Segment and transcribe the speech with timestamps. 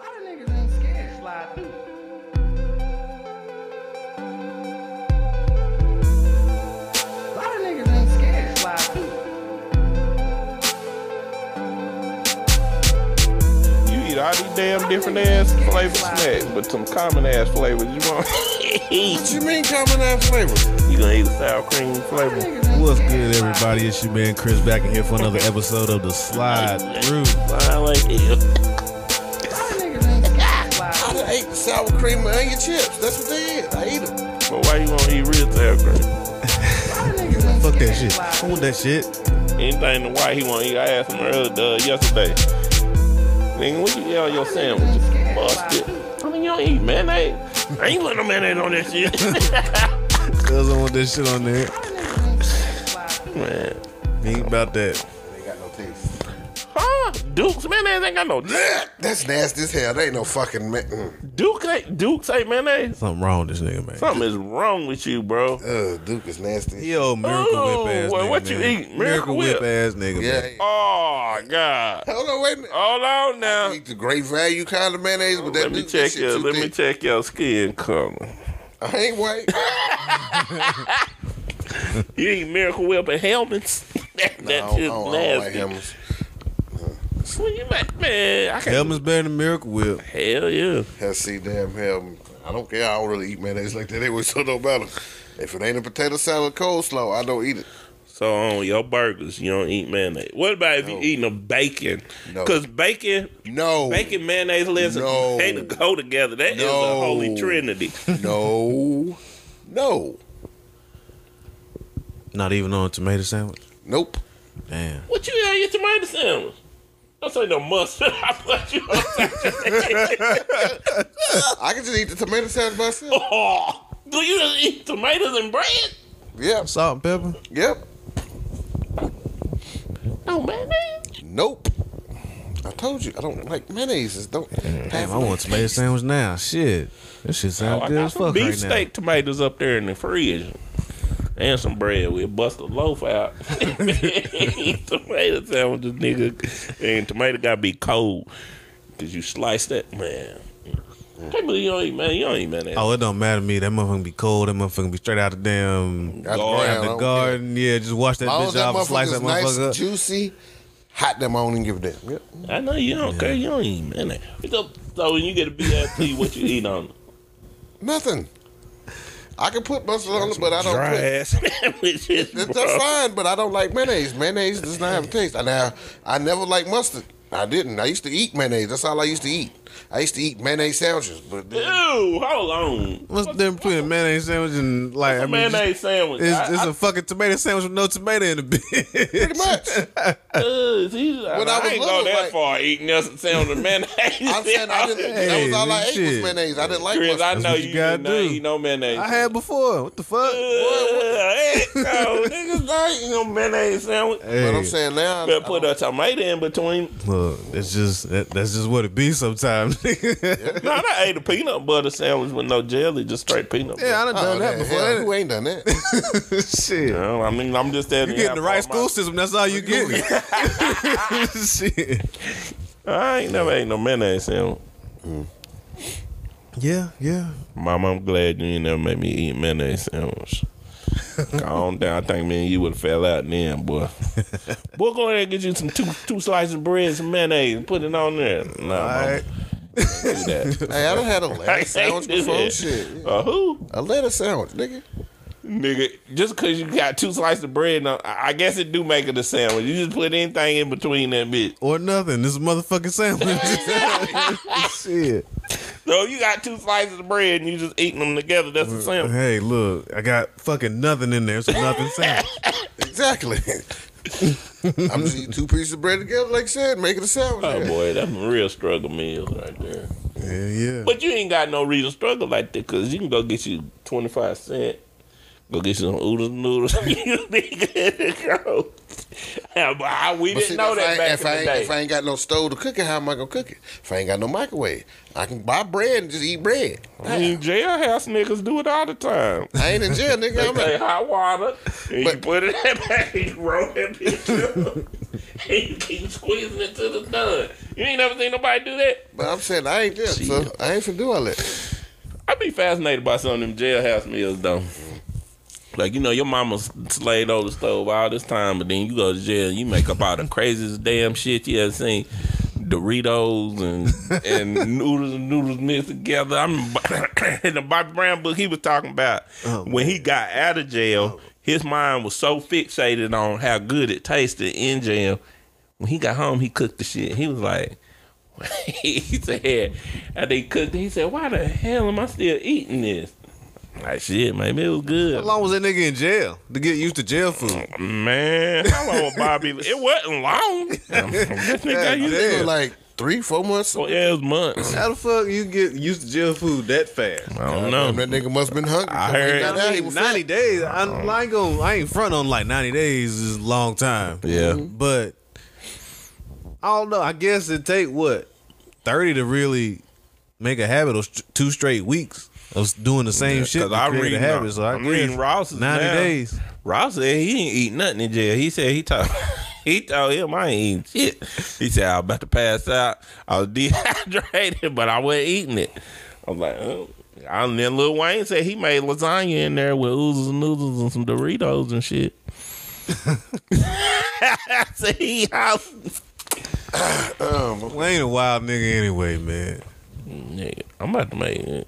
[0.00, 1.18] A lot of niggas ain't scared.
[1.18, 1.64] Slide through.
[13.92, 18.10] You eat all these damn different ass flavor snacks, but some common ass flavors you
[18.10, 18.26] want.
[18.26, 20.64] What you mean common ass flavors?
[20.90, 22.40] you gonna eat a sour cream flavor?
[22.80, 23.86] What's good, everybody?
[23.86, 27.24] It's your man Chris back in here for another episode of the Slide Through.
[27.68, 28.69] I like it.
[31.70, 32.98] Sour cream and onion chips.
[32.98, 33.74] That's what they is.
[33.74, 34.16] I eat them.
[34.50, 36.02] But why you wanna eat real sour cream?
[36.02, 36.18] A
[36.90, 38.12] lot of niggas ain't Fuck that shit.
[38.12, 39.04] Slide I want that shit.
[39.60, 42.32] Anything the white he want to eat, I asked him earlier uh, yesterday.
[43.60, 45.00] Nigga, what you eat on your sandwich?
[45.34, 45.84] Busted.
[46.24, 47.34] I mean, you don't eat mayonnaise.
[47.78, 49.12] I ain't putting no mayonnaise on that shit.
[50.46, 51.68] Cause I want that shit on there.
[53.36, 53.76] Man.
[54.24, 55.04] He ain't about that.
[57.40, 57.48] Huh?
[57.52, 58.40] Duke's mayonnaise ain't got no.
[58.98, 59.94] That's nasty as hell.
[59.94, 60.70] They ain't no fucking.
[60.70, 61.36] Ma- mm.
[61.36, 62.98] Duke ain't Duke's ain't mayonnaise.
[62.98, 63.96] Something wrong with this nigga, man.
[63.96, 65.54] Something is wrong with you, bro.
[65.56, 66.80] Ugh, Duke is nasty.
[66.80, 68.70] He old Miracle Oh, Whip ass well, nigga, what you man.
[68.70, 68.78] eat?
[68.96, 69.62] Miracle Miracle Whip Whip.
[69.62, 70.40] ass nigga, Yeah.
[70.40, 70.56] man.
[70.60, 72.04] Oh God.
[72.06, 72.70] Hold on, wait a minute.
[72.72, 73.72] Hold on I now.
[73.72, 76.36] eat the great value kind of mayonnaise, but that Let me Duke, check shit your
[76.38, 76.74] too let me thick.
[76.74, 78.28] check your skin color.
[78.82, 79.50] I ain't white.
[82.16, 83.80] You eat Miracle Whip and Hellmann's?
[84.16, 85.52] that No, that I don't, I don't, I don't like
[87.38, 87.38] nasty.
[87.38, 87.38] Hellmann's.
[87.38, 88.74] Well, you might- man, I can't.
[88.74, 90.00] Hellmann's better than Miracle Whip.
[90.00, 90.82] Hell yeah.
[90.98, 92.16] Hell, see, damn hell.
[92.44, 92.88] I don't care.
[92.88, 94.86] I don't really eat mayonnaise like that anyway, so no don't matter.
[95.38, 97.66] If it ain't a potato salad coleslaw, I don't eat it.
[98.06, 100.30] So on your burgers, you don't eat mayonnaise.
[100.34, 101.00] What about if you No.
[101.02, 102.02] eating a bacon?
[102.34, 102.44] No.
[102.44, 103.88] Because bacon, No.
[103.88, 105.38] bacon, mayonnaise, listen, No.
[105.38, 106.36] they to go together.
[106.36, 106.68] That is No.
[106.68, 107.90] a holy trinity.
[108.22, 109.16] No.
[109.66, 110.18] No.
[112.34, 113.62] Not even on a tomato sandwich.
[113.86, 114.18] Nope.
[114.68, 115.00] Damn.
[115.08, 116.54] what you eat on your tomato sandwich?
[117.20, 118.08] Don't say no mustard.
[118.12, 118.96] I put you on
[121.62, 123.12] I can just eat the tomato salad myself.
[123.30, 125.94] Oh, do you just eat tomatoes and bread?
[126.38, 126.68] Yep.
[126.68, 127.34] Salt and pepper.
[127.50, 127.86] Yep.
[130.26, 131.22] No mayonnaise.
[131.22, 131.68] Nope.
[132.64, 134.26] I told you I don't like mayonnaise.
[134.26, 134.48] Don't.
[134.62, 136.36] Damn, I want tomato sandwich now.
[136.36, 136.88] Shit.
[137.24, 139.76] That shit Oh, sound good got as some fuck beef right steak tomatoes up there
[139.76, 140.46] in the fridge.
[141.40, 142.10] And some bread.
[142.12, 143.34] We'll bust a loaf out.
[143.48, 146.80] Tomato sandwiches, nigga.
[146.98, 148.28] And tomato gotta be cold.
[148.98, 150.38] Cause you slice that, man.
[151.30, 152.14] Can't believe you don't eat, man.
[152.14, 152.64] You don't eat, man.
[152.66, 152.72] now.
[152.76, 153.58] Oh, it don't matter to me.
[153.58, 154.48] That motherfucker be cold.
[154.48, 156.76] That motherfucker be straight out the damn Out the Garden.
[156.76, 157.56] out the garden.
[157.56, 159.68] Yeah, just wash that As long as bitch that off and slice that motherfucker's nice,
[159.68, 159.74] up.
[159.74, 160.32] juicy,
[160.92, 162.10] hot, them I don't even give a damn.
[162.10, 162.22] Yep.
[162.48, 163.32] I know you don't care.
[163.34, 164.18] You don't eat, man.
[164.50, 166.90] So, so when you get a BFP, what you eat on?
[167.82, 168.26] Nothing.
[169.40, 171.00] I can put mustard on it, but I don't Dry put.
[171.00, 171.28] ass
[171.60, 174.14] sandwiches, That's fine, but I don't like mayonnaise.
[174.14, 175.34] Mayonnaise does not have a taste.
[175.34, 175.72] Now,
[176.04, 177.04] I never liked mustard.
[177.32, 177.80] I didn't.
[177.80, 178.68] I used to eat mayonnaise.
[178.68, 179.52] That's all I used to eat.
[179.90, 182.94] I used to eat mayonnaise sandwiches, but then, Ew, hold on.
[183.08, 186.20] What's the difference between a mayonnaise sandwich and like I A mean, just- mayonnaise sandwich.
[186.22, 189.10] It's, I- it's I- a fucking tomato sandwich with no tomato in the bitch.
[189.10, 190.16] pretty much.
[190.32, 193.16] Uh, see, I, When I I was ain't little, go that like- far eating nothing
[193.16, 193.88] sound with mayonnaise.
[193.98, 195.14] I'm saying I didn't.
[195.16, 196.06] that was all I ate shit.
[196.08, 196.56] was mayonnaise.
[196.58, 198.14] I didn't like Chris, I know you, you gotta do.
[198.16, 198.98] eat no mayonnaise.
[199.00, 199.82] I had before.
[199.82, 200.32] What the fuck?
[200.32, 204.20] Uh, heck no, niggas not eating no mayonnaise sandwich.
[204.20, 206.88] But Hey, I'm saying now, Better I put don't- a tomato in between.
[207.06, 209.69] look, it's just that, that's just what it be sometimes.
[210.62, 213.86] No, I ate a peanut butter sandwich with no jelly, just straight peanut butter.
[213.88, 214.78] yeah, I done Oh, done that oh, yeah, before.
[214.78, 215.62] hell, ain't who ain't done that?
[216.32, 216.44] it?
[216.62, 216.92] Shit.
[216.92, 218.22] No, I mean, I'm just telling You you.
[218.22, 219.88] getting the right far my- school system, that's all you get.
[221.36, 222.04] Shit.
[222.86, 224.58] I ain't never ate no mayonnaise sandwich.
[225.06, 225.26] Mm.
[226.58, 227.30] Yeah, yeah.
[227.54, 230.44] Mama, I'm glad you ain't never made me eat mayonnaise sandwich.
[231.38, 232.02] Calm down.
[232.02, 233.88] I think me and you would have fell out then, boy.
[234.76, 237.66] boy, go ahead and get you some two two slices of bread, some mayonnaise, and
[237.66, 238.44] put it on there.
[238.58, 239.24] Nah, All mama, right.
[239.80, 240.66] Do that.
[240.70, 242.34] hey, I done had a I lettuce can't sandwich before.
[242.36, 242.52] that.
[242.52, 243.66] Shit, Uh, who?
[243.72, 244.82] a lettuce sandwich, nigga.
[245.44, 248.84] Nigga, just because you got two slices of bread, now, I I guess it do
[248.84, 249.64] make it a sandwich.
[249.64, 251.56] You just put anything in between that bitch.
[251.60, 252.22] Or nothing.
[252.22, 253.38] This is a motherfucking sandwich.
[254.70, 255.26] Shit.
[255.86, 258.50] So you got two slices of bread and you just eating them together.
[258.52, 259.12] That's a sandwich.
[259.12, 261.38] Hey, look, I got fucking nothing in there.
[261.38, 262.30] It's a nothing sandwich.
[262.78, 263.38] Exactly.
[264.64, 267.44] I'm just eating two pieces of bread together, like I said, making a sandwich.
[267.44, 269.88] Oh boy, that's some real struggle meals right there.
[270.16, 270.82] Yeah, yeah.
[270.84, 273.46] But you ain't got no reason to struggle like that because you can go get
[273.46, 274.78] you 25 cent,
[275.50, 276.74] go get you some oodles and noodles.
[276.86, 278.66] you be good to go.
[279.54, 281.46] But I, we But didn't see, know that I, back if, in I the ain't,
[281.46, 281.62] day.
[281.62, 283.58] if I ain't got no stove to cook it, how am I gonna cook it?
[283.82, 284.84] If I ain't got no microwave,
[285.16, 286.80] I can buy bread and just eat bread.
[287.02, 289.48] I mean, jailhouse niggas do it all the time.
[289.54, 290.34] I ain't in jail, nigga.
[290.34, 291.56] They I'm take in, hot water
[291.90, 295.40] and you put it in that bag, you roll that bitch up.
[295.42, 297.48] he keep squeezing it till it's done.
[297.76, 299.16] You ain't never seen nobody do that.
[299.16, 301.76] But I'm saying I ain't there, so I ain't finna do all that.
[302.28, 304.62] I be fascinated by some of them jailhouse meals though.
[305.76, 308.96] Like you know, your mama slayed over the stove all this time, but then you
[308.96, 312.04] go to jail, and you make up all the craziest damn shit you ever seen.
[312.58, 316.36] Doritos and and noodles and noodles mixed together.
[316.36, 316.54] I'm
[317.44, 318.36] in the Bobby Brown book.
[318.36, 321.18] He was talking about oh, when he got out of jail.
[321.18, 321.20] Oh.
[321.42, 325.18] His mind was so fixated on how good it tasted in jail.
[325.78, 327.16] When he got home, he cooked the shit.
[327.16, 327.78] He was like,
[328.66, 329.74] he said,
[330.14, 330.74] and they cooked.
[330.74, 333.12] He said, "Why the hell am I still eating this?"
[333.82, 335.14] Like shit, maybe it was good.
[335.16, 337.78] How long was that nigga in jail to get used to jail food?
[337.80, 339.50] Man, how long was Bobby?
[339.50, 340.68] It wasn't long.
[340.68, 342.36] this nigga got used to It it.
[342.38, 343.74] was like three, four months.
[343.76, 344.74] Oh, yeah, it was months.
[344.74, 347.40] How the fuck you get used to jail food that fast?
[347.40, 347.92] I don't know.
[347.92, 348.94] That nigga must have been hungry.
[348.94, 350.02] I heard- got out, he was fat.
[350.02, 350.62] ninety days.
[350.62, 354.18] I, I ain't going I ain't front on like ninety days is a long time.
[354.24, 354.54] Yeah.
[354.54, 355.14] but
[356.62, 357.00] I don't know.
[357.00, 358.30] I guess it take what
[358.84, 359.80] thirty to really
[360.38, 363.62] make a habit of st- two straight weeks of doing the same shit.
[363.62, 364.52] Cause to I read a habit.
[364.52, 365.94] So I I'm reading Ross's ninety now.
[365.94, 366.38] days.
[366.64, 368.36] Ross said he ain't eat nothing in jail.
[368.36, 369.06] He said he told
[369.64, 371.24] he told him I ain't eating shit.
[371.58, 372.98] He said I was about to pass out.
[373.26, 375.72] I was dehydrated, but I wasn't eating it.
[376.26, 376.88] I was like, oh.
[377.28, 380.90] And then Lil Wayne said he made lasagna in there with oozes and noodles and
[380.90, 382.16] some Doritos and shit.
[384.74, 385.72] so he house.
[387.20, 389.60] Um, Wayne a wild nigga anyway, man.
[390.08, 391.66] Nigga, I'm about to make it.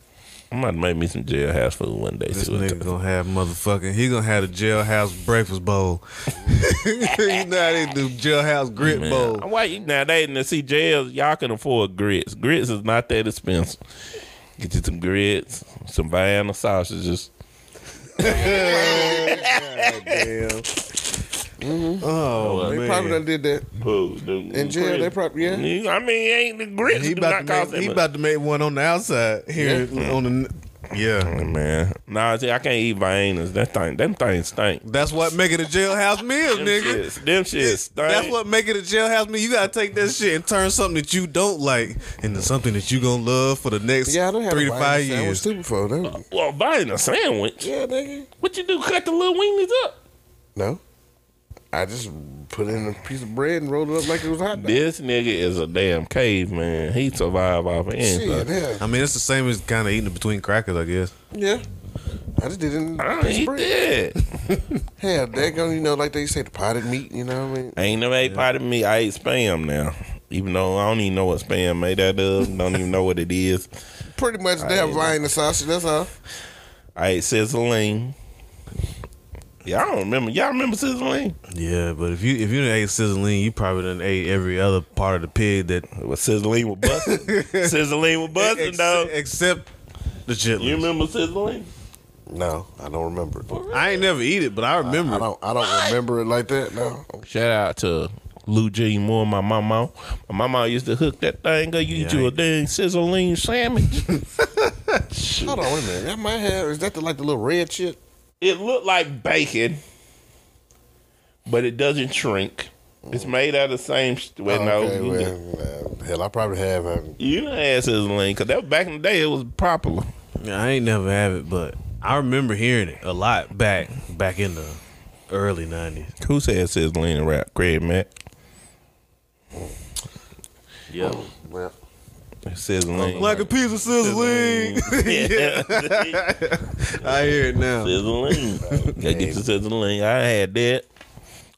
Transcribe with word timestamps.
I'm 0.53 0.59
about 0.59 0.73
to 0.73 0.77
make 0.77 0.99
me 0.99 1.07
some 1.07 1.25
jailhouse 1.25 1.73
food 1.73 1.99
one 1.99 2.19
day. 2.19 2.27
This 2.27 2.51
nigga 2.51 2.85
gonna 2.85 3.03
have 3.03 3.27
motherfucking. 3.27 3.95
He 3.95 4.11
gonna 4.11 4.21
have 4.21 4.45
a 4.45 4.49
jailhouse 4.49 5.25
breakfast 5.25 5.65
bowl. 5.65 6.03
you 6.85 7.47
know 7.47 7.59
how 7.59 7.73
they 7.73 7.91
do 7.95 8.11
jailhouse 8.11 8.75
grit 8.75 9.01
Man, 9.01 9.09
bowl. 9.09 9.49
Why 9.49 9.65
you 9.65 9.81
nowadays 9.81 10.27
to 10.27 10.45
see 10.45 10.61
jails? 10.61 11.11
Y'all 11.13 11.37
can 11.37 11.53
afford 11.53 11.97
grits. 11.97 12.35
Grits 12.35 12.69
is 12.69 12.85
not 12.85 13.09
that 13.09 13.27
expensive. 13.27 13.81
Get 14.61 14.75
you 14.75 14.83
some 14.83 15.01
grits, 15.01 15.65
some 15.87 16.11
Vienna 16.11 16.53
sausages. 16.53 17.31
Mm-hmm. 21.62 22.05
Oh 22.05 22.70
They 22.70 22.79
man. 22.79 22.88
probably 22.88 23.11
done 23.11 23.25
did 23.25 23.43
that 23.44 23.87
Ooh, 23.87 24.17
them- 24.19 24.50
in 24.53 24.70
jail. 24.70 24.99
They 24.99 25.11
probably 25.11 25.44
yeah. 25.44 25.56
You- 25.56 25.88
I 25.88 25.99
mean, 26.00 26.09
ain't 26.11 26.59
the 26.59 26.67
grits 26.67 27.06
he 27.06 27.14
do 27.14 27.20
about 27.20 27.44
not 27.44 27.67
to 27.67 27.73
make, 27.73 27.82
he 27.82 27.87
about 27.88 28.12
to 28.14 28.19
make 28.19 28.38
one 28.41 28.62
on 28.62 28.75
the 28.75 28.82
outside 28.82 29.49
here 29.50 29.87
mm-hmm. 29.87 30.11
on 30.14 30.25
the. 30.43 30.55
Yeah, 30.94 31.23
oh, 31.25 31.44
Man, 31.44 31.91
nah, 32.06 32.37
see, 32.37 32.50
I 32.50 32.59
can't 32.59 32.75
eat 32.75 32.99
Viennas. 32.99 33.55
That 33.55 33.73
thing, 33.73 33.97
them 33.97 34.12
things 34.14 34.49
stink. 34.49 34.82
that's 34.85 35.11
what 35.11 35.32
make 35.32 35.50
it 35.50 35.61
a 35.61 35.64
jailhouse 35.64 36.23
meal, 36.23 36.56
Them 36.59 36.67
nigga. 36.67 36.82
shits, 37.06 37.25
them 37.25 37.44
shit 37.44 37.79
stink. 37.79 37.97
That's 37.97 38.29
what 38.29 38.47
make 38.47 38.69
it 38.69 38.76
a 38.76 38.81
jailhouse 38.81 39.26
meal. 39.31 39.41
You 39.41 39.53
gotta 39.53 39.73
take 39.73 39.94
that 39.94 40.11
shit 40.11 40.35
and 40.35 40.47
turn 40.47 40.70
something 40.70 40.97
that 40.97 41.15
you 41.15 41.26
don't 41.26 41.61
like 41.61 41.97
into 42.23 42.43
something 42.43 42.75
that 42.75 42.91
you 42.91 43.00
gonna 43.00 43.23
love 43.23 43.61
for 43.61 43.70
the 43.70 43.79
next 43.79 44.15
Yeah, 44.15 44.29
I 44.29 44.32
don't 44.32 44.43
have 44.43 44.53
three 44.53 44.67
a 44.67 44.70
to 44.70 44.79
five 44.79 45.06
sandwich 45.06 45.25
years. 45.25 45.43
too 45.43 45.55
before. 45.55 45.88
No, 45.88 46.25
Well, 46.31 46.53
buying 46.53 46.91
a 46.91 46.99
sandwich. 46.99 47.65
yeah, 47.65 47.87
nigga. 47.87 48.26
What 48.41 48.55
you 48.58 48.65
do? 48.65 48.82
Cut 48.82 49.06
the 49.06 49.12
little 49.12 49.35
weenies 49.35 49.70
up. 49.85 50.05
No, 50.56 50.79
I 51.73 51.87
just 51.87 52.11
put 52.49 52.69
in 52.69 52.89
a 52.89 52.93
piece 53.07 53.23
of 53.23 53.35
bread 53.35 53.63
and 53.63 53.71
rolled 53.71 53.89
it 53.91 53.97
up 54.03 54.09
like 54.09 54.23
it 54.25 54.29
was 54.29 54.41
a 54.41 54.47
hot 54.47 54.57
dog. 54.57 54.67
This 54.67 55.01
nigga 55.01 55.27
is 55.27 55.59
a 55.59 55.67
damn 55.67 56.05
caveman. 56.07 56.93
He 56.93 57.09
survived 57.11 57.67
off 57.67 57.87
of 57.87 57.93
Shit, 57.95 58.21
anything. 58.31 58.55
yeah, 58.63 58.77
I 58.81 58.87
mean, 58.87 59.03
it's 59.03 59.15
the 59.15 59.21
same 59.21 59.49
as 59.49 59.61
kind 59.63 59.87
of 59.89 59.93
eating 59.95 60.09
it 60.09 60.15
between 60.15 60.41
crackers, 60.41 60.77
I 60.77 60.85
guess. 60.85 61.13
yeah. 61.33 61.63
I 62.43 62.49
just 62.49 62.61
did 62.61 62.73
it 62.73 62.77
in 62.79 63.01
I 63.01 63.05
a 63.05 63.09
don't 63.09 63.23
piece 63.25 63.37
of 63.37 63.41
eat 63.41 63.47
bread. 63.47 64.15
that. 64.15 64.83
Hell, 64.99 65.27
they 65.29 65.51
gonna 65.51 65.75
you 65.75 65.81
know 65.81 65.95
like 65.95 66.13
they 66.13 66.27
say 66.27 66.43
the 66.43 66.51
potted 66.51 66.85
meat. 66.87 67.13
You 67.13 67.25
know 67.25 67.47
what 67.49 67.59
I 67.59 67.63
mean? 67.63 67.73
I 67.77 67.83
ain't 67.83 68.01
never 68.01 68.15
ate 68.15 68.35
part 68.35 68.57
of 68.57 68.63
me. 68.63 68.85
I 68.85 68.97
ate 68.99 69.15
spam 69.15 69.65
now. 69.67 69.95
Even 70.31 70.55
though 70.55 70.79
I 70.79 70.89
don't 70.89 71.01
even 71.01 71.15
know 71.15 71.27
what 71.27 71.41
spam 71.41 71.79
made 71.81 72.01
out 72.01 72.19
of. 72.19 72.57
Don't 72.59 72.75
even 72.75 72.91
know 72.91 73.05
what 73.05 73.19
it 73.19 73.31
is. 73.31 73.69
Pretty 74.17 74.39
much 74.43 74.61
they 74.63 74.77
have 74.77 74.91
Vienna 74.95 75.29
sausage. 75.29 75.69
That's 75.69 75.85
all. 75.85 76.07
I 76.97 77.09
ate 77.09 77.25
Sizzlean. 77.25 78.15
Yeah, 79.64 79.82
I 79.82 79.87
don't 79.87 79.99
remember. 80.00 80.31
Y'all 80.31 80.49
remember 80.49 80.76
Sizzlean? 80.76 81.35
Yeah, 81.55 81.93
but 81.93 82.11
if 82.12 82.23
you 82.23 82.37
if 82.37 82.50
you 82.50 82.61
done 82.62 82.70
ate 82.70 82.91
Sizzlean, 82.91 83.43
you 83.44 83.53
probably 83.53 83.85
done 83.85 84.00
ate 84.00 84.29
every 84.29 84.61
other 84.61 84.81
part 84.81 85.17
of 85.17 85.23
the 85.23 85.29
pig 85.29 85.69
that 85.69 86.05
was 86.05 86.20
Sizzlean 86.29 86.69
with 86.69 86.81
busting. 86.81 87.43
Sizzlean 87.69 88.23
with 88.23 88.35
busting, 88.35 88.69
ex- 88.69 88.76
though. 88.79 89.06
except 89.11 89.70
the 90.26 90.32
chitlins. 90.35 90.62
You 90.64 90.75
remember 90.76 91.06
Sizzlean? 91.06 91.64
No, 92.31 92.67
I 92.81 92.88
don't 92.88 93.14
remember 93.14 93.41
it. 93.41 93.75
I 93.75 93.91
ain't 93.91 94.00
never 94.03 94.20
eat 94.23 94.43
it, 94.43 94.55
but 94.55 94.64
I 94.64 94.76
remember. 94.79 95.12
I 95.14 95.17
it. 95.17 95.20
don't. 95.20 95.38
I 95.44 95.53
don't 95.55 95.87
remember 95.88 96.20
it 96.20 96.25
like 96.26 96.49
that. 96.49 96.75
No. 96.75 97.05
Shout 97.25 97.50
out 97.50 97.76
to 97.79 98.11
Lou 98.47 98.70
J. 98.70 98.99
Moore, 98.99 99.26
my 99.26 99.41
mama. 99.43 99.91
My 100.31 100.35
mama 100.49 100.67
used 100.67 100.87
to 100.87 100.97
hook 100.97 101.20
that 101.20 101.43
thing 101.43 101.69
up. 101.75 101.87
You 101.87 101.97
eat 101.97 102.12
Yeah, 102.12 102.19
you 102.19 102.25
I- 102.25 102.29
a 102.29 102.31
dang 102.32 102.67
Sizzlean 102.67 103.37
sandwich. 103.37 103.85
Hold 105.44 105.58
on, 105.61 105.73
wait 105.73 105.85
a 105.85 105.87
minute. 105.87 106.05
That 106.06 106.19
might 106.19 106.38
have. 106.38 106.69
Is 106.69 106.79
that 106.81 106.94
the 106.94 107.00
like 107.00 107.17
the 107.19 107.23
little 107.25 107.43
red 107.43 107.70
shit? 107.70 107.99
It 108.43 108.59
looked 108.59 108.85
like 108.85 109.23
bacon, 109.23 109.77
but 111.47 111.65
it 111.65 111.77
doesn't 111.77 112.12
shrink. 112.12 112.71
It's 113.12 113.25
made 113.25 113.55
out 113.55 113.67
of 113.67 113.71
the 113.71 113.79
same. 113.79 114.17
Sh- 114.17 114.31
well, 114.37 114.65
no, 114.65 114.83
okay, 114.83 114.97
you, 114.97 115.11
well, 115.12 115.97
uh, 116.00 116.05
hell, 116.05 116.23
I 116.23 116.29
probably 116.29 116.59
have. 116.59 116.85
Uh, 116.85 117.03
you 117.21 117.43
done 117.43 117.55
had 117.56 117.87
lean 117.87 118.35
because 118.35 118.49
that 118.49 118.62
was 118.62 118.69
back 118.69 118.89
in 118.89 118.94
the 118.94 118.99
day. 118.99 119.22
It 119.22 119.27
was 119.27 119.44
popular. 119.56 120.03
I 120.44 120.70
ain't 120.70 120.84
never 120.84 121.08
have 121.08 121.34
it, 121.34 121.49
but 121.49 121.77
I 122.03 122.17
remember 122.17 122.55
hearing 122.55 122.89
it 122.89 122.99
a 123.05 123.13
lot 123.13 123.56
back 123.56 123.89
back 124.11 124.41
in 124.41 124.56
the 124.56 124.69
early 125.31 125.65
nineties. 125.65 126.11
Who 126.27 126.41
said 126.41 126.69
Sizzlean 126.69 127.19
in 127.19 127.25
rap? 127.25 127.55
Craig 127.55 127.81
Mack. 127.81 128.08
Yeah, 130.91 131.11
well, 131.11 131.25
Sizzlean. 132.55 133.20
like 133.20 133.39
a 133.39 133.44
piece 133.44 133.72
of 133.72 133.79
Sizzlean. 133.81 134.75
yeah. 135.05 135.63
I 137.05 137.22
hear 137.25 137.44
it 137.46 137.56
now. 137.56 137.84
Sizzlean. 137.84 138.58
Gotta 138.58 139.15
get 139.15 139.34
the 139.34 139.43
Sizzlean. 139.43 140.03
I 140.03 140.19
had 140.22 140.55
that. 140.55 140.84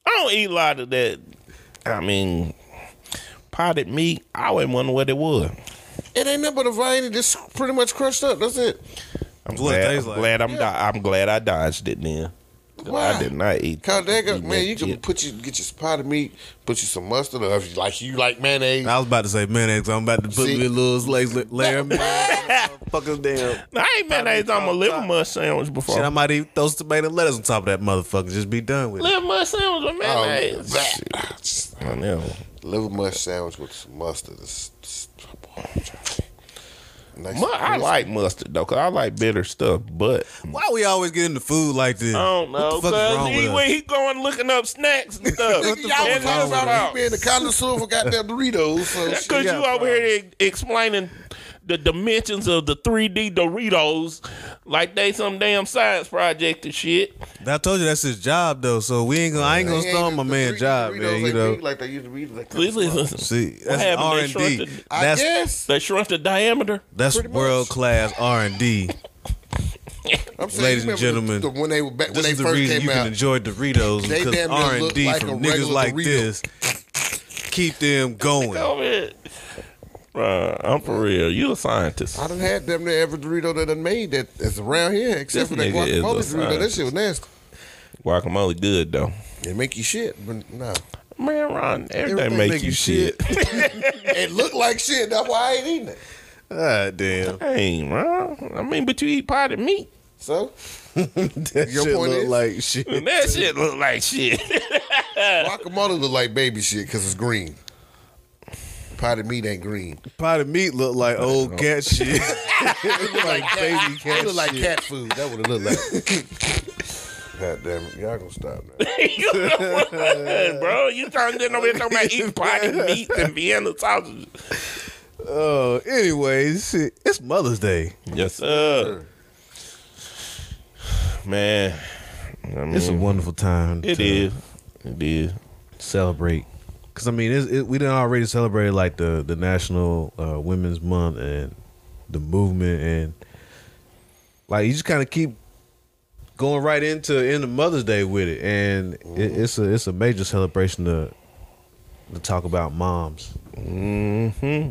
I 0.06 0.10
don't 0.10 0.32
eat 0.32 0.50
a 0.50 0.52
lot 0.52 0.80
of 0.80 0.90
that. 0.90 1.20
I 1.86 2.00
mean, 2.00 2.54
potted 3.50 3.88
meat. 3.88 4.24
I 4.34 4.46
always 4.48 4.68
wonder 4.68 4.92
what 4.92 5.08
it 5.08 5.16
was. 5.16 5.50
it 6.14 6.26
ain't 6.26 6.42
nothing 6.42 6.54
but 6.56 6.66
a 6.66 6.72
Vienna 6.72 7.10
just 7.10 7.36
pretty 7.54 7.72
much 7.72 7.94
crushed 7.94 8.22
up. 8.24 8.38
That's 8.38 8.56
it. 8.56 8.80
I'm 9.46 9.54
it 9.54 9.58
glad, 9.58 9.90
I'm 9.98 10.06
like. 10.06 10.16
glad 10.18 10.42
I'm 10.42 10.56
di- 10.56 10.78
I'm 10.88 11.00
glad 11.02 11.28
I 11.28 11.38
dodged 11.38 11.88
it 11.88 12.00
then. 12.02 12.30
Why? 12.92 13.12
I 13.14 13.18
did 13.18 13.32
not 13.32 13.62
eat. 13.62 13.82
Cause 13.82 14.04
they 14.04 14.22
got, 14.22 14.36
eat 14.36 14.42
man, 14.42 14.50
that 14.50 14.64
you 14.66 14.76
can 14.76 14.88
shit. 14.88 15.02
put 15.02 15.22
you 15.24 15.32
get 15.32 15.58
your 15.58 15.66
potted 15.78 16.06
meat, 16.06 16.34
put 16.66 16.80
you 16.82 16.86
some 16.86 17.08
mustard, 17.08 17.42
or 17.42 17.56
if 17.56 17.70
you 17.70 17.76
like 17.76 18.00
you 18.00 18.16
like 18.16 18.40
mayonnaise. 18.40 18.86
I 18.86 18.98
was 18.98 19.06
about 19.06 19.22
to 19.22 19.28
say 19.28 19.46
mayonnaise. 19.46 19.88
I'm 19.88 20.02
about 20.04 20.22
to 20.22 20.28
put 20.28 20.46
See? 20.46 20.58
me 20.58 20.66
a 20.66 20.68
little 20.68 21.10
layer, 21.10 21.26
layer 21.50 21.78
of 21.78 21.88
fuckers 22.90 23.20
damn. 23.22 23.58
No, 23.72 23.80
I 23.80 23.96
ain't 23.98 24.08
mayonnaise 24.08 24.48
on 24.50 24.66
my 24.66 24.72
liver 24.72 25.00
mush 25.02 25.28
sandwich 25.28 25.72
before. 25.72 25.96
Shit, 25.96 26.04
I 26.04 26.08
might 26.10 26.30
even 26.30 26.48
throw 26.54 26.68
some 26.68 26.86
tomato 26.86 27.08
lettuce 27.08 27.36
on 27.36 27.42
top 27.42 27.62
of 27.62 27.66
that 27.66 27.80
motherfucker. 27.80 28.30
Just 28.30 28.50
be 28.50 28.60
done 28.60 28.92
with 28.92 29.00
it. 29.00 29.04
liver 29.04 29.26
mush 29.26 29.48
sandwich 29.48 29.94
with 29.94 30.02
Oh, 30.06 30.26
mayonnaise. 30.26 30.72
that. 30.72 31.00
Ah, 31.14 31.90
I 31.90 31.94
know. 31.94 32.22
liver 32.62 32.90
mush 32.90 33.16
sandwich 33.16 33.58
with 33.58 33.72
some 33.72 33.98
mustard. 33.98 34.38
It's, 34.40 34.70
it's, 34.80 35.08
nice 37.16 37.40
Mu- 37.40 37.46
I 37.52 37.76
like 37.76 38.08
mustard 38.08 38.52
though, 38.54 38.64
cause 38.64 38.78
I 38.78 38.88
like 38.88 39.16
bitter 39.16 39.44
stuff. 39.44 39.82
But 39.90 40.26
Why 40.50 40.62
we 40.72 40.84
always 40.84 41.10
get 41.10 41.26
into 41.26 41.40
food 41.40 41.74
like 41.76 41.98
this? 41.98 42.14
I 42.14 42.18
don't 42.24 42.52
know, 42.52 42.58
What 42.78 42.82
the 42.82 42.90
fuck 42.90 42.94
is 42.94 43.00
cause 43.08 43.16
wrong 43.16 43.32
he, 43.32 43.36
with 43.46 43.54
when 43.54 43.64
us? 43.66 43.70
he 43.72 43.80
going 43.82 44.22
looking 44.22 44.50
up 44.50 44.66
snacks 44.66 45.18
and 45.18 45.28
stuff. 45.28 45.64
Nigga, 45.64 45.82
y'all 45.82 46.06
And 46.06 46.24
was 46.24 46.24
talking 46.24 46.40
this 46.40 46.48
about 46.48 46.62
about- 46.64 46.88
he 46.90 46.94
being 46.94 47.10
the 47.10 47.18
connoisseur 47.18 47.78
for 47.78 47.86
goddamn 47.86 48.28
Doritos. 48.28 48.84
So 48.84 49.12
shit. 49.12 49.28
Cause 49.28 49.44
you 49.44 49.50
over 49.50 49.86
here 49.86 50.24
explaining 50.40 51.10
the 51.66 51.78
dimensions 51.78 52.46
of 52.46 52.66
the 52.66 52.76
3D 52.76 53.34
Doritos 53.34 54.26
like 54.64 54.94
they 54.94 55.12
some 55.12 55.38
damn 55.38 55.66
science 55.66 56.08
project 56.08 56.64
and 56.64 56.74
shit. 56.74 57.16
I 57.46 57.58
told 57.58 57.80
you 57.80 57.86
that's 57.86 58.02
his 58.02 58.20
job 58.20 58.62
though, 58.62 58.80
so 58.80 59.04
we 59.04 59.18
ain't 59.18 59.34
gonna. 59.34 59.46
I 59.46 59.60
ain't 59.60 59.68
gonna 59.68 59.82
They 59.82 59.92
my 60.10 60.22
the 60.22 60.24
man 60.24 60.52
Doritos 60.54 60.58
job, 60.58 60.92
ain't 60.92 61.02
man. 61.02 61.20
You 61.20 61.26
big 61.26 61.34
know. 61.34 61.52
like 61.62 61.78
they 61.78 61.86
used 61.86 62.04
to 62.04 62.10
be. 62.10 62.26
Like, 62.26 62.50
Please 62.50 62.74
listen. 62.76 63.18
See, 63.18 63.58
that's? 63.64 63.82
R 63.98 64.18
and 64.18 64.30
shrunk 64.30 64.58
D. 64.58 64.68
That's 64.90 65.20
guess. 65.22 65.66
They 65.66 65.78
shrunk 65.78 66.08
the 66.08 66.18
diameter. 66.18 66.82
that's 66.92 67.22
world 67.24 67.68
class 67.68 68.12
R 68.18 68.40
and 68.42 68.58
D. 68.58 68.90
I'm 70.38 70.50
saying, 70.50 70.62
Ladies 70.64 70.84
and 70.84 70.98
gentlemen, 70.98 71.40
the, 71.40 71.48
when 71.48 71.70
they 71.70 71.80
were 71.80 71.90
back, 71.90 72.08
when 72.08 72.16
This 72.16 72.24
they 72.24 72.30
is 72.32 72.38
the 72.38 72.44
first 72.44 72.54
reason 72.56 72.76
came 72.78 72.84
you 72.84 72.90
out. 72.90 72.96
can 72.98 73.06
enjoy 73.06 73.38
Doritos 73.38 74.02
because 74.02 74.36
R 74.50 74.74
and 74.74 74.92
D 74.92 75.12
from 75.18 75.40
niggas 75.42 75.70
like 75.70 75.94
Dorito. 75.94 76.04
this 76.04 76.42
keep 77.50 77.76
them 77.76 78.16
going. 78.16 79.12
Go. 80.14 80.20
Bruh, 80.20 80.60
I'm 80.64 80.80
for 80.80 81.00
real. 81.00 81.30
You 81.30 81.52
a 81.52 81.56
scientist. 81.56 82.18
I 82.18 82.28
done 82.28 82.38
had 82.38 82.66
them 82.66 82.84
there 82.84 83.02
every 83.02 83.18
Dorito 83.18 83.54
that 83.54 83.66
done 83.66 83.82
made 83.82 84.12
that 84.12 84.34
that's 84.38 84.58
around 84.58 84.94
here, 84.94 85.16
except 85.16 85.50
This 85.50 85.58
for 85.58 85.64
that 85.64 85.74
nigga 85.74 85.86
is 85.88 85.98
a 85.98 86.36
guacamole 86.36 86.48
Dorito. 86.48 86.58
That 86.60 86.72
shit 86.72 86.84
was 86.84 86.94
nasty. 86.94 87.28
Guacamole 88.04 88.60
good 88.60 88.92
though. 88.92 89.12
It 89.42 89.56
make 89.56 89.76
you 89.76 89.82
shit, 89.82 90.16
but 90.26 90.48
no. 90.52 90.72
Man, 91.16 91.52
Ron, 91.52 91.86
everything, 91.90 92.18
Everything 92.18 92.38
make, 92.38 92.50
make 92.50 92.62
you 92.62 92.66
you 92.66 92.72
shit. 92.72 93.16
It 94.16 94.30
look 94.32 94.52
like 94.54 94.78
shit. 94.80 95.10
That's 95.10 95.28
why 95.28 95.38
I 95.38 95.52
ain't 95.54 95.66
eating 95.66 95.88
it. 95.88 95.98
Ah, 96.50 96.90
damn. 96.94 97.38
hey, 97.40 97.88
Ron. 97.88 98.52
I 98.56 98.62
mean, 98.62 98.84
but 98.84 99.00
you 99.02 99.08
eat 99.08 99.26
potted 99.26 99.58
meat. 99.58 99.88
So 100.18 100.52
That 100.94 101.68
Your 101.70 101.84
shit 101.84 101.96
point 101.96 102.12
look 102.12 102.22
is? 102.22 102.28
like 102.28 102.62
shit. 102.62 102.86
And 102.86 103.06
that 103.06 103.30
shit 103.30 103.56
look 103.56 103.76
like 103.76 104.02
shit. 104.02 104.40
guacamole 105.16 105.98
look 105.98 106.12
like 106.12 106.34
baby 106.34 106.60
shit 106.60 106.86
because 106.86 107.04
it's 107.04 107.14
green. 107.14 107.56
Potted 108.96 109.26
meat 109.26 109.44
ain't 109.46 109.62
green. 109.62 109.98
Potted 110.18 110.48
meat 110.48 110.74
look 110.74 110.94
like 110.94 111.18
old 111.18 111.52
oh. 111.52 111.56
cat 111.56 111.84
shit. 111.84 112.20
It 112.20 113.12
look 113.12 113.24
like 113.24 113.44
baby 113.56 113.98
cat 113.98 114.18
It 114.18 114.26
look 114.26 114.36
like 114.36 114.54
cat 114.54 114.82
food. 114.82 115.10
That 115.12 115.30
would 115.30 115.46
have 115.46 115.62
looked 115.62 115.64
like. 115.64 116.34
God 117.40 117.64
damn 117.64 117.82
it, 117.82 117.96
y'all 117.96 118.16
gonna 118.16 118.30
stop 118.30 118.62
now. 118.78 118.86
you 118.98 119.32
know 119.32 119.56
what, 119.58 120.60
bro? 120.60 120.88
You 120.88 121.10
talking 121.10 121.38
to 121.40 121.48
nobody 121.48 121.76
talking 121.76 121.96
about 121.98 122.12
eating 122.12 122.32
potted 122.32 122.74
meat 122.76 123.10
and 123.18 123.34
Vienna 123.34 123.72
sausage. 123.76 124.28
Oh, 125.26 125.80
anyways, 125.84 126.74
it's 126.74 127.20
Mother's 127.20 127.58
Day. 127.58 127.94
Yes, 128.12 128.34
sir. 128.34 129.04
Man, 131.26 131.78
I 132.44 132.48
mean, 132.48 132.74
It's 132.76 132.88
a 132.88 132.92
wonderful 132.92 133.32
time. 133.32 133.82
it 133.82 133.96
to 133.96 134.02
is. 134.02 134.32
It 134.84 135.02
is. 135.02 135.32
celebrate. 135.78 136.44
Cause 136.94 137.08
I 137.08 137.10
mean, 137.10 137.32
it, 137.32 137.66
we 137.66 137.78
done 137.78 137.90
already 137.90 138.24
celebrate 138.24 138.70
like 138.70 138.96
the 138.96 139.24
the 139.26 139.34
National 139.34 140.14
uh, 140.16 140.40
Women's 140.40 140.80
Month 140.80 141.18
and 141.18 141.54
the 142.08 142.20
movement, 142.20 142.80
and 142.82 143.14
like 144.48 144.66
you 144.66 144.72
just 144.72 144.84
kind 144.84 145.02
of 145.02 145.10
keep 145.10 145.36
going 146.36 146.62
right 146.62 146.82
into 146.82 147.24
into 147.24 147.48
Mother's 147.48 147.82
Day 147.82 148.04
with 148.04 148.28
it, 148.28 148.40
and 148.42 148.94
it, 149.18 149.32
it's 149.38 149.58
a 149.58 149.64
it's 149.64 149.88
a 149.88 149.92
major 149.92 150.22
celebration 150.22 150.84
to 150.84 151.12
to 152.12 152.20
talk 152.20 152.44
about 152.44 152.72
moms. 152.72 153.36
Mm-hmm. 153.56 154.70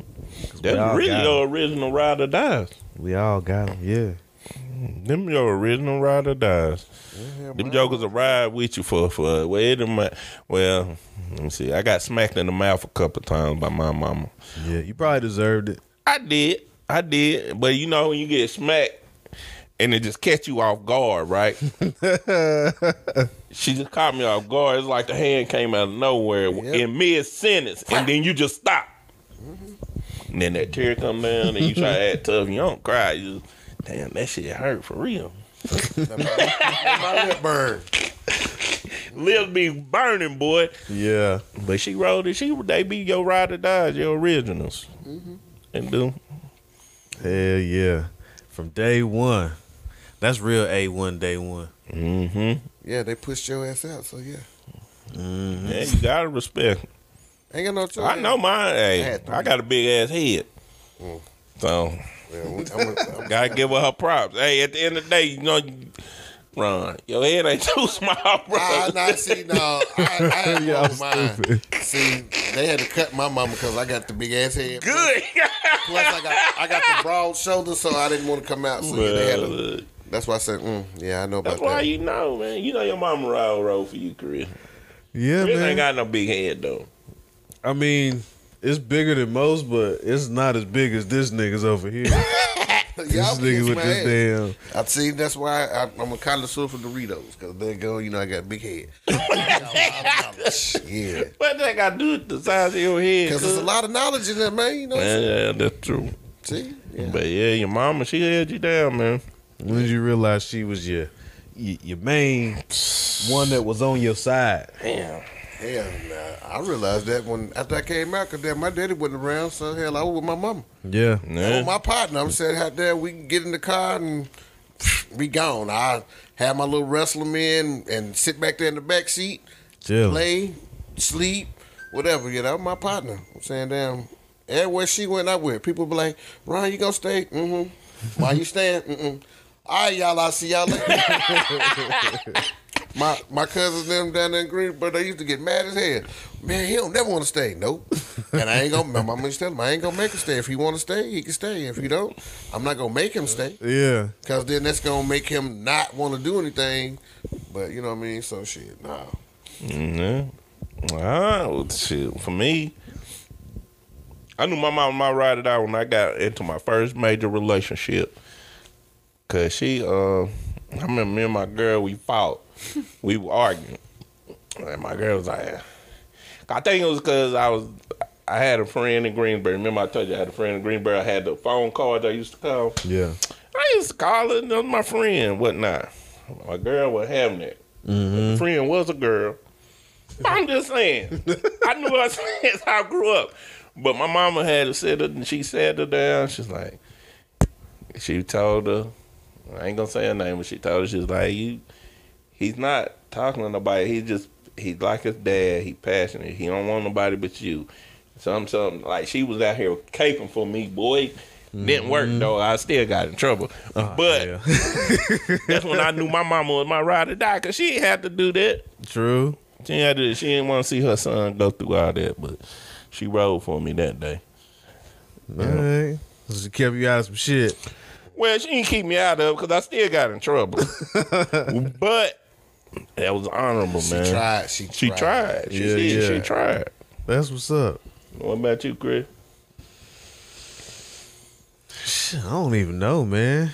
That's 0.61 0.97
really 0.97 1.23
your 1.23 1.47
original 1.47 1.91
ride 1.91 2.21
or 2.21 2.27
dies. 2.27 2.69
We 2.97 3.15
all 3.15 3.41
got 3.41 3.67
them, 3.67 3.79
yeah. 3.81 4.11
Mm, 4.83 5.07
them 5.07 5.29
your 5.29 5.55
original 5.57 6.01
ride 6.01 6.27
or 6.27 6.35
dies. 6.35 6.85
Them 7.55 7.71
jokers 7.71 8.01
will 8.01 8.09
ride 8.09 8.47
with 8.47 8.75
you 8.77 8.83
for 8.83 9.09
for 9.09 9.47
well, 9.47 9.75
them, 9.75 9.95
well, 10.47 10.97
let 11.31 11.41
me 11.41 11.49
see. 11.49 11.71
I 11.71 11.81
got 11.81 12.01
smacked 12.01 12.37
in 12.37 12.47
the 12.47 12.51
mouth 12.51 12.83
a 12.83 12.87
couple 12.87 13.21
times 13.21 13.59
by 13.59 13.69
my 13.69 13.91
mama. 13.91 14.29
Yeah, 14.65 14.79
you 14.79 14.93
probably 14.93 15.21
deserved 15.21 15.69
it. 15.69 15.79
I 16.05 16.17
did, 16.17 16.61
I 16.89 17.01
did, 17.01 17.59
but 17.59 17.75
you 17.75 17.87
know 17.87 18.09
when 18.09 18.19
you 18.19 18.27
get 18.27 18.49
smacked 18.49 18.99
and 19.79 19.93
it 19.93 20.01
just 20.01 20.21
catch 20.21 20.47
you 20.47 20.59
off 20.59 20.85
guard, 20.85 21.29
right? 21.29 21.55
she 23.51 23.73
just 23.73 23.91
caught 23.91 24.15
me 24.15 24.23
off 24.23 24.47
guard. 24.49 24.79
It's 24.79 24.87
like 24.87 25.07
the 25.07 25.15
hand 25.15 25.49
came 25.49 25.73
out 25.73 25.89
of 25.89 25.93
nowhere 25.93 26.49
Yep. 26.49 26.75
in 26.75 26.97
mid 26.97 27.25
sentence, 27.25 27.83
and 27.89 28.07
then 28.07 28.23
you 28.23 28.33
just 28.33 28.55
stop. 28.57 28.87
Mm-hmm. 29.41 30.33
And 30.33 30.41
then 30.41 30.53
that 30.53 30.73
tear 30.73 30.95
come 30.95 31.21
down, 31.21 31.55
and 31.55 31.59
you 31.65 31.73
try 31.75 31.93
to 31.93 32.13
act 32.13 32.23
tough. 32.25 32.49
You 32.49 32.55
don't 32.57 32.83
cry. 32.83 33.11
You 33.13 33.39
just, 33.39 33.53
damn, 33.85 34.09
that 34.11 34.27
shit 34.29 34.45
hurt 34.55 34.83
for 34.83 34.95
real. 34.95 35.31
My 35.97 37.25
lip 37.27 37.41
burn. 37.41 37.81
Lips 39.15 39.51
be 39.53 39.69
burning, 39.69 40.37
boy. 40.37 40.69
Yeah, 40.89 41.39
But 41.65 41.79
she 41.79 41.93
wrote 41.95 42.25
it. 42.27 42.33
She 42.33 42.53
they 42.63 42.83
be 42.83 42.97
your 42.97 43.23
ride 43.23 43.51
or 43.51 43.57
dies, 43.57 43.95
your 43.95 44.17
originals, 44.17 44.87
Mm-hmm. 45.07 45.35
and 45.73 45.91
do. 45.91 46.13
hell 47.21 47.59
yeah. 47.59 48.05
From 48.49 48.69
day 48.69 49.03
one, 49.03 49.51
that's 50.19 50.39
real 50.39 50.65
A 50.67 50.87
one 50.87 51.19
day 51.19 51.37
one. 51.37 51.69
Mm-hmm. 51.91 52.65
Yeah, 52.89 53.03
they 53.03 53.15
pushed 53.15 53.47
your 53.47 53.65
ass 53.65 53.85
out. 53.85 54.05
So 54.05 54.17
yeah, 54.17 54.37
Mm. 55.13 55.69
Yeah, 55.69 55.83
you 55.83 56.01
gotta 56.01 56.27
respect. 56.27 56.85
ain't 57.53 57.65
got 57.67 57.75
no 57.75 57.85
choice. 57.87 58.03
I 58.05 58.19
know 58.19 58.35
mine. 58.37 58.73
Hey, 58.75 58.99
had 59.01 59.25
three. 59.25 59.35
I 59.35 59.43
got 59.43 59.59
a 59.59 59.63
big 59.63 59.87
ass 59.87 60.09
head, 60.09 60.45
so 61.59 61.93
Yeah, 61.93 61.93
I'm, 61.93 61.99
I'm, 61.99 61.99
gotta 63.29 63.49
give 63.49 63.69
her 63.69 63.79
her 63.81 63.91
props. 63.91 64.35
Hey, 64.37 64.61
at 64.63 64.73
the 64.73 64.81
end 64.81 64.97
of 64.97 65.03
the 65.05 65.09
day, 65.09 65.23
you 65.25 65.41
know, 65.41 65.59
Ron, 66.55 66.97
your 67.07 67.23
head 67.23 67.45
ain't 67.45 67.61
too 67.75 67.87
small, 67.87 68.15
bro. 68.47 68.57
I, 68.59 68.91
I 68.95 69.11
see. 69.13 69.43
No, 69.43 69.55
I, 69.55 69.81
I 69.97 70.03
had 70.35 70.63
Y'all 70.63 70.87
one 70.87 70.99
mine. 70.99 71.61
See, 71.81 72.21
they 72.53 72.67
had 72.67 72.79
to 72.79 72.85
cut 72.87 73.13
my 73.13 73.27
mama 73.27 73.53
because 73.53 73.75
I 73.77 73.85
got 73.85 74.07
the 74.07 74.13
big 74.13 74.31
ass 74.33 74.53
head. 74.55 74.81
Good. 74.81 75.23
Plus, 75.85 76.05
I 76.05 76.21
got 76.21 76.35
I 76.59 76.67
got 76.67 76.83
the 76.97 77.03
broad 77.03 77.35
shoulders, 77.35 77.79
so 77.79 77.95
I 77.95 78.07
didn't 78.09 78.27
want 78.27 78.41
to 78.43 78.47
come 78.47 78.65
out. 78.65 78.83
So 78.83 78.95
yeah, 78.95 79.11
they 79.11 79.31
had 79.31 79.39
to, 79.39 79.47
Well, 79.47 79.79
that's 80.11 80.27
why 80.27 80.35
I 80.35 80.37
said, 80.37 80.59
mm, 80.59 80.85
yeah, 80.97 81.23
I 81.23 81.25
know 81.25 81.39
about 81.39 81.51
that's 81.51 81.61
why 81.61 81.77
that. 81.77 81.87
you 81.87 81.97
know, 81.97 82.37
man. 82.37 82.63
You 82.63 82.73
know 82.73 82.81
your 82.83 82.97
mama 82.97 83.27
ride 83.29 83.59
roll 83.61 83.85
for 83.85 83.95
you, 83.97 84.13
Chris. 84.13 84.47
Yeah, 85.11 85.43
Chris 85.43 85.57
man. 85.59 85.69
ain't 85.69 85.77
got 85.77 85.95
no 85.95 86.05
big 86.05 86.27
head 86.29 86.61
though. 86.61 86.85
I 87.63 87.73
mean, 87.73 88.21
it's 88.63 88.79
bigger 88.79 89.13
than 89.13 89.33
most, 89.33 89.69
but 89.69 89.99
it's 90.03 90.29
not 90.29 90.55
as 90.55 90.65
big 90.65 90.93
as 90.93 91.07
this 91.07 91.31
nigga's 91.31 91.65
over 91.65 91.91
here. 91.91 92.05
Y'all 92.95 93.35
this 93.35 93.39
nigga 93.39 93.59
kiss 93.59 93.69
with 93.69 93.83
this 93.83 94.55
damn. 94.73 94.81
I 94.81 94.85
see. 94.85 95.11
That's 95.11 95.35
why 95.35 95.65
I, 95.65 95.89
I'm 95.99 96.11
a 96.11 96.17
connoisseur 96.17 96.67
for 96.67 96.77
Doritos 96.77 97.37
because 97.37 97.55
they 97.57 97.75
go. 97.75 97.97
You 97.97 98.11
know, 98.11 98.19
I 98.19 98.25
got 98.25 98.47
big 98.47 98.61
head. 98.61 98.89
yeah, 100.85 101.23
What 101.37 101.57
that 101.57 101.73
got 101.75 101.89
to 101.91 101.97
do 101.97 102.11
with 102.11 102.29
the 102.29 102.39
size 102.39 102.73
of 102.73 102.79
your 102.79 103.01
head? 103.01 103.29
because 103.29 103.41
there's 103.41 103.57
a 103.57 103.63
lot 103.63 103.83
of 103.83 103.91
knowledge 103.91 104.29
in 104.29 104.37
there, 104.37 104.51
man. 104.51 104.79
You 104.79 104.87
know. 104.87 104.95
Yeah, 104.95 105.19
yeah, 105.19 105.51
that's 105.53 105.79
true. 105.81 106.09
See, 106.43 106.75
yeah. 106.93 107.09
But 107.11 107.25
yeah, 107.25 107.53
your 107.53 107.67
mama, 107.67 108.05
she 108.05 108.21
held 108.21 108.51
you 108.51 108.59
down, 108.59 108.97
man. 108.97 109.21
When 109.59 109.79
did 109.79 109.89
you 109.89 110.03
realize 110.03 110.43
she 110.43 110.63
was 110.63 110.87
your 110.87 111.09
your, 111.55 111.77
your 111.83 111.97
main 111.97 112.63
one 113.27 113.49
that 113.49 113.63
was 113.65 113.81
on 113.81 114.01
your 114.01 114.15
side? 114.15 114.69
Damn. 114.81 115.23
Hell, 115.63 115.85
nah. 116.09 116.47
I 116.55 116.59
realized 116.59 117.05
that 117.05 117.23
when 117.25 117.51
after 117.55 117.75
I 117.75 117.81
came 117.81 118.13
out, 118.13 118.29
cause 118.29 118.41
damn, 118.41 118.59
my 118.59 118.69
daddy 118.69 118.93
wasn't 118.93 119.23
around, 119.23 119.51
so 119.51 119.73
hell, 119.73 119.95
I 119.97 120.03
was 120.03 120.15
with 120.15 120.23
my 120.25 120.35
mama. 120.35 120.63
Yeah, 120.83 121.19
I 121.27 121.33
Yeah. 121.33 121.57
was 121.57 121.65
my 121.65 121.77
partner. 121.77 122.19
I'm 122.19 122.31
saying 122.31 122.57
out 122.57 122.75
there, 122.75 122.95
we 122.95 123.11
can 123.11 123.27
get 123.27 123.43
in 123.43 123.51
the 123.51 123.59
car 123.59 123.95
and 123.95 124.27
be 125.17 125.27
gone. 125.27 125.69
I 125.69 126.03
have 126.35 126.57
my 126.57 126.65
little 126.65 126.85
wrestling 126.87 127.31
man 127.31 127.85
and 127.89 128.15
sit 128.15 128.39
back 128.39 128.57
there 128.57 128.67
in 128.67 128.75
the 128.75 128.81
back 128.81 129.07
seat, 129.07 129.41
chill. 129.79 130.11
play, 130.11 130.53
sleep, 130.97 131.47
whatever. 131.91 132.29
Yeah, 132.29 132.41
that 132.43 132.51
was 132.53 132.61
my 132.61 132.75
partner. 132.75 133.19
I'm 133.33 133.41
saying, 133.41 133.69
damn, 133.69 134.07
everywhere 134.49 134.85
she 134.87 135.07
went, 135.07 135.29
I 135.29 135.37
went. 135.37 135.63
People 135.63 135.85
be 135.85 135.95
like, 135.95 136.17
Ron, 136.45 136.71
you 136.71 136.77
gonna 136.77 136.91
stay? 136.93 137.25
Mm-hmm. 137.25 138.21
Why 138.21 138.33
you 138.33 138.43
staying? 138.43 138.81
Mm-mm. 138.81 139.21
All 139.65 139.85
right, 139.85 139.95
y'all, 139.97 140.19
I'll 140.19 140.31
see 140.33 140.49
y'all 140.49 140.67
later. 140.67 140.83
my 142.95 143.19
my 143.29 143.45
cousins 143.45 143.87
them 143.87 144.11
down 144.11 144.31
there 144.31 144.41
in 144.41 144.47
Greensboro, 144.47 144.91
they 144.91 145.05
used 145.07 145.19
to 145.19 145.23
get 145.23 145.41
mad 145.41 145.65
as 145.65 145.73
hell. 145.73 146.03
Man, 146.43 146.67
he 146.67 146.75
don't 146.75 146.93
never 146.93 147.09
want 147.09 147.23
to 147.23 147.27
stay. 147.27 147.55
Nope. 147.57 147.93
And 148.33 148.49
I 148.49 148.61
ain't 148.61 148.71
gonna. 148.71 148.87
My 148.91 149.01
mama 149.01 149.23
used 149.23 149.39
to 149.39 149.45
tell 149.45 149.51
him, 149.51 149.61
I 149.61 149.71
ain't 149.71 149.81
gonna 149.81 149.97
make 149.97 150.11
him 150.11 150.17
stay. 150.17 150.37
If 150.37 150.47
he 150.47 150.55
want 150.55 150.75
to 150.75 150.79
stay, 150.79 151.09
he 151.09 151.21
can 151.21 151.33
stay. 151.33 151.65
If 151.65 151.77
he 151.77 151.87
don't, 151.87 152.17
I'm 152.53 152.63
not 152.63 152.77
gonna 152.77 152.93
make 152.93 153.13
him 153.13 153.27
stay. 153.27 153.57
Yeah, 153.61 154.09
Cause 154.25 154.45
then 154.45 154.63
that's 154.63 154.79
gonna 154.79 155.07
make 155.07 155.27
him 155.27 155.63
not 155.63 155.93
want 155.93 156.15
to 156.15 156.21
do 156.21 156.39
anything. 156.39 156.99
But 157.53 157.71
you 157.71 157.81
know 157.81 157.89
what 157.89 157.99
I 157.99 158.01
mean. 158.01 158.21
So 158.21 158.43
shit, 158.43 158.83
nah. 158.83 159.05
Yeah. 159.59 160.25
Ah, 160.93 161.47
well, 161.47 161.69
shit. 161.69 162.19
For 162.19 162.31
me, 162.31 162.73
I 164.37 164.45
knew 164.45 164.55
my 164.55 164.69
mom 164.69 164.95
my 164.95 165.11
ride 165.11 165.37
it 165.37 165.47
out 165.47 165.63
when 165.63 165.75
I 165.75 165.85
got 165.85 166.17
into 166.17 166.43
my 166.43 166.57
first 166.57 166.95
major 166.95 167.29
relationship. 167.29 168.19
Cause 169.27 169.53
she, 169.53 169.83
uh, 169.83 170.27
I 170.79 170.81
remember 170.83 171.05
me 171.05 171.23
and 171.23 171.33
my 171.33 171.45
girl, 171.45 171.81
we 171.81 171.95
fought. 171.95 172.41
we 173.01 173.17
were 173.17 173.31
arguing. 173.31 173.77
And 174.59 174.81
my 174.81 174.95
girl 174.95 175.17
was 175.17 175.27
like, 175.27 175.59
I 176.49 176.59
think 176.59 176.83
it 176.83 176.87
was 176.87 176.99
because 176.99 177.33
I 177.33 177.49
was, 177.49 177.67
I 178.27 178.37
had 178.37 178.59
a 178.59 178.65
friend 178.65 179.05
in 179.05 179.15
Greensboro. 179.15 179.53
Remember 179.53 179.81
I 179.81 179.87
told 179.87 180.07
you 180.07 180.15
I 180.15 180.19
had 180.19 180.27
a 180.27 180.31
friend 180.31 180.57
in 180.57 180.61
Greensboro. 180.61 180.99
I 180.99 181.03
had 181.03 181.25
the 181.25 181.35
phone 181.35 181.71
card 181.71 182.05
I 182.05 182.09
used 182.11 182.33
to 182.33 182.37
call. 182.37 182.73
yeah. 182.83 183.11
I 183.55 183.73
used 183.75 183.91
to 183.91 183.95
call 183.95 184.29
her, 184.29 184.41
that 184.41 184.49
was 184.49 184.65
my 184.65 184.81
friend, 184.81 185.39
whatnot. 185.39 185.89
My 186.47 186.57
girl 186.57 186.91
was 186.91 187.07
having 187.07 187.41
it. 187.41 187.63
Mm-hmm. 187.87 188.31
The 188.31 188.37
friend 188.37 188.69
was 188.69 188.89
a 188.89 188.93
girl. 188.93 189.35
I'm 190.25 190.47
just 190.47 190.69
saying. 190.69 191.23
I 191.65 191.73
knew 191.75 191.89
her 191.89 192.09
since 192.09 192.61
I 192.65 192.83
grew 192.83 193.15
up. 193.15 193.33
But 193.75 193.95
my 193.95 194.11
mama 194.11 194.43
had 194.43 194.67
to 194.67 194.73
sit 194.73 194.99
her 194.99 195.07
and 195.07 195.25
she 195.27 195.43
sat 195.43 195.77
her 195.79 195.85
down. 195.85 196.27
She's 196.27 196.49
like, 196.49 196.79
she 197.97 198.21
told 198.23 198.67
her, 198.67 198.87
I 199.59 199.67
ain't 199.67 199.77
gonna 199.77 199.89
say 199.89 200.07
her 200.07 200.13
name, 200.13 200.37
but 200.37 200.45
she 200.45 200.57
told 200.57 200.81
her 200.81 200.87
she's 200.87 201.09
like, 201.09 201.33
you, 201.33 201.61
he's 202.31 202.57
not 202.57 202.93
talking 203.11 203.43
to 203.43 203.49
nobody. 203.49 203.87
He 203.87 204.01
just 204.01 204.29
he's 204.57 204.79
like 204.81 205.01
his 205.01 205.15
dad. 205.15 205.63
He 205.63 205.73
passionate. 205.73 206.33
He 206.33 206.47
don't 206.47 206.67
want 206.67 206.85
nobody 206.85 207.15
but 207.15 207.39
you. 207.41 207.67
Something, 208.17 208.47
something 208.47 208.81
like 208.83 209.07
she 209.07 209.23
was 209.23 209.41
out 209.41 209.55
here 209.55 209.75
caping 209.91 210.29
for 210.29 210.45
me, 210.45 210.67
boy. 210.67 211.11
Didn't 211.53 211.89
work 211.89 212.09
mm-hmm. 212.09 212.19
though. 212.19 212.39
I 212.39 212.55
still 212.55 212.85
got 212.87 213.07
in 213.07 213.15
trouble. 213.15 213.51
Oh, 213.75 213.93
but 213.95 214.27
Yeah. 214.27 214.37
that's 215.47 215.63
when 215.63 215.79
I 215.79 215.91
knew 215.91 216.07
my 216.07 216.23
mama 216.23 216.51
was 216.51 216.67
my 216.67 216.81
ride 216.81 217.09
or 217.09 217.15
die 217.15 217.39
because 217.39 217.55
she 217.55 217.75
ain't 217.75 217.83
had 217.83 218.03
to 218.03 218.09
do 218.09 218.31
that. 218.33 218.63
True. 218.87 219.37
She 219.63 219.79
had 219.79 219.97
to. 219.97 220.15
She 220.15 220.27
didn't 220.27 220.47
want 220.47 220.63
to 220.63 220.67
see 220.67 220.81
her 220.81 220.95
son 220.95 221.37
go 221.37 221.51
through 221.51 221.75
all 221.75 221.93
that, 221.93 222.19
but 222.19 222.39
she 222.89 223.05
rode 223.05 223.43
for 223.43 223.61
me 223.61 223.73
that 223.73 223.99
day. 223.99 224.21
All 225.37 225.45
right. 225.45 225.99
She 226.31 226.49
kept 226.49 226.75
you 226.75 226.89
out 226.89 227.01
of 227.01 227.05
some 227.05 227.15
shit. 227.15 227.55
Well, 228.15 228.37
she 228.39 228.47
didn't 228.47 228.67
keep 228.67 228.85
me 228.85 228.97
out 228.97 229.19
of 229.19 229.27
it 229.33 229.39
because 229.39 229.51
I 229.55 229.59
still 229.61 229.89
got 229.89 230.11
in 230.11 230.19
trouble. 230.19 230.59
but 231.79 232.19
that 232.95 233.13
was 233.13 233.27
honorable, 233.27 233.81
She 233.81 233.93
man. 233.93 234.05
tried. 234.11 234.49
She 234.49 234.65
tried. 234.67 234.73
She 234.75 234.89
tried. 234.89 235.47
She 235.51 235.57
Yeah, 235.69 235.75
did. 235.75 236.01
yeah. 236.03 236.07
She 236.17 236.21
tried. 236.21 236.69
That's 237.07 237.31
what's 237.31 237.49
up. 237.51 237.81
What 238.19 238.33
about 238.33 238.63
you, 238.63 238.75
Chris? 238.75 239.05
Shit, 241.85 242.23
I 242.23 242.29
don't 242.29 242.55
even 242.55 242.79
know, 242.79 243.03
man. 243.05 243.51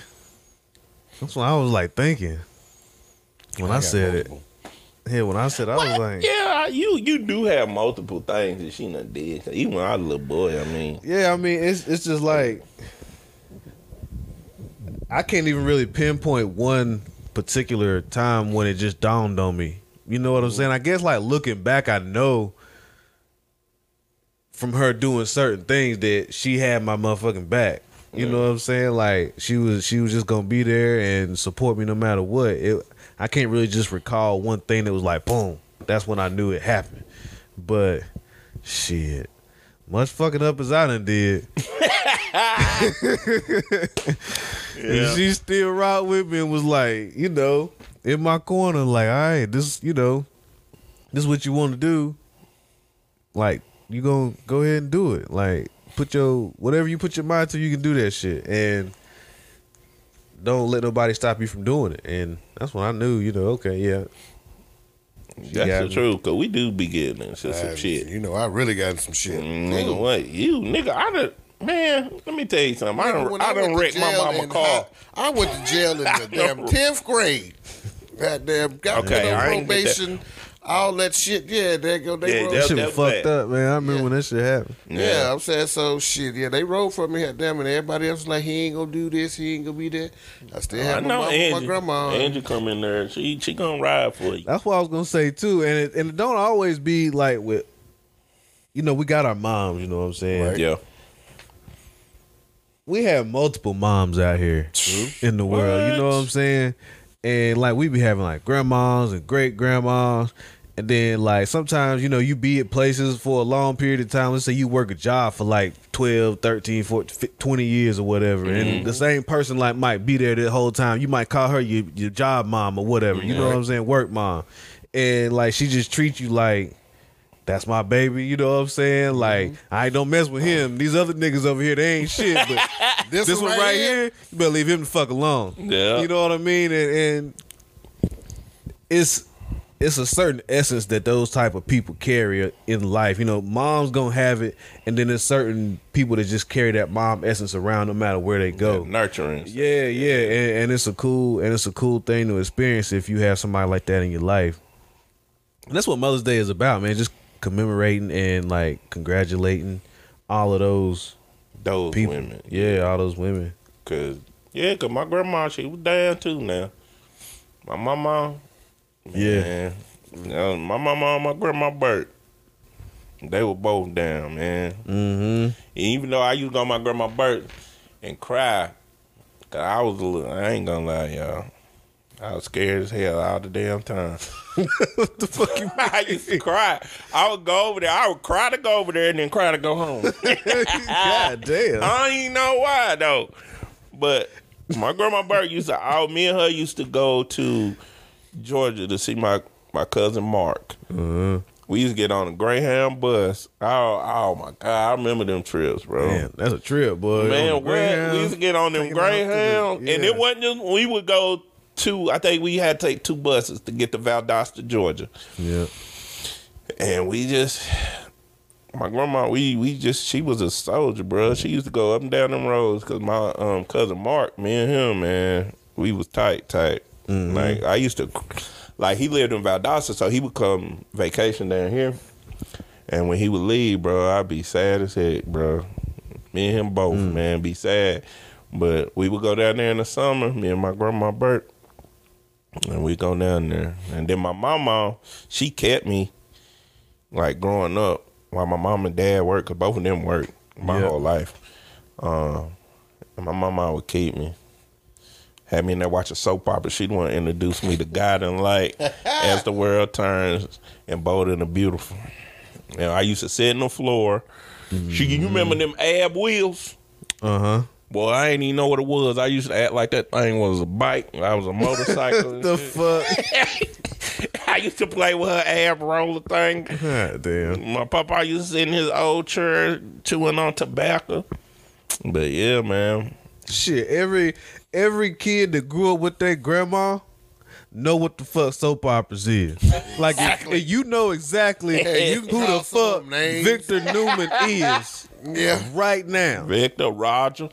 That's 1.20 1.34
what 1.36 1.44
I 1.44 1.56
was 1.56 1.70
like 1.70 1.94
thinking 1.94 2.38
when 3.58 3.70
I, 3.70 3.74
got 3.76 3.82
said 3.84 4.12
multiple. 4.14 4.42
it. 5.06 5.12
Yeah, 5.12 5.22
when 5.22 5.36
I 5.36 5.48
said, 5.48 5.68
I 5.68 5.76
was 5.76 5.98
like, 5.98 6.22
Yeah, 6.24 6.66
you 6.68 6.98
you 6.98 7.18
do 7.18 7.44
have 7.44 7.68
multiple 7.68 8.20
things 8.20 8.62
that 8.62 8.72
she 8.72 8.90
done 8.92 9.10
did. 9.12 9.44
'Cause 9.44 9.54
Even 9.54 9.74
when 9.74 9.84
I 9.84 9.96
was 9.96 10.04
a 10.06 10.08
little 10.08 10.24
boy, 10.26 10.60
I 10.60 10.64
mean, 10.66 11.00
Yeah, 11.02 11.32
I 11.32 11.36
mean, 11.36 11.62
it's 11.62 11.86
it's 11.88 12.04
just 12.04 12.22
like 12.22 12.62
I 15.10 15.22
can't 15.22 15.48
even 15.48 15.64
really 15.64 15.86
pinpoint 15.86 16.50
one 16.50 17.02
particular 17.34 18.00
time 18.00 18.52
when 18.52 18.68
it 18.68 18.74
just 18.74 19.00
dawned 19.00 19.40
on 19.40 19.56
me. 19.56 19.80
You 20.06 20.18
know 20.18 20.32
what 20.32 20.44
I'm 20.44 20.50
saying? 20.52 20.70
I 20.70 20.78
guess 20.78 21.02
like 21.02 21.20
looking 21.20 21.62
back, 21.62 21.88
I 21.88 21.98
know 21.98 22.52
from 24.52 24.72
her 24.74 24.92
doing 24.92 25.26
certain 25.26 25.64
things 25.64 25.98
that 25.98 26.32
she 26.32 26.58
had 26.58 26.84
my 26.84 26.96
motherfucking 26.96 27.48
back. 27.48 27.82
You 28.12 28.28
know 28.28 28.40
what 28.40 28.50
I'm 28.50 28.58
saying? 28.58 28.90
Like 28.90 29.34
she 29.38 29.56
was 29.56 29.86
she 29.86 30.00
was 30.00 30.12
just 30.12 30.26
gonna 30.26 30.42
be 30.42 30.62
there 30.64 31.00
and 31.00 31.38
support 31.38 31.78
me 31.78 31.84
no 31.84 31.94
matter 31.94 32.22
what. 32.22 32.50
It 32.50 32.84
I 33.18 33.28
can't 33.28 33.50
really 33.50 33.68
just 33.68 33.92
recall 33.92 34.40
one 34.40 34.60
thing 34.60 34.84
that 34.84 34.92
was 34.92 35.02
like 35.02 35.24
boom. 35.24 35.58
That's 35.86 36.06
when 36.06 36.18
I 36.18 36.28
knew 36.28 36.50
it 36.50 36.62
happened. 36.62 37.04
But 37.56 38.02
shit. 38.62 39.30
Much 39.88 40.10
fucking 40.10 40.42
up 40.42 40.60
as 40.60 40.70
I 40.72 40.86
done 40.86 41.04
did. 41.04 41.48
And 44.82 45.16
she 45.16 45.32
still 45.32 45.70
rocked 45.72 46.06
with 46.06 46.28
me 46.28 46.38
and 46.38 46.50
was 46.50 46.64
like, 46.64 47.14
you 47.14 47.28
know, 47.28 47.70
in 48.02 48.22
my 48.22 48.38
corner, 48.38 48.80
like, 48.80 49.08
all 49.08 49.14
right, 49.14 49.46
this, 49.46 49.82
you 49.82 49.92
know, 49.92 50.24
this 51.12 51.24
is 51.24 51.28
what 51.28 51.44
you 51.44 51.52
want 51.52 51.72
to 51.72 51.76
do. 51.76 52.16
Like, 53.34 53.62
you 53.88 54.00
gonna 54.00 54.32
go 54.46 54.62
ahead 54.62 54.84
and 54.84 54.90
do 54.90 55.14
it. 55.14 55.30
Like, 55.30 55.68
put 55.96 56.14
your 56.14 56.48
whatever 56.56 56.88
you 56.88 56.98
put 56.98 57.16
your 57.16 57.24
mind 57.24 57.50
to, 57.50 57.58
you 57.58 57.70
can 57.70 57.82
do 57.82 57.94
that 57.94 58.12
shit. 58.12 58.46
And 58.46 58.92
don't 60.42 60.70
let 60.70 60.82
nobody 60.82 61.12
stop 61.14 61.40
you 61.40 61.46
from 61.46 61.64
doing 61.64 61.92
it. 61.92 62.02
And 62.04 62.38
that's 62.58 62.72
when 62.72 62.84
I 62.84 62.92
knew, 62.92 63.18
you 63.18 63.32
know, 63.32 63.48
okay, 63.48 63.76
yeah. 63.76 64.04
that's 65.36 65.52
got 65.52 65.66
the 65.66 65.88
me. 65.88 65.94
truth. 65.94 66.22
Cause 66.22 66.34
we 66.34 66.48
do 66.48 66.72
be 66.72 66.86
getting 66.86 67.22
into 67.22 67.52
some 67.52 67.70
I- 67.70 67.74
shit. 67.74 68.06
You 68.08 68.20
know, 68.20 68.32
I 68.32 68.46
really 68.46 68.74
got 68.74 68.98
some 68.98 69.12
shit. 69.12 69.42
Mm, 69.42 69.68
nigga, 69.68 70.00
what 70.00 70.26
you 70.26 70.60
nigga? 70.60 70.94
I 70.94 71.10
done 71.10 71.32
man. 71.62 72.10
Let 72.26 72.34
me 72.34 72.44
tell 72.44 72.60
you 72.62 72.74
something. 72.74 73.04
I 73.04 73.12
don't. 73.12 73.40
I 73.42 73.52
done 73.54 73.56
went 73.56 73.72
to 73.72 73.78
wrecked 73.78 73.98
my 74.00 74.12
jail 74.12 74.24
mama 74.24 74.38
in 74.42 74.48
car. 74.50 74.64
high- 74.64 74.86
I 75.14 75.30
went 75.30 75.52
to 75.52 75.64
jail 75.72 75.92
in 75.92 75.98
the 76.04 76.28
damn 76.30 76.66
tenth 76.66 77.04
grade. 77.04 77.54
Goddamn, 78.18 78.78
got 78.78 79.04
Okay, 79.04 79.22
put 79.22 79.32
on 79.32 79.40
I 79.40 79.48
ain't 79.50 79.68
get 79.68 79.84
that. 79.84 79.96
probation, 79.96 80.20
all 80.62 80.92
that 80.96 81.14
shit. 81.14 81.46
Yeah, 81.46 81.78
they 81.78 81.98
go. 82.00 82.16
They 82.16 82.34
Yeah, 82.34 82.40
rolled. 82.42 82.52
that- 82.54 82.60
That 82.60 82.68
shit 82.68 82.76
was 82.76 82.94
fucked 82.94 83.24
bad. 83.24 83.26
up, 83.26 83.48
man. 83.48 83.66
I 83.66 83.74
remember 83.76 83.94
Yeah. 83.94 84.02
when 84.02 84.12
that 84.12 84.22
shit 84.24 84.40
happened. 84.40 84.74
yeah. 84.88 85.32
I'm 85.32 85.38
saying 85.38 85.66
so. 85.68 85.98
Shit, 85.98 86.34
yeah, 86.34 86.48
they 86.50 86.62
rolled 86.64 86.92
for 86.94 87.08
me. 87.08 87.20
Damn, 87.32 87.60
and 87.60 87.68
everybody 87.68 88.08
else 88.10 88.20
was 88.20 88.28
like, 88.28 88.44
he 88.44 88.66
ain't 88.66 88.76
gonna 88.76 88.92
do 88.92 89.08
this. 89.08 89.36
He 89.36 89.54
ain't 89.54 89.64
gonna 89.64 89.78
be 89.78 89.88
there. 89.88 90.10
I 90.54 90.60
still 90.60 90.80
oh, 90.80 90.82
I 90.82 90.86
have 90.86 91.02
my 91.02 91.08
know 91.08 91.18
mama, 91.22 91.32
Angie. 91.32 91.60
my 91.60 91.66
grandma. 91.66 92.10
Angie 92.10 92.42
come 92.42 92.68
in 92.68 92.80
there. 92.82 93.08
She 93.08 93.38
she 93.40 93.54
gonna 93.54 93.80
ride 93.82 94.14
for 94.14 94.34
you. 94.34 94.44
That's 94.44 94.64
what 94.64 94.76
I 94.76 94.80
was 94.80 94.88
gonna 94.88 95.04
say 95.06 95.30
too, 95.30 95.62
and 95.62 95.72
it, 95.78 95.94
and 95.94 96.10
it 96.10 96.16
don't 96.16 96.36
always 96.36 96.78
be 96.78 97.08
like 97.10 97.40
with, 97.40 97.64
you 98.74 98.82
know, 98.82 98.92
we 98.92 99.06
got 99.06 99.24
our 99.24 99.34
moms. 99.34 99.80
You 99.80 99.86
know 99.88 99.98
what 100.00 100.04
I'm 100.04 100.12
saying? 100.12 100.44
Right. 100.44 100.58
Yeah. 100.58 100.76
We 102.86 103.04
have 103.04 103.28
multiple 103.28 103.74
moms 103.74 104.18
out 104.18 104.38
here 104.38 104.70
in 105.20 105.36
the 105.36 105.46
world. 105.46 105.92
You 105.92 105.98
know 105.98 106.08
what 106.08 106.14
I'm 106.14 106.26
saying? 106.26 106.74
And 107.22 107.58
like 107.58 107.76
we 107.76 107.88
be 107.88 108.00
having 108.00 108.22
like 108.22 108.44
grandmas 108.44 109.12
and 109.12 109.26
great 109.26 109.56
grandmas. 109.56 110.32
And 110.76 110.88
then 110.88 111.20
like 111.20 111.46
sometimes, 111.46 112.02
you 112.02 112.08
know, 112.08 112.18
you 112.18 112.34
be 112.34 112.58
at 112.60 112.70
places 112.70 113.20
for 113.20 113.40
a 113.40 113.44
long 113.44 113.76
period 113.76 114.00
of 114.00 114.08
time. 114.08 114.32
Let's 114.32 114.46
say 114.46 114.52
you 114.52 114.66
work 114.66 114.90
a 114.90 114.94
job 114.94 115.34
for 115.34 115.44
like 115.44 115.74
12, 115.92 116.40
13, 116.40 116.82
14, 116.82 117.30
20 117.38 117.64
years 117.64 117.98
or 117.98 118.04
whatever. 118.04 118.46
And 118.50 118.66
mm-hmm. 118.66 118.84
the 118.84 118.94
same 118.94 119.22
person 119.22 119.58
like 119.58 119.76
might 119.76 120.06
be 120.06 120.16
there 120.16 120.34
the 120.34 120.50
whole 120.50 120.72
time. 120.72 121.00
You 121.00 121.08
might 121.08 121.28
call 121.28 121.48
her 121.48 121.60
your, 121.60 121.84
your 121.94 122.08
job 122.08 122.46
mom 122.46 122.78
or 122.78 122.86
whatever. 122.86 123.22
You 123.22 123.34
know 123.34 123.46
what 123.46 123.56
I'm 123.56 123.64
saying? 123.64 123.84
Work 123.84 124.10
mom. 124.10 124.44
And 124.94 125.34
like 125.34 125.52
she 125.52 125.66
just 125.66 125.92
treats 125.92 126.18
you 126.18 126.30
like 126.30 126.74
that's 127.50 127.66
my 127.66 127.82
baby, 127.82 128.26
you 128.26 128.36
know 128.36 128.54
what 128.54 128.62
I'm 128.62 128.68
saying? 128.68 129.10
Mm-hmm. 129.10 129.18
Like, 129.18 129.52
I 129.70 129.90
don't 129.90 130.08
mess 130.08 130.28
with 130.28 130.42
him. 130.42 130.74
Oh. 130.74 130.78
These 130.78 130.94
other 130.94 131.12
niggas 131.12 131.44
over 131.44 131.60
here, 131.62 131.74
they 131.74 132.00
ain't 132.00 132.10
shit. 132.10 132.36
But 132.48 132.68
This, 133.10 133.26
this 133.26 133.40
one 133.40 133.58
right 133.58 133.74
here, 133.74 134.04
you 134.04 134.38
better 134.38 134.50
leave 134.50 134.68
him 134.68 134.80
the 134.80 134.86
fuck 134.86 135.10
alone. 135.10 135.54
Yeah. 135.58 136.00
You 136.00 136.08
know 136.08 136.22
what 136.22 136.32
I 136.32 136.38
mean? 136.38 136.70
And, 136.72 136.90
and 136.90 137.34
it's 138.88 139.26
it's 139.80 139.96
a 139.96 140.04
certain 140.04 140.42
essence 140.46 140.86
that 140.86 141.06
those 141.06 141.30
type 141.30 141.54
of 141.54 141.66
people 141.66 141.96
carry 141.98 142.52
in 142.66 142.84
life. 142.84 143.18
You 143.18 143.24
know, 143.24 143.40
mom's 143.40 143.90
gonna 143.90 144.14
have 144.14 144.42
it, 144.42 144.56
and 144.84 144.96
then 144.98 145.08
there's 145.08 145.22
certain 145.22 145.80
people 145.94 146.16
that 146.16 146.24
just 146.24 146.50
carry 146.50 146.72
that 146.72 146.90
mom 146.90 147.24
essence 147.24 147.54
around 147.54 147.86
no 147.86 147.94
matter 147.94 148.18
where 148.18 148.38
they 148.38 148.52
go. 148.52 148.84
Nurturing. 148.84 149.44
Yeah, 149.46 149.86
yeah, 149.86 150.16
and, 150.16 150.58
and 150.64 150.72
it's 150.72 150.86
a 150.86 150.92
cool 150.92 151.40
and 151.40 151.54
it's 151.54 151.66
a 151.66 151.72
cool 151.72 152.00
thing 152.00 152.28
to 152.28 152.36
experience 152.36 152.92
if 152.92 153.08
you 153.08 153.20
have 153.20 153.38
somebody 153.38 153.70
like 153.70 153.86
that 153.86 154.02
in 154.02 154.10
your 154.10 154.20
life. 154.20 154.60
And 155.66 155.74
that's 155.74 155.86
what 155.86 155.98
Mother's 155.98 156.22
Day 156.24 156.36
is 156.36 156.50
about, 156.50 156.82
man. 156.82 156.94
Just 156.94 157.12
commemorating 157.40 158.10
and 158.10 158.48
like 158.48 158.90
congratulating 158.90 159.80
all 160.28 160.52
of 160.52 160.60
those 160.60 161.16
Those 161.62 161.92
people. 161.94 162.14
women. 162.14 162.40
Yeah, 162.48 162.80
all 162.80 162.98
those 162.98 163.16
women. 163.16 163.52
Cause 163.84 164.18
yeah, 164.52 164.74
cause 164.76 164.90
my 164.90 165.04
grandma 165.04 165.48
she 165.48 165.66
was 165.66 165.80
down 165.80 166.18
too 166.18 166.40
now. 166.40 166.70
My 167.66 167.76
mama, 167.76 168.34
Yeah. 169.12 169.40
man, 169.40 169.74
uh, 170.32 170.56
my 170.56 170.76
mama 170.76 171.06
and 171.16 171.24
my 171.24 171.32
grandma 171.34 171.70
Bert, 171.70 172.10
they 173.22 173.42
were 173.42 173.54
both 173.54 173.94
down, 173.94 174.34
man. 174.34 174.74
Mm-hmm. 174.86 175.60
Even 175.76 176.10
though 176.10 176.22
I 176.22 176.32
used 176.32 176.50
to 176.52 176.54
go 176.54 176.60
to 176.60 176.64
my 176.66 176.78
grandma 176.78 177.08
Bert 177.08 177.44
and 178.02 178.18
cry, 178.18 178.70
cause 179.50 179.60
I 179.60 179.80
was 179.82 180.00
a 180.00 180.04
little. 180.04 180.32
I 180.32 180.50
ain't 180.50 180.66
gonna 180.66 180.86
lie, 180.86 181.06
y'all. 181.08 181.44
I 182.20 182.34
was 182.34 182.44
scared 182.44 182.82
as 182.82 182.90
hell 182.90 183.18
all 183.18 183.40
the 183.40 183.48
damn 183.48 183.82
time. 183.82 184.18
what 184.96 185.18
the 185.18 185.26
fuck 185.26 185.58
you 185.58 185.70
I 185.78 186.04
used 186.06 186.28
to 186.28 186.38
cry. 186.38 186.80
I 187.14 187.30
would 187.30 187.44
go 187.44 187.70
over 187.70 187.80
there. 187.80 187.90
I 187.90 188.08
would 188.08 188.22
cry 188.22 188.50
to 188.50 188.58
go 188.58 188.78
over 188.78 188.92
there 188.92 189.10
and 189.10 189.18
then 189.18 189.30
cry 189.30 189.50
to 189.52 189.58
go 189.58 189.74
home. 189.74 190.02
God 190.22 191.40
damn. 191.40 191.82
I 191.82 191.98
don't 191.98 192.12
even 192.12 192.32
know 192.34 192.58
why 192.58 192.96
though. 192.96 193.32
But 193.92 194.30
my 194.76 194.92
grandma 194.92 195.22
Bert 195.22 195.50
used 195.50 195.68
to 195.68 195.80
all 195.80 196.08
me 196.08 196.26
and 196.26 196.38
her 196.38 196.48
used 196.48 196.76
to 196.76 196.84
go 196.84 197.22
to 197.24 197.74
Georgia 198.42 198.86
to 198.86 198.98
see 198.98 199.14
my 199.14 199.42
my 199.72 199.86
cousin 199.86 200.24
Mark. 200.24 200.76
Mm-hmm. 200.92 201.38
We 201.68 201.80
used 201.80 201.92
to 201.94 201.96
get 201.96 202.10
on 202.10 202.26
a 202.26 202.32
Greyhound 202.32 203.00
bus. 203.00 203.48
Oh, 203.60 204.02
oh 204.04 204.34
my 204.34 204.50
god, 204.58 204.88
I 204.88 204.92
remember 204.92 205.24
them 205.24 205.44
trips, 205.44 205.84
bro. 205.84 206.04
Man, 206.08 206.34
that's 206.36 206.52
a 206.52 206.58
trip, 206.58 206.98
boy. 206.98 207.28
Man? 207.28 207.62
Greyhound. 207.62 208.12
We 208.12 208.18
used 208.22 208.34
to 208.34 208.40
get 208.40 208.56
on 208.56 208.72
them 208.72 208.88
to 208.88 208.88
the- 208.88 209.00
Greyhound, 209.00 209.88
and 209.88 210.04
it 210.04 210.16
wasn't 210.16 210.42
just 210.42 210.64
we 210.64 210.84
would 210.86 211.06
go 211.06 211.44
to. 211.80 212.10
I 212.10 212.18
think 212.18 212.42
we 212.42 212.56
had 212.56 212.80
to 212.80 212.86
take 212.86 213.04
two 213.04 213.16
buses 213.16 213.60
to 213.60 213.72
get 213.72 213.92
to 213.92 213.98
Valdosta, 213.98 214.66
Georgia. 214.66 215.08
Yeah. 215.38 215.66
and 216.78 217.08
we 217.08 217.26
just 217.26 217.66
my 218.72 218.88
grandma 218.88 219.28
we 219.28 219.56
we 219.56 219.76
just 219.76 220.06
she 220.06 220.22
was 220.22 220.40
a 220.40 220.48
soldier 220.50 221.02
bro 221.02 221.34
she 221.34 221.48
used 221.48 221.66
to 221.66 221.72
go 221.72 221.92
up 221.94 222.02
and 222.02 222.10
down 222.12 222.30
them 222.30 222.46
roads 222.46 222.84
because 222.84 223.00
my 223.00 223.30
um 223.32 223.64
cousin 223.64 223.98
mark 223.98 224.38
me 224.38 224.54
and 224.54 224.70
him 224.70 225.00
man 225.00 225.52
we 225.74 225.90
was 225.90 226.06
tight 226.06 226.48
tight. 226.48 226.82
Like 227.08 227.64
i 227.64 227.74
used 227.74 227.96
to 227.96 228.08
like 228.78 228.96
he 228.98 229.08
lived 229.08 229.32
in 229.32 229.42
valdosta 229.42 229.94
so 229.94 230.08
he 230.08 230.20
would 230.20 230.34
come 230.34 230.84
vacation 230.94 231.48
down 231.48 231.72
here. 231.72 231.94
And 232.88 233.08
when 233.08 233.18
he 233.18 233.28
would 233.28 233.40
leave 233.42 233.82
bro 233.82 234.08
i'd 234.20 234.28
be 234.28 234.44
sad 234.44 234.80
as 234.82 234.94
heck 234.94 235.24
bro 235.26 235.66
me 236.32 236.50
and 236.50 236.58
him 236.68 236.70
both 236.74 236.94
man 236.96 237.40
be 237.40 237.54
sad. 237.54 238.04
But 238.52 238.96
we 238.96 239.08
would 239.08 239.22
go 239.22 239.34
down 239.34 239.56
there 239.56 239.72
in 239.72 239.78
the 239.78 239.84
summer 239.84 240.32
me 240.32 240.48
and 240.50 240.60
my 240.60 240.72
grandma 240.72 241.10
bert 241.10 241.50
and 242.68 242.82
we 242.82 242.96
go 242.96 243.14
down 243.14 243.48
there 243.48 243.76
and 243.92 244.08
then 244.08 244.18
my 244.18 244.32
mama 244.32 244.96
she 245.28 245.50
kept 245.50 245.86
me 245.86 246.10
like 247.12 247.40
growing 247.40 247.76
up, 247.76 248.06
while 248.30 248.46
my 248.46 248.56
mom 248.56 248.86
and 248.86 248.94
dad 248.94 249.22
worked, 249.22 249.48
cause 249.48 249.56
both 249.56 249.76
of 249.76 249.82
them 249.82 250.04
worked 250.04 250.30
my 250.56 250.78
Yeah. 250.80 250.88
whole 250.88 251.00
life. 251.00 251.34
Um, 251.98 252.52
and 253.16 253.26
my 253.26 253.32
mama 253.32 253.72
would 253.72 253.86
keep 253.88 254.16
me. 254.16 254.32
Had 255.46 255.64
me 255.64 255.72
in 255.72 255.80
there 255.80 255.88
watching 255.88 256.14
soap 256.14 256.48
opera. 256.48 256.70
She'd 256.70 256.92
want 256.92 257.10
to 257.10 257.16
introduce 257.16 257.64
me 257.64 257.76
to 257.76 257.84
Guiding 257.84 258.38
Light 258.38 258.76
as 259.04 259.42
the 259.42 259.50
world 259.50 259.92
turns 259.92 260.60
and 260.86 261.02
bold 261.02 261.28
and 261.28 261.42
the 261.42 261.46
beautiful. 261.46 261.96
You 262.74 262.78
know, 262.78 262.92
I 262.92 263.00
used 263.00 263.20
to 263.22 263.28
sit 263.28 263.54
on 263.56 263.60
the 263.60 263.68
floor. 263.68 264.22
She, 264.70 265.04
you 265.06 265.26
remember 265.26 265.56
them 265.56 265.74
ab 265.80 266.14
wheels? 266.16 266.76
Uh 267.20 267.38
huh. 267.40 267.62
Boy, 267.90 268.10
I 268.10 268.28
ain't 268.28 268.42
even 268.42 268.56
know 268.56 268.68
what 268.68 268.78
it 268.78 268.86
was. 268.86 269.18
I 269.18 269.26
used 269.26 269.48
to 269.48 269.56
act 269.56 269.72
like 269.72 269.90
that 269.90 270.10
thing 270.12 270.38
was 270.38 270.60
a 270.60 270.66
bike. 270.66 271.08
I 271.14 271.34
was 271.34 271.46
a 271.46 271.52
motorcycle. 271.52 272.34
and 272.34 272.42
The 272.44 272.56
fuck? 272.56 273.04
I 274.48 274.56
used 274.58 274.78
to 274.78 274.86
play 274.86 275.14
with 275.14 275.28
her 275.28 275.42
ab 275.44 275.80
roller 275.82 276.20
thing. 276.20 276.64
God 276.64 277.22
damn. 277.22 277.72
My 277.72 277.84
papa 277.84 278.22
used 278.24 278.46
to 278.48 278.52
sit 278.52 278.68
in 278.68 278.74
his 278.74 278.90
old 278.90 279.26
chair 279.26 279.80
chewing 280.04 280.38
on 280.38 280.54
tobacco. 280.54 281.24
But 282.04 282.30
yeah, 282.30 282.60
man. 282.62 283.14
Shit, 283.48 283.88
every 283.88 284.34
every 284.72 285.12
kid 285.14 285.50
that 285.52 285.68
grew 285.68 285.94
up 285.94 286.00
with 286.00 286.18
their 286.18 286.36
grandma 286.36 287.00
know 287.72 287.96
what 287.96 288.18
the 288.18 288.24
fuck 288.24 288.52
soap 288.54 288.84
operas 288.84 289.26
is. 289.26 289.56
Like 289.98 290.14
Exactly. 290.16 290.58
if- 290.62 290.68
you 290.68 290.84
know 290.84 291.10
exactly 291.10 291.82
Hey, 291.82 292.14
you 292.14 292.20
who 292.22 292.26
the 292.26 292.32
call 292.46 292.62
some 292.62 292.80
of 292.80 293.02
fuck 293.02 293.10
them. 293.10 293.44
Victor 293.44 293.80
Newman 293.92 294.30
is 294.44 295.08
Yeah. 295.26 295.60
right 295.74 296.06
now. 296.06 296.44
Victor, 296.44 296.88
Roger. 296.90 297.48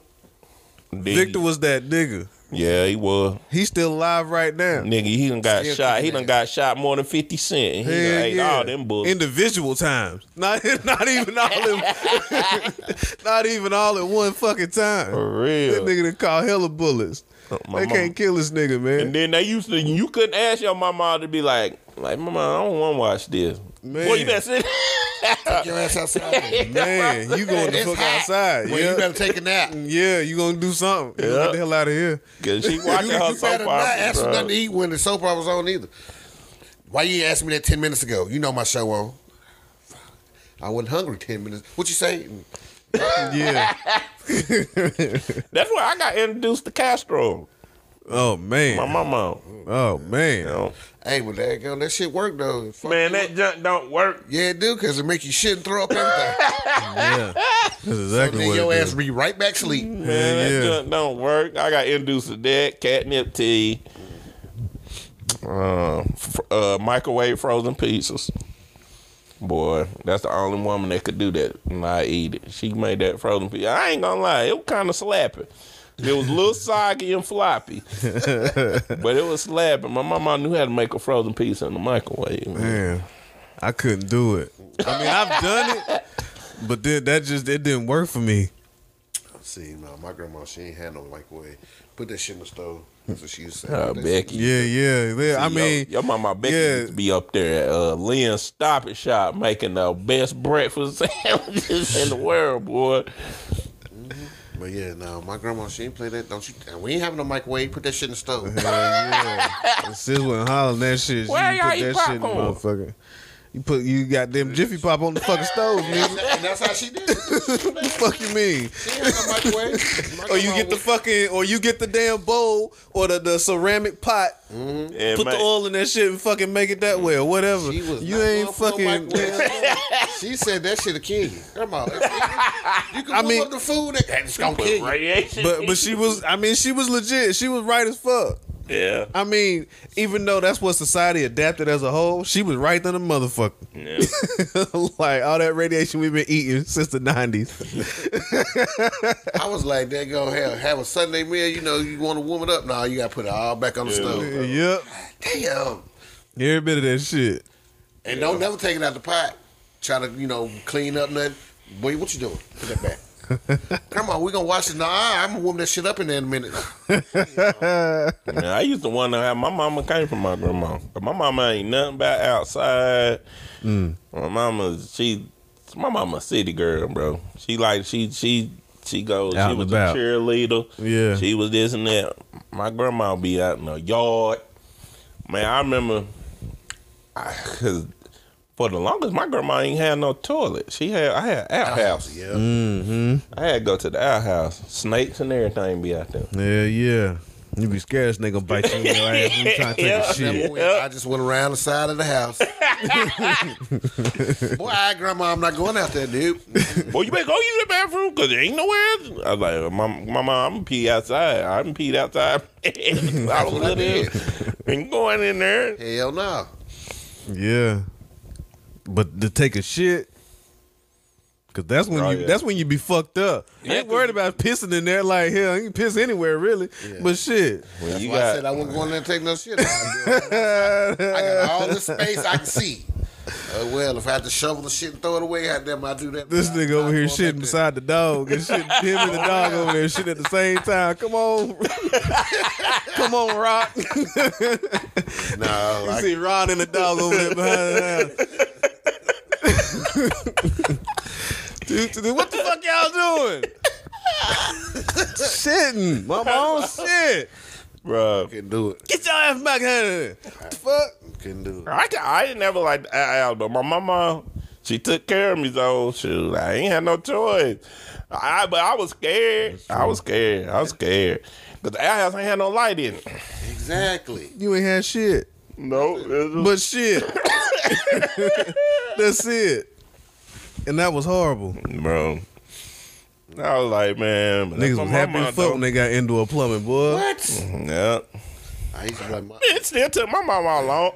Victor 0.91 1.39
was 1.39 1.59
that 1.59 1.83
nigga. 1.83 2.27
Yeah, 2.49 2.85
he 2.85 2.95
was. 2.95 3.37
He's 3.51 3.67
still 3.67 3.93
alive 3.93 4.29
right 4.29 4.55
now. 4.55 4.81
Nigga, 4.81 5.03
he 5.03 5.27
done 5.27 5.41
got 5.41 5.63
Still 5.63 5.75
shot. 5.75 6.01
He 6.01 6.11
done 6.11 6.25
got 6.25 6.47
shot 6.47 6.77
more 6.77 6.95
than 6.95 7.03
50 7.03 7.35
Cent. 7.35 7.75
He 7.75 7.83
done 7.83 7.93
ate 7.93 8.35
yeah. 8.35 8.51
all 8.51 8.63
them 8.63 8.87
bullets. 8.87 9.11
Individual 9.11 9.75
times. 9.75 10.23
Not 10.37 10.63
not 10.85 11.07
even 11.07 11.37
all 11.37 11.69
in 11.69 11.79
not 13.25 13.45
even 13.45 13.73
all 13.73 13.97
at 13.97 14.07
one 14.07 14.31
fucking 14.31 14.69
time. 14.69 15.11
For 15.11 15.41
real. 15.41 15.73
That 15.73 15.91
nigga 15.91 16.03
done 16.03 16.15
caught 16.15 16.43
hella 16.45 16.69
bullets. 16.69 17.23
Oh, 17.49 17.57
my 17.69 17.79
they 17.81 17.85
mama- 17.85 17.95
can't 17.99 18.15
kill 18.15 18.35
this 18.35 18.51
nigga, 18.51 18.79
man. 18.81 18.99
And 18.99 19.15
then 19.15 19.31
they 19.31 19.43
used 19.43 19.69
to, 19.69 19.79
you 19.79 20.07
couldn't 20.09 20.35
ask 20.35 20.61
your 20.61 20.75
mama 20.75 21.17
to 21.21 21.27
be 21.27 21.41
like, 21.41 21.79
like, 21.95 22.19
mama, 22.19 22.39
I 22.39 22.63
don't 22.63 22.79
want 22.79 22.95
to 22.95 22.99
watch 22.99 23.27
this. 23.27 23.59
Man. 23.81 24.07
Boy, 24.07 24.15
you 24.15 24.25
better 24.25 24.41
sit. 24.41 24.65
Take 25.45 25.65
your 25.65 25.79
ass 25.79 25.95
outside. 25.97 26.71
Man, 26.73 27.29
you 27.37 27.45
going 27.45 27.71
the 27.71 27.77
It's 27.79 27.85
fuck 27.89 27.97
hot. 27.97 28.19
outside. 28.19 28.69
Well, 28.69 28.79
yeah. 28.79 28.91
you 28.91 28.97
better 28.97 29.13
take 29.13 29.37
a 29.37 29.41
nap. 29.41 29.71
yeah, 29.73 30.19
you 30.19 30.35
gonna 30.37 30.57
do 30.57 30.71
something. 30.73 31.23
You 31.25 31.31
Yeah. 31.33 31.45
Get 31.45 31.51
the 31.53 31.57
hell 31.57 31.73
out 31.73 31.87
of 31.87 31.93
here. 31.93 32.21
Because 32.37 32.65
she 32.65 32.77
watching 32.85 33.11
you, 33.11 33.17
her 33.17 33.29
you 33.29 33.35
soap 33.35 33.41
better 33.51 33.65
not 33.65 33.73
opera. 33.81 33.93
ask 34.03 34.21
for 34.21 34.29
nothing 34.29 34.47
to 34.49 34.53
eat 34.53 34.69
when 34.71 34.89
the 34.91 34.97
soap 34.99 35.23
opera 35.23 35.35
was 35.35 35.47
on 35.47 35.67
either. 35.69 35.87
Why 36.91 37.03
you 37.03 37.23
ain't 37.23 37.31
ask 37.31 37.43
me 37.45 37.53
that 37.53 37.63
ten 37.63 37.79
minutes 37.81 38.03
ago? 38.03 38.27
You 38.27 38.39
know 38.39 38.51
my 38.51 38.63
show 38.63 38.91
on. 38.91 39.13
I 40.61 40.69
wasn't 40.69 40.89
hungry 40.89 41.17
ten 41.17 41.43
minutes. 41.43 41.63
What 41.75 41.87
you 41.87 41.95
say? 41.95 42.27
Yeah. 42.93 43.73
That's 44.27 45.69
why 45.71 45.81
I 45.83 45.95
got 45.97 46.15
introduced 46.17 46.65
to 46.65 46.71
Castro. 46.71 47.47
oh 48.09 48.37
man. 48.37 48.77
My 48.77 48.85
mama. 48.91 49.37
Oh 49.67 49.97
man. 49.99 50.39
You 50.39 50.45
know, 50.45 50.73
Hey, 51.05 51.21
well, 51.21 51.33
that 51.35 51.63
go. 51.63 51.75
That 51.77 51.89
shit 51.91 52.11
work 52.11 52.37
though. 52.37 52.71
Fuck 52.73 52.91
man, 52.91 53.13
that 53.13 53.29
up. 53.31 53.35
junk 53.37 53.63
don't 53.63 53.91
work. 53.91 54.25
yeah, 54.29 54.49
it 54.49 54.59
do 54.59 54.75
because 54.75 54.99
it 54.99 55.05
make 55.05 55.23
you 55.25 55.31
shit 55.31 55.53
and 55.57 55.63
throw 55.63 55.83
up 55.85 55.91
everything. 55.91 56.35
Yeah. 56.97 57.33
That's 57.33 57.87
exactly 57.87 58.39
then 58.39 58.47
what 58.49 58.55
your 58.55 58.73
it 58.73 58.81
ass 58.81 58.87
is. 58.89 58.95
be 58.95 59.11
right 59.11 59.37
back 59.37 59.55
sleep. 59.55 59.85
Man, 59.87 59.99
Yeah, 60.01 60.05
that 60.07 60.51
yeah. 60.51 60.61
junk 60.63 60.89
don't 60.89 61.17
work. 61.19 61.57
I 61.57 61.69
got 61.69 61.85
introduced 61.87 62.27
to 62.27 62.35
that 62.37 62.81
catnip 62.81 63.33
tea, 63.33 63.81
uh, 65.47 65.99
f- 65.99 66.39
uh, 66.51 66.77
microwave 66.81 67.39
frozen 67.39 67.75
pizzas. 67.75 68.29
Boy, 69.39 69.87
that's 70.03 70.23
the 70.23 70.33
only 70.33 70.61
woman 70.61 70.89
that 70.89 71.03
could 71.03 71.17
do 71.17 71.31
that, 71.31 71.59
and 71.69 71.85
I 71.85 72.05
eat 72.05 72.35
it. 72.35 72.51
She 72.51 72.73
made 72.73 72.99
that 72.99 73.19
frozen 73.19 73.49
pizza. 73.49 73.69
I 73.69 73.89
ain't 73.89 74.01
gonna 74.01 74.19
lie, 74.19 74.43
it 74.43 74.55
was 74.55 74.65
kind 74.65 74.89
of 74.89 74.95
slapping. 74.95 75.47
It 75.97 76.13
was 76.13 76.27
a 76.27 76.31
little 76.31 76.53
soggy 76.55 77.13
and 77.13 77.25
floppy, 77.25 77.81
but 78.01 79.15
it 79.15 79.25
was 79.25 79.43
slapping. 79.43 79.91
My 79.91 80.01
mama 80.01 80.37
knew 80.37 80.55
how 80.55 80.65
to 80.65 80.71
make 80.71 80.93
a 80.93 80.99
frozen 80.99 81.33
pizza 81.33 81.67
in 81.67 81.73
the 81.73 81.79
microwave. 81.79 82.47
Man. 82.47 82.61
Man, 82.61 83.03
I 83.61 83.71
couldn't 83.71 84.09
do 84.09 84.37
it. 84.37 84.53
I 84.85 84.99
mean, 84.99 85.07
I've 85.07 85.41
done 85.41 85.77
it, 85.77 86.05
but 86.67 86.81
then 86.81 87.03
that 87.05 87.23
just 87.23 87.47
it 87.47 87.63
didn't 87.63 87.87
work 87.87 88.09
for 88.09 88.19
me. 88.19 88.49
See, 89.41 89.75
no, 89.75 89.97
my 89.97 90.13
grandma 90.13 90.45
she 90.45 90.61
ain't 90.61 90.77
had 90.77 90.93
no 90.93 91.05
microwave. 91.05 91.57
Put 91.95 92.09
that 92.09 92.17
shit 92.17 92.35
in 92.35 92.39
the 92.41 92.45
stove. 92.45 92.83
That's 93.07 93.21
what 93.21 93.29
she 93.29 93.43
used 93.43 93.61
to 93.61 93.67
say. 93.67 93.73
Uh, 93.73 93.93
Becky. 93.93 94.35
Yeah, 94.35 94.61
yeah. 94.63 95.13
yeah. 95.13 95.45
I 95.45 95.47
mean, 95.47 95.85
your, 95.89 96.01
your 96.01 96.03
mama 96.03 96.35
Becky 96.35 96.53
yeah. 96.53 96.75
used 96.75 96.87
to 96.89 96.93
be 96.93 97.11
up 97.11 97.31
there 97.31 97.63
at 97.63 97.69
uh, 97.69 97.93
Lynn's 97.93 98.41
Stop 98.41 98.85
and 98.85 98.97
Shop 98.97 99.33
making 99.33 99.75
the 99.75 99.93
best 99.93 100.41
breakfast 100.43 100.97
sandwiches 101.23 101.95
in 101.95 102.09
the 102.09 102.17
world, 102.17 102.65
boy. 102.65 103.05
But 104.59 104.71
yeah, 104.71 104.93
no, 104.95 105.21
my 105.21 105.37
grandma 105.37 105.67
she 105.67 105.83
ain't 105.83 105.95
play 105.95 106.09
that. 106.09 106.29
Don't 106.29 106.47
you? 106.49 106.55
and 106.69 106.81
We 106.81 106.93
ain't 106.93 107.01
having 107.01 107.17
no 107.17 107.23
microwave. 107.23 107.71
Put 107.71 107.83
that 107.83 107.93
shit 107.93 108.07
in 108.07 108.11
the 108.11 108.15
stove. 108.17 108.53
hell 108.53 108.63
yeah. 108.63 109.91
Sis 109.93 110.19
wasn't 110.19 110.49
hollering 110.49 110.79
that 110.79 110.99
shit. 110.99 111.29
Where 111.29 111.53
you 111.53 111.59
y'all 111.59 111.71
put 111.71 111.79
that 111.79 112.05
shit 112.07 112.15
in 112.15 112.21
the 112.21 112.27
motherfucker. 112.27 112.93
You 113.57 113.63
put 113.63 113.81
you 113.81 114.05
got 114.05 114.31
them 114.31 114.53
Jiffy 114.53 114.77
Pop 114.77 115.01
on 115.01 115.15
the 115.15 115.19
fucking 115.19 115.45
stove, 115.45 115.81
nigga. 115.81 116.35
and 116.35 116.43
that's 116.43 116.59
how 116.59 116.73
she 116.73 116.91
did 116.91 117.09
it. 117.09 117.17
what 117.73 117.83
the 117.83 117.89
fuck 117.89 118.21
you 118.21 118.27
mean? 118.35 118.69
She 118.69 118.91
ain't 118.91 119.03
had 119.03 119.15
no 119.15 119.33
microwave. 119.33 120.29
Or 120.29 120.37
you 120.37 120.53
get 120.53 120.69
the 120.69 120.75
was- 120.75 120.83
fucking, 120.83 121.29
or 121.29 121.43
you 121.43 121.59
get 121.59 121.79
the 121.79 121.87
damn 121.87 122.21
bowl 122.21 122.75
or 122.91 123.07
the, 123.07 123.17
the 123.17 123.39
ceramic 123.39 123.99
pot, 123.99 124.29
mm-hmm. 124.53 124.93
And 124.95 125.17
put 125.17 125.25
man, 125.25 125.39
the 125.39 125.41
oil 125.41 125.65
in 125.65 125.73
that 125.73 125.87
shit 125.87 126.07
and 126.07 126.21
fucking 126.21 126.53
make 126.53 126.69
it 126.69 126.81
that 126.81 126.97
mm-hmm. 126.97 127.05
way 127.05 127.17
or 127.17 127.27
whatever. 127.27 127.71
She 127.71 127.81
was 127.81 128.03
you 128.03 128.21
ain't 128.21 128.55
going 128.59 129.07
no 129.09 129.09
fucking. 129.09 129.09
she 130.19 130.35
said 130.35 130.61
that 130.61 130.79
shit 130.79 130.95
a 130.95 130.99
kill 130.99 131.27
you. 131.27 131.39
Grandma, 131.55 131.85
if- 131.85 131.93
if 131.95 132.95
you 132.95 133.03
can 133.05 133.15
I 133.15 133.23
mean- 133.23 133.41
up 133.41 133.49
the 133.49 133.59
food. 133.59 133.95
That, 133.95 134.07
it's 134.07 134.37
gonna 134.37 134.55
put 134.55 134.65
kill 134.65 134.77
you. 134.77 134.87
radiation. 134.87 135.41
But 135.41 135.65
but 135.65 135.77
she 135.79 135.95
was. 135.95 136.23
I 136.23 136.35
mean, 136.35 136.53
she 136.53 136.71
was 136.73 136.91
legit. 136.91 137.35
She 137.35 137.47
was 137.47 137.63
right 137.63 137.87
as 137.87 137.97
fuck. 137.97 138.37
Yeah, 138.69 139.05
I 139.13 139.23
mean, 139.23 139.67
even 139.95 140.25
though 140.25 140.39
that's 140.39 140.61
what 140.61 140.73
society 140.73 141.23
adapted 141.23 141.67
as 141.67 141.83
a 141.83 141.91
whole, 141.91 142.23
she 142.23 142.43
was 142.43 142.55
right 142.57 142.81
than 142.81 142.95
a 142.95 142.99
motherfucker. 142.99 143.53
yeah. 143.73 144.65
like 144.99 145.23
all 145.23 145.39
that 145.39 145.55
radiation 145.55 145.99
we've 145.99 146.13
been 146.13 146.25
eating 146.27 146.63
since 146.63 146.87
the 146.87 146.99
nineties. 146.99 147.51
I 149.39 149.47
was 149.47 149.65
like, 149.65 149.89
that 149.89 150.05
go 150.05 150.29
have 150.29 150.57
have 150.59 150.79
a 150.79 150.85
Sunday 150.85 151.23
meal. 151.23 151.47
You 151.47 151.61
know, 151.61 151.77
you 151.77 151.99
want 151.99 152.17
to 152.17 152.21
warm 152.21 152.43
it 152.43 152.49
up. 152.49 152.65
Nah, 152.65 152.83
you 152.83 152.97
gotta 152.97 153.13
put 153.13 153.25
it 153.25 153.29
all 153.29 153.55
back 153.55 153.77
on 153.77 153.87
the 153.87 153.93
stove. 153.93 154.23
yep, 154.23 154.81
Damn. 155.21 155.81
every 156.35 156.61
bit 156.61 156.77
of 156.77 156.83
that 156.83 156.99
shit. 156.99 157.43
And 158.05 158.19
don't 158.19 158.39
never 158.39 158.57
take 158.57 158.75
it 158.75 158.83
out 158.83 158.93
the 158.93 158.99
pot. 158.99 159.35
Try 159.81 159.99
to, 159.99 160.09
you 160.11 160.27
know, 160.27 160.49
clean 160.65 160.97
up 160.97 161.09
nothing. 161.09 161.35
Boy, 161.81 161.97
what 161.97 162.13
you 162.13 162.19
doing? 162.21 162.39
Put 162.59 162.69
that 162.69 162.81
back. 162.81 162.99
Come 163.89 164.09
on, 164.09 164.21
we 164.21 164.31
gonna 164.31 164.45
wash 164.45 164.69
it. 164.69 164.77
Nah, 164.77 164.87
I'm 164.89 165.31
gonna 165.31 165.39
warm 165.41 165.57
that 165.57 165.67
shit 165.67 165.85
up 165.85 165.99
in 165.99 166.07
there 166.07 166.17
in 166.17 166.23
a 166.23 166.27
minute. 166.27 166.53
Man, 166.89 168.45
I 168.45 168.61
used 168.61 168.83
to 168.83 168.89
wonder 168.89 169.21
how 169.21 169.33
my 169.33 169.49
mama 169.49 169.83
came 169.83 170.07
from 170.07 170.19
my 170.19 170.35
grandma. 170.35 170.79
But 170.93 171.03
my 171.03 171.13
mama 171.13 171.49
ain't 171.49 171.69
nothing 171.69 171.95
about 171.95 172.21
outside. 172.21 173.19
Mm. 173.63 173.95
My 174.13 174.29
mama, 174.29 174.77
she, 174.79 175.27
my 175.75 175.89
mama 175.89 176.21
city 176.21 176.53
girl, 176.53 176.87
bro. 176.87 177.19
She 177.37 177.57
like 177.57 177.85
she 177.85 178.11
she 178.11 178.51
she 178.85 179.03
goes. 179.03 179.35
Out 179.35 179.51
she 179.51 179.57
was 179.57 179.67
about. 179.67 179.95
a 179.95 179.99
cheerleader. 179.99 180.65
Yeah. 180.77 181.17
she 181.17 181.33
was 181.33 181.51
this 181.51 181.73
and 181.73 181.85
that. 181.87 182.15
My 182.51 182.69
grandma 182.69 183.15
be 183.15 183.41
out 183.41 183.59
in 183.59 183.65
the 183.65 183.75
yard. 183.75 184.39
Man, 185.29 185.43
I 185.43 185.59
remember, 185.59 186.05
I, 187.13 187.33
cause 187.59 187.85
for 188.57 188.69
the 188.69 188.79
longest, 188.79 189.13
my 189.13 189.27
grandma 189.27 189.59
ain't 189.61 189.79
had 189.79 189.99
no 189.99 190.11
toilet. 190.13 190.71
She 190.73 190.89
had 190.89 191.11
I 191.11 191.27
had 191.27 191.51
outhouse. 191.51 192.13
Yeah. 192.15 192.25
Mm-hmm. 192.33 193.39
I 193.39 193.45
had 193.45 193.53
to 193.53 193.59
go 193.61 193.77
to 193.77 193.89
the 193.89 194.01
outhouse. 194.03 194.61
Snakes 194.67 195.19
and 195.21 195.31
everything 195.31 195.81
be 195.81 195.95
out 195.95 196.09
there. 196.09 196.25
Yeah, 196.33 196.63
yeah. 196.65 197.17
You 197.55 197.67
be 197.69 197.79
scared 197.79 198.09
this 198.09 198.17
nigga 198.19 198.45
bite 198.45 198.69
you 198.71 198.79
in 198.79 198.85
your 198.85 198.95
ass 198.95 199.37
when 199.37 199.45
you 199.47 199.55
trying 199.55 199.75
to 199.75 199.81
take 199.81 199.85
Yeah. 199.85 200.09
a 200.09 200.13
shit. 200.13 200.27
Remember 200.33 200.53
when 200.53 200.61
I 200.83 200.87
just 200.89 201.05
went 201.07 201.23
around 201.23 201.51
the 201.51 201.57
side 201.57 201.89
of 201.89 201.97
the 201.97 202.03
house. 202.03 202.37
Boy, 204.57 204.67
I 204.67 204.93
grandma, 204.95 205.31
I'm 205.31 205.39
not 205.39 205.55
going 205.55 205.75
out 205.77 205.89
there, 205.89 206.05
dude. 206.05 206.39
Boy, 206.91 207.01
you 207.03 207.11
better 207.11 207.25
go 207.25 207.33
use 207.35 207.61
the 207.61 207.65
bathroom 207.67 208.13
because 208.13 208.29
there 208.29 208.41
ain't 208.41 208.55
nowhere 208.55 208.91
else. 208.91 209.09
I 209.25 209.33
was 209.33 209.39
like, 209.39 209.71
my, 209.73 209.87
my 209.87 210.21
mom, 210.21 210.29
I'm 210.29 210.51
gonna 210.53 210.63
pee 210.65 210.87
outside. 210.89 211.43
I 211.43 211.63
done 211.63 211.73
peed 211.73 211.95
outside. 211.95 212.41
I 212.65 213.43
was 213.43 213.53
what 213.53 213.63
I 213.65 213.73
little. 213.73 214.53
Ain't 214.67 214.91
going 214.91 215.23
in 215.23 215.39
there. 215.39 215.75
Hell 215.77 216.11
no. 216.11 216.45
Yeah. 217.31 217.79
But 218.87 219.19
to 219.21 219.29
take 219.29 219.55
a 219.55 219.61
shit, 219.61 220.09
cause 221.53 221.65
that's 221.65 221.87
when 221.87 221.99
Oh, 222.01 222.09
you 222.11 222.19
yeah. 222.19 222.27
that's 222.27 222.43
when 222.43 222.55
you 222.57 222.65
be 222.65 222.77
fucked 222.77 223.17
up. 223.17 223.47
I 223.63 223.67
Yeah, 223.67 223.73
ain't 223.79 223.87
worried 223.87 224.09
about 224.09 224.37
pissing 224.37 224.71
in 224.73 224.85
there 224.85 225.03
like 225.03 225.31
hell. 225.33 225.55
You 225.57 225.63
can 225.63 225.73
piss 225.73 225.97
anywhere 225.97 226.37
really. 226.37 226.69
But 227.01 227.17
shit. 227.17 227.65
When 227.79 227.91
That's 227.91 228.03
you 228.03 228.09
why 228.11 228.17
I 228.17 228.19
said 228.35 228.45
I 228.45 228.51
wasn't 228.51 228.73
going 228.75 228.89
there 228.89 228.97
and 228.97 229.05
take 229.05 229.21
no 229.23 229.35
shit. 229.35 229.59
I 229.59 230.95
got 230.97 231.49
all 231.49 231.67
the 231.67 231.79
space 231.81 232.19
I 232.19 232.37
can 232.37 232.45
see. 232.45 232.85
Uh, 233.27 233.65
well, 233.73 233.97
if 233.97 234.07
I 234.07 234.13
had 234.13 234.23
to 234.23 234.29
shovel 234.29 234.61
the 234.63 234.69
shit 234.69 234.93
and 234.93 235.01
throw 235.01 235.17
it 235.17 235.23
away, 235.23 235.49
I 235.51 235.59
damn, 235.59 235.83
I 235.83 235.93
do 235.95 236.11
that. 236.11 236.29
This 236.29 236.49
nigga 236.49 236.69
I'm 236.79 236.85
over 236.87 236.93
here 236.93 237.07
shitting 237.07 237.41
beside 237.41 237.75
the 237.75 237.81
dog 237.81 238.31
and 238.31 238.41
shit. 238.41 238.61
Him 238.81 238.97
and 238.99 239.11
the 239.11 239.17
dog 239.17 239.51
over 239.51 239.73
there 239.73 239.85
shitting 239.87 240.11
at 240.11 240.17
the 240.17 240.29
same 240.29 240.57
time. 240.59 240.95
Come 240.95 241.13
on, 241.13 241.53
come 242.95 243.13
on, 243.13 243.35
Rock. 243.35 243.71
you 243.75 245.37
No, 245.37 245.87
I, 245.91 245.99
see 246.01 246.15
Ron 246.15 246.51
and 246.51 246.61
the 246.61 246.67
dog 246.71 246.99
over 246.99 247.15
there 247.17 247.35
behind 247.35 247.75
the 247.75 248.15
house. 248.27 248.36
What 252.03 252.31
the 252.31 252.37
fuck 252.37 252.63
y'all 252.63 253.27
doing? 253.27 253.43
Shitting. 255.17 256.05
My 256.05 256.23
own 256.35 256.67
shit. 256.67 257.29
bro. 257.83 258.27
Couldn't 258.29 258.49
do 258.49 258.71
it. 258.71 258.87
Get 258.87 259.05
your 259.05 259.15
ass 259.15 259.41
back 259.41 259.61
here. 259.61 260.17
What 260.23 260.51
the 260.51 260.55
fuck? 260.57 260.91
Couldn't 261.21 261.43
do 261.43 261.59
it. 261.61 261.67
I, 261.67 261.87
I 262.01 262.25
didn't 262.25 262.39
never 262.39 262.59
like 262.59 262.85
Al, 262.93 263.35
but 263.35 263.49
my 263.49 263.61
mama, 263.61 264.23
she 264.63 264.79
took 264.79 265.07
care 265.07 265.33
of 265.33 265.39
me, 265.39 265.51
so 265.51 265.91
shoot, 265.91 266.35
I 266.35 266.53
ain't 266.53 266.71
had 266.71 266.83
no 266.83 266.97
choice. 266.97 267.57
I, 268.11 268.45
but 268.47 268.59
I 268.59 268.75
was 268.75 268.91
scared. 268.91 269.59
I 269.69 269.85
was 269.85 269.97
scared. 269.99 270.49
I 270.49 270.61
was 270.61 270.69
scared. 270.69 271.21
Because 271.61 271.77
the 271.77 271.85
outhouse 271.85 272.13
ain't 272.13 272.23
had 272.23 272.39
no 272.39 272.49
light 272.49 272.79
in 272.79 272.95
it. 272.95 273.05
Exactly. 273.51 274.29
You 274.37 274.55
ain't 274.55 274.63
had 274.65 274.85
shit. 274.85 275.31
No. 275.57 275.97
it 275.97 276.07
was- 276.07 276.43
But 276.45 276.59
shit. 276.61 277.03
That's 278.97 279.25
it. 279.25 279.76
And 280.67 280.77
that 280.79 280.91
was 280.91 281.05
horrible. 281.05 281.55
Bro. 281.81 282.19
I 283.37 283.57
was 283.57 283.71
like, 283.71 283.97
man. 283.97 284.51
Niggas 284.51 284.75
what 284.77 284.83
was 284.83 284.91
happy 284.91 285.17
as 285.17 285.33
fuck 285.33 285.51
when 285.51 285.61
they 285.61 285.71
got 285.71 285.91
indoor 285.91 286.27
plumbing, 286.27 286.65
boy. 286.65 286.93
What? 286.93 287.43
Yeah. 287.65 287.99
I 288.75 288.83
used 288.83 288.97
to 288.97 289.05
be 289.05 289.13
like, 289.13 289.23
my, 289.25 289.37
It 289.41 289.65
still 289.65 289.89
took 289.89 290.09
my 290.09 290.21
mama 290.21 290.49
a 290.49 290.63
long. 290.65 290.91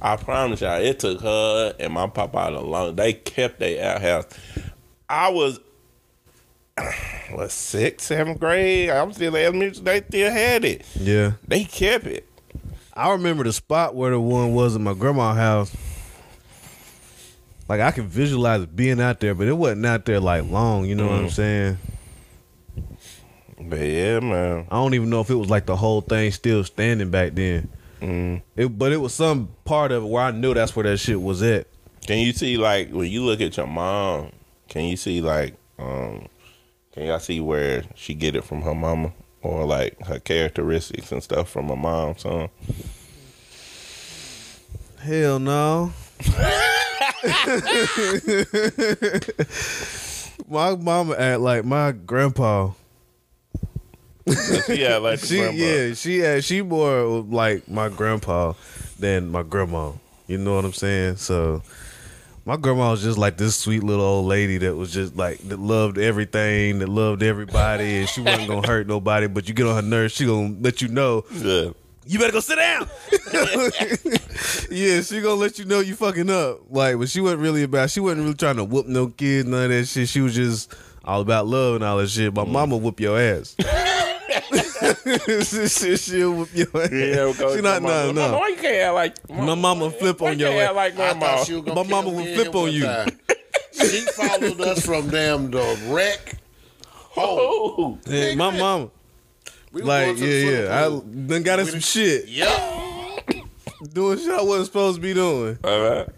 I 0.00 0.16
promise 0.16 0.60
y'all, 0.60 0.80
it 0.80 1.00
took 1.00 1.20
her 1.20 1.74
and 1.80 1.92
my 1.92 2.06
papa 2.06 2.50
a 2.50 2.60
long. 2.60 2.94
They 2.94 3.12
kept 3.12 3.58
their 3.58 3.96
outhouse. 3.96 4.26
I 5.08 5.30
was 5.30 5.58
what 7.32 7.50
sixth, 7.50 8.06
seventh 8.06 8.38
grade. 8.38 8.90
I 8.90 9.02
was 9.02 9.16
still 9.16 9.34
in 9.34 9.44
elementary. 9.44 9.82
They 9.82 10.00
still 10.02 10.30
had 10.30 10.64
it. 10.64 10.86
Yeah. 10.94 11.32
They 11.46 11.64
kept 11.64 12.06
it. 12.06 12.28
I 12.94 13.10
remember 13.10 13.44
the 13.44 13.52
spot 13.52 13.94
where 13.94 14.12
the 14.12 14.20
one 14.20 14.54
was 14.54 14.76
in 14.76 14.84
my 14.84 14.94
grandma's 14.94 15.36
house. 15.36 15.76
Like 17.68 17.80
I 17.80 17.90
could 17.90 18.06
visualize 18.06 18.62
it 18.62 18.74
being 18.74 19.00
out 19.00 19.20
there, 19.20 19.34
but 19.34 19.46
it 19.46 19.52
wasn't 19.52 19.84
out 19.84 20.06
there 20.06 20.20
like 20.20 20.44
long. 20.44 20.86
You 20.86 20.94
know 20.94 21.06
what 21.06 21.18
I'm 21.18 21.30
saying? 21.30 21.78
But 23.60 23.80
yeah, 23.80 24.20
man. 24.20 24.66
I 24.70 24.76
don't 24.76 24.94
even 24.94 25.10
know 25.10 25.20
if 25.20 25.28
it 25.28 25.34
was 25.34 25.50
like 25.50 25.66
the 25.66 25.76
whole 25.76 26.00
thing 26.00 26.30
still 26.32 26.64
standing 26.64 27.10
back 27.10 27.34
then. 27.34 27.68
Mm. 28.00 28.42
It, 28.56 28.78
but 28.78 28.92
it 28.92 28.96
was 28.98 29.12
some 29.12 29.48
part 29.64 29.92
of 29.92 30.04
it 30.04 30.06
where 30.06 30.22
I 30.22 30.30
knew 30.30 30.54
that's 30.54 30.74
where 30.74 30.84
that 30.84 30.98
shit 30.98 31.20
was 31.20 31.42
at. 31.42 31.66
Can 32.06 32.18
you 32.18 32.32
see 32.32 32.56
like 32.56 32.90
when 32.90 33.10
you 33.10 33.22
look 33.22 33.40
at 33.42 33.56
your 33.56 33.66
mom? 33.66 34.32
Can 34.68 34.84
you 34.84 34.96
see 34.96 35.20
like 35.20 35.54
um? 35.78 36.28
Can 36.92 37.06
y'all 37.06 37.18
see 37.18 37.40
where 37.40 37.84
she 37.94 38.14
get 38.14 38.34
it 38.34 38.44
from 38.44 38.62
her 38.62 38.74
mama 38.74 39.12
or 39.42 39.66
like 39.66 40.00
her 40.06 40.18
characteristics 40.18 41.12
and 41.12 41.22
stuff 41.22 41.50
from 41.50 41.68
her 41.68 41.76
mom? 41.76 42.16
Son. 42.16 42.48
Hell 45.00 45.38
no. 45.38 45.92
my 50.48 50.74
mama 50.76 51.14
act 51.16 51.40
like 51.40 51.64
my 51.64 51.92
grandpa. 51.92 52.70
She 54.66 54.82
had 54.82 54.98
like 54.98 55.18
She 55.20 55.38
grandma. 55.38 55.56
yeah, 55.56 55.94
she 55.94 56.18
had 56.18 56.44
she 56.44 56.62
more 56.62 57.22
like 57.22 57.68
my 57.68 57.88
grandpa 57.88 58.52
than 58.98 59.30
my 59.30 59.42
grandma. 59.42 59.92
You 60.26 60.38
know 60.38 60.54
what 60.56 60.64
I'm 60.64 60.72
saying? 60.74 61.16
So 61.16 61.62
my 62.44 62.56
grandma 62.56 62.90
was 62.90 63.02
just 63.02 63.18
like 63.18 63.36
this 63.38 63.56
sweet 63.56 63.82
little 63.82 64.04
old 64.04 64.26
lady 64.26 64.58
that 64.58 64.74
was 64.74 64.92
just 64.92 65.16
like 65.16 65.38
that 65.48 65.58
loved 65.58 65.98
everything, 65.98 66.80
that 66.80 66.88
loved 66.88 67.22
everybody, 67.22 68.00
and 68.00 68.08
she 68.08 68.20
wasn't 68.20 68.48
gonna 68.48 68.66
hurt 68.66 68.86
nobody. 68.86 69.26
But 69.28 69.48
you 69.48 69.54
get 69.54 69.66
on 69.66 69.76
her 69.76 69.82
nerves, 69.82 70.14
she 70.14 70.26
gonna 70.26 70.54
let 70.60 70.82
you 70.82 70.88
know 70.88 71.24
Yeah. 71.32 71.70
You 72.08 72.18
better 72.18 72.32
go 72.32 72.40
sit 72.40 72.56
down. 72.56 72.88
yeah, 74.70 75.02
she 75.02 75.20
gonna 75.20 75.34
let 75.34 75.58
you 75.58 75.66
know 75.66 75.80
you 75.80 75.94
fucking 75.94 76.30
up. 76.30 76.60
Like, 76.70 76.98
but 76.98 77.10
she 77.10 77.20
wasn't 77.20 77.42
really 77.42 77.64
about. 77.64 77.90
She 77.90 78.00
wasn't 78.00 78.22
really 78.22 78.34
trying 78.34 78.56
to 78.56 78.64
whoop 78.64 78.86
no 78.86 79.08
kids, 79.08 79.46
none 79.46 79.64
of 79.64 79.70
that 79.70 79.84
shit. 79.84 80.08
She 80.08 80.22
was 80.22 80.34
just 80.34 80.74
all 81.04 81.20
about 81.20 81.46
love 81.46 81.76
and 81.76 81.84
all 81.84 81.98
that 81.98 82.08
shit. 82.08 82.34
My 82.34 82.44
mm. 82.44 82.50
mama 82.50 82.78
whoop 82.78 82.98
your 82.98 83.20
ass. 83.20 83.54
she, 85.68 85.96
she'll 85.96 86.32
whoop 86.32 86.48
your 86.54 86.68
ass. 86.74 86.90
Yeah, 86.90 87.32
she 87.54 87.60
not 87.60 87.82
no 87.82 87.88
Mama, 87.88 88.12
no. 88.12 88.38
why 88.38 88.48
you 88.48 88.56
can't 88.56 88.76
act 88.76 88.94
like 88.94 89.30
My 89.30 89.54
mama 89.54 89.90
flip 89.90 90.22
on 90.22 90.38
your 90.38 90.50
ass. 90.50 90.74
like 90.74 90.92
I 90.94 90.96
grandma? 90.96 91.20
thought 91.20 91.46
she 91.46 91.54
was 91.54 91.64
gonna 91.64 91.82
My 91.82 91.88
mama 91.90 92.10
would 92.10 92.34
flip 92.34 92.54
on 92.54 92.72
you. 92.72 92.88
She 93.72 94.00
followed 94.00 94.60
us 94.62 94.84
from 94.84 95.10
damn 95.10 95.50
the 95.50 95.78
wreck. 95.88 96.36
Oh, 97.16 97.98
Yeah, 98.06 98.34
my 98.34 98.56
mama, 98.56 98.90
We 99.72 99.82
were 99.82 99.86
like 99.88 100.06
going 100.06 100.16
to 100.18 100.26
yeah, 100.26 100.32
the 100.32 100.38
yeah. 100.40 100.50
swimming 100.50 100.72
I 100.72 100.88
pool. 100.88 101.00
done 101.28 101.42
got 101.42 101.58
in 101.60 101.66
some 101.66 101.80
shit, 101.80 102.28
Yep. 102.28 103.92
doing 103.92 104.18
shit 104.18 104.30
I 104.30 104.42
wasn't 104.42 104.66
supposed 104.66 104.96
to 104.96 105.02
be 105.02 105.14
doing 105.14 105.58
all 105.64 105.80
right. 105.80 106.08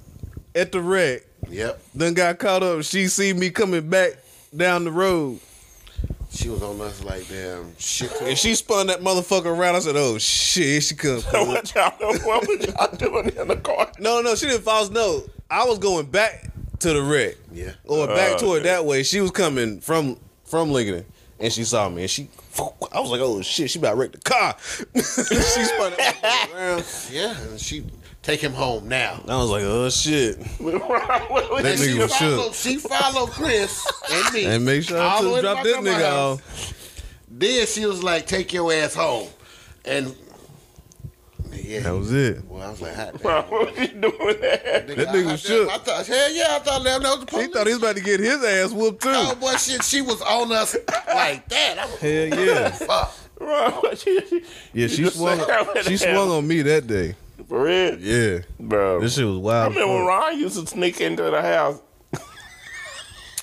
at 0.54 0.72
the 0.72 0.80
wreck. 0.80 1.22
Yep. 1.48 1.82
Then 1.94 2.14
got 2.14 2.38
caught 2.38 2.62
up. 2.62 2.82
She 2.84 3.08
see 3.08 3.32
me 3.32 3.50
coming 3.50 3.88
back 3.88 4.12
down 4.56 4.84
the 4.84 4.92
road. 4.92 5.40
She 6.32 6.48
was 6.48 6.62
on 6.62 6.80
us 6.80 7.02
like 7.02 7.26
damn 7.28 7.76
shit. 7.76 8.12
And 8.22 8.38
she 8.38 8.54
spun 8.54 8.86
that 8.86 9.00
motherfucker 9.00 9.46
around. 9.46 9.74
I 9.74 9.80
said, 9.80 9.96
"Oh 9.96 10.16
shit, 10.18 10.64
here 10.64 10.80
she 10.80 10.94
comes." 10.94 11.24
What 11.32 11.74
y'all, 11.74 11.92
what 11.98 12.46
was 12.46 12.66
y'all 12.66 12.96
doing 12.96 13.30
in 13.36 13.48
the 13.48 13.56
car? 13.56 13.90
no, 13.98 14.20
no, 14.20 14.36
she 14.36 14.46
didn't 14.46 14.62
false 14.62 14.90
no. 14.90 15.24
I 15.50 15.64
was 15.64 15.78
going 15.80 16.06
back 16.06 16.52
to 16.80 16.92
the 16.92 17.02
wreck, 17.02 17.34
Yeah. 17.52 17.72
or 17.84 18.06
back 18.06 18.34
Oh, 18.34 18.38
toward 18.38 18.60
okay. 18.60 18.68
that 18.68 18.84
way. 18.84 19.02
She 19.02 19.20
was 19.20 19.32
coming 19.32 19.80
from 19.80 20.18
from 20.44 20.70
Lincoln, 20.70 21.04
and 21.40 21.52
she 21.52 21.64
saw 21.64 21.88
me, 21.88 22.02
and 22.02 22.10
she. 22.10 22.28
I 22.92 23.00
was 23.00 23.10
like, 23.10 23.20
"Oh 23.20 23.40
shit, 23.42 23.70
she 23.70 23.78
about 23.78 23.90
to 23.92 23.96
wreck 23.96 24.12
the 24.12 24.18
car." 24.18 24.56
she 24.94 25.02
spun 25.02 25.92
that 25.96 26.16
motherfucker 26.22 26.54
around. 26.56 26.84
Yeah. 27.10 27.36
And 27.40 27.60
she 27.60 27.84
take 28.22 28.40
him 28.40 28.52
home 28.52 28.88
now. 28.88 29.22
I 29.28 29.36
was 29.36 29.50
like, 29.50 29.62
"Oh 29.64 29.88
shit." 29.90 30.38
that 30.58 31.62
That 31.62 31.78
she 31.78 31.86
nigga 31.86 31.98
was 32.02 32.14
followed, 32.16 32.44
shook. 32.44 32.54
she 32.54 32.76
followed 32.76 33.30
Chris 33.30 33.86
and 34.12 34.34
me. 34.34 34.44
And 34.46 34.64
make 34.64 34.82
sure 34.84 34.98
I 35.00 35.04
all 35.06 35.22
the 35.22 35.30
way 35.30 35.36
to 35.42 35.48
to 35.48 35.52
drop 35.54 35.64
this 35.64 35.76
nigga 35.78 36.04
house. 36.04 36.38
off. 36.40 37.14
Then 37.30 37.66
she 37.66 37.86
was 37.86 38.02
like, 38.02 38.26
"Take 38.26 38.52
your 38.52 38.72
ass 38.72 38.94
home," 38.94 39.28
and 39.84 40.14
yeah. 41.70 41.80
That 41.80 41.94
was 41.94 42.12
it. 42.12 42.44
well, 42.46 42.62
I 42.66 42.70
was 42.70 42.80
like, 42.80 42.94
"Hot 42.94 43.22
what 43.24 43.50
was 43.50 43.78
you 43.78 43.88
doing 43.88 44.40
that? 44.40 44.86
damn." 44.86 44.96
That 44.96 45.08
nigga 45.08 45.28
I- 45.28 45.32
was 45.32 45.40
shook. 45.40 45.68
I 45.70 45.78
thought, 45.78 46.06
hell 46.06 46.32
yeah, 46.32 46.46
I 46.50 46.58
thought 46.58 46.84
that 46.84 47.00
was 47.02 47.20
the 47.20 47.26
point. 47.26 47.46
He 47.46 47.52
thought 47.52 47.66
he 47.66 47.72
was 47.74 47.82
about 47.82 47.96
to 47.96 48.02
get 48.02 48.20
his 48.20 48.42
ass 48.44 48.72
whooped 48.72 49.02
too. 49.02 49.10
Oh 49.12 49.34
boy, 49.36 49.52
shit, 49.56 49.82
she 49.84 50.02
was 50.02 50.20
on 50.22 50.50
us 50.52 50.76
like 51.08 51.48
that. 51.48 51.78
I 51.78 51.86
was, 51.86 51.98
Hell 52.00 52.46
yeah. 52.46 52.70
fuck. 52.70 53.12
What 53.38 54.04
you- 54.06 54.42
Yeah, 54.74 54.86
she 54.88 55.06
swung. 55.10 55.40
She 55.82 55.96
swung 55.96 56.30
on 56.30 56.46
me 56.46 56.62
that 56.62 56.86
day. 56.86 57.14
For 57.48 57.64
real? 57.64 57.98
Yeah, 57.98 58.40
Bro. 58.60 59.00
this 59.00 59.14
shit 59.16 59.24
was 59.26 59.38
wild. 59.38 59.72
as 59.72 59.76
remember 59.78 59.96
when. 59.96 60.06
Ron 60.06 60.38
used 60.38 60.56
to 60.60 60.66
sneak 60.66 61.00
into 61.00 61.22
the 61.24 61.40
house. 61.42 61.80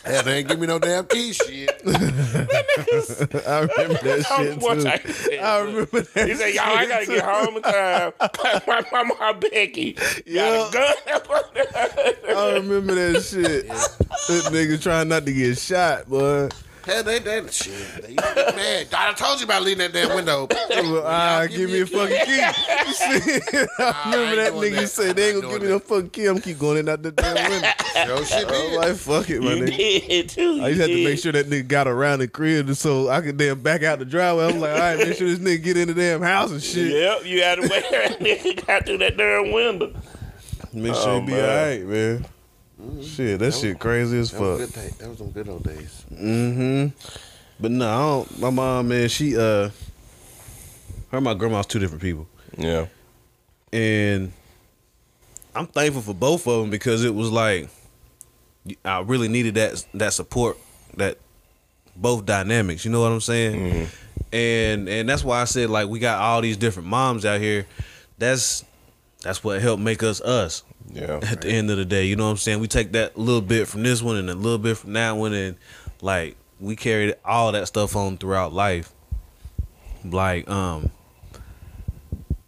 Hell, 0.08 0.24
they 0.24 0.38
ain't 0.40 0.48
give 0.48 0.60
me 0.60 0.68
no 0.68 0.80
damn 0.80 1.06
key 1.06 1.34
shit. 1.34 1.70
I 1.86 3.60
remember 3.62 4.00
that 4.04 4.26
shit 4.38 4.62
What 4.62 4.80
too. 4.80 4.88
I 4.88 4.98
said, 5.00 5.40
I 5.40 5.60
remember 5.60 6.02
that. 6.02 6.28
He 6.28 6.34
said, 6.36 6.54
"Y'all, 6.54 6.66
I 6.78 6.86
gotta 6.86 7.06
get 7.06 7.24
home 7.24 7.58
in 7.58 7.62
time." 7.64 8.14
my 8.68 8.86
mama, 8.92 9.40
Becky, 9.40 9.98
Yeah. 10.26 10.70
got 10.72 10.96
a 11.08 11.28
gun. 11.28 12.36
I 12.38 12.54
remember 12.54 12.96
that 12.96 13.22
shit. 13.24 13.68
That 13.68 14.52
nigga 14.52 14.82
trying 14.82 15.08
not 15.10 15.26
to 15.26 15.34
get 15.34 15.58
shot, 15.58 16.08
boy. 16.10 16.50
Hell, 16.88 17.04
they 17.04 17.20
that 17.20 17.54
shit. 17.54 17.74
They 18.02 18.08
used 18.14 18.18
to 18.18 18.34
get 18.34 18.56
mad. 18.56 18.88
I 18.94 19.14
told 19.14 19.40
you 19.40 19.46
about 19.46 19.62
leaving 19.64 19.80
that 19.80 19.94
damn 19.94 20.16
window. 20.16 20.44
open. 20.44 20.58
Ah, 21.06 21.42
Y'all 21.42 21.48
give 21.50 21.70
me 21.70 21.82
a 21.82 21.86
fucking 21.86 22.16
key. 22.26 22.40
I 23.80 24.12
remember 24.12 24.36
that 24.38 24.54
nigga 24.54 24.76
that. 24.76 24.88
say 24.90 25.10
I'm 25.10 25.16
they 25.16 25.30
ain't 25.32 25.42
gonna 25.42 25.54
give 25.54 25.62
me 25.64 25.68
no 25.70 25.80
fucking 25.80 26.10
key. 26.12 26.26
I'm 26.28 26.36
gonna 26.36 26.42
keep 26.42 26.58
going 26.60 26.78
in 26.78 26.88
out 26.90 27.04
the 27.04 27.12
damn 27.12 27.36
window. 27.52 27.68
Yo, 28.06 28.24
shit, 28.24 28.46
I'm 28.50 28.76
like, 28.76 28.96
fuck 28.96 29.30
it, 29.30 29.42
my 29.42 29.54
You 29.54 29.64
nigga. 29.66 30.08
did 30.08 30.30
too. 30.30 30.60
I 30.64 30.70
just 30.70 30.82
had 30.82 30.88
to 30.90 31.04
make 31.04 31.20
sure 31.20 31.32
that 31.34 31.48
nigga 31.50 31.68
got 31.68 31.88
around 31.88 32.20
the 32.20 32.28
crib 32.30 32.74
so 32.76 33.10
I 33.10 33.20
could 33.22 33.38
damn 33.38 33.60
back 33.60 33.84
out 33.84 34.00
the 34.00 34.06
driveway. 34.06 34.46
I'm 34.48 34.60
like, 34.62 34.72
all 34.72 34.80
right, 34.80 34.98
make 34.98 35.18
sure 35.18 35.28
this 35.28 35.40
nigga 35.40 35.62
get 35.64 35.78
in 35.78 35.90
the 35.90 35.94
damn 35.94 36.22
house 36.22 36.52
and 36.52 36.64
shit. 36.64 36.88
Yep, 36.94 37.26
you 37.26 37.44
had 37.44 37.56
to 37.56 37.62
wait. 37.68 37.84
nigga 38.20 38.66
got 38.66 38.86
through 38.86 39.00
that 39.00 39.18
damn 39.18 39.52
window. 39.52 39.94
Make 40.74 40.94
sure 40.96 41.10
Oh, 41.10 41.20
he 41.20 41.26
be 41.28 41.32
man. 41.34 41.50
alright, 41.50 41.86
man. 41.86 42.26
Shit, 43.02 43.40
that 43.40 43.54
shit 43.54 43.80
crazy 43.80 44.20
as 44.20 44.32
That 44.32 44.40
was, 44.42 44.60
fuck. 44.60 44.70
good 44.70 44.82
day. 44.82 44.94
that 45.00 45.10
was 45.10 45.18
some 45.18 45.32
good 45.32 45.50
old 45.50 45.64
days. 45.64 46.06
Mm-hmm. 46.14 46.88
But 47.60 47.72
no, 47.72 47.88
I 47.90 47.98
don't. 48.00 48.40
My 48.40 48.50
mom, 48.52 48.88
man, 48.90 49.10
she 49.10 49.36
uh, 49.36 49.40
her 49.40 49.72
and 51.12 51.24
my 51.24 51.34
grandma's 51.34 51.66
two 51.66 51.80
different 51.80 52.04
people, 52.04 52.28
Yeah, 52.56 52.86
and 53.74 54.32
I'm 55.56 55.66
thankful 55.66 56.04
for 56.04 56.14
both 56.14 56.48
of 56.48 56.62
them 56.62 56.70
because 56.70 57.04
it 57.04 57.16
was 57.16 57.32
like 57.32 57.70
I 58.86 59.00
really 59.02 59.28
needed 59.28 59.56
that 59.56 59.84
that 59.96 60.14
support, 60.14 60.58
that 60.98 61.18
both 61.96 62.26
dynamics. 62.28 62.86
You 62.86 62.92
know 62.92 63.02
what 63.02 63.12
I'm 63.12 63.22
saying? 63.22 63.88
And 64.32 64.88
and 64.88 65.10
that's 65.10 65.24
why 65.24 65.42
I 65.42 65.46
said 65.46 65.72
like 65.72 65.88
we 65.88 65.98
got 65.98 66.22
all 66.22 66.42
these 66.42 66.58
different 66.58 66.90
moms 66.90 67.26
out 67.26 67.42
here. 67.42 67.66
That's 68.20 68.64
that's 69.24 69.44
what 69.44 69.62
helped 69.62 69.82
make 69.82 70.04
us 70.04 70.22
us 70.22 70.62
yeah. 70.92 71.20
at 71.22 71.42
the 71.42 71.50
end 71.50 71.70
of 71.70 71.78
the 71.78 71.86
day. 71.86 72.06
You 72.06 72.16
know 72.16 72.26
what 72.26 72.32
I'm 72.32 72.38
saying? 72.38 72.60
We 72.60 72.68
take 72.68 72.92
that 72.94 73.18
little 73.18 73.42
bit 73.42 73.68
from 73.68 73.84
this 73.84 74.02
one 74.02 74.18
and 74.18 74.30
a 74.30 74.36
little 74.36 74.58
bit 74.58 74.78
from 74.78 74.94
that 74.94 75.12
one, 75.12 75.34
and 75.34 75.58
like 76.02 76.36
we 76.60 76.76
carried 76.76 77.16
all 77.24 77.52
that 77.52 77.68
stuff 77.68 77.96
on 77.96 78.18
throughout 78.18 78.54
life. 78.54 78.92
Like 80.04 80.50
um, 80.50 80.92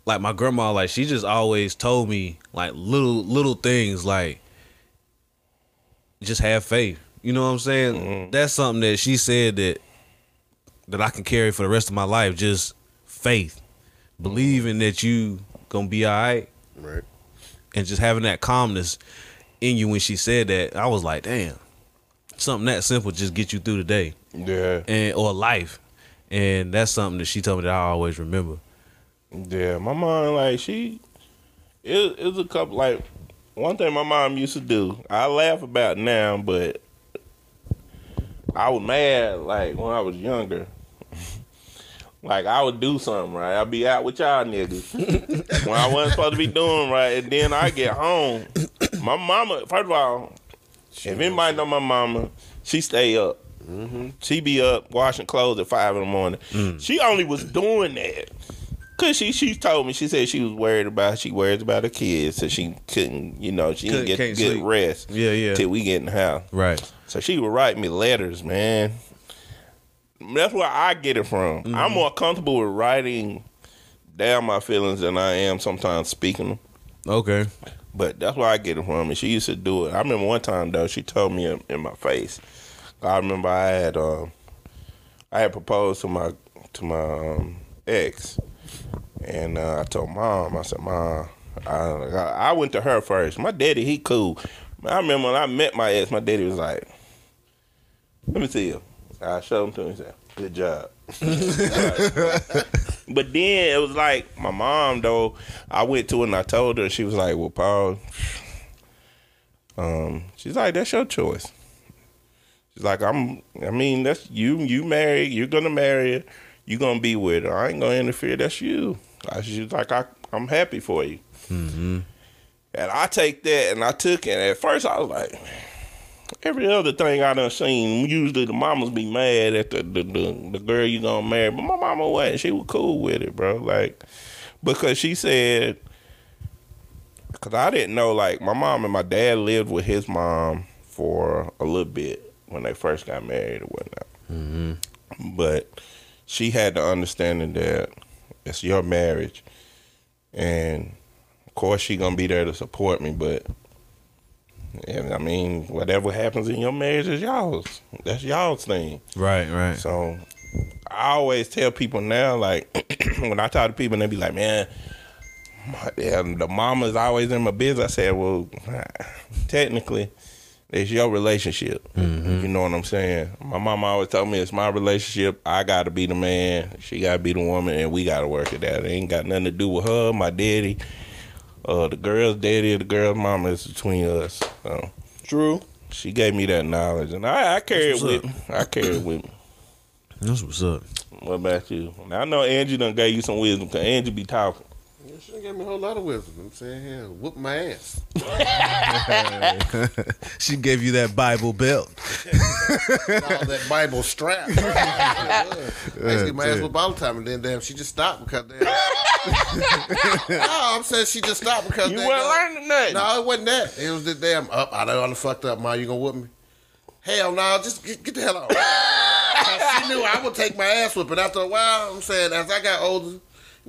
like 0.06 0.22
my 0.22 0.34
grandma, 0.34 0.72
like 0.72 0.90
she 0.90 1.06
just 1.06 1.26
always 1.26 1.76
told 1.76 2.10
me 2.10 2.40
like 2.54 2.74
little 2.76 3.24
little 3.24 3.56
things 3.56 4.06
like 4.06 4.40
just 6.22 6.42
have 6.42 6.64
faith. 6.64 7.00
You 7.22 7.34
know 7.34 7.44
what 7.44 7.50
I'm 7.50 7.60
saying? 7.60 7.96
Mm-hmm. 7.96 8.32
That's 8.32 8.54
something 8.54 8.82
that 8.82 8.98
she 8.98 9.18
said 9.18 9.58
that 9.58 9.80
that 10.88 11.02
I 11.02 11.10
can 11.10 11.24
carry 11.24 11.52
for 11.52 11.64
the 11.64 11.70
rest 11.70 11.90
of 11.90 11.96
my 11.96 12.04
life. 12.04 12.36
Just 12.36 12.74
faith, 13.06 13.62
believing 14.22 14.80
that 14.80 15.04
you 15.04 15.40
gonna 15.68 15.88
be 15.88 16.06
all 16.06 16.12
right, 16.12 16.50
Right. 16.82 17.04
And 17.76 17.86
just 17.86 18.02
having 18.02 18.24
that 18.24 18.42
calmness 18.42 18.98
in 19.62 19.78
you 19.78 19.88
when 19.88 20.00
she 20.00 20.16
said 20.16 20.48
that. 20.48 20.76
I 20.76 20.88
was 20.88 21.04
like, 21.04 21.24
damn, 21.24 21.56
something 22.38 22.66
that 22.66 22.84
simple 22.84 23.12
just 23.12 23.34
get 23.34 23.54
you 23.54 23.60
through 23.60 23.78
the 23.78 23.84
day 23.84 24.14
Yeah. 24.34 24.82
and 24.88 25.14
or 25.16 25.34
life, 25.34 25.80
and 26.32 26.74
that's 26.74 26.92
something 26.92 27.20
that 27.20 27.26
she 27.26 27.42
told 27.42 27.60
me 27.60 27.64
that 27.66 27.74
I 27.74 27.90
always 27.90 28.18
remember. 28.20 28.58
Yeah, 29.32 29.78
my 29.78 29.94
mom 29.94 30.36
like 30.36 30.60
she 30.60 31.00
it, 31.84 32.20
it 32.20 32.26
was 32.26 32.40
a 32.40 32.46
couple 32.46 32.76
like 32.78 33.02
one 33.54 33.78
thing 33.78 33.94
my 33.94 34.04
mom 34.04 34.38
used 34.38 34.54
to 34.54 34.60
do. 34.62 35.04
I 35.10 35.28
laugh 35.28 35.62
about 35.62 35.98
now, 35.98 36.38
but 36.38 36.82
I 38.56 38.70
was 38.70 38.82
mad 38.82 39.40
like 39.42 39.78
when 39.78 39.94
I 39.94 40.00
was 40.00 40.16
younger. 40.16 40.66
Like 42.22 42.46
I 42.46 42.62
would 42.62 42.80
do 42.80 43.00
something 43.00 43.34
right. 43.34 43.60
I'd 43.60 43.72
be 43.72 43.88
out 43.88 44.04
with 44.04 44.20
y'all 44.20 44.46
niggas 44.46 45.66
when 45.66 45.78
I 45.78 45.88
wasn't 45.88 46.12
supposed 46.12 46.34
to 46.34 46.38
be 46.38 46.48
doing 46.48 46.90
right, 46.90 47.24
and 47.24 47.32
then 47.32 47.54
I 47.54 47.70
get 47.70 47.94
home. 47.94 48.46
My 49.02 49.16
mama, 49.16 49.64
first 49.68 49.86
of 49.86 49.92
all, 49.92 50.34
if 50.92 51.08
anybody 51.08 51.56
know 51.56 51.66
my 51.66 51.80
mama, 51.80 52.30
she 52.64 52.82
stay 52.82 53.18
up. 53.18 53.38
She 54.22 54.42
be 54.42 54.62
up 54.62 54.92
washing 54.92 55.28
clothes 55.28 55.60
at 55.60 55.68
five 55.68 55.96
in 55.96 56.02
the 56.02 56.08
morning. 56.08 56.40
She 56.80 57.00
only 57.00 57.24
was 57.24 57.44
doing 57.44 57.96
that 57.96 58.30
Cause 59.00 59.16
she 59.16 59.32
she 59.32 59.56
told 59.56 59.88
me 59.88 59.94
she 59.94 60.10
said 60.10 60.28
she 60.28 60.42
was 60.42 60.52
worried 60.52 60.86
about 60.86 61.18
she 61.20 61.32
worries 61.32 61.62
about 61.62 61.84
her 61.84 61.90
kids, 61.90 62.36
so 62.36 62.50
she 62.50 62.76
couldn't 62.88 63.42
you 63.42 63.50
know 63.50 63.74
she 63.74 63.88
didn't 63.88 64.08
get 64.08 64.18
good 64.18 64.36
sleep. 64.36 64.62
rest 64.62 65.10
Yeah, 65.10 65.32
yeah. 65.32 65.56
till 65.56 65.70
we 65.70 65.84
get 65.84 66.02
in 66.02 66.06
the 66.08 66.12
house. 66.12 66.44
Right. 66.52 66.92
So 67.08 67.22
she 67.22 67.40
would 67.40 67.48
write 67.48 67.78
me 67.78 67.88
letters, 67.88 68.44
man. 68.44 68.92
That's 70.22 70.54
where 70.54 70.70
I 70.70 70.94
get 70.94 71.18
it 71.18 71.26
from. 71.26 71.64
Mm-hmm. 71.64 71.76
I'm 71.76 71.92
more 71.94 72.12
comfortable 72.12 72.58
with 72.58 72.70
writing 72.70 73.44
down 74.16 74.46
my 74.46 74.60
feelings 74.60 75.00
than 75.00 75.18
I 75.18 75.32
am 75.32 75.60
sometimes 75.60 76.10
speaking 76.10 76.50
them. 76.50 76.60
Okay. 77.08 77.46
But 77.96 78.20
that's 78.20 78.38
where 78.38 78.50
I 78.50 78.58
get 78.58 78.78
it 78.78 78.86
from. 78.86 79.10
And 79.10 79.18
she 79.18 79.30
used 79.30 79.48
to 79.48 79.56
do 79.56 79.86
it. 79.88 79.94
I 79.94 80.00
remember 80.00 80.26
one 80.26 80.42
time 80.42 80.72
though, 80.72 80.88
she 80.88 81.02
told 81.02 81.34
me 81.34 81.46
in, 81.46 81.62
in 81.70 81.82
my 81.82 81.94
face. 81.94 82.40
I 83.02 83.18
remember 83.18 83.48
I 83.48 83.68
had 83.68 83.98
um, 83.98 84.32
I 85.32 85.40
had 85.40 85.54
proposed 85.54 86.02
to 86.02 86.08
my 86.08 86.34
to 86.74 86.86
my 86.86 87.02
um, 87.02 87.58
ex, 87.88 88.40
and 89.24 89.58
uh, 89.58 89.80
I 89.80 89.84
told 89.86 90.10
mom. 90.10 90.58
I 90.58 90.64
said, 90.64 90.80
"Mom, 90.80 91.30
I, 91.66 91.72
I 91.78 92.52
went 92.52 92.74
to 92.74 92.82
her 92.82 93.00
first. 93.00 93.40
My 93.40 93.52
daddy, 93.52 93.86
he 93.86 93.98
cool. 94.00 94.38
I 94.86 94.98
remember 94.98 95.32
when 95.32 95.42
I 95.42 95.46
met 95.46 95.76
my 95.76 95.92
ex, 95.94 96.12
my 96.12 96.20
daddy 96.20 96.46
was 96.46 96.58
like, 96.58 96.88
"Let 98.28 98.42
me 98.42 98.48
see 98.48 98.68
you." 98.68 98.82
I 99.22 99.42
showed 99.42 99.66
him 99.66 99.72
to 99.74 99.82
him. 99.84 99.90
He 99.92 99.96
said, 99.98 100.14
"Good 100.36 100.54
job." 100.54 100.90
But 103.12 103.34
then 103.34 103.76
it 103.76 103.82
was 103.82 103.96
like 103.96 104.40
my 104.40 104.52
mom 104.52 105.02
though. 105.02 105.34
I 105.70 105.82
went 105.84 106.08
to 106.10 106.20
her 106.20 106.26
and 106.26 106.36
I 106.36 106.44
told 106.44 106.78
her. 106.78 106.90
She 106.90 107.04
was 107.04 107.16
like, 107.16 107.36
"Well, 107.36 107.50
Paul." 107.50 107.98
Um, 109.78 110.26
she's 110.36 110.56
like, 110.56 110.74
"That's 110.76 110.92
your 110.92 111.06
choice." 111.06 111.52
She's 112.76 112.84
like, 112.84 113.02
"I'm. 113.02 113.42
I 113.62 113.72
mean, 113.72 114.04
that's 114.04 114.30
you. 114.30 114.60
You 114.60 114.84
married. 114.84 115.32
You're 115.32 115.48
gonna 115.48 115.72
marry 115.72 116.14
her. 116.20 116.24
You're 116.66 116.80
gonna 116.80 117.00
be 117.00 117.16
with 117.16 117.44
her. 117.46 117.58
I 117.58 117.70
ain't 117.70 117.80
gonna 117.82 117.96
interfere. 117.96 118.38
That's 118.38 118.62
you." 118.62 119.00
She's 119.42 119.72
like, 119.72 119.92
I, 119.92 120.06
"I'm 120.32 120.48
happy 120.48 120.80
for 120.80 121.04
you." 121.04 121.20
And 122.76 122.92
I 122.92 123.08
take 123.08 123.42
that 123.44 123.72
and 123.74 123.84
I 123.84 123.92
took 123.92 124.28
it. 124.28 124.38
At 124.38 124.58
first, 124.58 124.86
I 124.86 125.00
was 125.00 125.10
like, 125.10 125.32
every 126.44 126.72
other 126.72 126.92
thing 126.92 127.22
I 127.22 127.34
done 127.34 127.50
seen, 127.50 128.10
usually 128.10 128.46
the 128.46 128.54
mamas 128.54 128.90
be 128.90 129.12
mad 129.12 129.56
at 129.56 129.72
the 129.72 129.84
the, 129.84 130.04
the, 130.04 130.50
the 130.54 130.60
girl 130.60 130.86
you 130.86 131.02
gonna 131.02 131.28
marry, 131.28 131.52
but 131.52 131.62
my 131.62 131.76
mama 131.76 132.08
wasn't. 132.08 132.40
She 132.40 132.52
was 132.52 132.66
cool 132.68 133.02
with 133.02 133.22
it, 133.22 133.36
bro. 133.36 133.58
Like 133.58 134.04
because 134.64 134.98
she 134.98 135.16
said, 135.16 135.78
because 137.32 137.54
I 137.54 137.70
didn't 137.70 137.96
know. 137.96 138.14
Like 138.14 138.42
my 138.42 138.54
mom 138.54 138.84
and 138.84 138.94
my 138.94 139.02
dad 139.02 139.40
lived 139.40 139.70
with 139.70 139.86
his 139.86 140.08
mom 140.08 140.66
for 140.84 141.52
a 141.60 141.66
little 141.66 141.86
bit 141.86 142.34
when 142.48 142.64
they 142.64 142.74
first 142.74 143.06
got 143.06 143.26
married 143.26 143.62
or 143.62 143.66
whatnot. 143.66 144.08
Mm-hmm. 144.32 145.36
But 145.36 145.82
she 146.26 146.52
had 146.52 146.76
the 146.76 146.84
understanding 146.84 147.54
that 147.54 147.90
it's 148.46 148.64
your 148.64 148.84
marriage, 148.84 149.44
and 150.34 150.92
of 151.48 151.56
course 151.56 151.82
she 151.82 151.98
gonna 151.98 152.16
be 152.16 152.28
there 152.28 152.46
to 152.46 152.54
support 152.54 153.02
me, 153.02 153.12
but. 153.12 153.46
And 154.88 155.14
I 155.14 155.18
mean, 155.18 155.68
whatever 155.68 156.12
happens 156.12 156.48
in 156.48 156.60
your 156.60 156.72
marriage 156.72 157.08
is 157.08 157.22
y'all's. 157.22 157.82
That's 158.06 158.24
y'all's 158.24 158.66
thing. 158.66 159.02
Right. 159.16 159.50
Right. 159.50 159.78
So 159.78 160.18
I 160.90 161.12
always 161.12 161.48
tell 161.50 161.72
people 161.72 162.02
now, 162.02 162.36
like 162.36 162.68
when 163.20 163.40
I 163.40 163.48
talk 163.48 163.70
to 163.70 163.74
people, 163.74 163.96
and 163.96 164.02
they 164.02 164.08
be 164.08 164.16
like, 164.16 164.34
"Man, 164.34 164.68
my, 165.68 165.92
the 165.96 166.48
mama's 166.50 166.96
always 166.96 167.32
in 167.32 167.44
my 167.44 167.52
business." 167.52 167.94
I 167.94 167.96
said, 167.96 168.12
"Well, 168.12 168.50
technically, 169.48 170.12
it's 170.70 170.92
your 170.92 171.10
relationship. 171.10 171.92
Mm-hmm. 171.94 172.42
You 172.42 172.48
know 172.48 172.64
what 172.64 172.74
I'm 172.74 172.84
saying?" 172.84 173.30
My 173.44 173.60
mama 173.60 173.88
always 173.88 174.10
told 174.10 174.30
me 174.30 174.40
it's 174.40 174.54
my 174.54 174.70
relationship. 174.70 175.42
I 175.46 175.64
got 175.64 175.84
to 175.84 175.92
be 175.92 176.06
the 176.06 176.16
man. 176.16 176.76
She 176.80 177.00
got 177.00 177.14
to 177.14 177.20
be 177.20 177.34
the 177.34 177.44
woman, 177.44 177.76
and 177.76 177.92
we 177.92 178.04
got 178.04 178.22
to 178.22 178.28
work 178.28 178.52
it 178.54 178.64
out. 178.64 178.86
It 178.86 178.90
ain't 178.90 179.10
got 179.10 179.26
nothing 179.26 179.46
to 179.46 179.52
do 179.52 179.68
with 179.68 179.86
her, 179.86 180.12
my 180.14 180.32
daddy, 180.32 180.78
uh, 181.70 181.88
the 181.88 181.96
girl's 181.98 182.36
daddy, 182.38 182.74
or 182.74 182.80
the 182.80 182.84
girl's 182.84 183.18
mama. 183.18 183.50
is 183.50 183.68
between 183.68 184.06
us. 184.06 184.42
So 184.64 184.90
True. 185.24 185.62
she 185.92 186.12
gave 186.12 186.34
me 186.34 186.46
that 186.48 186.66
knowledge, 186.66 187.14
and 187.14 187.26
I, 187.26 187.58
I 187.58 187.60
carry 187.60 187.92
it 187.92 188.02
with 188.02 188.24
what's 188.24 188.50
me. 188.50 188.56
I 188.56 188.64
carry 188.66 188.96
it 188.98 189.04
with 189.04 189.24
me. 189.24 189.32
That's 190.20 190.42
what's 190.44 190.64
up. 190.64 190.84
What 191.22 191.36
about 191.36 191.70
you? 191.70 191.94
Now, 192.08 192.22
I 192.22 192.26
know 192.26 192.44
Angie 192.44 192.78
done 192.78 192.96
gave 192.96 193.16
you 193.16 193.22
some 193.22 193.40
wisdom 193.40 193.68
because 193.68 193.86
Angie 193.86 194.12
be 194.12 194.24
talking. 194.26 194.66
Yeah, 195.32 195.38
she 195.38 195.42
gave 195.44 195.56
me 195.56 195.62
a 195.62 195.66
whole 195.66 195.78
lot 195.80 195.98
of 195.98 196.04
wisdom. 196.04 196.34
I'm 196.40 196.52
saying, 196.52 196.86
yeah, 196.86 197.04
whoop 197.08 197.36
my 197.38 197.74
ass. 197.74 198.02
She 200.40 200.56
gave 200.56 200.82
you 200.82 200.94
that 200.94 201.16
Bible 201.16 201.54
belt. 201.54 201.90
all 201.90 203.46
that 203.46 203.62
Bible 203.70 204.02
strap. 204.04 204.48
I 204.50 204.54
used 204.54 206.20
to 206.20 206.26
get 206.26 206.36
my 206.36 206.48
ass 206.48 206.60
whooped 206.62 206.76
all 206.76 206.92
the 206.94 207.00
time, 207.00 207.18
and 207.18 207.28
then 207.28 207.42
damn, 207.42 207.60
she 207.60 207.74
just 207.74 207.90
stopped 207.90 208.26
because 208.26 208.46
damn. 208.46 208.60
no, 210.30 210.46
I'm 210.50 210.84
saying 210.84 211.06
she 211.06 211.22
just 211.22 211.42
stopped 211.42 211.68
because 211.68 211.92
You 211.92 211.98
damn, 211.98 212.08
weren't 212.08 212.24
learning 212.26 212.68
nothing. 212.68 212.94
No, 212.96 213.20
it 213.22 213.26
wasn't 213.26 213.46
that. 213.48 213.78
It 213.78 213.92
was 213.92 214.06
the 214.06 214.16
damn 214.16 214.50
up. 214.50 214.72
I 214.74 214.86
done 214.86 214.98
all 214.98 215.10
the 215.10 215.16
fucked 215.16 215.46
up, 215.46 215.60
ma. 215.60 215.74
You 215.74 215.86
gonna 215.86 216.00
whoop 216.00 216.16
me? 216.16 216.28
Hell 217.02 217.32
no, 217.32 217.60
just 217.64 217.86
get, 217.86 218.04
get 218.04 218.16
the 218.16 218.22
hell 218.22 218.38
out. 218.38 218.50
'Cause 218.50 219.82
she 219.84 219.88
knew 219.90 220.04
I 220.04 220.22
would 220.24 220.36
take 220.36 220.58
my 220.58 220.66
ass 220.66 220.96
whooping. 220.96 221.20
After 221.20 221.40
a 221.40 221.48
while, 221.48 221.94
I'm 221.94 222.02
saying 222.02 222.34
as 222.34 222.50
I 222.52 222.62
got 222.62 222.82
older, 222.82 223.18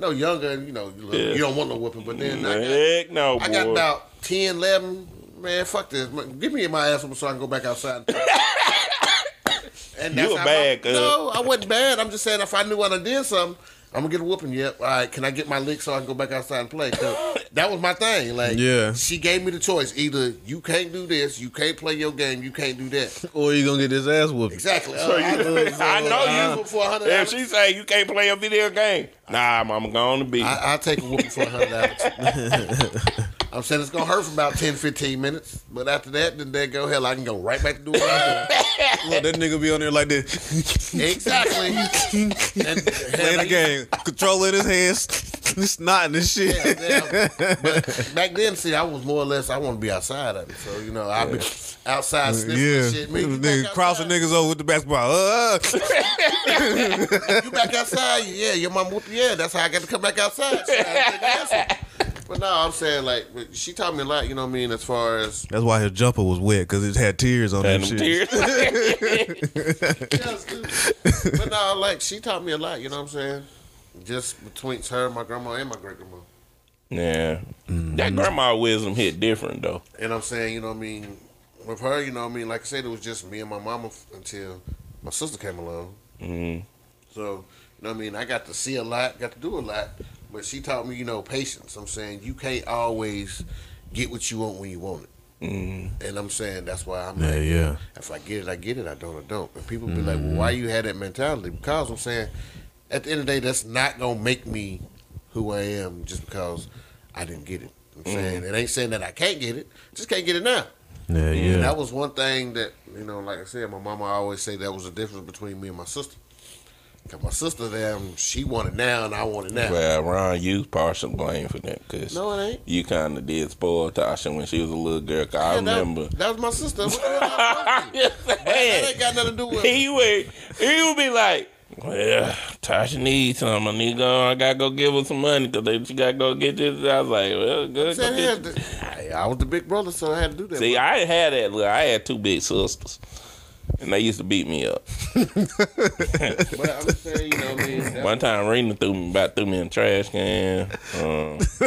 you 0.00 0.06
know, 0.06 0.10
younger, 0.12 0.54
you 0.54 0.72
know, 0.72 0.92
you, 0.96 1.08
Yeah. 1.12 1.32
you 1.34 1.38
don't 1.38 1.56
want 1.56 1.68
no 1.68 1.76
whooping. 1.76 2.02
But 2.04 2.18
then 2.18 2.38
I 2.38 2.54
got, 2.54 2.62
Heck 2.62 3.10
no, 3.10 3.38
boy. 3.38 3.44
I 3.44 3.48
got 3.50 3.68
about 3.68 4.22
10, 4.22 4.56
11. 4.56 5.08
Man, 5.40 5.64
fuck 5.64 5.90
this. 5.90 6.08
Give 6.38 6.52
me 6.52 6.66
my 6.66 6.88
ass 6.88 7.02
so 7.18 7.26
I 7.26 7.30
can 7.30 7.38
go 7.38 7.46
back 7.46 7.64
outside. 7.64 8.04
And 8.08 8.16
You 10.14 10.22
that's 10.22 10.30
were 10.30 10.36
bad, 10.36 10.78
I, 10.78 10.82
cuz. 10.82 10.92
No, 10.92 11.30
I 11.34 11.40
wasn't 11.40 11.68
bad. 11.68 11.98
I'm 11.98 12.10
just 12.10 12.24
saying 12.24 12.40
if 12.40 12.52
I 12.54 12.62
knew 12.62 12.76
when 12.78 12.92
I 12.92 12.98
did 12.98 13.24
something, 13.24 13.56
I'm 13.92 14.02
gonna 14.02 14.12
get 14.12 14.20
a 14.20 14.24
whooping. 14.24 14.52
Yep. 14.52 14.80
All 14.80 14.86
right. 14.86 15.10
Can 15.10 15.24
I 15.24 15.30
get 15.32 15.48
my 15.48 15.58
lick 15.58 15.82
so 15.82 15.92
I 15.94 15.98
can 15.98 16.06
go 16.06 16.14
back 16.14 16.30
outside 16.30 16.60
and 16.60 16.70
play? 16.70 16.92
'Cause 16.92 17.38
that 17.52 17.70
was 17.70 17.80
my 17.80 17.92
thing. 17.94 18.36
Like, 18.36 18.56
Yeah. 18.56 18.92
she 18.92 19.18
gave 19.18 19.42
me 19.42 19.50
the 19.50 19.58
choice. 19.58 19.92
Either 19.96 20.32
you 20.46 20.60
can't 20.60 20.92
do 20.92 21.06
this, 21.08 21.40
you 21.40 21.50
can't 21.50 21.76
play 21.76 21.94
your 21.94 22.12
game, 22.12 22.42
you 22.42 22.52
can't 22.52 22.78
do 22.78 22.88
that. 22.90 23.24
Or 23.34 23.52
you 23.52 23.64
gonna 23.66 23.78
get 23.82 23.90
this 23.90 24.06
ass 24.06 24.30
whooped. 24.30 24.54
Exactly. 24.54 24.96
So 24.98 25.14
Uh, 25.14 25.18
you- 25.18 25.24
I, 25.24 25.74
I 25.98 26.08
know 26.08 26.56
you- 26.58 26.64
for 26.64 26.84
hundred 26.84 27.08
If 27.08 27.30
she 27.30 27.44
say 27.44 27.74
you 27.74 27.82
can't 27.84 28.08
play 28.08 28.28
a 28.28 28.36
video 28.36 28.70
game, 28.70 29.08
nah, 29.28 29.64
mama 29.64 29.88
going 29.88 30.20
to 30.20 30.24
be. 30.24 30.42
I, 30.42 30.72
I'll 30.72 30.78
take 30.78 31.00
a 31.02 31.04
whooping 31.04 31.30
for 31.30 31.42
a 31.42 31.48
hundred 31.48 31.70
dollars. 31.70 33.02
I'm 33.52 33.62
saying 33.62 33.80
it's 33.80 33.90
gonna 33.90 34.04
hurt 34.04 34.24
for 34.24 34.32
about 34.32 34.54
10, 34.54 34.74
15 34.74 35.20
minutes, 35.20 35.64
but 35.72 35.88
after 35.88 36.08
that, 36.10 36.38
then 36.38 36.52
they 36.52 36.68
go 36.68 36.86
hell. 36.86 37.04
I 37.04 37.14
can 37.16 37.24
go 37.24 37.36
right 37.36 37.60
back 37.62 37.76
to 37.78 37.82
doing 37.82 38.00
what 38.00 38.10
I'm 38.10 38.46
doing. 38.46 38.60
Look, 39.10 39.22
that 39.24 39.34
nigga 39.36 39.60
be 39.60 39.72
on 39.72 39.80
there 39.80 39.90
like 39.90 40.08
this, 40.08 40.94
Exactly. 40.94 41.68
And, 41.74 42.36
playing 43.12 43.38
the 43.38 43.46
game, 43.48 43.86
controlling 44.04 44.52
his 44.54 44.66
hands, 44.66 45.06
snotting 45.56 46.16
and 46.16 46.24
shit. 46.24 46.54
Yeah, 46.54 47.00
damn. 47.00 47.56
But 47.62 48.12
back 48.14 48.34
then, 48.34 48.54
see, 48.54 48.74
I 48.74 48.82
was 48.82 49.04
more 49.04 49.22
or 49.22 49.26
less 49.26 49.50
I 49.50 49.58
want 49.58 49.78
to 49.78 49.80
be 49.80 49.90
outside 49.90 50.36
of 50.36 50.48
it. 50.48 50.56
So 50.56 50.78
you 50.78 50.92
know, 50.92 51.10
I'd 51.10 51.32
be 51.32 51.38
outside 51.86 52.36
sniffing 52.36 52.62
Yeah, 52.62 52.90
shit. 52.90 53.08
You 53.08 53.26
nigga 53.38 53.72
crossing 53.72 54.08
niggas 54.08 54.32
over 54.32 54.50
with 54.50 54.58
the 54.58 54.64
basketball. 54.64 55.10
Uh, 55.10 55.58
You 57.44 57.50
back 57.50 57.74
outside? 57.74 58.26
Yeah, 58.26 58.52
your 58.52 58.70
mom. 58.70 58.94
Yeah, 59.10 59.34
that's 59.34 59.54
how 59.54 59.64
I 59.64 59.68
got 59.68 59.80
to 59.82 59.88
come 59.88 60.02
back 60.02 60.18
outside. 60.18 60.64
So 60.66 60.74
I 62.30 62.34
had 62.34 62.38
to 62.38 62.38
take 62.38 62.38
an 62.38 62.38
answer. 62.38 62.40
But 62.40 62.40
no, 62.40 62.64
I'm 62.66 62.72
saying 62.72 63.04
like 63.04 63.26
she 63.52 63.72
taught 63.72 63.94
me 63.94 64.02
a 64.02 64.04
lot. 64.04 64.28
You 64.28 64.34
know 64.34 64.42
what 64.42 64.50
I 64.50 64.52
mean? 64.52 64.70
As 64.72 64.84
far 64.84 65.18
as 65.18 65.42
that's 65.44 65.62
why 65.62 65.80
his 65.80 65.92
jumper 65.92 66.22
was 66.22 66.38
wet 66.38 66.62
because 66.62 66.84
it 66.84 66.96
had 66.96 67.18
tears 67.18 67.52
on 67.52 67.64
it. 67.64 67.78
that 67.78 67.88
them 67.88 67.98
shit. 67.98 67.98
tears. 67.98 68.32
Yeah, 70.12 70.32
it's 70.32 70.44
good. 70.44 71.38
but 71.38 71.50
no, 71.50 71.74
like 71.78 72.00
she 72.00 72.20
taught 72.20 72.44
me 72.44 72.52
a 72.52 72.58
lot. 72.58 72.80
You 72.80 72.88
know 72.88 72.96
what 72.96 73.02
I'm 73.02 73.08
saying? 73.08 73.42
Just 74.04 74.42
between 74.44 74.82
her, 74.82 75.10
my 75.10 75.24
grandma, 75.24 75.52
and 75.52 75.68
my 75.68 75.76
great 75.76 75.96
grandma. 75.98 76.16
yeah, 76.88 77.40
that 77.68 78.14
grandma 78.14 78.56
wisdom 78.56 78.94
hit 78.94 79.20
different 79.20 79.62
though. 79.62 79.82
And 79.98 80.12
I'm 80.12 80.22
saying, 80.22 80.54
you 80.54 80.60
know 80.60 80.68
what 80.68 80.76
I 80.76 80.80
mean? 80.80 81.16
with 81.66 81.80
her, 81.80 82.02
you 82.02 82.12
know, 82.12 82.24
what 82.24 82.32
I 82.32 82.34
mean, 82.34 82.48
like 82.48 82.62
I 82.62 82.64
said, 82.64 82.84
it 82.84 82.88
was 82.88 83.00
just 83.00 83.30
me 83.30 83.40
and 83.40 83.50
my 83.50 83.58
mama 83.58 83.88
f- 83.88 84.06
until 84.14 84.62
my 85.02 85.10
sister 85.10 85.38
came 85.38 85.58
along. 85.58 85.94
Mm. 86.20 86.62
So, 87.12 87.22
you 87.22 87.82
know 87.82 87.90
what 87.90 87.90
I 87.90 87.92
mean? 87.94 88.14
I 88.14 88.24
got 88.24 88.46
to 88.46 88.54
see 88.54 88.76
a 88.76 88.82
lot, 88.82 89.18
got 89.18 89.32
to 89.32 89.38
do 89.38 89.58
a 89.58 89.60
lot, 89.60 89.90
but 90.32 90.44
she 90.44 90.60
taught 90.60 90.86
me, 90.86 90.96
you 90.96 91.04
know, 91.04 91.22
patience. 91.22 91.76
I'm 91.76 91.86
saying 91.86 92.20
you 92.22 92.34
can't 92.34 92.66
always 92.66 93.44
get 93.92 94.10
what 94.10 94.30
you 94.30 94.38
want 94.38 94.58
when 94.58 94.70
you 94.70 94.78
want 94.80 95.04
it. 95.04 95.10
Mm. 95.44 95.90
And 96.06 96.18
I'm 96.18 96.28
saying 96.28 96.66
that's 96.66 96.86
why 96.86 97.06
I'm 97.06 97.20
Yeah, 97.20 97.30
like, 97.30 97.44
yeah. 97.44 97.76
if 97.96 98.10
I 98.10 98.18
get 98.18 98.42
it, 98.42 98.48
I 98.48 98.56
get 98.56 98.76
it. 98.78 98.86
I 98.86 98.94
don't, 98.94 99.16
I 99.16 99.22
don't. 99.26 99.50
And 99.54 99.66
people 99.66 99.88
be 99.88 100.02
like, 100.02 100.18
well, 100.18 100.34
why 100.36 100.50
you 100.50 100.68
had 100.68 100.84
that 100.84 100.96
mentality? 100.96 101.50
Because 101.50 101.88
I'm 101.90 101.96
saying, 101.96 102.28
at 102.90 103.04
the 103.04 103.10
end 103.12 103.20
of 103.20 103.26
the 103.26 103.32
day, 103.32 103.38
that's 103.40 103.64
not 103.64 103.98
gonna 103.98 104.20
make 104.20 104.46
me 104.46 104.82
who 105.30 105.52
I 105.52 105.62
am 105.62 106.04
just 106.04 106.24
because 106.26 106.68
I 107.14 107.24
didn't 107.24 107.44
get 107.46 107.62
it. 107.62 107.70
I'm 107.96 108.04
saying 108.04 108.44
it 108.44 108.54
ain't 108.54 108.70
saying 108.70 108.90
that 108.90 109.02
I 109.02 109.12
can't 109.12 109.40
get 109.40 109.56
it, 109.56 109.68
just 109.94 110.08
can't 110.08 110.26
get 110.26 110.36
it 110.36 110.42
now. 110.42 110.64
Yeah, 111.08 111.16
And 111.18 111.38
yeah. 111.38 111.56
that 111.58 111.76
was 111.76 111.92
one 111.92 112.10
thing 112.12 112.52
that 112.54 112.72
you 112.96 113.04
know, 113.04 113.20
like 113.20 113.38
I 113.40 113.44
said, 113.44 113.70
my 113.70 113.78
mama 113.78 114.04
always 114.04 114.42
say 114.42 114.56
that 114.56 114.72
was 114.72 114.84
the 114.84 114.90
difference 114.90 115.24
between 115.26 115.60
me 115.60 115.68
and 115.68 115.76
my 115.76 115.84
sister. 115.84 116.16
Cause 117.08 117.22
my 117.24 117.30
sister, 117.30 117.68
damn, 117.68 118.14
she 118.14 118.44
want 118.44 118.68
it 118.68 118.74
now, 118.74 119.04
and 119.04 119.12
I 119.14 119.24
want 119.24 119.46
it 119.48 119.52
now. 119.52 119.72
Well, 119.72 120.02
Ron, 120.04 120.40
you 120.40 120.64
partial 120.64 121.10
blame 121.10 121.48
for 121.48 121.58
that 121.58 121.80
because 121.88 122.14
No, 122.14 122.38
it 122.38 122.44
ain't. 122.52 122.60
you 122.66 122.84
kind 122.84 123.18
of 123.18 123.26
did 123.26 123.50
spoil 123.50 123.90
Tasha 123.90 124.32
when 124.34 124.46
she 124.46 124.60
was 124.60 124.70
a 124.70 124.76
little 124.76 125.00
girl. 125.00 125.24
'cause 125.26 125.34
I 125.34 125.54
Yeah, 125.56 125.60
that- 125.62 125.78
remember. 125.80 126.04
that, 126.16 126.32
was 126.34 126.38
my 126.40 126.50
sister. 126.50 126.84
What 126.86 126.92
the 127.02 127.08
hell 127.08 127.18
I 127.20 127.82
supposed 127.82 127.92
to 127.94 128.08
do? 128.08 128.14
But 128.26 128.44
that 128.44 128.56
ain't 128.90 128.98
got 129.00 129.14
nothing 129.16 129.30
to 129.32 129.36
do 129.36 129.46
with. 129.48 129.62
he 129.64 129.88
would 129.88 130.26
he 130.60 130.82
would 130.84 130.96
be 130.96 131.10
like, 131.10 131.48
"Well, 131.84 132.32
Tasha 132.62 132.98
needs 132.98 133.40
some. 133.40 133.66
I 133.66 133.72
need 133.72 133.92
to 133.94 133.98
go. 133.98 134.22
I 134.28 134.34
gotta 134.36 134.58
go 134.58 134.70
give 134.70 134.94
her 134.94 135.02
some 135.04 135.20
money 135.20 135.48
because 135.48 135.88
she 135.88 135.94
gotta 135.94 136.12
go 136.12 136.34
get 136.34 136.58
this." 136.58 136.78
I 136.88 137.00
was 137.00 137.08
like, 137.08 137.32
"Well, 137.32 137.66
good." 137.66 137.96
Go 137.96 138.52
I, 138.82 139.08
I 139.14 139.26
was 139.26 139.38
the 139.38 139.46
big 139.46 139.66
brother, 139.66 139.90
so 139.90 140.12
I 140.12 140.20
had 140.20 140.30
to 140.32 140.36
do 140.36 140.46
that. 140.46 140.58
See, 140.58 140.76
I 140.76 140.98
had 140.98 141.32
that. 141.32 141.50
Look, 141.52 141.64
I 141.64 141.82
had 141.82 142.06
two 142.06 142.18
big 142.18 142.40
sisters, 142.42 143.00
and 143.78 143.92
they 143.92 144.00
used 144.00 144.18
to 144.18 144.24
beat 144.24 144.46
me 144.48 144.66
up. 144.66 144.82
but 145.14 146.70
I'm 146.70 146.88
saying, 146.90 147.32
you 147.32 147.38
know, 147.38 147.54
what 147.54 147.60
I 147.62 147.66
mean, 147.66 148.02
One 148.02 148.18
time, 148.18 148.46
Rena 148.46 148.74
threw 148.74 148.92
me 148.94 149.10
about 149.10 149.36
threw 149.36 149.46
me 149.46 149.58
in 149.58 149.64
the 149.64 149.70
trash 149.70 150.08
can. 150.10 150.62
Um, 151.00 151.38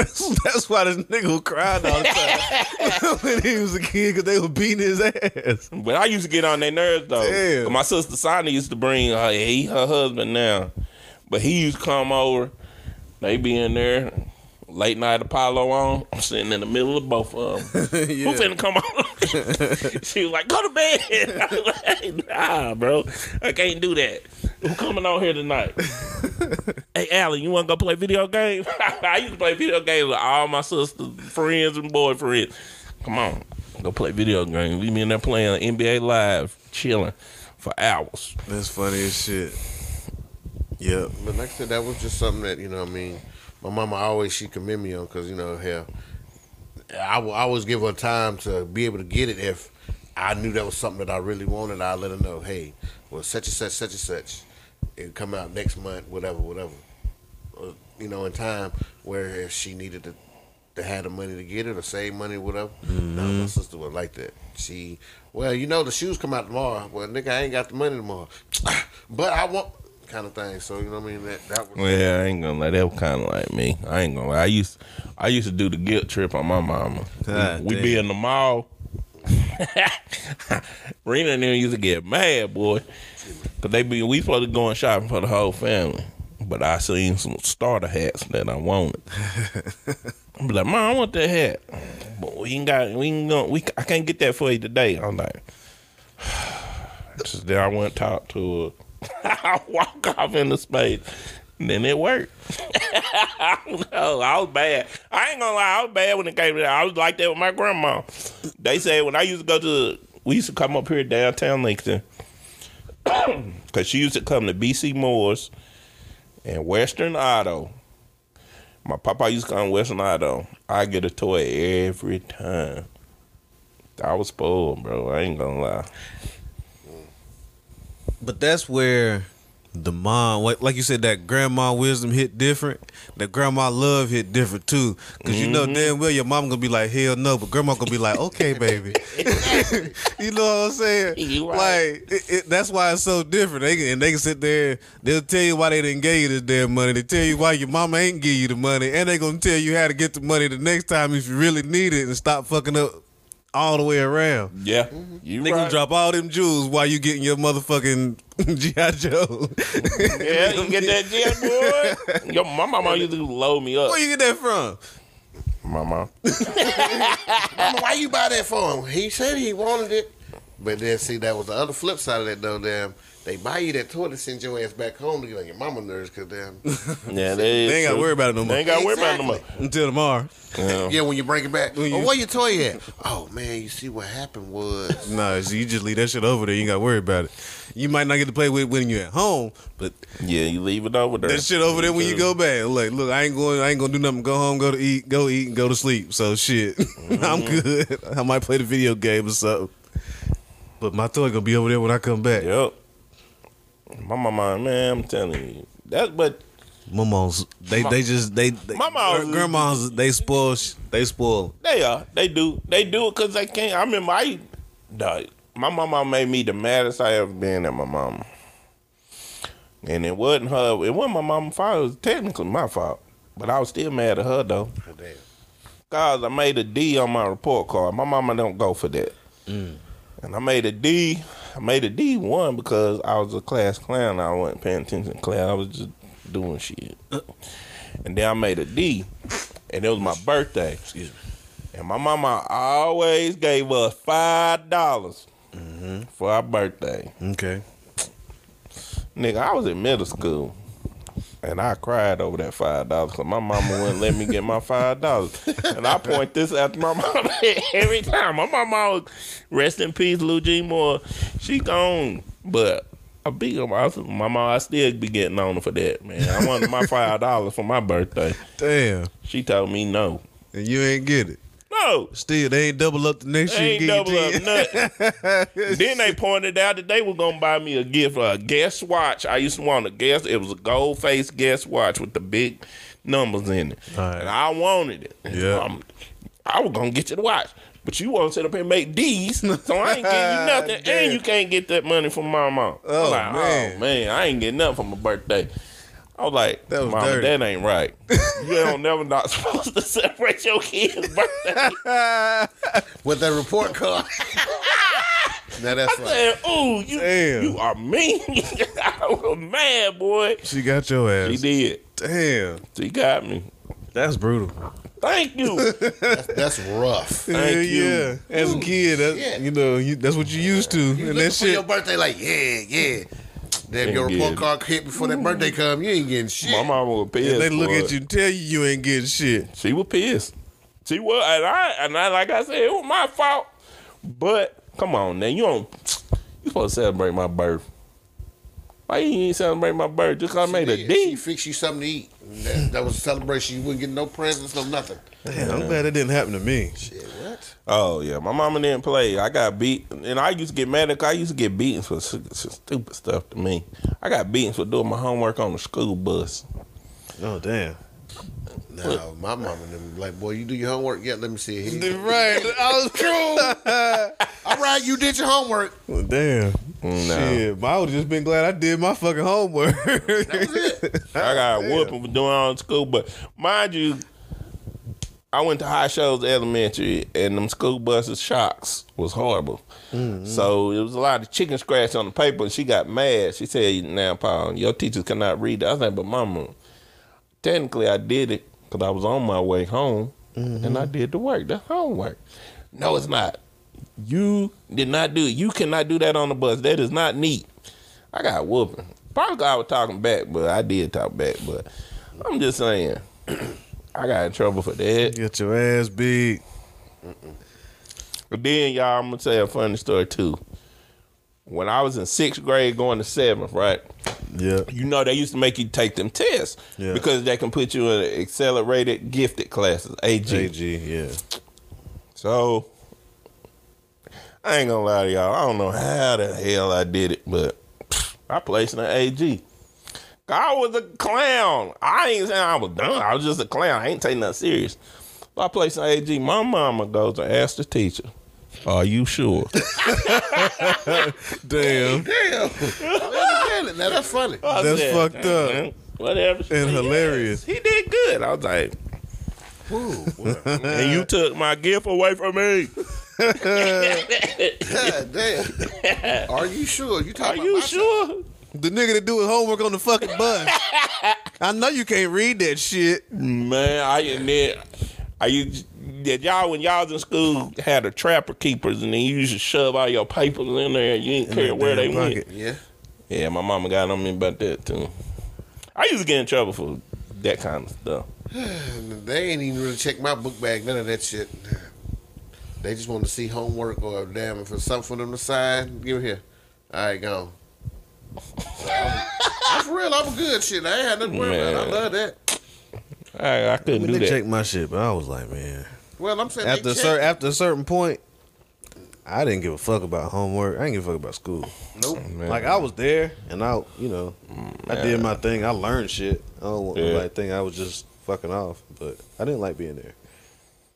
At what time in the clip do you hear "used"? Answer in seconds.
6.06-6.26, 8.52-8.70, 11.62-11.78, 29.18-29.34, 74.46-74.78, 75.28-75.48, 81.56-81.74, 109.22-109.42, 110.36-110.50, 114.00-114.16, 119.30-119.48, 162.96-163.12, 279.38-279.56, 320.42-320.72, 350.32-350.50, 351.12-351.32, 415.14-415.34, 465.28-465.66, 469.18-469.34, 475.86-476.00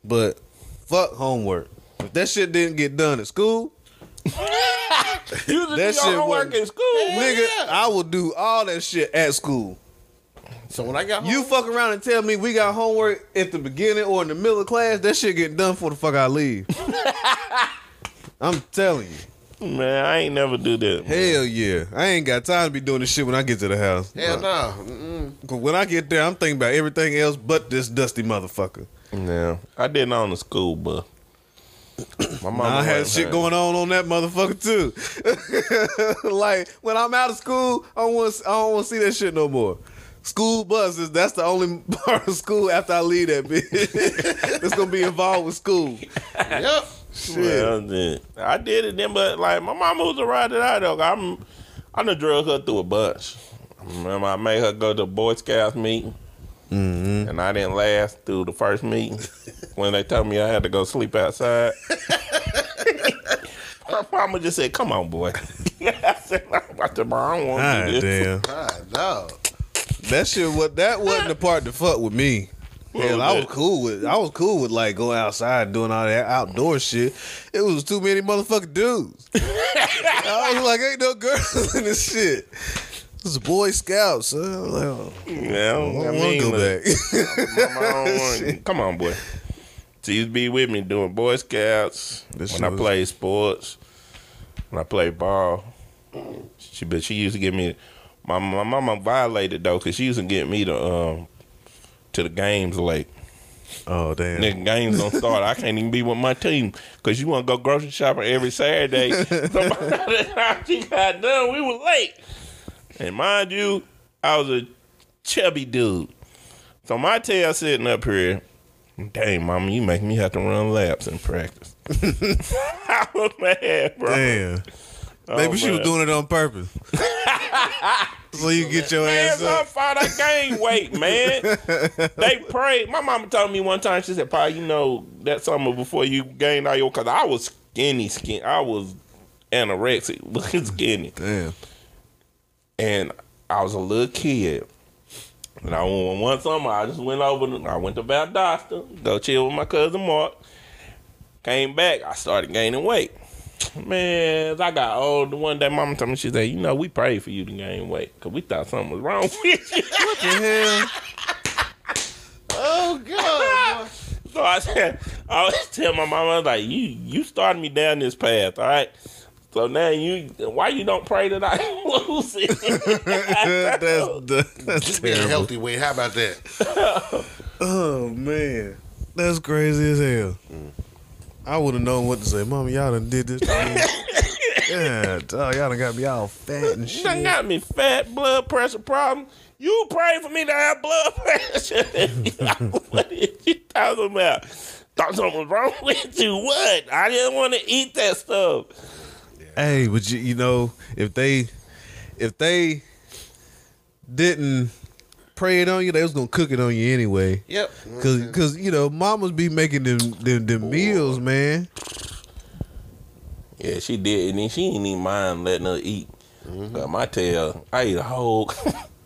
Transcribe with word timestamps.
But 0.04 0.38
fuck 0.86 1.12
homework. 1.14 1.68
If 2.00 2.12
that 2.12 2.28
shit 2.28 2.52
didn't 2.52 2.76
get 2.76 2.96
done 2.96 3.18
at 3.20 3.26
school, 3.26 3.72
you 4.24 4.32
used 4.36 5.46
do 5.46 5.66
that 5.76 5.76
your 5.78 5.92
shit 5.94 6.02
homework 6.04 6.28
wasn't- 6.50 6.54
in 6.54 6.66
school. 6.66 6.84
nigga, 7.08 7.46
I 7.68 7.86
will 7.88 8.02
do 8.04 8.34
all 8.34 8.64
that 8.66 8.82
shit 8.82 9.12
at 9.14 9.34
school. 9.34 9.78
So 10.70 10.84
when 10.84 10.96
I 10.96 11.04
got 11.04 11.22
home, 11.22 11.30
You 11.32 11.42
fuck 11.44 11.66
around 11.66 11.94
and 11.94 12.02
tell 12.02 12.22
me 12.22 12.36
we 12.36 12.52
got 12.52 12.74
homework 12.74 13.26
at 13.34 13.52
the 13.52 13.58
beginning 13.58 14.04
or 14.04 14.22
in 14.22 14.28
the 14.28 14.34
middle 14.34 14.60
of 14.60 14.66
class, 14.66 14.98
that 15.00 15.16
shit 15.16 15.36
getting 15.36 15.56
done 15.56 15.72
before 15.72 15.90
the 15.90 15.96
fuck 15.96 16.14
I 16.14 16.26
leave. 16.26 16.66
I'm 18.40 18.60
telling 18.72 19.08
you. 19.08 19.66
Man, 19.76 20.04
I 20.04 20.18
ain't 20.18 20.34
never 20.34 20.56
do 20.56 20.76
that. 20.76 21.04
Hell 21.04 21.44
yeah. 21.44 21.84
I 21.92 22.06
ain't 22.06 22.26
got 22.26 22.44
time 22.44 22.66
to 22.68 22.70
be 22.70 22.80
doing 22.80 23.00
this 23.00 23.10
shit 23.12 23.26
when 23.26 23.34
I 23.34 23.42
get 23.42 23.58
to 23.60 23.66
the 23.68 23.76
house. 23.76 24.12
Hell 24.12 24.40
no. 24.40 24.74
Mm-mm. 24.78 25.32
But 25.44 25.56
when 25.56 25.74
I 25.74 25.84
get 25.84 26.08
there, 26.08 26.22
I'm 26.22 26.36
thinking 26.36 26.56
about 26.58 26.74
everything 26.74 27.16
else 27.16 27.34
but 27.36 27.68
this 27.68 27.88
dusty 27.88 28.22
motherfucker. 28.22 28.86
Yeah, 29.12 29.56
I 29.76 29.88
didn't 29.88 30.12
own 30.12 30.30
the 30.30 30.36
school 30.36 30.76
bus. 30.76 31.04
My 32.44 32.50
mama 32.50 32.62
I 32.62 32.82
had 32.84 33.06
shit 33.08 33.24
had- 33.24 33.32
going 33.32 33.52
on 33.52 33.74
on 33.74 33.88
that 33.88 34.04
motherfucker 34.04 34.62
too. 34.62 34.92
like 36.30 36.68
when 36.82 36.96
I'm 36.96 37.12
out 37.12 37.30
of 37.30 37.36
school, 37.36 37.84
I 37.96 38.02
don't 38.02 38.14
want 38.14 38.40
I 38.46 38.50
don't 38.50 38.72
want 38.74 38.86
to 38.86 38.94
see 38.94 38.98
that 39.04 39.12
shit 39.16 39.34
no 39.34 39.48
more. 39.48 39.78
School 40.28 40.64
buses, 40.64 41.10
that's 41.10 41.32
the 41.32 41.44
only 41.44 41.82
part 42.04 42.28
of 42.28 42.34
school 42.34 42.70
after 42.70 42.92
I 42.92 43.00
leave 43.00 43.28
that 43.28 43.44
bitch. 43.46 43.70
that's 44.60 44.74
gonna 44.74 44.90
be 44.90 45.02
involved 45.02 45.46
with 45.46 45.54
school. 45.56 45.98
Yep. 46.38 46.84
Well, 47.36 47.80
then, 47.80 48.20
I 48.36 48.58
did 48.58 48.84
it 48.84 48.96
then, 48.96 49.12
but 49.14 49.38
like 49.40 49.62
my 49.62 49.72
mama 49.72 50.04
was 50.04 50.18
a 50.18 50.24
ride 50.26 50.52
it 50.52 50.60
out 50.60 50.82
though. 50.82 51.00
I'm, 51.00 51.44
I 51.94 52.02
done 52.04 52.18
drug 52.18 52.44
her 52.46 52.60
through 52.60 52.78
a 52.78 52.84
bunch. 52.84 53.36
I 53.80 53.84
remember 53.86 54.26
I 54.28 54.36
made 54.36 54.60
her 54.60 54.72
go 54.72 54.92
to 54.94 55.06
Boy 55.06 55.34
Scouts 55.34 55.74
meeting, 55.74 56.14
Mm-hmm. 56.70 57.30
and 57.30 57.40
I 57.40 57.52
didn't 57.52 57.74
last 57.74 58.24
through 58.26 58.44
the 58.44 58.52
first 58.52 58.82
meeting 58.84 59.18
when 59.76 59.94
they 59.94 60.02
told 60.04 60.26
me 60.26 60.38
I 60.38 60.46
had 60.48 60.62
to 60.64 60.68
go 60.68 60.84
sleep 60.84 61.14
outside. 61.14 61.72
Her 63.88 64.06
mama 64.12 64.38
just 64.38 64.56
said, 64.56 64.72
"Come 64.74 64.92
on, 64.92 65.08
boy." 65.08 65.32
I 65.34 66.14
said, 66.20 66.46
"I 66.52 66.88
said, 66.94 67.08
"Bro, 67.08 67.18
I 67.18 67.38
don't 67.38 67.48
want 67.48 67.62
to 67.62 67.64
God 67.64 67.86
do 67.86 68.00
this." 68.02 68.24
damn. 68.26 68.40
God, 68.40 68.92
no. 68.92 69.28
That 70.08 70.26
shit 70.26 70.50
what 70.50 70.76
that 70.76 71.00
wasn't 71.00 71.28
the 71.28 71.34
part 71.34 71.64
to 71.64 71.72
fuck 71.72 72.00
with 72.00 72.12
me. 72.12 72.48
Hell, 72.94 73.20
I 73.20 73.32
was 73.32 73.44
cool 73.46 73.82
with 73.82 74.04
I 74.04 74.16
was 74.16 74.30
cool 74.30 74.60
with 74.62 74.70
like 74.70 74.96
going 74.96 75.18
outside 75.18 75.72
doing 75.72 75.92
all 75.92 76.06
that 76.06 76.24
outdoor 76.26 76.78
shit. 76.78 77.14
It 77.52 77.60
was 77.60 77.84
too 77.84 78.00
many 78.00 78.22
motherfucking 78.22 78.72
dudes. 78.72 79.28
I 79.34 80.52
was 80.54 80.64
like, 80.64 80.80
ain't 80.80 81.00
no 81.00 81.14
girls 81.14 81.74
in 81.74 81.84
this 81.84 82.10
shit. 82.10 82.50
This 82.50 83.32
is 83.32 83.38
Boy 83.38 83.70
Scouts. 83.72 84.28
son. 84.28 84.54
I 84.54 84.60
was 84.60 84.70
like, 84.70 84.84
oh, 84.84 85.12
Yeah, 85.26 85.36
I, 85.36 85.72
don't- 85.72 86.00
I 86.00 86.04
don't 86.04 86.18
want 86.18 86.32
to 86.32 86.38
go 86.38 86.50
look, 86.50 86.84
back. 86.84 87.74
Mama, 87.74 87.86
I 87.86 88.04
don't 88.04 88.42
want- 88.46 88.64
Come 88.64 88.80
on, 88.80 88.96
boy. 88.98 89.14
She 90.02 90.14
used 90.14 90.28
to 90.28 90.32
be 90.32 90.48
with 90.48 90.70
me 90.70 90.80
doing 90.80 91.12
Boy 91.12 91.36
Scouts 91.36 92.24
This 92.34 92.54
when 92.58 92.72
I 92.72 92.74
played 92.74 93.06
sports, 93.08 93.76
when 94.70 94.80
I 94.80 94.84
played 94.84 95.18
ball. 95.18 95.64
She, 96.58 96.86
but 96.86 97.02
she 97.04 97.14
used 97.14 97.34
to 97.34 97.38
give 97.38 97.52
me. 97.52 97.76
My 98.28 98.38
my 98.38 98.62
mama 98.62 98.96
violated 99.00 99.64
though, 99.64 99.80
cause 99.80 99.94
she 99.94 100.04
used 100.04 100.18
to 100.18 100.24
get 100.24 100.46
me 100.48 100.62
to 100.66 100.84
um 100.84 101.28
to 102.12 102.22
the 102.22 102.28
games 102.28 102.78
late. 102.78 103.08
oh 103.86 104.12
damn. 104.14 104.42
Nigga, 104.42 104.66
games 104.66 104.98
don't 104.98 105.14
start. 105.14 105.42
I 105.42 105.54
can't 105.54 105.78
even 105.78 105.90
be 105.90 106.02
with 106.02 106.18
my 106.18 106.34
team 106.34 106.74
because 106.98 107.18
you 107.18 107.26
want 107.26 107.46
to 107.46 107.50
go 107.50 107.56
grocery 107.56 107.88
shopping 107.88 108.24
every 108.24 108.50
Saturday. 108.50 109.12
so 109.12 109.24
by 109.50 109.68
the 109.68 110.30
time 110.34 110.62
she 110.66 110.84
got 110.84 111.22
done, 111.22 111.54
we 111.54 111.60
were 111.62 111.82
late. 111.82 112.12
And 113.00 113.16
mind 113.16 113.50
you, 113.50 113.82
I 114.22 114.36
was 114.36 114.50
a 114.50 114.66
chubby 115.24 115.64
dude. 115.64 116.10
So 116.84 116.98
my 116.98 117.18
tail 117.20 117.54
sitting 117.54 117.86
up 117.86 118.04
here. 118.04 118.42
Dang, 119.12 119.46
mama, 119.46 119.70
you 119.70 119.80
make 119.80 120.02
me 120.02 120.16
have 120.16 120.32
to 120.32 120.40
run 120.40 120.72
laps 120.72 121.06
in 121.06 121.18
practice. 121.18 121.74
I 122.88 123.06
was 123.14 123.30
mad, 123.40 123.96
bro. 123.96 124.14
Damn. 124.14 124.62
Oh, 125.28 125.36
Maybe 125.36 125.56
she 125.58 125.70
was 125.70 125.80
doing 125.80 126.02
it 126.02 126.08
on 126.10 126.26
purpose. 126.26 126.68
so 128.32 128.48
you 128.48 128.68
get 128.68 128.90
your 128.90 129.04
Man, 129.04 129.28
ass 129.32 129.42
up. 129.42 129.66
fault 129.66 129.98
I 130.00 130.08
gained 130.16 130.60
weight, 130.60 130.98
man. 130.98 131.42
they 132.16 132.42
prayed. 132.48 132.88
My 132.90 133.00
mama 133.00 133.26
told 133.26 133.50
me 133.52 133.60
one 133.60 133.80
time, 133.80 134.02
she 134.02 134.14
said, 134.14 134.30
Pa, 134.30 134.46
you 134.46 134.66
know, 134.66 135.06
that 135.22 135.42
summer 135.42 135.72
before 135.74 136.04
you 136.04 136.24
gained 136.24 136.66
all 136.66 136.76
your, 136.76 136.90
because 136.90 137.06
I 137.06 137.24
was 137.24 137.46
skinny, 137.46 138.08
skinny. 138.08 138.42
I 138.42 138.60
was 138.60 138.94
anorexic, 139.52 140.20
looking 140.22 140.64
skinny. 140.66 141.12
Damn. 141.14 141.52
And 142.78 143.12
I 143.50 143.62
was 143.62 143.74
a 143.74 143.78
little 143.78 144.08
kid. 144.08 144.66
And 145.62 145.74
I 145.74 145.82
went 145.82 146.20
one 146.20 146.40
summer, 146.40 146.70
I 146.70 146.86
just 146.86 147.00
went 147.00 147.20
over, 147.20 147.46
to- 147.58 147.68
I 147.68 147.76
went 147.76 147.96
to 147.96 148.02
Valdosta, 148.04 149.02
go 149.02 149.18
chill 149.18 149.46
with 149.46 149.54
my 149.54 149.64
cousin 149.64 150.06
Mark. 150.06 150.34
Came 151.42 151.74
back, 151.74 152.02
I 152.02 152.12
started 152.14 152.52
gaining 152.52 152.84
weight. 152.84 153.10
Man, 153.86 154.60
I 154.60 154.70
got 154.70 154.96
older, 154.96 155.36
one 155.36 155.58
day 155.58 155.68
mama 155.68 155.94
told 155.96 156.10
me, 156.10 156.16
she 156.16 156.30
said, 156.30 156.48
you 156.48 156.56
know, 156.56 156.74
we 156.74 156.88
prayed 156.88 157.22
for 157.22 157.30
you 157.30 157.44
to 157.44 157.52
gain 157.52 157.88
weight 157.88 158.14
because 158.14 158.32
we 158.32 158.40
thought 158.40 158.66
something 158.66 158.90
was 158.90 159.00
wrong 159.00 159.22
with 159.22 159.42
you. 159.44 159.82
What 159.82 160.18
the 160.18 160.26
hell? 160.26 160.90
Oh, 162.50 162.98
God. 163.04 163.88
So 164.30 164.44
I 164.44 164.58
said, 164.58 165.00
I 165.28 165.38
always 165.38 165.66
tell 165.72 165.94
my 165.94 166.04
mama, 166.04 166.30
I 166.30 166.36
was 166.36 166.44
like, 166.44 166.62
you 166.62 166.68
you 166.68 167.24
started 167.24 167.60
me 167.60 167.70
down 167.70 167.98
this 167.98 168.14
path, 168.14 168.58
all 168.58 168.66
right? 168.66 168.90
So 169.52 169.66
now 169.66 169.88
you, 169.88 170.24
why 170.38 170.68
you 170.68 170.84
don't 170.84 171.04
pray 171.06 171.30
that 171.30 171.42
I 171.42 171.56
lose 172.08 172.36
it? 172.38 172.50
that's, 173.80 174.64
that's 174.64 174.86
Just 174.86 175.02
be 175.02 175.12
a 175.12 175.16
healthy 175.26 175.56
way. 175.56 175.76
How 175.76 175.92
about 175.92 176.12
that? 176.12 177.24
Oh 177.58 178.10
man, 178.10 178.76
that's 179.16 179.38
crazy 179.38 179.90
as 179.92 179.98
hell. 179.98 180.38
Mm. 180.52 180.70
I 181.48 181.56
would 181.56 181.72
have 181.72 181.82
known 181.82 182.06
what 182.06 182.18
to 182.18 182.26
say. 182.26 182.44
Mama, 182.44 182.70
y'all 182.70 182.92
done 182.92 183.08
did 183.08 183.26
this 183.26 183.40
yeah, 184.70 185.18
dog, 185.26 185.54
y'all 185.54 185.70
done 185.70 185.78
got 185.78 185.96
me 185.96 186.04
all 186.04 186.28
fat 186.28 186.76
and 186.76 186.86
shit. 186.86 186.98
You 186.98 187.04
done 187.04 187.22
got 187.22 187.46
me 187.46 187.58
fat, 187.58 188.14
blood 188.14 188.50
pressure 188.50 188.78
problem. 188.78 189.26
You 189.56 189.86
pray 189.88 190.18
for 190.20 190.28
me 190.28 190.44
to 190.44 190.52
have 190.52 190.82
blood 190.82 191.14
pressure. 191.16 191.84
what 192.90 193.10
is 193.10 193.46
you 193.46 193.54
talking 193.70 194.12
about? 194.12 194.44
Thought 194.44 195.14
something 195.14 195.38
was 195.38 195.48
wrong 195.48 195.72
with 195.82 196.20
you. 196.20 196.36
What? 196.36 196.92
I 196.92 197.08
didn't 197.08 197.34
want 197.34 197.54
to 197.54 197.60
eat 197.66 197.94
that 197.94 198.18
stuff. 198.18 198.66
Hey, 199.56 199.88
but 199.88 200.10
you, 200.10 200.18
you 200.18 200.34
know, 200.34 200.70
if 200.98 201.14
they, 201.14 201.48
if 202.18 202.36
they 202.36 202.82
didn't 204.14 204.70
pray 205.38 205.62
it 205.62 205.68
on 205.68 205.84
you, 205.84 205.92
they 205.92 206.02
was 206.02 206.12
gonna 206.12 206.26
cook 206.26 206.50
it 206.50 206.58
on 206.58 206.74
you 206.74 206.92
anyway. 206.92 207.42
Yep. 207.46 207.70
Cause, 208.02 208.26
cause 208.32 208.56
you 208.56 208.72
know, 208.72 208.90
mamas 208.90 209.30
be 209.30 209.48
making 209.48 209.84
them 209.84 209.98
them, 209.98 210.46
them 210.46 210.68
meals, 210.68 211.20
man. 211.20 211.68
Yeah, 213.58 213.78
she 213.78 213.96
did, 213.96 214.30
and 214.30 214.38
then 214.38 214.48
she 214.48 214.70
didn't 214.70 214.86
even 214.86 215.02
mind 215.02 215.44
letting 215.44 215.66
her 215.66 215.78
eat. 215.82 216.08
Got 216.72 216.90
my 216.90 217.06
tail. 217.06 217.64
I 217.72 217.82
ate 217.82 217.96
a 217.96 218.02
whole. 218.02 218.50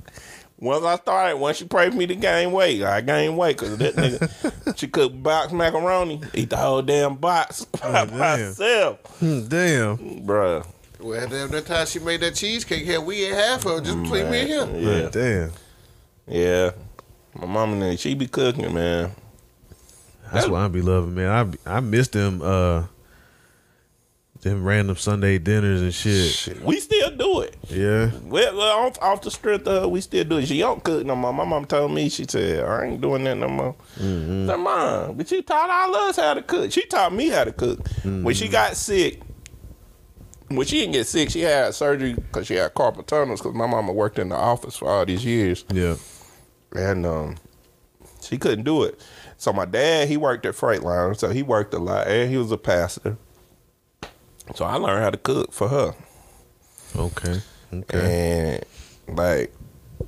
once 0.58 0.84
I 0.84 0.96
started, 0.96 1.36
once 1.36 1.56
she 1.58 1.64
prayed 1.66 1.92
for 1.92 1.98
me 1.98 2.06
to 2.06 2.14
gain 2.14 2.52
weight, 2.52 2.82
I 2.82 3.00
gained 3.02 3.36
weight 3.36 3.58
because 3.58 3.76
that 3.78 3.94
nigga. 3.94 4.76
she 4.78 4.88
cooked 4.88 5.22
box 5.22 5.52
macaroni, 5.52 6.20
eat 6.34 6.50
the 6.50 6.56
whole 6.56 6.82
damn 6.82 7.16
box 7.16 7.64
by 7.66 8.06
damn. 8.06 8.18
myself, 8.18 8.98
Hmm, 9.18 9.48
Damn. 9.48 9.98
bruh. 10.24 10.66
Well, 11.00 11.26
that, 11.26 11.50
that 11.50 11.66
time 11.66 11.86
she 11.86 11.98
made 11.98 12.20
that 12.20 12.36
cheesecake, 12.36 12.86
hell, 12.86 13.04
we 13.04 13.24
ate 13.24 13.34
half 13.34 13.66
of 13.66 13.78
it 13.78 13.84
just 13.84 14.02
between 14.02 14.30
me 14.30 14.40
and 14.52 14.70
him. 14.76 14.82
Yeah, 14.82 15.08
Damn. 15.10 15.52
Yeah. 16.26 16.72
My 17.34 17.46
mama, 17.46 17.86
and 17.86 17.98
she 17.98 18.14
be 18.14 18.26
cooking, 18.26 18.72
man. 18.74 19.12
That's 20.32 20.48
why 20.48 20.64
I 20.64 20.68
be 20.68 20.82
loving, 20.82 21.14
man. 21.14 21.56
I 21.66 21.76
I 21.76 21.80
miss 21.80 22.08
them 22.08 22.40
uh 22.42 22.84
them 24.42 24.64
random 24.64 24.96
Sunday 24.96 25.38
dinners 25.38 25.80
and 25.82 25.94
shit. 25.94 26.60
We 26.62 26.80
still 26.80 27.10
do 27.16 27.40
it. 27.42 27.56
Yeah. 27.68 28.10
Well, 28.24 28.56
well, 28.56 28.86
off, 28.86 28.98
off 29.00 29.22
the 29.22 29.30
strength 29.30 29.68
of 29.68 29.90
we 29.90 30.00
still 30.00 30.24
do 30.24 30.38
it. 30.38 30.46
She 30.48 30.58
don't 30.58 30.82
cook 30.82 31.06
no 31.06 31.14
more. 31.14 31.32
My 31.32 31.44
mom 31.44 31.64
told 31.64 31.92
me, 31.92 32.08
she 32.08 32.24
said, 32.28 32.64
I 32.64 32.86
ain't 32.86 33.00
doing 33.00 33.22
that 33.24 33.36
no 33.36 33.48
more. 33.48 33.76
I 33.96 34.00
said, 34.00 34.56
Mom, 34.56 35.16
but 35.16 35.30
you 35.30 35.42
taught 35.42 35.70
all 35.70 35.94
us 36.08 36.16
how 36.16 36.34
to 36.34 36.42
cook. 36.42 36.72
She 36.72 36.84
taught 36.86 37.12
me 37.14 37.28
how 37.28 37.44
to 37.44 37.52
cook. 37.52 37.86
When 38.02 38.34
she 38.34 38.48
got 38.48 38.76
sick, 38.76 39.20
when 40.48 40.66
she 40.66 40.80
didn't 40.80 40.94
get 40.94 41.06
sick, 41.06 41.30
she 41.30 41.42
had 41.42 41.72
surgery 41.74 42.14
because 42.14 42.48
she 42.48 42.54
had 42.54 42.74
carpal 42.74 43.06
tunnels 43.06 43.40
because 43.40 43.54
my 43.54 43.66
mama 43.66 43.92
worked 43.92 44.18
in 44.18 44.28
the 44.30 44.36
office 44.36 44.76
for 44.76 44.88
all 44.88 45.06
these 45.06 45.24
years. 45.24 45.64
Yeah. 45.72 45.94
And 46.74 47.04
um, 47.06 47.36
she 48.20 48.38
couldn't 48.38 48.64
do 48.64 48.84
it. 48.84 49.00
So 49.36 49.52
my 49.52 49.64
dad, 49.64 50.08
he 50.08 50.16
worked 50.16 50.46
at 50.46 50.54
Freightliner, 50.54 51.16
so 51.18 51.30
he 51.30 51.42
worked 51.42 51.74
a 51.74 51.78
lot, 51.78 52.06
and 52.06 52.30
he 52.30 52.36
was 52.36 52.52
a 52.52 52.58
pastor. 52.58 53.16
So 54.54 54.64
I 54.64 54.76
learned 54.76 55.02
how 55.02 55.10
to 55.10 55.18
cook 55.18 55.52
for 55.52 55.68
her. 55.68 55.94
Okay. 56.96 57.40
Okay. 57.72 58.64
And 59.08 59.16
like 59.18 59.52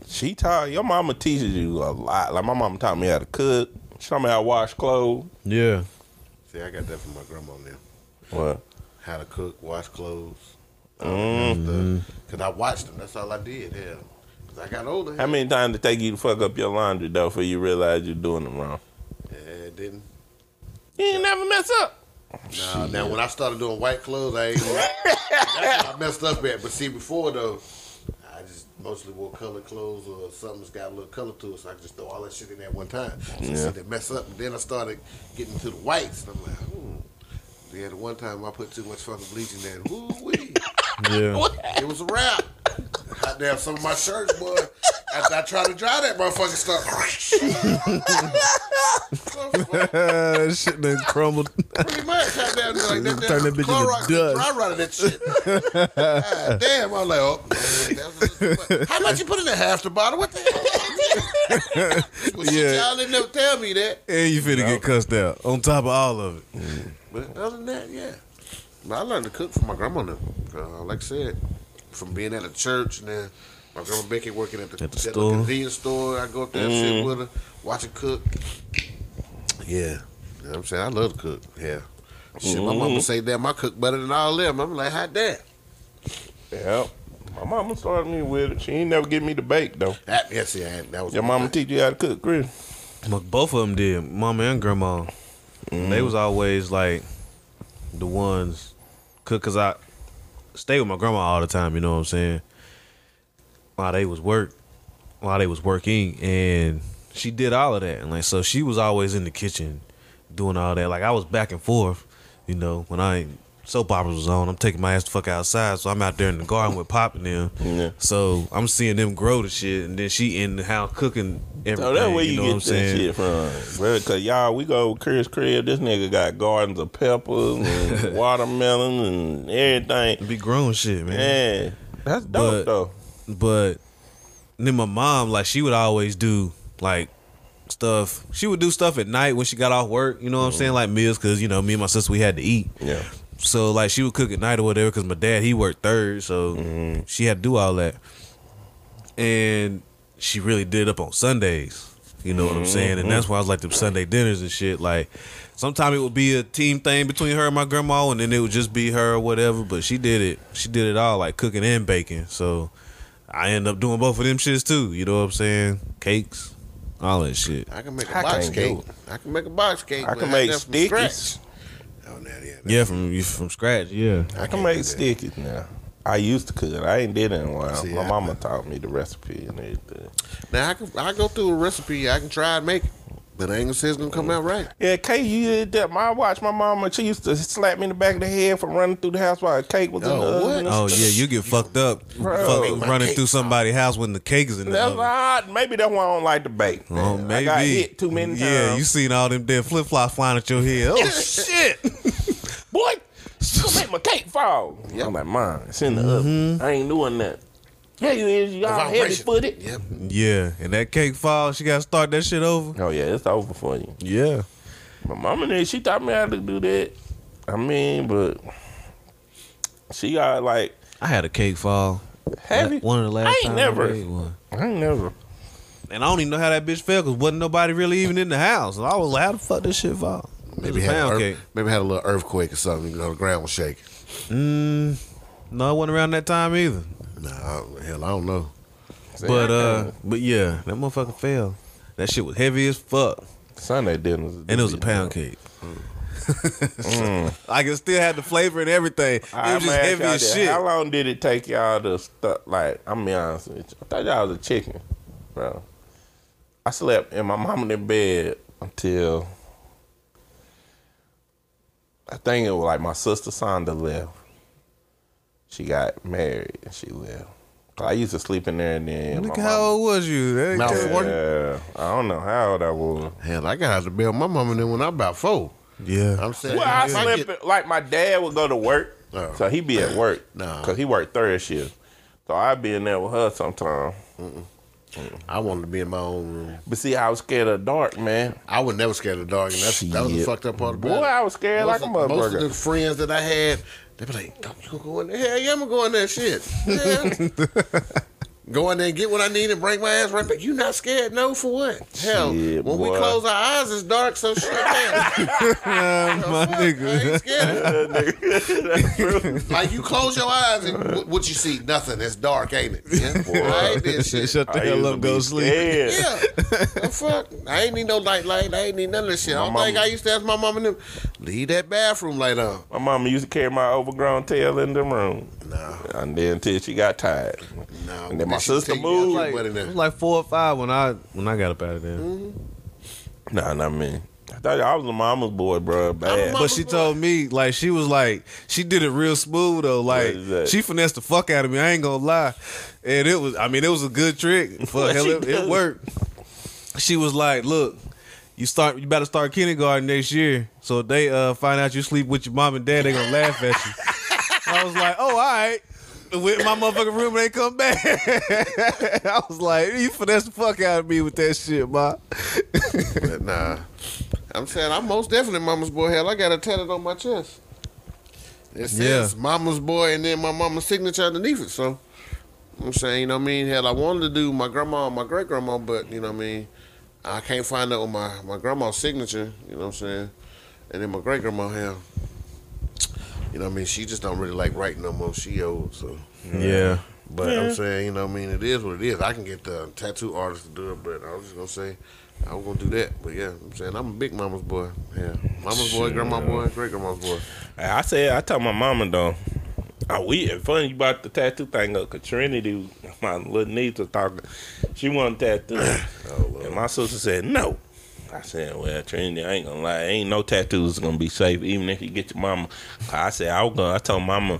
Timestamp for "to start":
211.76-212.10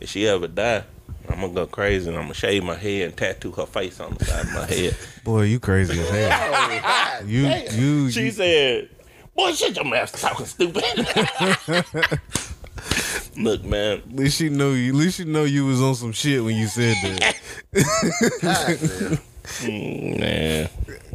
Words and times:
if 0.00 0.10
she 0.10 0.26
ever 0.28 0.46
die, 0.46 0.84
I'm 1.30 1.40
gonna 1.40 1.54
go 1.54 1.66
crazy 1.66 2.08
and 2.08 2.16
I'm 2.18 2.24
gonna 2.24 2.34
shave 2.34 2.62
my 2.64 2.74
head 2.74 3.08
and 3.08 3.16
tattoo 3.16 3.52
her 3.52 3.64
face 3.64 3.98
on 3.98 4.14
the 4.14 4.24
side 4.26 4.44
of 4.46 4.52
my 4.52 4.66
head. 4.66 4.96
Boy, 5.24 5.42
you 5.44 5.58
crazy 5.58 5.98
as 5.98 6.08
hell. 6.10 7.22
You 7.26 7.46
you 7.72 8.10
She 8.10 8.24
you- 8.26 8.30
said, 8.30 8.88
"Boy, 9.34 9.52
shut 9.52 9.74
your 9.74 9.84
mouth, 9.86 10.12
talking 10.20 10.44
stupid." 10.46 10.84
Look, 13.36 13.64
man, 13.64 13.98
At 13.98 14.12
least 14.14 14.38
you 14.40 14.50
know 14.50 14.72
you. 14.72 14.90
At 14.90 14.94
least 14.96 15.18
you 15.18 15.24
know 15.24 15.44
you 15.44 15.64
was 15.64 15.80
on 15.80 15.94
some 15.94 16.12
shit 16.12 16.44
when 16.44 16.56
you 16.56 16.66
said 16.66 16.94
that. 17.02 17.36
Mm, 19.62 20.20
man. 20.20 20.68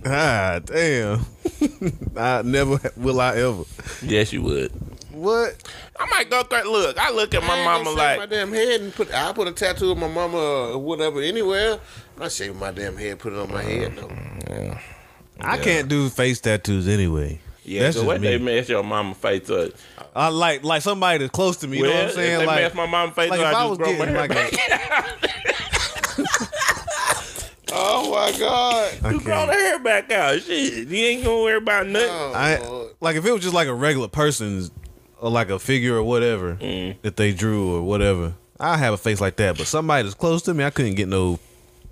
ah, 0.05 0.60
damn. 0.64 1.26
I 2.18 2.41
never 2.43 2.80
will 2.95 3.20
I 3.22 3.36
ever. 3.38 3.64
Yes, 4.01 4.32
you 4.34 4.41
would. 4.43 4.72
What? 5.12 5.55
I 5.99 6.05
might 6.12 6.30
go 6.30 6.43
crazy. 6.43 6.68
Look, 6.68 6.97
I 6.97 7.12
look 7.12 7.34
at 7.34 7.41
my 7.43 7.53
I 7.53 7.57
ain't 7.57 7.66
mama 7.66 7.84
gonna 7.86 7.99
shave 7.99 8.20
my 8.20 8.26
damn 8.26 8.53
head 8.53 8.82
and 8.82 8.93
put. 8.95 9.14
I 9.14 9.34
put 9.34 9.47
a 9.47 9.51
tattoo 9.51 9.91
of 9.91 9.97
my 9.97 10.07
mama 10.07 10.38
or 10.38 10.78
whatever 10.78 11.22
anywhere. 11.22 11.74
I'm 11.74 12.20
not 12.22 12.32
shaving 12.32 12.57
my 12.60 12.72
damn 12.72 12.95
head, 12.95 13.20
put 13.20 13.34
it 13.34 13.39
on 13.39 13.51
my 13.51 13.62
head. 13.64 13.95
No. 13.95 14.78
I 15.41 15.57
can't 15.57 15.88
do 15.89 16.10
face 16.10 16.39
tattoos 16.41 16.88
anyway. 16.88 17.39
yeah, 17.64 17.84
That's 17.84 17.95
so 17.95 18.01
just 18.01 18.07
what 18.07 18.22
they 18.22 18.38
mess 18.38 18.70
your 18.70 18.84
mama 18.84 19.16
face 19.16 19.49
up. 19.49 19.72
I 20.16 20.28
like 20.30 20.64
like 20.64 20.82
somebody 20.82 21.20
that's 21.20 21.32
close 21.32 21.57
to 21.57 21.68
me. 21.68 21.78
You 21.78 21.84
know 21.84 21.93
what 21.93 22.03
I'm 22.05 22.12
saying? 22.12 22.34
If 22.34 22.39
they 22.39 22.45
Like, 22.45 22.62
mess 22.62 22.74
my 22.76 22.86
mama 22.86 23.12
face 23.14 23.30
like 23.30 23.39
up, 23.39 23.47
if 23.47 23.55
I, 23.55 23.60
I 23.60 23.68
just 23.68 23.70
was 23.70 23.78
grow 23.78 23.91
my 23.93 23.97
getting 23.97 24.16
hair 24.16 24.28
like 24.28 24.32
back. 24.32 25.26
a, 27.72 27.76
Oh 27.76 28.11
my 28.11 28.38
god. 28.38 28.93
I 29.03 29.11
You 29.11 29.20
grow 29.20 29.34
can't. 29.36 29.51
the 29.51 29.55
hair 29.55 29.80
back 29.80 30.11
out. 30.11 30.41
Shit, 30.41 30.88
you 30.88 31.05
ain't 31.05 31.24
gonna 31.24 31.41
worry 31.41 31.57
about 31.57 31.88
nothing. 31.88 32.09
Oh, 32.09 32.34
I 32.36 32.88
like 32.99 33.15
if 33.15 33.26
it 33.26 33.32
was 33.32 33.41
just 33.41 33.53
like 33.53 33.67
a 33.67 33.74
regular 33.74 34.07
person's 34.07 34.72
or 35.20 35.30
like 35.30 35.49
a 35.49 35.59
figure 35.59 35.95
or 35.95 36.03
whatever 36.03 36.55
Mm. 36.55 36.95
that 37.01 37.17
they 37.17 37.34
drew 37.34 37.76
or 37.76 37.82
whatever. 37.82 38.34
I 38.59 38.78
have 38.78 38.93
a 38.93 38.97
face 38.97 39.22
like 39.22 39.38
that, 39.38 39.57
but 39.57 39.67
somebody 39.67 40.03
that's 40.03 40.15
close 40.15 40.41
to 40.43 40.53
me, 40.53 40.63
I 40.63 40.70
couldn't 40.70 40.95
get 40.95 41.07
no. 41.07 41.39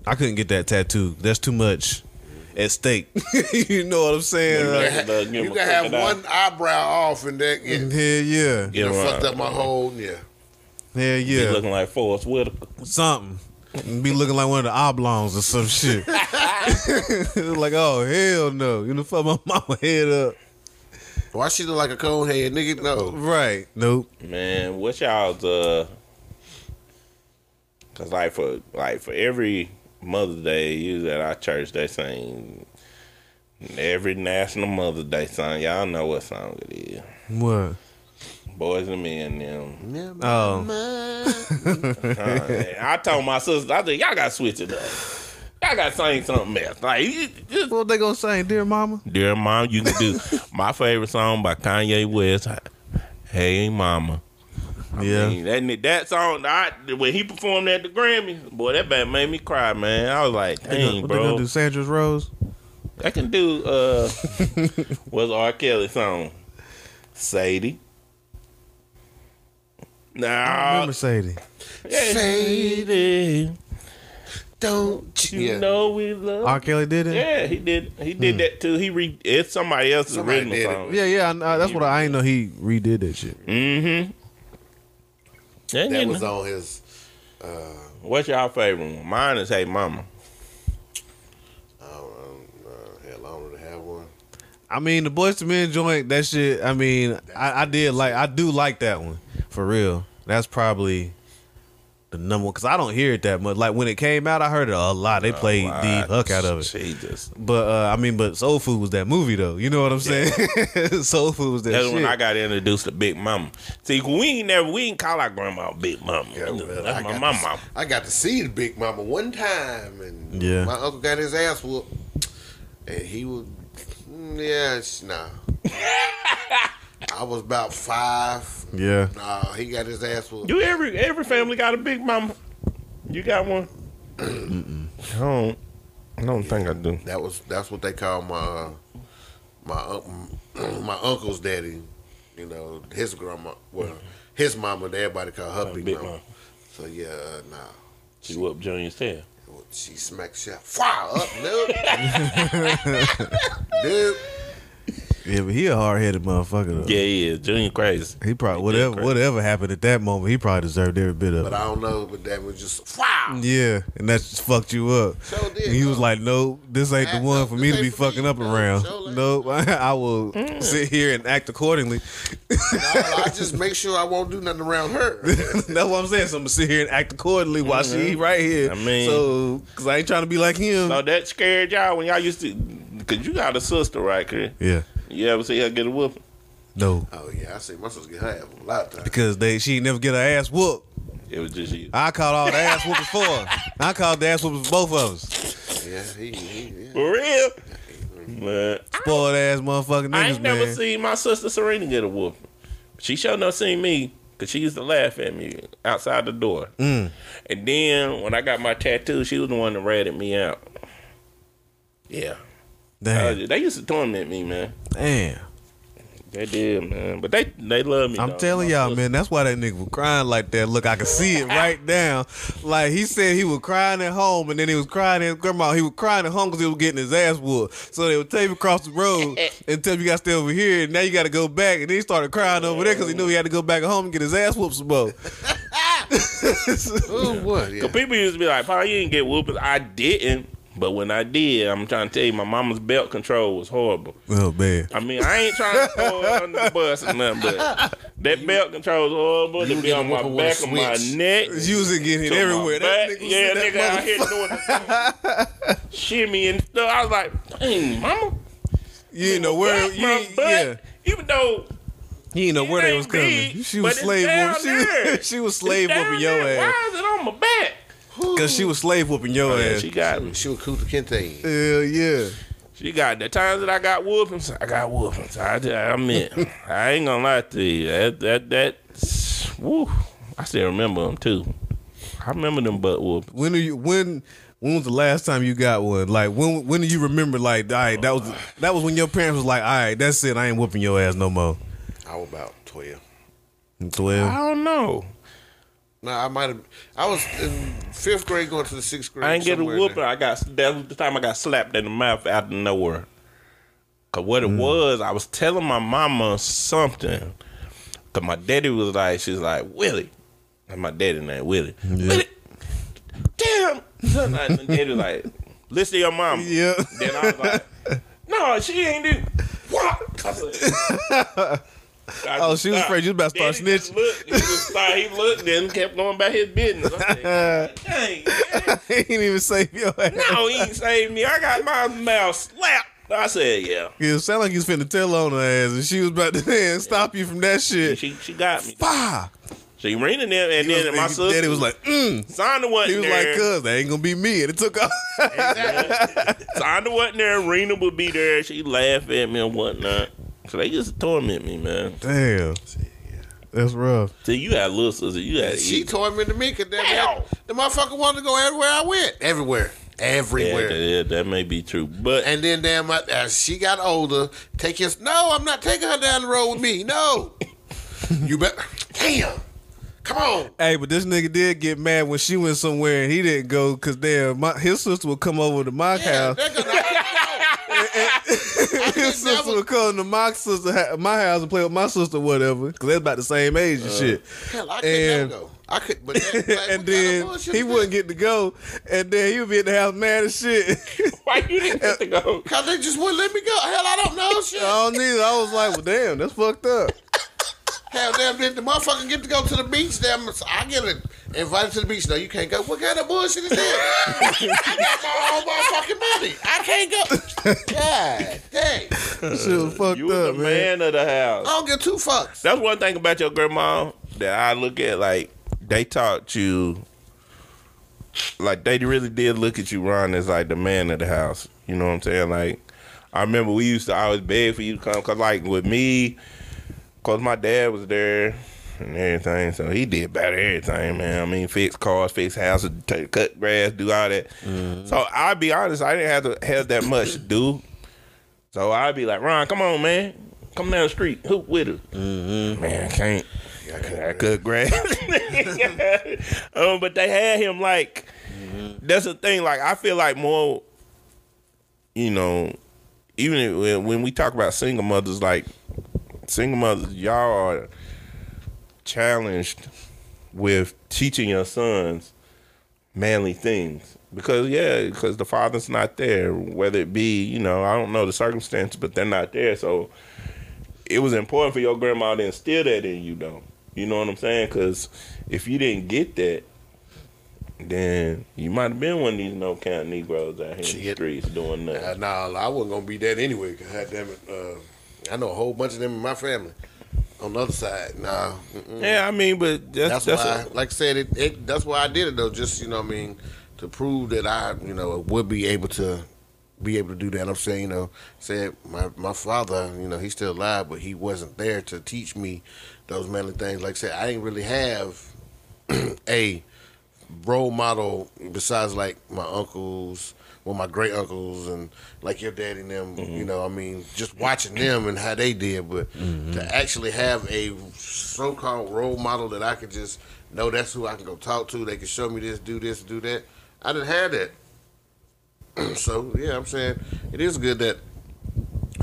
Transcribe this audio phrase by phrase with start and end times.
[0.05, 1.15] I couldn't get that tattoo.
[1.19, 2.03] That's too much
[2.55, 3.07] at stake.
[3.69, 4.65] you know what I'm saying?
[4.65, 5.03] Yeah.
[5.03, 6.15] Give him You can have crocodile.
[6.15, 9.93] one eyebrow off and that get hell yeah, you Give a- fucked up my whole
[9.93, 10.11] yeah.
[10.11, 10.17] hell
[10.93, 11.51] Be yeah.
[11.51, 12.67] looking like Forest Whitaker.
[12.83, 13.39] something.
[13.73, 16.07] Be looking like one of the oblongs or some shit.
[16.07, 18.83] like, oh hell no!
[18.83, 20.35] You know, fuck my mama head up.
[21.33, 22.81] Why she look like a cold head, nigga?
[22.81, 23.11] No.
[23.11, 23.67] Right?
[23.75, 24.09] Nope.
[24.21, 25.85] Man, what y'all's uh?
[27.93, 29.69] Cause like for like for every
[30.01, 32.65] Mother's Day, usually at our church they sing
[33.77, 35.61] every National Mother's Day song.
[35.61, 37.01] Y'all know what song it is.
[37.29, 37.75] What?
[38.57, 39.39] Boys and Men.
[39.39, 40.19] Them.
[40.23, 41.31] Oh, Uh,
[42.81, 44.81] I told my sister, I said, y'all got to switch it up.
[45.61, 46.81] Y'all got to sing something else.
[46.81, 49.01] Like, you just, what they gonna sing, dear mama?
[49.09, 50.19] dear mama, you can do
[50.53, 52.47] my favorite song by Kanye West.
[53.29, 54.21] Hey, mama.
[54.95, 55.29] I Yeah.
[55.29, 59.29] mean, that that song, I, when he performed at the Grammy, boy, that band made
[59.29, 60.09] me cry, man.
[60.09, 61.37] I was like, They gonna- dang, what they gonna bro.
[61.37, 61.47] do?
[61.47, 62.31] Sandra's Rose?
[63.03, 64.09] I can do uh,
[65.11, 65.51] what's R.
[65.53, 66.31] Kelly song?
[67.13, 67.79] Sadie.
[70.17, 71.35] I Nah, remember Sadie.
[71.89, 73.51] Sadie.
[74.59, 75.59] Don't You yeah.
[75.59, 76.45] know we love.
[76.45, 76.59] R.
[76.59, 77.13] Kelly did it.
[77.15, 77.91] Yeah, he did.
[77.99, 78.73] He did that too.
[78.75, 79.17] He re.
[79.23, 80.73] It's somebody else's Somebody original did it.
[80.73, 80.93] song.
[80.93, 81.27] Yeah, yeah.
[81.47, 82.21] I, I, that's what I, I ain't know.
[82.21, 83.45] He redid that shit.
[83.45, 84.11] Mm-hmm.
[85.77, 86.39] Yeah, That was know.
[86.39, 86.81] on his
[88.01, 89.05] What's y'all favorite one?
[89.05, 90.03] Mine is Hey Mama.
[91.81, 92.37] I don't know,
[92.67, 94.05] uh, hell, I don't really have one.
[94.69, 96.09] I mean, the Boyz II Men joint.
[96.09, 96.63] That shit.
[96.63, 98.13] I mean, I, I did like.
[98.13, 99.19] I do like that one
[99.57, 100.05] for real.
[100.27, 101.13] That's probably
[102.11, 103.57] the number one because I don't hear it that much.
[103.57, 105.23] Like when it came out, I heard it a lot.
[105.23, 106.63] They played Oh, the I- hook out of it.
[106.65, 107.31] Jesus.
[107.35, 109.57] But uh, I mean, but Soul Food was that movie though.
[109.57, 110.31] You know what I'm saying?
[111.01, 111.93] Soul Food was that That's shit.
[111.95, 113.49] when I got introduced to Big Mama.
[113.81, 116.29] See, we ain't never we ain't call our grandma Big Mama.
[116.35, 117.39] Yeah, well, That's I my got mama.
[117.57, 120.65] to, I got to see the Big Mama one time, and Yeah.
[120.65, 121.91] my uncle got his ass whooped,
[122.87, 123.47] and he was,
[124.07, 125.29] mm, yeah, nah.
[127.15, 128.65] I was about five.
[128.73, 129.09] yeah.
[129.15, 130.49] Nah, he got his ass whooped.
[130.49, 132.35] You every every family got a Big Mama.
[133.09, 133.67] You got one?
[134.19, 135.57] I don't.
[136.17, 136.97] I don't think I do.
[137.05, 138.69] That was that's what they call my uh,
[139.65, 140.39] my un-
[140.85, 141.81] my uncle's daddy.
[142.35, 143.53] You know, his grandma.
[143.71, 143.95] Well,
[144.33, 144.85] his mama.
[144.87, 146.07] Everybody call her big, Big mama.
[146.09, 146.21] Mama.
[146.73, 147.57] So yeah, uh, nah.
[148.21, 149.21] She whooped Junior's tail.
[149.71, 150.55] She smacked shit.
[150.55, 151.75] Fire up, dude.
[153.83, 154.17] dude.
[155.27, 156.87] Yeah, but he a hard headed motherfucker though.
[156.87, 158.17] Yeah, yeah, Junior crazy.
[158.23, 159.05] He probably whatever crazy.
[159.07, 161.49] whatever happened at that moment, he probably deserved every bit of it.
[161.51, 161.53] But.
[161.53, 162.05] I don't know.
[162.05, 163.39] But that was just wow.
[163.41, 165.21] Yeah, and that just fucked you up.
[165.23, 167.49] Sure did, and he was like, "No, this ain't the one up.
[167.49, 168.09] for me to be for me.
[168.09, 168.83] fucking up No, around.
[168.85, 169.11] sure.
[169.11, 171.99] Nope, I will sit here and act accordingly."
[172.49, 175.19] No, I just make sure I won't do nothing around her.
[175.23, 176.27] That's what I'm saying.
[176.27, 178.69] So I'm gonna sit here and act accordingly while she right here.
[178.69, 178.81] Mm-hmm.
[178.81, 180.87] I mean- so because I ain't trying to be like him.
[180.89, 182.53] So that scared y'all when y'all used to,
[183.05, 184.51] cause you got a sister, right, Chris?
[184.59, 186.23] Yeah, You ever see her get a whooping?
[186.75, 189.03] no, Oh yeah, I see my sister get her ass a lot of times.
[189.03, 190.85] because they she ain't never get her ass whooped.
[191.29, 191.89] It was just you.
[191.93, 193.71] I called all the ass whoopers for her.
[193.79, 195.85] I called the ass whoopers for both of us.
[195.87, 196.91] Yeah, he, he yeah.
[196.93, 197.49] For real?
[198.27, 200.75] Man, Spoiled ass motherfucking I niggas, ain't never man.
[200.75, 202.41] seen my sister Serena get a whooping.
[202.99, 206.69] She sure not seen me, cause she used to laugh at me outside the door.
[206.77, 207.11] Mm.
[207.49, 210.61] And then when I got my tattoo, she was the one that ratted me out.
[212.09, 212.35] Yeah.
[213.01, 214.73] Damn, Uh, they used to torment me, man.
[214.91, 215.39] damn.
[216.29, 217.21] They did, man.
[217.21, 218.19] But they they love me.
[218.19, 218.39] I'm dog.
[218.39, 220.67] telling y'all, man, that's why that nigga was crying like that.
[220.67, 222.25] Look, I can see it right now.
[222.63, 225.35] Like he said, he was crying at home, and then he was crying at his
[225.35, 225.71] grandma.
[225.71, 227.95] He was crying at home because he was getting his ass whooped.
[227.95, 229.39] So they would take him across the road
[229.69, 231.47] and tell him you got to stay over here, and now you got to go
[231.47, 231.79] back.
[231.79, 233.81] And then he started crying over there because he knew he had to go back
[233.83, 235.13] home and get his ass whooped some more.
[237.09, 237.71] Oh what?
[237.71, 237.81] Yeah.
[237.81, 240.47] Cause people used to be like, "Paul, you didn't get whooped." I didn't,
[240.77, 244.15] but when I did, I'm trying to tell you, my mama's belt control was horrible.
[244.29, 247.41] Oh man, I mean, I ain't trying to throw her under the bus or nothing,
[247.41, 249.67] but that belt control was horrible.
[249.67, 251.47] You To be on my getting whooping with back a of my neck.
[251.67, 252.79] you was getting hit to my everywhere.
[252.79, 254.49] That nigga yeah, that nigga out here doing
[255.91, 256.89] the shimmy and stuff.
[256.89, 258.33] I was like, dang, mama.
[259.11, 259.87] You didn't know where.
[259.89, 260.75] Back You, my ain't- butt, yeah,
[261.05, 261.65] Even though
[262.33, 263.25] you didn't know it where they was coming.
[263.53, 265.17] big, She was it's slave down whooping.
[265.17, 266.59] She, she was slave down whooping your there.
[266.61, 266.73] ass.
[266.73, 267.73] Why is it on my back?
[268.19, 269.81] Cause she was slave whooping your Oh, Yeah, ass.
[269.81, 270.33] she got me.
[270.33, 271.41] She was Kunta Kinte.
[271.41, 272.29] Hell yeah.
[272.73, 274.51] She got the times that I got whoopings.
[274.51, 275.35] I got whoopings.
[275.37, 276.31] I, I admit,
[276.67, 277.87] I ain't gonna lie to you.
[277.87, 278.77] That that that.
[279.59, 279.89] Woo,
[280.37, 281.53] I still remember them too.
[282.25, 283.33] I remember them butt whoopings.
[283.33, 284.21] When are you when
[284.59, 286.07] when was the last time you got one?
[286.07, 289.07] Like when when do you remember like all right, that was that was when your
[289.07, 291.57] parents was like, all right, that's it, I ain't whooping your ass no more.
[292.07, 293.01] I was about twelve.
[293.91, 294.31] Twelve.
[294.31, 295.03] I don't know.
[296.01, 296.61] No, I might have.
[296.95, 299.25] I was in fifth grade going to the sixth grade.
[299.25, 300.03] I ain't get a somewhere in whooping.
[300.03, 303.05] I got that was the time I got slapped in the mouth out of nowhere.
[304.11, 304.57] Cause what it hmm.
[304.57, 307.33] was, I was telling my mama something.
[308.13, 310.09] Cause my daddy was like, she's like Willie,
[310.69, 311.75] and my daddy name Willie.
[311.83, 312.27] Willie,
[313.35, 313.81] damn.
[314.01, 315.25] And my daddy was like,
[315.69, 316.43] listen to your mama.
[316.43, 316.73] Yeah.
[316.99, 317.65] Then I was like,
[318.27, 319.23] no, she ain't do
[319.69, 319.99] what?
[322.27, 323.95] I Oh, she was afraid you was about to start just snitching.
[323.95, 326.93] Looked, he just started, he looked, then kept going about his business.
[326.93, 328.79] I said, dang, man.
[328.87, 330.13] he ain't even save your ass.
[330.31, 331.25] No, he ain't saved me.
[331.25, 332.87] I got my mouth slapped.
[333.09, 333.89] I said, yeah.
[333.99, 336.33] Yeah, it sounded like you was finna tell on her ass and she was about
[336.33, 337.97] to man, stop you from that shit.
[337.97, 338.75] She she got me.
[338.79, 339.29] Bah!
[339.79, 341.29] She ran in there, and He then was- my he- sister.
[341.33, 342.25] Daddy was like, mm.
[342.25, 343.29] Sonda wasn't He was there.
[343.31, 344.41] like, cuz that ain't gonna be me.
[344.41, 344.91] And it took off.
[346.57, 347.41] Sonda wasn't there.
[347.41, 348.43] Rena would be there.
[348.43, 350.09] She laugh at me and whatnot.
[350.47, 351.93] So they used to torment me, man.
[351.99, 352.55] Damn.
[353.51, 354.11] That's rough.
[354.25, 355.19] See, you had little sister.
[355.19, 357.23] You had She tormented me because Ow.
[357.47, 359.15] the motherfucker wanted to go everywhere I went.
[359.21, 359.71] Everywhere.
[359.99, 360.71] Everywhere.
[360.71, 364.77] yeah, that may be true, but And then damn, I- as she got older, take
[364.77, 365.01] his.
[365.01, 366.83] No, I'm not taking her down the road with me.
[366.83, 367.33] No,
[368.11, 368.55] you bet.
[368.93, 369.39] Damn,
[370.03, 370.49] come on.
[370.59, 373.73] Hey, but this nigga did get mad when she went somewhere and he didn't go
[373.73, 376.37] because damn, my, his sister would come over to my Yeah, house.
[378.95, 382.19] His sister never- would come to my sister, my house and play with my sister,
[382.19, 384.23] whatever, because they're about the same age and uh, shit.
[384.51, 385.49] hell, I could And- never go.
[385.69, 388.53] I could, but that, like, and kind of then he wouldn't get to go,
[388.89, 390.77] and then he would be in the house mad as shit.
[391.25, 392.41] why you didn't get to go?
[392.45, 393.59] Cause they just wouldn't let me go.
[393.59, 394.61] Hell, I don't know shit.
[394.61, 395.19] I don't need.
[395.21, 396.91] I was like, well, damn, that's fucked up.
[397.89, 399.99] Hell, damn, did the motherfucker get to go to the beach?
[399.99, 400.97] Damn, I get it.
[401.37, 402.09] Invited to the beach.
[402.09, 402.63] No, you can't go.
[402.63, 404.07] What kind of bullshit is that?
[404.65, 406.35] I got my own motherfucking money.
[406.43, 407.03] I can't go.
[407.73, 408.87] God dang.
[409.21, 410.79] That shit was fucked You was the man.
[410.79, 411.45] man of the house.
[411.47, 412.41] I don't give two fucks.
[412.41, 414.97] That's one thing about your grandma that I look at.
[414.97, 415.29] Like
[415.61, 416.83] they taught you,
[418.39, 421.47] like they really did look at you, Ron, as like the man of the house.
[421.67, 422.29] You know what I'm saying?
[422.31, 422.59] Like
[423.13, 426.17] I remember we used to always beg for you to come, cause like with me,
[427.03, 428.33] cause my dad was there
[428.79, 431.21] and everything, so he did about everything, man.
[431.21, 434.29] I mean, fix cars, fix houses, take, cut grass, do all that.
[434.41, 434.85] Mm-hmm.
[434.85, 437.61] So I'll be honest, I didn't have to have that much to do.
[438.51, 440.13] So I'd be like, Ron, come on, man.
[440.55, 441.25] Come down the street.
[441.27, 441.79] Hoop with us.
[441.91, 442.61] Mm-hmm.
[442.61, 443.25] Man, I can't.
[443.73, 444.73] I cut grass.
[446.55, 448.85] um, but they had him like, mm-hmm.
[448.85, 449.43] that's the thing.
[449.43, 450.63] Like, I feel like more,
[451.93, 452.55] you know,
[453.17, 455.45] even when we talk about single mothers, like
[456.27, 457.69] single mothers, y'all are
[458.87, 459.67] challenged
[460.33, 462.13] with teaching your sons
[462.95, 466.33] manly things because yeah, because the father's not there.
[466.33, 469.55] Whether it be you know I don't know the circumstance, but they're not there.
[469.55, 469.89] So
[470.85, 473.43] it was important for your grandma to instill that in you, though.
[473.75, 474.47] You know what I'm saying?
[474.47, 474.89] Because
[475.29, 476.43] if you didn't get that,
[477.59, 480.91] then you might have been one of these no count Negroes out here in the
[480.93, 481.83] streets doing nothing.
[481.83, 483.55] Uh, nah, I wasn't gonna be that anyway.
[483.55, 486.53] God damn it, uh, I know a whole bunch of them in my family.
[487.19, 488.33] On the other side, nah.
[488.53, 488.81] mm-mm.
[488.81, 491.47] Yeah, I mean, but that's That's, that's, why, a, like I said, it, it.
[491.47, 492.29] That's why I did it though.
[492.29, 493.17] Just you know, what I mean,
[493.57, 496.01] to prove that I, you know, would be able to,
[496.61, 497.27] be able to do that.
[497.27, 497.89] I'm saying, you know,
[498.19, 502.15] said my my father, you know, he's still alive, but he wasn't there to teach
[502.15, 502.43] me
[502.85, 503.63] those manly things.
[503.63, 505.01] Like I said, I didn't really have
[506.07, 506.43] a
[507.25, 510.13] role model besides like my uncles,
[510.47, 511.69] well, my great uncles, and
[512.01, 512.97] like your daddy and them.
[512.97, 517.29] You know, I mean, just watching them and how they did, but to actually have
[517.29, 519.99] a so-called role model that I could just
[520.31, 521.65] know that's who I can go talk to.
[521.65, 523.23] They can show me this, do this, do that.
[523.61, 525.75] I didn't have that.
[525.77, 526.79] so yeah, I'm saying
[527.11, 527.77] it is good that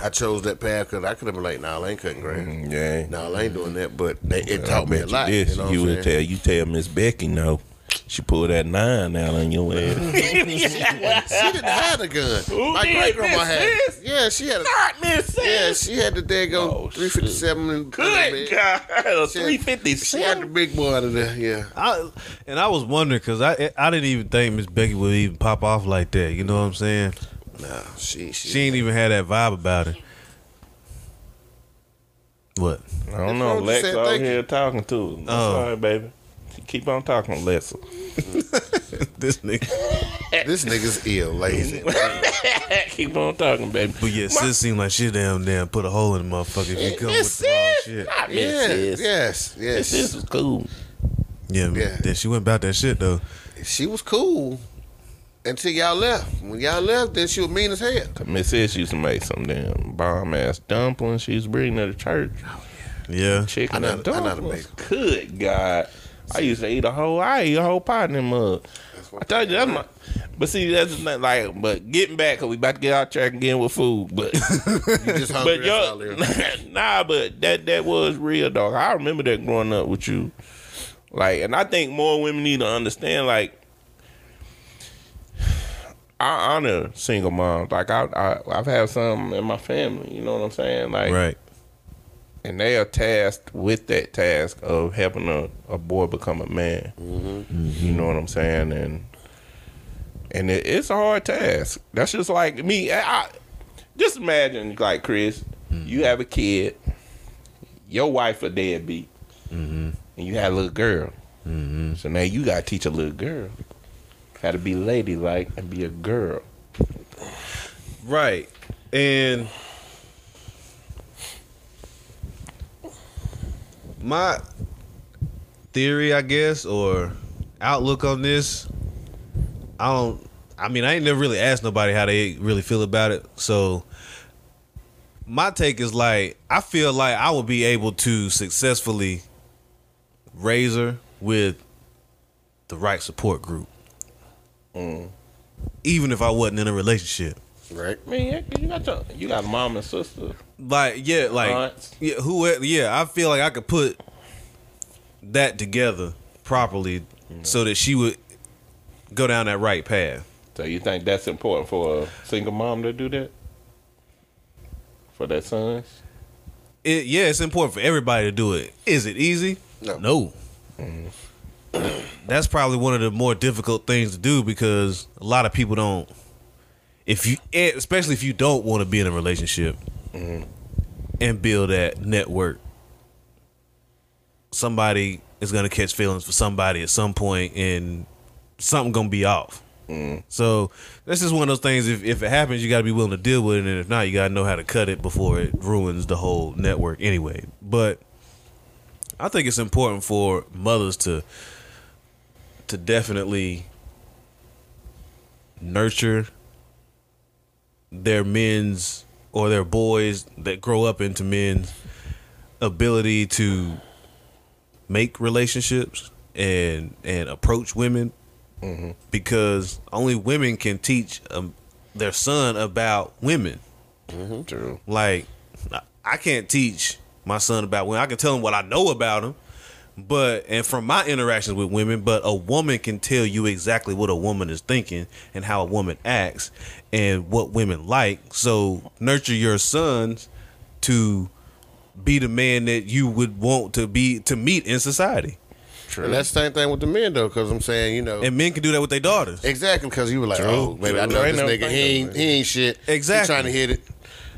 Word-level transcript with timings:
I 0.03 0.11
chose 0.11 0.43
that 0.43 0.61
path 0.61 0.91
because 0.91 1.05
I 1.05 1.15
could 1.15 1.27
have 1.27 1.35
been 1.35 1.45
like, 1.45 1.61
"Nah, 1.63 1.81
I 1.81 1.91
ain't 1.91 2.01
cutting 2.01 2.21
grass. 2.21 2.47
Mm, 2.47 2.71
yeah. 2.71 3.07
No, 3.09 3.35
I 3.35 3.45
ain't 3.45 3.55
doing 3.55 3.73
that." 3.75 3.97
But 3.97 4.19
they, 4.23 4.43
it 4.43 4.65
I 4.65 4.67
taught 4.67 4.89
me 4.91 4.99
a 4.99 5.07
lot. 5.07 5.31
You, 5.31 5.45
You, 5.45 5.57
know 5.57 5.71
you 5.71 5.83
would 5.85 6.03
tell 6.03 6.21
you 6.21 6.37
tell 6.37 6.67
Miss 6.67 6.89
Becky 6.89 7.29
no. 7.29 7.61
She 8.07 8.21
pulled 8.23 8.51
that 8.51 8.67
nine 8.67 9.17
out 9.17 9.35
on 9.35 9.51
your 9.51 9.73
ass. 9.73 9.97
she 10.15 10.45
didn't 10.45 11.65
have 11.65 12.01
a 12.01 12.07
gun. 12.07 12.43
My 12.75 12.83
great 12.83 13.17
grandma 13.17 13.39
Miss 13.39 13.49
had. 13.49 13.93
Sis? 13.95 14.01
Yeah, 14.05 14.29
she 14.29 14.47
had 14.49 14.61
a. 14.61 14.65
Not 14.65 15.01
Miss 15.01 15.39
Yeah, 15.43 15.73
she 15.73 15.97
had 15.97 16.15
the 16.15 16.23
daggone 16.23 16.73
Oh, 16.73 16.91
three 16.91 17.09
fifty 17.09 17.31
seven. 17.31 17.71
and 17.71 17.91
Good 17.91 18.51
God, 18.51 18.83
a 19.07 19.27
She- 19.29 19.41
three 19.43 19.57
fifty 19.59 19.97
She 19.97 20.21
had 20.21 20.43
the 20.43 20.47
big 20.47 20.77
boy 20.77 20.95
out 20.95 21.03
of 21.05 21.15
there. 21.15 21.35
Yeah. 21.35 21.65
I, 21.75 22.11
and 22.47 22.61
I 22.61 22.69
was 22.69 22.85
wondering 22.85 23.21
because 23.21 23.41
I 23.41 23.71
I 23.77 23.91
didn't 23.91 24.05
even 24.07 24.29
think 24.29 24.55
Miss 24.55 24.67
Becky 24.67 24.95
would 24.95 25.13
even 25.15 25.37
pop 25.39 25.65
off 25.65 25.87
like 25.87 26.11
that. 26.11 26.33
You 26.33 26.45
know 26.45 26.61
what 26.61 26.67
I'm 26.67 26.75
saying? 26.75 27.15
Nah, 27.59 27.83
she 27.97 28.33
she. 28.33 28.49
She 28.49 28.61
ain't 28.61 28.77
even 28.77 28.93
had 28.93 29.13
that 29.13 29.25
vibe 29.25 29.55
about 29.55 29.87
it. 29.89 29.97
What? 32.57 32.81
I 33.13 33.17
don't 33.17 33.39
know. 33.39 33.59
Lex 33.59 33.83
said, 33.83 33.95
over 33.95 34.11
thank 34.11 34.21
you. 34.21 34.27
here 34.27 34.43
talking 34.43 34.85
to 34.85 35.11
her. 35.11 35.17
I'm 35.17 35.25
Oh. 35.29 35.53
sorry, 35.53 35.77
baby. 35.77 36.13
Keep 36.67 36.89
on 36.89 37.03
talking, 37.03 37.35
Lexa. 37.37 37.81
this 39.19 39.39
nigga. 39.39 39.69
this 40.47 40.65
nigga's 40.65 41.07
ill, 41.07 41.33
lazy. 41.33 41.83
Keep 42.91 43.17
on 43.17 43.37
talking, 43.37 43.71
baby. 43.71 43.93
But 44.01 44.11
yeah, 44.13 44.29
sis 44.29 44.59
seemed 44.59 44.79
like 44.79 44.91
she 44.91 45.11
damn 45.11 45.45
damn 45.45 45.69
put 45.69 45.85
a 45.85 45.91
hole 45.91 46.15
in 46.17 46.29
the 46.29 46.37
motherfucker 46.37 46.73
if 46.75 46.93
you 46.93 46.99
come 46.99 47.09
Miss 47.09 47.41
with 47.41 47.49
the 47.49 47.55
wrong 47.55 47.75
Sis, 47.77 47.85
shit. 47.85 48.07
not 48.07 48.29
Miss 48.29 48.39
yeah, 48.39 48.67
Sis. 48.67 49.01
yes, 49.01 49.57
yes. 49.59 49.91
This 49.91 50.15
was 50.15 50.25
cool. 50.25 50.67
Yeah, 51.49 51.69
Yeah. 51.73 51.97
Then 52.01 52.15
she 52.15 52.29
went 52.29 52.43
about 52.43 52.63
that 52.63 52.75
shit 52.75 52.99
though. 52.99 53.21
She 53.63 53.87
was 53.87 54.03
cool 54.03 54.59
until 55.45 55.71
y'all 55.73 55.95
left. 55.97 56.43
When 56.43 56.61
y'all 56.61 56.81
left, 56.81 57.15
then 57.15 57.29
she 57.29 57.41
was 57.41 57.51
mean 57.51 57.71
as 57.73 57.81
hell. 57.81 58.07
Cause 58.15 58.27
Miss 58.27 58.49
Sis 58.49 58.75
used 58.77 58.91
to 58.93 58.97
make 58.97 59.23
some 59.23 59.45
damn 59.45 59.93
bomb 59.97 60.35
ass 60.35 60.59
dumplings. 60.61 61.23
She 61.23 61.35
was 61.35 61.47
bringing 61.47 61.75
bring 61.77 61.87
to 61.89 61.93
the 61.93 61.99
church. 61.99 62.31
Oh, 62.47 62.65
yeah. 63.09 63.45
Chicken 63.47 63.85
I 63.85 63.89
and 63.93 64.05
know- 64.07 64.13
I 64.13 64.17
know 64.21 64.23
how 64.29 64.35
to 64.35 64.41
dumplings. 64.41 64.69
make 64.79 64.89
Good 64.89 65.39
God. 65.39 65.89
I 66.33 66.41
used 66.41 66.61
to 66.63 66.69
eat 66.69 66.85
a 66.85 66.91
whole, 66.91 67.21
I 67.21 67.45
eat 67.45 67.57
a 67.57 67.63
whole 67.63 67.81
pot 67.81 68.11
in 68.11 68.17
them 68.17 68.31
mug. 68.31 68.65
I 69.21 69.25
told 69.25 69.49
you 69.49 69.57
that's 69.57 69.71
my, 69.71 69.85
but 70.39 70.49
see 70.49 70.71
that's 70.73 70.99
not 70.99 71.21
like, 71.21 71.61
but 71.61 71.91
getting 71.93 72.17
back, 72.17 72.39
cause 72.39 72.49
we 72.49 72.57
about 72.57 72.77
to 72.77 72.81
get 72.81 72.93
out 72.95 73.13
track 73.13 73.35
again 73.35 73.59
with 73.59 73.73
food, 73.73 74.09
but 74.13 74.33
You 74.35 74.41
just 74.41 75.31
hungry. 75.33 75.59
but 75.59 75.65
that's 75.65 75.89
all 75.89 76.03
yo, 76.03 76.15
there. 76.17 76.57
nah, 76.71 77.05
but 77.05 77.41
that 77.41 77.67
that 77.67 77.85
was 77.85 78.17
real, 78.17 78.51
dog. 78.51 78.75
I 78.75 78.93
remember 78.93 79.23
that 79.25 79.45
growing 79.45 79.73
up 79.73 79.87
with 79.87 80.09
you, 80.09 80.33
like, 81.13 81.43
and 81.43 81.55
I 81.55 81.65
think 81.65 81.93
more 81.93 82.21
women 82.23 82.43
need 82.43 82.61
to 82.61 82.67
understand, 82.67 83.27
like, 83.29 83.61
I 86.19 86.57
honor 86.57 86.91
single 86.95 87.31
moms. 87.31 87.71
Like, 87.71 87.91
I, 87.91 88.05
I 88.07 88.59
I've 88.59 88.67
had 88.67 88.89
some 88.89 89.33
in 89.35 89.45
my 89.45 89.59
family. 89.59 90.15
You 90.15 90.23
know 90.23 90.35
what 90.35 90.45
I'm 90.45 90.51
saying? 90.51 90.91
Like, 90.91 91.13
Right. 91.13 91.39
And 92.45 92.61
they 92.61 92.77
are 92.77 92.85
tasked 92.85 93.55
with 93.55 93.87
that 93.89 94.13
task 94.13 94.59
of 94.63 94.95
helping 94.95 95.29
a, 95.29 95.49
a 95.69 95.79
boy 95.79 96.07
become 96.07 96.41
a 96.41 96.47
man. 96.47 96.93
Mm-hmm. 97.01 97.71
You 97.87 97.93
know 97.93 98.07
what 98.07 98.17
I'm 98.17 98.29
saying? 98.29 98.73
And 98.73 99.05
and 100.31 100.51
it, 100.51 100.67
it's 100.67 100.91
a 100.91 100.95
hard 100.95 101.25
task. 101.25 101.81
That's 101.93 102.13
just 102.13 102.31
like 102.31 102.65
me. 102.65 102.93
I, 102.93 103.01
I- 103.01 103.31
just 103.97 104.17
imagine, 104.17 104.75
like 104.75 105.05
Chris, 105.05 105.45
you 105.71 105.77
mm-hmm. 105.77 106.03
have 106.03 106.19
a 106.19 106.25
kid, 106.25 106.77
your 107.89 108.11
wife 108.11 108.43
a 108.43 108.51
deadbeat, 108.51 109.09
mm-hmm. 109.53 109.91
and 110.17 110.27
you 110.27 110.35
had 110.35 110.51
a 110.51 110.55
little 110.55 110.71
girl. 110.71 111.13
So 111.45 112.09
now 112.09 112.21
you 112.21 112.45
got 112.45 112.57
to 112.57 112.63
teach 112.63 112.87
a 112.87 112.91
little 112.91 113.13
girl 113.13 113.51
how 114.43 114.51
to 114.51 114.59
be 114.59 114.75
ladylike 114.75 115.51
and 115.57 115.71
be 115.71 115.85
a 115.85 115.89
girl. 115.89 116.43
Right. 118.05 118.49
And 118.93 119.49
my 124.05 124.39
theory, 125.73 126.13
I 126.13 126.23
guess, 126.23 126.65
or 126.65 127.13
outlook 127.61 128.05
on 128.05 128.23
this, 128.23 128.69
I 129.81 129.87
don't 129.87 130.25
I 130.57 130.69
mean, 130.69 130.85
I 130.85 130.95
ain't 130.95 131.05
never 131.05 131.19
really 131.19 131.41
asked 131.41 131.65
nobody 131.65 131.93
how 131.93 132.07
they 132.07 132.35
really 132.35 132.63
feel 132.63 132.83
about 132.83 133.11
it. 133.11 133.27
So 133.37 133.85
my 135.27 135.51
take 135.51 135.81
is 135.81 135.93
like 135.93 136.39
I 136.49 136.61
feel 136.61 136.93
like 136.93 137.17
I 137.17 137.31
would 137.31 137.47
be 137.47 137.65
able 137.65 137.93
to 137.93 138.31
successfully 138.31 139.23
raise 140.35 140.77
her 140.77 140.99
with 141.21 141.57
the 142.69 142.77
right 142.77 143.03
support 143.03 143.43
group. 143.43 143.69
Mm. 144.75 145.11
Even 145.83 146.13
if 146.13 146.23
I 146.23 146.31
wasn't 146.31 146.61
in 146.61 146.69
a 146.69 146.73
relationship. 146.73 147.39
Right. 147.73 147.99
I 148.07 148.11
mean, 148.11 148.27
yeah, 148.33 148.59
you 148.59 148.69
got 148.69 148.87
your, 148.87 149.05
you 149.17 149.29
got 149.29 149.45
mom 149.45 149.77
and 149.77 149.85
sister. 149.85 150.35
Like 150.59 151.07
yeah, 151.07 151.29
like 151.31 151.51
Aunts. 151.51 151.97
yeah, 152.01 152.15
who 152.15 152.47
yeah, 152.63 153.01
I 153.01 153.05
feel 153.07 153.29
like 153.29 153.41
I 153.41 153.51
could 153.51 153.67
put 153.67 154.01
that 155.23 155.59
together 155.59 156.13
properly 156.45 157.05
so 157.43 157.65
that 157.65 157.75
she 157.75 157.95
would 157.95 158.17
go 159.13 159.27
down 159.27 159.47
that 159.47 159.59
right 159.59 159.85
path. 159.85 160.25
So 160.55 160.65
you 160.65 160.79
think 160.79 161.05
that's 161.05 161.27
important 161.27 161.69
for 161.69 162.03
a 162.03 162.09
single 162.25 162.53
mom 162.53 162.83
to 162.85 162.93
do 162.93 163.09
that? 163.09 163.31
For 165.15 165.27
their 165.27 165.41
sons? 165.41 166.03
It, 166.85 167.07
yeah, 167.07 167.25
it's 167.25 167.41
important 167.41 167.75
for 167.75 167.81
everybody 167.81 168.27
to 168.27 168.33
do 168.33 168.53
it. 168.53 168.73
Is 168.87 169.07
it 169.07 169.17
easy? 169.17 169.57
No. 169.81 169.99
no 169.99 170.33
That's 172.27 172.47
probably 172.47 172.77
one 172.77 172.95
of 172.95 173.01
the 173.01 173.11
more 173.11 173.35
difficult 173.35 173.87
things 173.87 174.13
to 174.13 174.19
do 174.19 174.45
because 174.45 175.09
a 175.21 175.25
lot 175.25 175.47
of 175.47 175.53
people 175.53 175.75
don't. 175.75 176.09
If 177.07 177.27
you, 177.27 177.37
eh, 177.53 177.73
especially 177.75 178.15
if 178.15 178.23
you 178.23 178.33
don't 178.33 178.65
want 178.65 178.83
to 178.83 178.89
be 178.89 179.01
in 179.01 179.07
a 179.07 179.11
relationship 179.11 179.77
Mm-hmm. 180.15 180.45
and 181.21 181.43
build 181.43 181.71
that 181.71 182.01
network, 182.01 182.61
somebody 184.53 185.21
is 185.41 185.53
gonna 185.53 185.69
catch 185.69 185.95
feelings 185.95 186.25
for 186.25 186.33
somebody 186.33 186.83
at 186.83 186.91
some 186.91 187.15
point, 187.15 187.55
and 187.57 188.07
something 188.59 188.93
gonna 188.93 189.09
be 189.09 189.25
off. 189.25 189.63
Mm-hmm. 189.89 190.21
So 190.29 190.71
this 191.05 191.23
is 191.23 191.33
one 191.33 191.43
of 191.43 191.49
those 191.49 191.61
things. 191.61 191.89
If 191.89 192.05
if 192.05 192.23
it 192.23 192.31
happens, 192.31 192.63
you 192.63 192.71
got 192.71 192.79
to 192.79 192.85
be 192.85 192.93
willing 192.93 193.11
to 193.11 193.17
deal 193.17 193.43
with 193.43 193.57
it, 193.57 193.67
and 193.67 193.81
if 193.81 193.89
not, 193.89 194.03
you 194.03 194.13
got 194.15 194.29
to 194.29 194.35
know 194.35 194.45
how 194.45 194.57
to 194.57 194.65
cut 194.65 194.89
it 194.89 195.03
before 195.03 195.41
it 195.41 195.53
ruins 195.59 196.07
the 196.07 196.17
whole 196.17 196.53
network. 196.53 197.01
Anyway, 197.01 197.45
but 197.61 198.01
I 199.21 199.29
think 199.29 199.47
it's 199.47 199.59
important 199.59 200.05
for 200.05 200.47
mothers 200.55 200.97
to 200.99 201.23
to 202.69 202.77
definitely 202.79 203.67
nurture 205.61 206.27
their 207.93 208.25
men's 208.25 209.04
or 209.35 209.49
their 209.49 209.65
boys 209.65 210.25
that 210.39 210.61
grow 210.61 210.85
up 210.85 211.01
into 211.01 211.23
men's 211.25 211.73
ability 212.61 213.27
to 213.27 213.73
make 214.89 215.19
relationships 215.21 216.11
and 216.35 216.95
and 217.05 217.29
approach 217.29 217.77
women 217.77 218.13
because 219.11 219.79
only 219.93 220.15
women 220.15 220.57
can 220.57 220.79
teach 220.79 221.21
um, 221.31 221.53
their 221.95 222.13
son 222.13 222.57
about 222.57 223.13
women 223.21 223.61
True. 224.47 224.81
Like, 224.87 225.27
I- 225.73 225.81
I 226.05 226.17
can't 226.19 226.49
teach 226.49 226.99
my 227.27 227.39
son 227.39 227.65
about 227.65 227.87
women. 227.87 228.03
I 228.03 228.07
can 228.07 228.17
tell 228.19 228.35
him 228.37 228.43
what 228.43 228.53
I 228.55 228.61
know 228.63 228.89
about 228.91 229.25
him, 229.25 229.35
but 229.97 230.45
and 230.49 230.67
from 230.67 230.87
my 230.87 231.05
interactions 231.07 231.57
with 231.57 231.71
women, 231.71 232.01
but 232.01 232.23
a 232.25 232.35
woman 232.35 232.79
can 232.79 232.99
tell 232.99 233.25
you 233.25 233.47
exactly 233.47 233.95
what 233.95 234.11
a 234.11 234.15
woman 234.15 234.51
is 234.51 234.61
thinking 234.61 235.07
and 235.35 235.45
how 235.45 235.63
a 235.63 235.65
woman 235.67 235.97
acts 236.05 236.51
and 236.93 237.31
what 237.31 237.51
women 237.51 237.87
like. 237.87 238.35
So 238.35 238.91
nurture 239.01 239.35
your 239.35 239.59
sons 239.59 240.29
to 240.83 241.29
be 242.03 242.19
the 242.19 242.29
man 242.29 242.65
that 242.65 242.87
you 242.87 243.09
would 243.09 243.39
want 243.39 243.75
to 243.75 243.87
be 243.87 244.19
to 244.21 244.37
meet 244.37 244.67
in 244.67 244.81
society. 244.81 245.39
And 245.97 246.13
that's 246.13 246.33
the 246.33 246.41
same 246.41 246.53
thing 246.53 246.71
with 246.71 246.81
the 246.81 246.89
men 246.89 247.13
though, 247.13 247.29
because 247.29 247.53
I'm 247.53 247.61
saying, 247.61 247.95
you 247.95 248.03
know, 248.03 248.21
And 248.21 248.37
men 248.37 248.53
can 248.53 248.65
do 248.65 248.73
that 248.73 248.81
with 248.81 248.91
their 248.91 248.99
daughters. 248.99 249.45
exactly 249.45 249.89
because 249.89 250.11
you 250.11 250.21
were 250.21 250.27
like, 250.27 250.39
True, 250.41 250.49
oh, 250.49 250.79
maybe 250.81 250.99
I 250.99 251.07
know 251.07 251.23
I 251.23 251.31
this 251.31 251.41
ain't 251.41 251.63
nigga. 251.63 251.71
He 251.71 251.77
ain't, 251.81 252.17
he 252.17 252.23
ain't 252.23 252.47
shit. 252.47 252.79
Exactly. 252.89 253.37
He 253.37 253.41
trying 253.43 253.45
to 253.45 253.53
hit 253.53 253.71
it. 253.71 253.81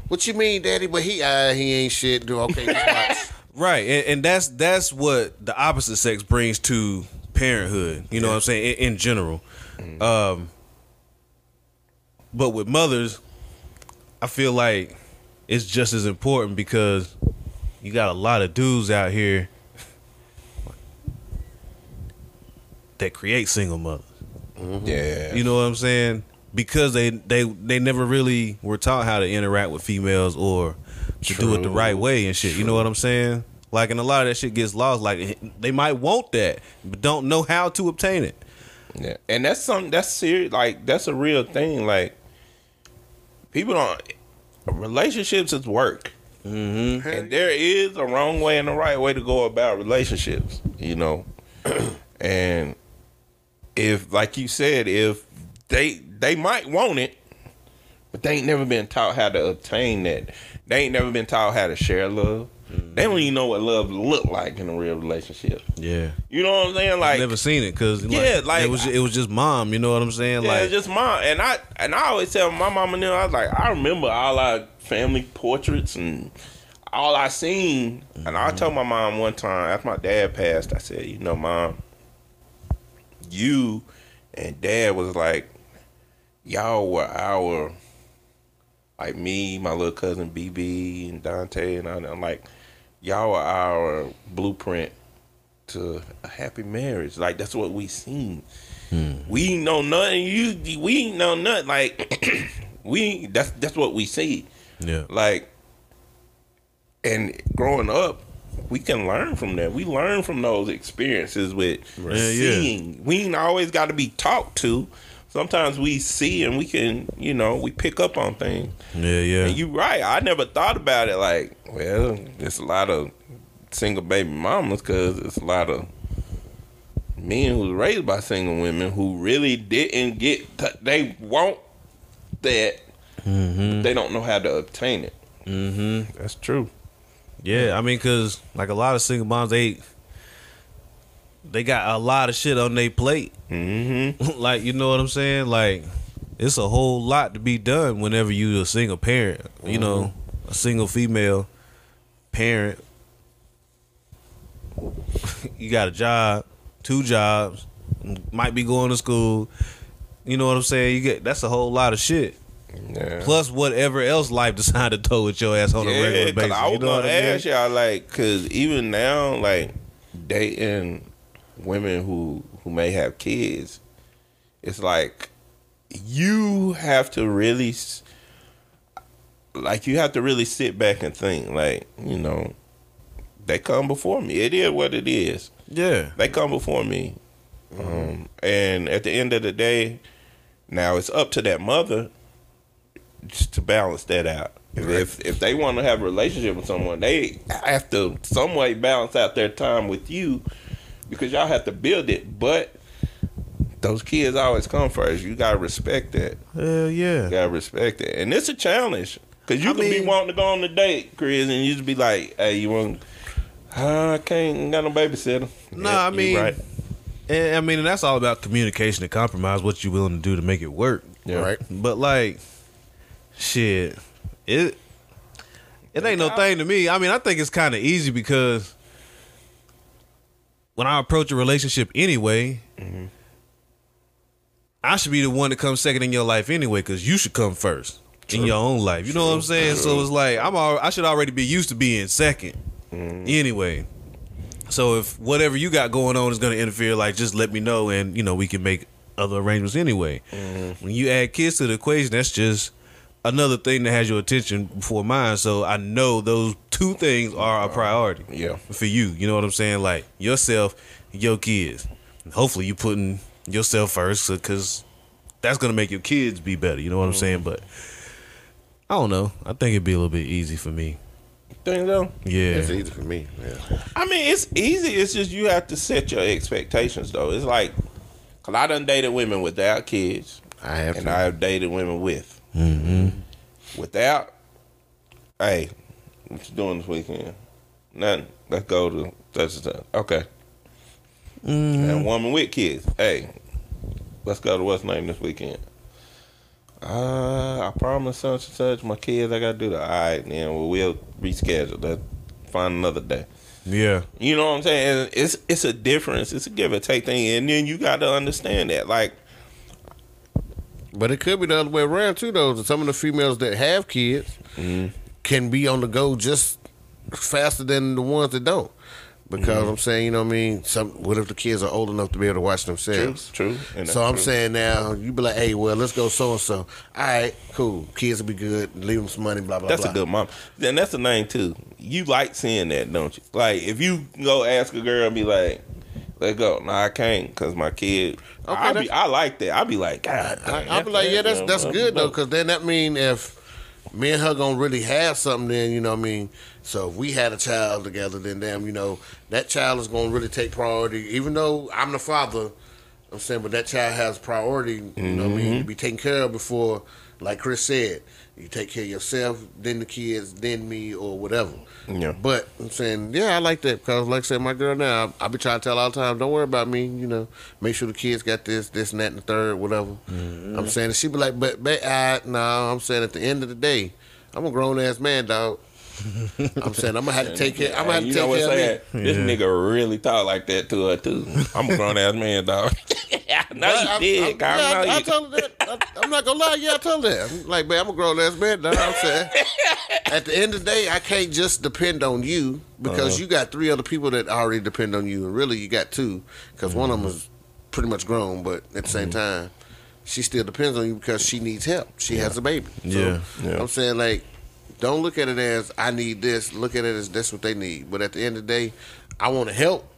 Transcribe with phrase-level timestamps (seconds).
[0.08, 0.86] What you mean, daddy?
[0.86, 2.26] But he, uh, he ain't shit.
[2.26, 2.66] Do okay.
[2.66, 2.86] just
[3.32, 3.35] watch.
[3.56, 8.06] Right, and, and that's that's what the opposite sex brings to parenthood.
[8.10, 9.42] You know what I'm saying in, in general.
[10.00, 10.50] Um,
[12.34, 13.18] but with mothers,
[14.20, 14.96] I feel like
[15.48, 17.14] it's just as important because
[17.82, 19.48] you got a lot of dudes out here
[22.98, 24.04] that create single mothers.
[24.84, 25.34] Yeah.
[25.34, 26.24] You know what I'm saying?
[26.54, 30.76] Because they they they never really were taught how to interact with females or
[31.22, 32.56] to do it the right way and shit.
[32.56, 33.44] You know what I'm saying?
[33.72, 35.02] Like, and a lot of that shit gets lost.
[35.02, 38.42] Like, they might want that, but don't know how to obtain it.
[38.98, 40.52] Yeah, and that's something that's serious.
[40.52, 41.86] Like that's a real thing.
[41.86, 42.16] Like
[43.50, 44.02] people don't
[44.66, 46.12] relationships is work,
[46.44, 47.06] mm-hmm.
[47.06, 50.62] and there is a wrong way and a right way to go about relationships.
[50.78, 51.26] You know,
[52.20, 52.74] and
[53.74, 55.24] if, like you said, if
[55.68, 57.18] they they might want it,
[58.12, 60.30] but they ain't never been taught how to obtain that.
[60.66, 62.48] They ain't never been taught how to share love.
[62.68, 65.62] They don't even know what love look like in a real relationship.
[65.76, 66.98] Yeah, You know what I'm saying?
[67.00, 69.72] Like never seen it because Yeah, like- it was it was just mom.
[69.72, 70.42] You know what I'm saying?
[70.42, 71.20] Yeah, like, just mom.
[71.22, 74.08] And I and I always tell my mom and them, I was like, I remember
[74.08, 76.32] all our family portraits and
[76.92, 78.04] all I seen.
[78.14, 81.36] And I told my mom one time after my dad passed, I said, you know,
[81.36, 81.82] mom,
[83.30, 83.82] you
[84.34, 85.48] and dad was like,
[86.44, 87.72] y'all were our
[88.98, 92.44] like me, my little cousin BB and Dante and I, I'm like,
[93.00, 94.92] y'all are our blueprint
[95.68, 97.18] to a happy marriage.
[97.18, 98.42] Like that's what we seen.
[98.90, 99.14] Hmm.
[99.28, 100.22] We ain't know nothing.
[100.22, 101.66] You we ain't know nothing.
[101.66, 102.22] Like
[102.84, 104.46] we that's that's what we see.
[104.80, 105.50] yeah, Like
[107.04, 108.22] and growing up,
[108.70, 109.72] we can learn from that.
[109.72, 112.50] We learn from those experiences with Yeah, yeah.
[112.52, 113.04] seeing.
[113.04, 114.88] We ain't always got to be talked to.
[115.36, 118.72] Sometimes we see and we can, you know, we pick up on things.
[118.94, 119.44] yeah, yeah.
[119.44, 120.02] And you right.
[120.02, 123.10] I never thought about it like, well, there's a lot of
[123.70, 125.86] single baby mamas because it's a lot of
[127.18, 130.56] men who was raised by single women who really didn't get.
[130.56, 131.58] T- they want
[132.40, 132.80] that,
[133.16, 135.14] but they don't know how to obtain it.
[135.44, 136.16] Mm-hmm.
[136.18, 136.70] That's true.
[137.42, 139.80] Yeah, I mean, cause like a lot of single moms, they
[141.56, 143.32] they got a lot of shit on their plate.
[143.50, 144.38] Mm-hmm.
[144.38, 145.46] like, you know what I'm saying?
[145.46, 145.84] Like,
[146.38, 149.40] it's a whole lot to be done whenever you a single parent.
[149.64, 150.12] You know,
[150.46, 151.48] a single female
[152.30, 152.82] parent.
[155.58, 156.44] you got a job,
[156.82, 157.66] two jobs,
[158.30, 159.48] might be going to school.
[160.26, 160.96] You know what I'm saying?
[160.96, 162.36] You get that's a whole lot of shit.
[162.90, 163.22] Yeah.
[163.24, 166.32] Plus whatever else life decided to throw at your ass on a regular Yeah, basis.
[166.34, 169.72] because I was you know gonna ask y'all like, cause even now, like
[170.26, 171.10] dating
[171.58, 173.80] women who who may have kids,
[174.62, 175.30] it's like
[175.90, 177.74] you have to really,
[179.54, 182.52] like, you have to really sit back and think, like, you know,
[183.44, 184.40] they come before me.
[184.40, 185.50] It is what it is.
[185.68, 186.10] Yeah.
[186.16, 187.16] They come before me,
[187.78, 190.00] um, and at the end of the day,
[190.68, 192.10] now it's up to that mother
[193.26, 194.52] just to balance that out.
[194.74, 198.54] If if, if they want to have a relationship with someone, they have to some
[198.54, 200.42] way balance out their time with you
[201.08, 202.38] because y'all have to build it.
[202.38, 202.74] But
[203.80, 205.22] those kids always come first.
[205.22, 206.38] You gotta respect that.
[206.54, 207.24] Hell yeah.
[207.24, 210.34] You gotta respect it, and it's a challenge because you I could be wanting to
[210.34, 213.02] go on a date, Chris, and you just be like, "Hey, you want?"
[213.76, 215.48] "Uh, I can't got no babysitter.
[215.72, 216.54] Nah, Yeah, I mean, right.
[217.28, 219.62] And I mean, and that's all about communication and compromise.
[219.62, 221.04] What you willing to do to make it work.
[221.24, 221.40] Yeah.
[221.40, 221.58] Right.
[221.70, 222.38] But like,
[223.36, 223.98] shit,
[224.46, 224.78] it
[225.92, 226.88] it ain't no thing to me.
[226.88, 228.74] I mean, I think it's kind of easy because
[230.76, 232.60] when I approach a relationship anyway,
[234.84, 237.32] I should be the one that comes second in your life anyway because you should
[237.32, 237.98] come first
[238.28, 239.06] in your own life.
[239.06, 239.76] You know what I'm saying?
[239.76, 242.54] So it's like I'm all, I should already be used to being 2nd
[242.92, 243.86] anyway.
[244.68, 247.60] So if whatever you got going on is going to interfere, like just let me
[247.60, 248.86] know, and you know we can make
[249.16, 250.20] other arrangements anyway.
[250.80, 252.72] When you add kids to the equation, that's just
[253.26, 255.36] another thing that has your attention before mine.
[255.36, 258.24] So I know those two things are a priority.
[258.30, 258.56] Yeah.
[258.56, 259.08] for you.
[259.08, 259.80] You know what I'm saying?
[259.80, 260.74] Like yourself,
[261.12, 261.86] your kids.
[262.24, 264.84] And hopefully you putting yourself first because
[265.40, 266.80] that's gonna make your kids be better.
[266.80, 267.18] You know what I'm mm-hmm.
[267.18, 267.42] saying?
[267.42, 267.60] But
[268.88, 269.32] I don't know.
[269.44, 270.98] I think it'd be a little bit easy for me.
[271.64, 272.12] Think so?
[272.24, 272.54] Yeah.
[272.54, 273.26] It's easy for me.
[273.40, 273.80] Yeah.
[273.96, 274.94] I mean, it's easy.
[274.94, 277.32] It's just you have to set your expectations, though.
[277.32, 277.72] It's like,
[278.44, 281.12] cause I done dated women without kids, I have and to.
[281.12, 282.35] I have dated women with.
[282.56, 283.80] Mm-hmm.
[283.80, 284.32] Without,
[285.38, 285.68] hey,
[286.28, 287.34] what you doing this weekend?
[287.92, 288.26] Nothing.
[288.48, 289.84] Let's go to such and such.
[289.94, 290.24] Okay.
[291.42, 292.88] And woman with kids.
[292.96, 293.30] Hey,
[294.24, 295.58] let's go to what's name this weekend.
[296.82, 298.84] Uh, I promise such and such.
[298.84, 299.82] My kids, I gotta do that.
[299.82, 301.82] All right, then well, we'll reschedule.
[301.82, 302.02] Let's
[302.50, 303.26] find another day.
[303.64, 304.02] Yeah.
[304.18, 305.10] You know what I'm saying?
[305.12, 306.32] It's it's a difference.
[306.32, 308.88] It's a give and take thing, and then you got to understand that.
[308.88, 309.14] Like,
[310.96, 312.54] But it could be the other way around too, though.
[312.62, 314.96] Some of the females that have kids mm-hmm.
[315.22, 316.58] can be on the go just
[317.12, 318.70] faster than the ones that don't.
[319.28, 319.70] Because mm-hmm.
[319.70, 320.62] I'm saying, you know what I mean?
[320.62, 323.28] Some what if the kids are old enough to be able to watch themselves?
[323.32, 323.58] true.
[323.74, 324.22] And So I'm true.
[324.22, 326.58] saying now, you be like, hey, well, let's go so and so.
[326.58, 326.66] All
[326.96, 327.88] right, cool.
[327.96, 328.74] Kids will be good.
[328.76, 329.90] Leave them some money, blah, blah, That's blah.
[329.90, 330.28] a good mom.
[330.58, 331.56] Then that's the thing too.
[331.78, 333.22] You like seeing that, don't you?
[333.32, 335.60] Like if you go ask a girl and be like,
[336.18, 338.18] "Let go," no, I can't because my kid.
[338.46, 339.56] Okay, I be, I like that.
[339.56, 342.28] I be like, God, I, dang, I'll be like, yeah, that's that's good though, because
[342.28, 343.36] then that mean if
[343.92, 346.28] me and her gonna really have something, then you know what I mean.
[346.62, 348.98] So if we had a child together, then damn, you know
[349.30, 351.00] that child is gonna really take priority.
[351.16, 352.50] Even though I'm the father,
[353.12, 354.82] I'm saying, but that child has priority.
[354.96, 355.58] You know what I mean mm-hmm.
[355.58, 356.82] to be taken care of before,
[357.20, 358.02] like Chris said,
[358.36, 361.52] you take care of yourself, then the kids, then me, or whatever.
[361.88, 362.12] Yeah.
[362.12, 365.24] But I'm saying, yeah, I like that because, like I said, my girl now, I,
[365.24, 366.84] I be trying to tell all the time, don't worry about me.
[366.84, 367.28] You know,
[367.62, 369.96] make sure the kids got this, this, and that, and the third, whatever.
[370.10, 370.58] Mm-hmm.
[370.58, 373.48] I'm saying, she be like, but, but, I, no, I'm saying at the end of
[373.48, 373.92] the day,
[374.34, 375.58] I'm a grown ass man, dog.
[376.62, 377.70] I'm saying I'm gonna have to take care.
[377.76, 378.94] I'm gonna have to you take know what's care of sad?
[378.94, 379.02] me.
[379.02, 381.26] This nigga really talk like that to her too.
[381.54, 382.72] I'm a grown ass man, dog.
[383.28, 384.42] I know But you I'm- did.
[384.42, 385.52] I'm, I yeah, know I, I told her that.
[385.60, 386.56] I, I'm not gonna lie.
[386.58, 387.30] Yeah, I told her that.
[387.30, 388.60] I'm like, man, I'm a grown ass man.
[388.62, 388.76] Dog.
[388.76, 389.30] I'm saying,
[390.06, 393.22] at the end of the day, I can't just depend on you because Uh-huh.
[393.22, 396.22] you got three other people that already depend on you, and really, you got two
[396.54, 397.16] because one of them Mm-hmm.
[397.18, 397.30] is
[397.70, 399.50] pretty much grown, but at the same time,
[400.04, 401.88] she still depends on you because she needs help.
[401.98, 402.66] She has a baby.
[402.82, 403.20] So Yeah.
[403.42, 403.60] Yeah.
[403.60, 404.24] I'm saying, like,
[404.80, 406.52] don't look at it as I need this.
[406.52, 407.90] Look at it as that's what they need.
[407.90, 408.72] But at the end of the day,
[409.18, 409.92] I want to help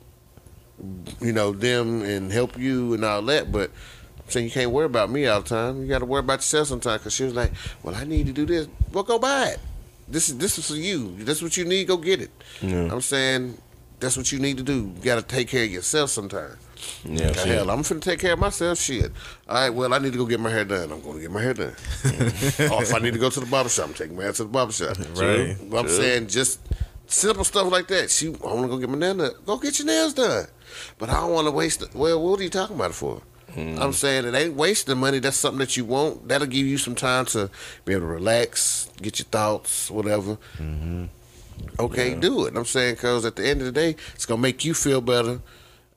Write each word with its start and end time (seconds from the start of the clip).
you 1.20 1.32
know 1.32 1.52
them 1.52 2.02
and 2.02 2.30
help 2.30 2.58
you 2.58 2.94
and 2.94 3.04
all 3.04 3.22
that. 3.22 3.50
But 3.50 3.70
I'm 4.18 4.30
saying 4.30 4.46
you 4.46 4.52
can't 4.52 4.70
worry 4.70 4.86
about 4.86 5.10
me 5.10 5.26
all 5.26 5.40
the 5.40 5.48
time. 5.48 5.82
You 5.82 5.88
got 5.88 5.98
to 6.00 6.06
worry 6.06 6.20
about 6.20 6.38
yourself 6.38 6.68
sometimes. 6.68 7.00
Because 7.00 7.14
she 7.14 7.24
was 7.24 7.34
like, 7.34 7.52
"Well, 7.82 7.94
I 7.94 8.04
need 8.04 8.26
to 8.26 8.32
do 8.32 8.46
this. 8.46 8.68
Well, 8.92 9.04
go 9.04 9.18
buy 9.18 9.48
it. 9.48 9.60
This 10.06 10.28
is 10.28 10.38
this 10.38 10.58
is 10.58 10.68
for 10.68 10.76
you. 10.76 11.16
That's 11.24 11.42
what 11.42 11.56
you 11.56 11.64
need. 11.64 11.88
Go 11.88 11.96
get 11.96 12.20
it." 12.20 12.30
Yeah. 12.62 12.88
I'm 12.92 13.00
saying 13.00 13.58
that's 14.00 14.16
what 14.16 14.30
you 14.30 14.38
need 14.38 14.56
to 14.58 14.62
do. 14.62 14.92
You 14.96 15.02
got 15.02 15.16
to 15.16 15.22
take 15.22 15.48
care 15.48 15.64
of 15.64 15.70
yourself 15.70 16.10
sometimes. 16.10 16.56
Yeah, 17.04 17.30
The 17.30 17.40
hell, 17.40 17.70
I'm 17.70 17.80
finna 17.80 18.00
take 18.00 18.20
care 18.20 18.34
of 18.34 18.38
myself. 18.38 18.78
Shit. 18.78 19.12
All 19.48 19.56
right. 19.56 19.70
Well, 19.70 19.94
I 19.94 19.98
need 19.98 20.12
to 20.12 20.18
go 20.18 20.26
get 20.26 20.40
my 20.40 20.50
hair 20.50 20.64
done. 20.64 20.92
I'm 20.92 21.00
going 21.00 21.16
to 21.16 21.20
get 21.20 21.30
my 21.30 21.42
hair 21.42 21.54
done. 21.54 21.68
or 22.04 22.72
oh, 22.72 22.82
if 22.82 22.94
I 22.94 22.98
need 22.98 23.14
to 23.14 23.18
go 23.18 23.30
to 23.30 23.40
the 23.40 23.46
barber 23.46 23.70
shop, 23.70 23.88
I'm 23.88 23.94
taking 23.94 24.16
my 24.16 24.24
ass 24.24 24.36
to 24.38 24.44
the 24.44 24.50
barber 24.50 24.72
shop. 24.72 24.96
Right. 25.16 25.56
But 25.70 25.78
I'm 25.78 25.88
saying 25.88 26.28
just 26.28 26.60
simple 27.06 27.44
stuff 27.44 27.70
like 27.70 27.88
that. 27.88 28.10
She, 28.10 28.28
I 28.28 28.30
want 28.46 28.62
to 28.62 28.68
go 28.68 28.78
get 28.78 28.88
my 28.88 28.98
nails 28.98 29.16
done. 29.18 29.32
Go 29.46 29.58
get 29.58 29.78
your 29.78 29.86
nails 29.86 30.14
done. 30.14 30.46
But 30.98 31.10
I 31.10 31.14
don't 31.14 31.32
want 31.32 31.46
to 31.46 31.52
waste. 31.52 31.82
it. 31.82 31.94
Well, 31.94 32.22
what 32.22 32.40
are 32.40 32.42
you 32.42 32.50
talking 32.50 32.76
about 32.76 32.90
it 32.90 32.94
for? 32.94 33.22
Hmm. 33.54 33.78
I'm 33.80 33.92
saying 33.92 34.26
it 34.26 34.34
ain't 34.34 34.54
wasting 34.54 34.98
money. 34.98 35.18
That's 35.20 35.36
something 35.36 35.58
that 35.60 35.76
you 35.76 35.84
want. 35.84 36.28
That'll 36.28 36.46
give 36.46 36.66
you 36.66 36.78
some 36.78 36.94
time 36.94 37.24
to 37.26 37.50
be 37.84 37.94
able 37.94 38.02
to 38.02 38.06
relax, 38.06 38.90
get 39.00 39.18
your 39.18 39.26
thoughts, 39.26 39.90
whatever. 39.90 40.36
Mm-hmm. 40.58 41.06
Okay, 41.80 42.14
do 42.14 42.46
it. 42.46 42.56
I'm 42.56 42.64
saying 42.64 42.94
because 42.94 43.24
at 43.24 43.36
the 43.36 43.46
end 43.46 43.60
of 43.60 43.66
the 43.66 43.72
day, 43.72 43.96
it's 44.14 44.26
gonna 44.26 44.40
make 44.40 44.64
you 44.64 44.74
feel 44.74 45.00
better. 45.00 45.40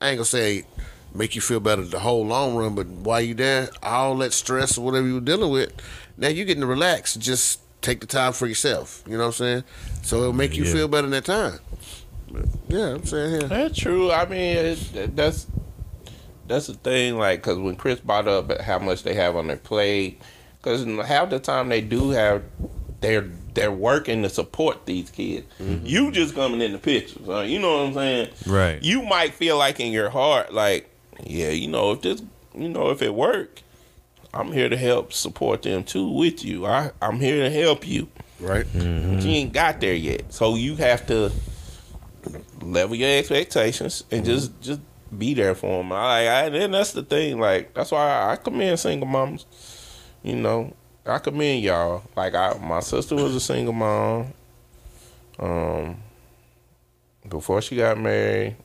I 0.02 0.10
ain't 0.10 0.18
gonna 0.18 0.26
say 0.26 0.66
make 1.14 1.36
you 1.36 1.42
feel 1.42 1.60
better 1.60 1.84
the 1.84 2.00
whole 2.00 2.26
long 2.26 2.56
run, 2.56 2.74
but 2.76 2.88
while 2.88 3.22
you 3.22 3.34
there, 3.34 3.70
all 3.84 4.16
that 4.18 4.34
stress 4.34 4.78
or 4.78 4.82
whatever 4.86 5.06
you 5.08 5.16
were 5.16 5.20
dealing 5.20 5.52
with, 5.52 5.72
now 6.18 6.28
you're 6.30 6.46
getting 6.46 6.62
to 6.62 6.68
relax. 6.68 7.16
Just 7.16 7.60
take 7.82 8.00
the 8.02 8.08
time 8.08 8.34
for 8.34 8.48
yourself. 8.48 9.04
You 9.06 9.14
know 9.14 9.20
what 9.26 9.26
I'm 9.28 9.32
saying? 9.34 9.64
So 10.04 10.18
it'll 10.22 10.34
make 10.34 10.56
you 10.56 10.64
Yeah. 10.64 10.74
feel 10.74 10.88
better 10.88 11.06
in 11.06 11.12
that 11.12 11.26
time. 11.26 11.60
But, 12.32 12.46
yeah, 12.70 12.94
I'm 12.96 13.06
saying 13.06 13.42
yeah. 13.42 13.48
That's 13.48 13.78
true. 13.78 14.12
I 14.12 14.26
mean, 14.26 14.58
it, 14.58 15.16
that's 15.16 15.48
that's 16.48 16.68
the 16.68 16.74
thing. 16.76 17.18
Like, 17.18 17.42
cause 17.44 17.58
when 17.58 17.76
Chris 17.76 18.00
brought 18.00 18.28
up 18.28 18.60
how 18.62 18.80
much 18.80 19.04
they 19.04 19.14
have 19.14 19.36
on 19.36 19.48
their 19.48 19.58
plate, 19.58 20.22
cause 20.62 20.84
half 21.06 21.30
the 21.30 21.40
time 21.40 21.70
they 21.70 21.82
do 21.82 22.10
have, 22.12 22.44
they're 23.02 23.30
they're 23.54 23.72
working 23.72 24.24
to 24.24 24.30
support 24.30 24.86
these 24.86 25.10
kids. 25.10 25.46
Mm-hmm. 25.60 25.86
You 25.86 26.12
just 26.12 26.36
coming 26.36 26.62
in 26.62 26.72
the 26.72 26.78
picture, 26.78 27.44
you 27.46 27.60
know 27.60 27.78
what 27.78 27.88
I'm 27.88 27.94
saying? 27.94 28.30
Right. 28.48 28.82
You 28.82 29.02
might 29.02 29.34
feel 29.34 29.58
like 29.58 29.80
in 29.80 29.92
your 29.92 30.10
heart, 30.10 30.54
like, 30.54 30.90
yeah, 31.24 31.50
you 31.50 31.68
know, 31.68 31.92
if 31.92 32.02
this, 32.02 32.22
you 32.56 32.70
know, 32.70 32.90
if 32.90 33.02
it 33.02 33.14
work, 33.14 33.62
I'm 34.34 34.52
here 34.52 34.70
to 34.70 34.78
help 34.78 35.14
support 35.14 35.64
them 35.64 35.84
too 35.84 36.10
with 36.10 36.44
you. 36.46 36.66
I 36.66 36.92
I'm 37.02 37.20
here 37.20 37.44
to 37.44 37.50
help 37.50 37.88
you. 37.88 38.08
Right. 38.40 38.66
But 38.74 38.82
you 38.82 39.30
ain't 39.30 39.54
got 39.54 39.82
there 39.82 39.94
yet. 39.94 40.34
So 40.34 40.56
you 40.56 40.76
have 40.78 41.06
to 41.08 41.32
level 42.62 42.96
your 42.96 43.18
expectations 43.18 44.04
and 44.10 44.26
just 44.26 44.52
mm-hmm. 44.52 44.62
just 44.62 44.82
be 45.16 45.34
there 45.34 45.54
for 45.54 45.84
them. 45.84 45.92
I, 45.92 46.28
I 46.28 46.44
and 46.46 46.74
that's 46.74 46.94
the 46.94 47.04
thing. 47.04 47.40
Like 47.40 47.74
that's 47.74 47.92
why 47.92 48.10
I, 48.10 48.32
I 48.32 48.36
commend 48.38 48.80
single 48.80 49.08
moms. 49.08 49.46
You 50.24 50.36
know, 50.36 50.74
I 51.06 51.18
commend 51.20 51.64
y'all. 51.64 52.04
Like 52.16 52.36
I, 52.36 52.58
my 52.62 52.80
sister 52.80 53.16
was 53.16 53.36
a 53.36 53.40
single 53.40 53.74
mom. 53.74 54.34
Um, 55.40 55.98
before 57.28 57.62
she 57.62 57.78
got 57.78 57.98
married, 57.98 58.56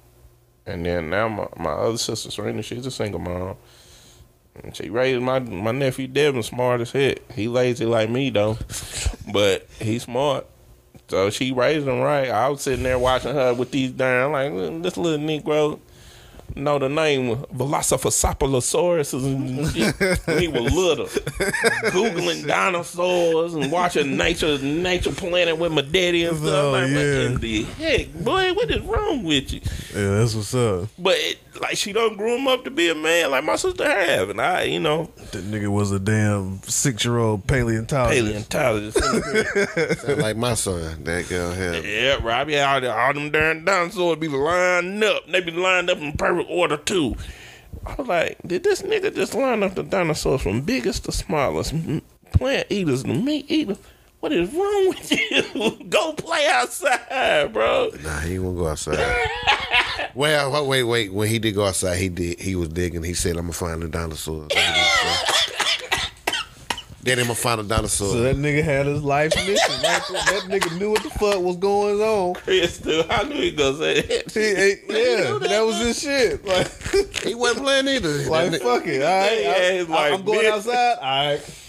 and 0.66 0.84
then 0.84 1.10
now 1.10 1.28
my, 1.28 1.48
my 1.56 1.72
other 1.72 1.98
sister 1.98 2.30
Serena, 2.30 2.62
she's 2.62 2.86
a 2.86 2.90
single 2.90 3.20
mom. 3.20 3.56
And 4.62 4.74
she 4.74 4.90
raised 4.90 5.22
my 5.22 5.38
my 5.38 5.72
nephew 5.72 6.06
Devin 6.06 6.42
smart 6.42 6.80
as 6.80 6.92
heck. 6.92 7.30
He 7.32 7.48
lazy 7.48 7.86
like 7.86 8.10
me 8.10 8.30
though, 8.30 8.58
but 9.32 9.66
he's 9.78 10.04
smart. 10.04 10.46
So 11.08 11.30
she 11.30 11.52
raised 11.52 11.86
him 11.86 12.00
right. 12.00 12.30
I 12.30 12.48
was 12.48 12.62
sitting 12.62 12.82
there 12.82 12.98
watching 12.98 13.34
her 13.34 13.54
with 13.54 13.70
these 13.70 13.92
darn 13.92 14.32
like 14.32 14.50
"Mm, 14.50 14.82
this 14.82 14.96
little 14.96 15.24
Negro 15.24 15.78
know 16.54 16.78
the 16.78 16.88
name 16.88 17.36
Velociraptorosaurus 17.54 19.12
and 19.14 19.68
shit. 19.72 20.26
when 20.26 20.38
he 20.40 20.48
was 20.48 20.72
little. 20.72 21.06
Googling 21.90 22.46
dinosaurs 22.46 23.54
and 23.54 23.70
watching 23.72 24.16
Nature 24.16 24.58
Nature 24.58 25.12
Planet 25.12 25.58
with 25.58 25.72
my 25.72 25.82
daddy 25.82 26.24
and 26.24 26.36
stuff. 26.36 26.48
Oh, 26.48 26.70
like, 26.72 26.82
what 26.84 26.90
yeah. 26.90 27.20
in 27.26 27.34
the 27.36 27.62
heck, 27.62 28.12
boy, 28.14 28.52
what 28.54 28.70
is 28.70 28.80
wrong 28.82 29.24
with 29.24 29.52
you? 29.52 29.60
Yeah, 29.94 30.18
that's 30.18 30.34
what's 30.34 30.54
up. 30.54 30.88
But 30.98 31.14
it, 31.18 31.38
like 31.60 31.76
she 31.76 31.92
don't 31.92 32.16
grow 32.18 32.36
him 32.36 32.46
up 32.48 32.64
to 32.64 32.70
be 32.70 32.90
a 32.90 32.94
man 32.94 33.30
like 33.30 33.42
my 33.44 33.56
sister 33.56 33.84
have, 33.84 34.28
and 34.30 34.40
I, 34.40 34.64
you 34.64 34.78
know, 34.78 35.10
That 35.32 35.44
nigga 35.44 35.68
was 35.68 35.90
a 35.90 35.98
damn 35.98 36.62
six 36.64 37.04
year 37.04 37.18
old 37.18 37.46
paleontologist. 37.46 38.50
paleontologist. 38.50 38.98
Sound 40.06 40.20
like 40.20 40.36
my 40.36 40.52
son. 40.54 41.04
That 41.04 41.28
girl 41.28 41.52
had. 41.52 41.82
yeah, 41.84 42.18
Robbie, 42.22 42.58
all, 42.60 42.80
the, 42.80 42.94
all 42.94 43.14
them 43.14 43.30
darn 43.30 43.64
dinosaurs 43.64 44.18
be 44.18 44.28
lined 44.28 45.02
up. 45.02 45.26
They 45.28 45.40
be 45.40 45.50
lined 45.50 45.88
up 45.88 45.98
in 45.98 46.12
perfect 46.12 46.35
order 46.42 46.76
too. 46.76 47.16
I 47.86 47.94
was 47.94 48.08
like, 48.08 48.38
did 48.46 48.64
this 48.64 48.82
nigga 48.82 49.14
just 49.14 49.34
line 49.34 49.62
up 49.62 49.74
the 49.74 49.82
dinosaurs 49.82 50.42
from 50.42 50.62
biggest 50.62 51.04
to 51.04 51.12
smallest, 51.12 51.74
plant 52.32 52.66
eaters 52.70 53.02
to 53.04 53.14
meat 53.14 53.50
eaters? 53.50 53.78
What 54.20 54.32
is 54.32 54.52
wrong 54.52 54.88
with 54.88 55.12
you? 55.54 55.84
Go 55.88 56.12
play 56.14 56.46
outside, 56.50 57.52
bro. 57.52 57.90
Nah, 58.02 58.20
he 58.20 58.38
won't 58.38 58.56
go 58.56 58.66
outside. 58.68 58.98
well, 60.14 60.66
wait, 60.66 60.84
wait. 60.84 61.12
When 61.12 61.28
he 61.28 61.38
did 61.38 61.54
go 61.54 61.66
outside, 61.66 61.96
he 61.98 62.08
did. 62.08 62.40
He 62.40 62.56
was 62.56 62.68
digging. 62.70 63.02
He 63.02 63.14
said, 63.14 63.36
"I'm 63.36 63.42
gonna 63.42 63.52
find 63.52 63.82
the 63.82 63.88
dinosaur." 63.88 64.48
Then 67.06 67.18
I'm 67.18 67.24
gonna 67.24 67.34
find 67.34 67.60
a 67.60 67.64
dinosaur. 67.64 68.12
So 68.12 68.20
that 68.20 68.36
nigga 68.36 68.62
had 68.62 68.86
his 68.86 69.02
life 69.02 69.34
mission. 69.36 69.54
Right 69.56 70.02
there. 70.10 70.22
That 70.24 70.42
nigga 70.48 70.78
knew 70.78 70.90
what 70.90 71.02
the 71.02 71.10
fuck 71.10 71.40
was 71.40 71.56
going 71.56 72.00
on. 72.00 72.34
Chris, 72.34 72.78
too. 72.78 73.02
I 73.08 73.24
knew 73.24 73.34
he 73.36 73.50
gonna 73.52 73.78
say 73.78 73.98
it. 73.98 74.32
He, 74.32 74.40
he- 74.40 74.82
yeah, 75.22 75.38
that 75.38 75.60
was 75.64 75.76
his 75.78 76.00
shit. 76.00 76.44
Like, 76.44 76.70
he 77.24 77.34
wasn't 77.34 77.64
playing 77.64 77.88
either. 77.88 78.08
like 78.30 78.50
That 78.50 78.52
ni- 78.52 78.58
fuck 78.58 78.86
it. 78.86 79.02
All 79.02 79.08
right, 79.20 79.42
Yeah, 79.42 79.48
I, 79.50 79.52
it's 79.80 79.88
like, 79.90 80.12
am 80.12 80.24
going 80.24 80.40
bitch. 80.40 80.50
outside. 80.50 80.96
All 80.98 81.26
right. 81.32 81.62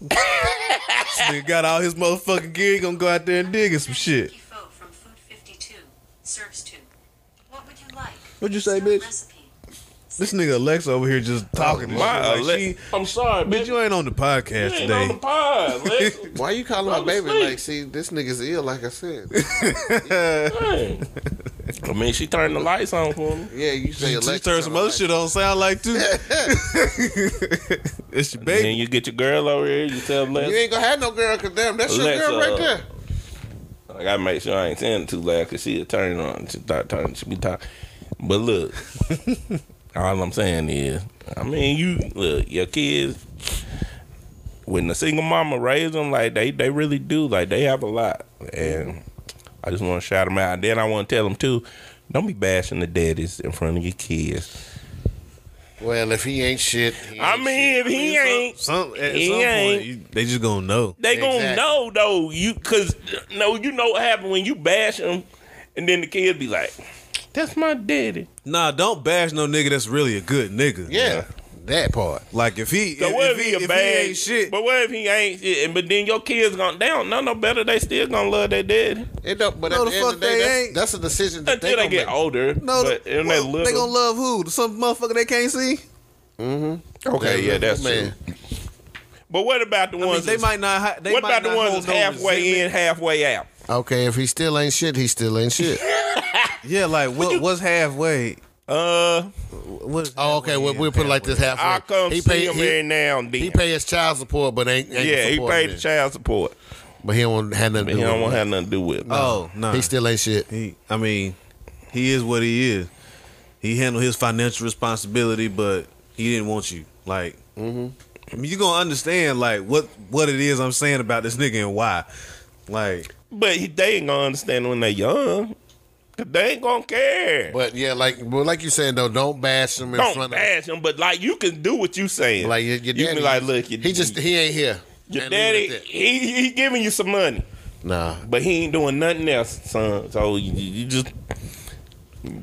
This 0.00 1.18
nigga 1.26 1.46
got 1.46 1.64
all 1.64 1.80
his 1.80 1.94
motherfucking 1.94 2.52
gear. 2.52 2.74
He 2.74 2.78
gonna 2.80 2.96
go 2.96 3.08
out 3.08 3.26
there 3.26 3.40
and 3.40 3.52
dig 3.52 3.72
in 3.72 3.80
some 3.80 3.94
shit. 3.94 4.32
From 4.32 4.88
Food 4.90 5.12
52 5.28 5.74
serves 6.22 6.62
two. 6.62 6.76
What 7.50 7.66
would 7.66 7.76
you 7.80 7.96
like? 7.96 8.12
What'd 8.38 8.54
you 8.54 8.60
say, 8.60 8.78
Serve 8.78 8.88
bitch? 8.88 9.00
Recipe. 9.02 9.34
This 10.18 10.32
nigga 10.32 10.54
Alexa 10.56 10.90
over 10.90 11.08
here 11.08 11.20
just 11.20 11.46
talking. 11.52 11.90
and 11.90 11.98
My, 11.98 12.34
shit. 12.36 12.44
Like, 12.44 12.58
Ale- 12.58 12.58
she, 12.58 12.76
I'm 12.92 13.06
sorry, 13.06 13.44
bitch, 13.44 13.62
bitch. 13.62 13.66
you 13.68 13.78
ain't 13.80 13.92
on 13.92 14.04
the 14.04 14.10
podcast 14.10 14.70
You 14.72 14.76
ain't 14.78 14.90
on 14.92 15.08
the 15.08 15.14
today. 15.14 15.18
pod, 15.20 15.80
Alexa. 15.86 16.18
Why 16.36 16.50
you 16.50 16.64
calling 16.64 16.90
my 16.90 17.00
baby 17.04 17.28
sleep. 17.28 17.44
like? 17.44 17.58
See, 17.60 17.82
this 17.84 18.10
nigga's 18.10 18.40
ill. 18.40 18.62
Like 18.64 18.82
I 18.84 18.88
said. 18.88 19.28
I 21.84 21.92
mean, 21.92 22.12
she 22.14 22.26
turned 22.26 22.56
the 22.56 22.60
lights 22.60 22.92
on 22.92 23.12
for 23.12 23.36
me. 23.36 23.46
Yeah, 23.54 23.72
you 23.72 23.92
say 23.92 24.08
She, 24.08 24.14
Alexa. 24.14 24.34
she 24.34 24.40
turned 24.40 24.64
some 24.64 24.74
other 24.76 24.90
shit 24.90 25.10
on. 25.10 25.28
Sound 25.28 25.60
like 25.60 25.82
too. 25.82 25.96
it's 28.10 28.34
your 28.34 28.42
baby. 28.42 28.70
And 28.70 28.78
you 28.78 28.88
get 28.88 29.06
your 29.06 29.14
girl 29.14 29.48
over 29.48 29.66
here, 29.66 29.84
you 29.84 30.00
tell 30.00 30.24
Alexa. 30.24 30.50
You 30.50 30.56
ain't 30.56 30.70
gonna 30.72 30.86
have 30.86 31.00
no 31.00 31.10
girl, 31.12 31.36
cause 31.38 31.50
damn, 31.52 31.76
that's 31.76 31.96
your 31.96 32.18
girl 32.18 32.38
right 32.38 32.52
uh, 32.52 32.56
there. 32.56 32.80
I 33.96 34.02
gotta 34.04 34.22
make 34.22 34.42
sure 34.42 34.56
I 34.56 34.68
ain't 34.68 34.78
saying 34.78 35.02
it 35.02 35.08
too 35.08 35.20
loud 35.20 35.44
because 35.44 35.62
she'll 35.62 35.84
turn 35.84 36.18
it 36.18 36.22
on. 36.22 36.46
She 36.46 36.58
start 36.58 36.88
turning, 36.88 37.14
she 37.14 37.26
be 37.26 37.36
talking. 37.36 37.68
But 38.20 38.38
look, 38.38 38.72
all 39.96 40.22
I'm 40.22 40.32
saying 40.32 40.68
is, 40.68 41.02
I 41.36 41.42
mean, 41.42 41.76
you 41.76 42.10
look, 42.14 42.50
your 42.50 42.66
kids, 42.66 43.24
when 44.64 44.86
the 44.88 44.94
single 44.94 45.22
mama 45.24 45.58
raise 45.58 45.92
them, 45.92 46.10
like 46.10 46.34
they 46.34 46.50
they 46.50 46.70
really 46.70 46.98
do, 46.98 47.26
like 47.26 47.48
they 47.48 47.62
have 47.62 47.82
a 47.82 47.86
lot, 47.86 48.26
and 48.52 49.02
I 49.64 49.70
just 49.70 49.82
want 49.82 50.00
to 50.02 50.06
shout 50.06 50.26
them 50.28 50.38
out. 50.38 50.54
And 50.54 50.64
then 50.64 50.78
I 50.78 50.84
want 50.84 51.08
to 51.08 51.14
tell 51.14 51.24
them 51.24 51.36
too, 51.36 51.62
don't 52.10 52.26
be 52.26 52.32
bashing 52.34 52.80
the 52.80 52.86
daddies 52.86 53.40
in 53.40 53.52
front 53.52 53.76
of 53.78 53.82
your 53.84 53.92
kids. 53.92 54.74
Well, 55.80 56.10
if 56.10 56.24
he 56.24 56.42
ain't 56.42 56.58
shit, 56.58 56.92
he 56.94 57.20
I 57.20 57.34
ain't 57.34 57.44
mean, 57.44 57.76
if 57.76 57.86
he 57.86 58.16
ain't, 58.18 58.58
Some, 58.58 58.94
at 58.98 59.14
He 59.14 59.28
some 59.28 59.36
ain't. 59.36 59.76
point, 59.78 59.84
you, 59.86 60.00
they 60.10 60.24
just 60.24 60.42
gonna 60.42 60.66
know. 60.66 60.96
They 60.98 61.16
gonna 61.16 61.34
Exactly. 61.36 61.56
know 61.56 61.90
though, 61.94 62.30
you 62.32 62.54
cause 62.54 62.96
no, 63.36 63.54
you 63.54 63.70
know 63.70 63.90
what 63.90 64.02
happened 64.02 64.32
when 64.32 64.44
you 64.44 64.56
bash 64.56 64.96
them, 64.96 65.22
and 65.76 65.88
then 65.88 66.00
the 66.00 66.08
kids 66.08 66.36
be 66.38 66.48
like, 66.48 66.72
"That's 67.32 67.56
my 67.56 67.74
daddy." 67.74 68.28
Nah, 68.44 68.70
don't 68.70 69.02
bash 69.04 69.32
no 69.32 69.46
nigga 69.46 69.70
that's 69.70 69.86
really 69.88 70.16
a 70.16 70.20
good 70.20 70.50
nigga. 70.50 70.86
Yeah, 70.90 71.24
that 71.66 71.92
part. 71.92 72.22
Like 72.32 72.58
if 72.58 72.70
he, 72.70 72.96
So 72.96 73.08
if, 73.08 73.14
what 73.14 73.30
if 73.32 73.38
if, 73.38 73.44
he, 73.44 73.50
he 73.50 73.54
a 73.54 73.58
if 73.60 73.68
bad 73.68 73.78
he 74.02 74.08
ain't 74.08 74.16
shit, 74.16 74.50
But 74.50 74.64
what 74.64 74.82
if 74.84 74.90
he 74.90 75.06
ain't 75.08 75.40
shit? 75.40 75.64
And 75.66 75.74
but 75.74 75.88
then 75.88 76.06
your 76.06 76.20
kids 76.20 76.56
gonna 76.56 76.78
they 76.78 76.86
don't 76.88 77.08
know 77.10 77.20
no 77.20 77.34
better. 77.34 77.62
They 77.64 77.78
still 77.78 78.06
gonna 78.08 78.28
love 78.30 78.50
their 78.50 78.62
daddy 78.62 79.06
It 79.22 79.38
don't. 79.38 79.60
But 79.60 79.72
No, 79.72 79.82
at 79.82 79.84
the 79.84 79.90
the, 79.90 79.96
end 79.96 80.04
fuck 80.06 80.14
of 80.14 80.20
the 80.20 80.26
day, 80.26 80.32
they 80.32 80.38
that's, 80.44 80.54
ain't. 80.66 80.74
that's 80.74 80.94
a 80.94 80.98
decision 80.98 81.44
that 81.44 81.54
until 81.54 81.70
they, 81.70 81.76
gonna 81.76 81.88
get 81.90 82.06
make. 82.06 82.14
older. 82.14 82.54
no, 82.54 82.82
but 82.84 83.04
the, 83.04 83.22
well, 83.22 83.24
that 83.24 83.26
they 83.26 83.40
little, 83.40 83.72
gonna 83.80 83.92
love 83.92 84.16
who? 84.16 84.44
Some 84.48 84.80
motherfucker 84.80 85.14
they 85.14 85.24
can't 85.26 85.50
see. 85.50 85.78
Mm-hmm. 86.38 87.08
Okay, 87.16 87.42
yeah, 87.46 87.58
that's 87.58 87.82
man. 87.84 88.14
true. 88.26 88.34
But 89.30 89.42
what 89.44 89.60
about 89.60 89.90
the 89.90 89.98
I 89.98 90.00
mean, 90.00 90.08
ones? 90.08 90.24
they 90.24 90.36
that's- 90.36 90.40
might 90.42 90.60
not. 90.60 90.80
ha- 90.80 90.96
They 91.02 91.12
what 91.12 91.22
might 91.22 91.30
about 91.30 91.42
the 91.42 91.48
not 91.50 91.56
ones 91.58 91.70
hold 91.72 91.82
that's 91.84 91.92
no 91.92 91.94
halfway 92.28 92.36
in, 92.38 92.44
resentment. 92.64 92.72
halfway 92.72 93.34
out? 93.36 93.46
Okay, 93.68 94.06
if 94.06 94.16
he 94.16 94.24
still 94.26 94.58
ain't 94.58 94.72
shit, 94.72 94.96
he 94.96 95.06
still 95.06 95.38
ain't 95.38 95.52
shit. 95.52 95.78
Yeah, 96.68 96.86
like 96.86 97.10
what? 97.10 97.40
What's 97.40 97.60
halfway? 97.60 98.36
Uh, 98.66 99.22
What's 99.22 100.12
oh, 100.16 100.38
okay. 100.38 100.56
Well, 100.58 100.74
we'll 100.74 100.92
put 100.92 101.06
it 101.06 101.08
like 101.08 101.22
this: 101.24 101.38
halfway. 101.38 101.64
I 101.64 101.80
come 101.80 102.12
he 102.12 102.20
see 102.20 102.28
pay 102.30 102.46
him 102.46 102.54
he, 102.54 102.68
every 102.68 102.82
now 102.82 103.18
and 103.20 103.32
then. 103.32 103.40
he 103.42 103.50
pay 103.50 103.70
his 103.70 103.84
child 103.84 104.18
support, 104.18 104.54
but 104.54 104.68
ain't, 104.68 104.92
ain't 104.92 105.06
yeah, 105.06 105.24
he 105.28 105.38
paid 105.38 105.70
the 105.70 105.78
child 105.78 106.12
support, 106.12 106.52
but 107.02 107.16
he 107.16 107.22
don't 107.22 107.50
have 107.54 107.72
nothing 107.72 107.86
but 107.86 107.90
to 107.92 107.96
he 107.96 108.02
do 108.02 108.06
don't 108.06 108.14
with 108.16 108.22
want 108.24 108.34
it. 108.34 108.38
have 108.38 108.48
nothing 108.48 108.64
to 108.66 108.70
do 108.70 108.80
with 108.82 108.98
it. 109.00 109.06
Oh 109.08 109.50
no, 109.54 109.72
He 109.72 109.80
still 109.80 110.06
ain't 110.06 110.20
shit. 110.20 110.46
He, 110.48 110.74
I 110.90 110.98
mean, 110.98 111.34
he 111.92 112.10
is 112.10 112.22
what 112.22 112.42
he 112.42 112.70
is. 112.72 112.88
He 113.60 113.78
handled 113.78 114.04
his 114.04 114.16
financial 114.16 114.64
responsibility, 114.64 115.48
but 115.48 115.86
he 116.14 116.34
didn't 116.34 116.48
want 116.48 116.70
you. 116.70 116.84
Like, 117.06 117.36
Mm-hmm. 117.56 117.88
I 118.32 118.36
mean, 118.36 118.50
you 118.50 118.58
gonna 118.58 118.80
understand 118.80 119.40
like 119.40 119.62
what 119.62 119.86
what 120.10 120.28
it 120.28 120.38
is 120.38 120.60
I'm 120.60 120.72
saying 120.72 121.00
about 121.00 121.22
this 121.22 121.36
nigga 121.36 121.62
and 121.66 121.74
why. 121.74 122.04
Like, 122.68 123.14
But 123.32 123.56
they 123.76 123.96
ain't 123.96 124.06
gonna 124.08 124.24
understand 124.26 124.68
when 124.68 124.80
they 124.80 124.90
young. 124.90 125.56
They 126.26 126.52
ain't 126.52 126.62
gonna 126.62 126.82
care. 126.82 127.52
But 127.52 127.74
yeah, 127.74 127.92
like, 127.92 128.18
well, 128.20 128.44
like 128.44 128.62
you 128.62 128.70
saying 128.70 128.96
though, 128.96 129.08
don't 129.08 129.40
bash 129.40 129.76
them. 129.76 129.94
in 129.94 130.00
Don't 130.00 130.30
bash 130.30 130.66
them, 130.66 130.80
but 130.80 130.98
like 130.98 131.20
you 131.20 131.36
can 131.36 131.62
do 131.62 131.76
what 131.76 131.96
you 131.96 132.08
saying. 132.08 132.48
like 132.48 132.64
your, 132.64 132.76
your 132.76 132.84
you 132.86 132.92
daddy. 132.92 133.06
can 133.06 133.16
be 133.16 133.22
like, 133.22 133.42
look, 133.44 133.70
your, 133.70 133.80
he 133.80 133.92
just 133.92 134.16
he 134.18 134.36
ain't 134.36 134.54
here. 134.54 134.80
your 135.08 135.22
And 135.24 135.30
daddy, 135.30 135.68
he 135.84 136.18
he 136.42 136.50
giving 136.50 136.82
you 136.82 136.90
some 136.90 137.10
money, 137.10 137.44
Nah, 137.84 138.16
but 138.28 138.42
he 138.42 138.64
ain't 138.64 138.72
doing 138.72 138.98
nothing 138.98 139.28
else, 139.28 139.60
son. 139.70 140.10
So 140.10 140.34
you, 140.36 140.52
you 140.52 140.86
just 140.86 141.06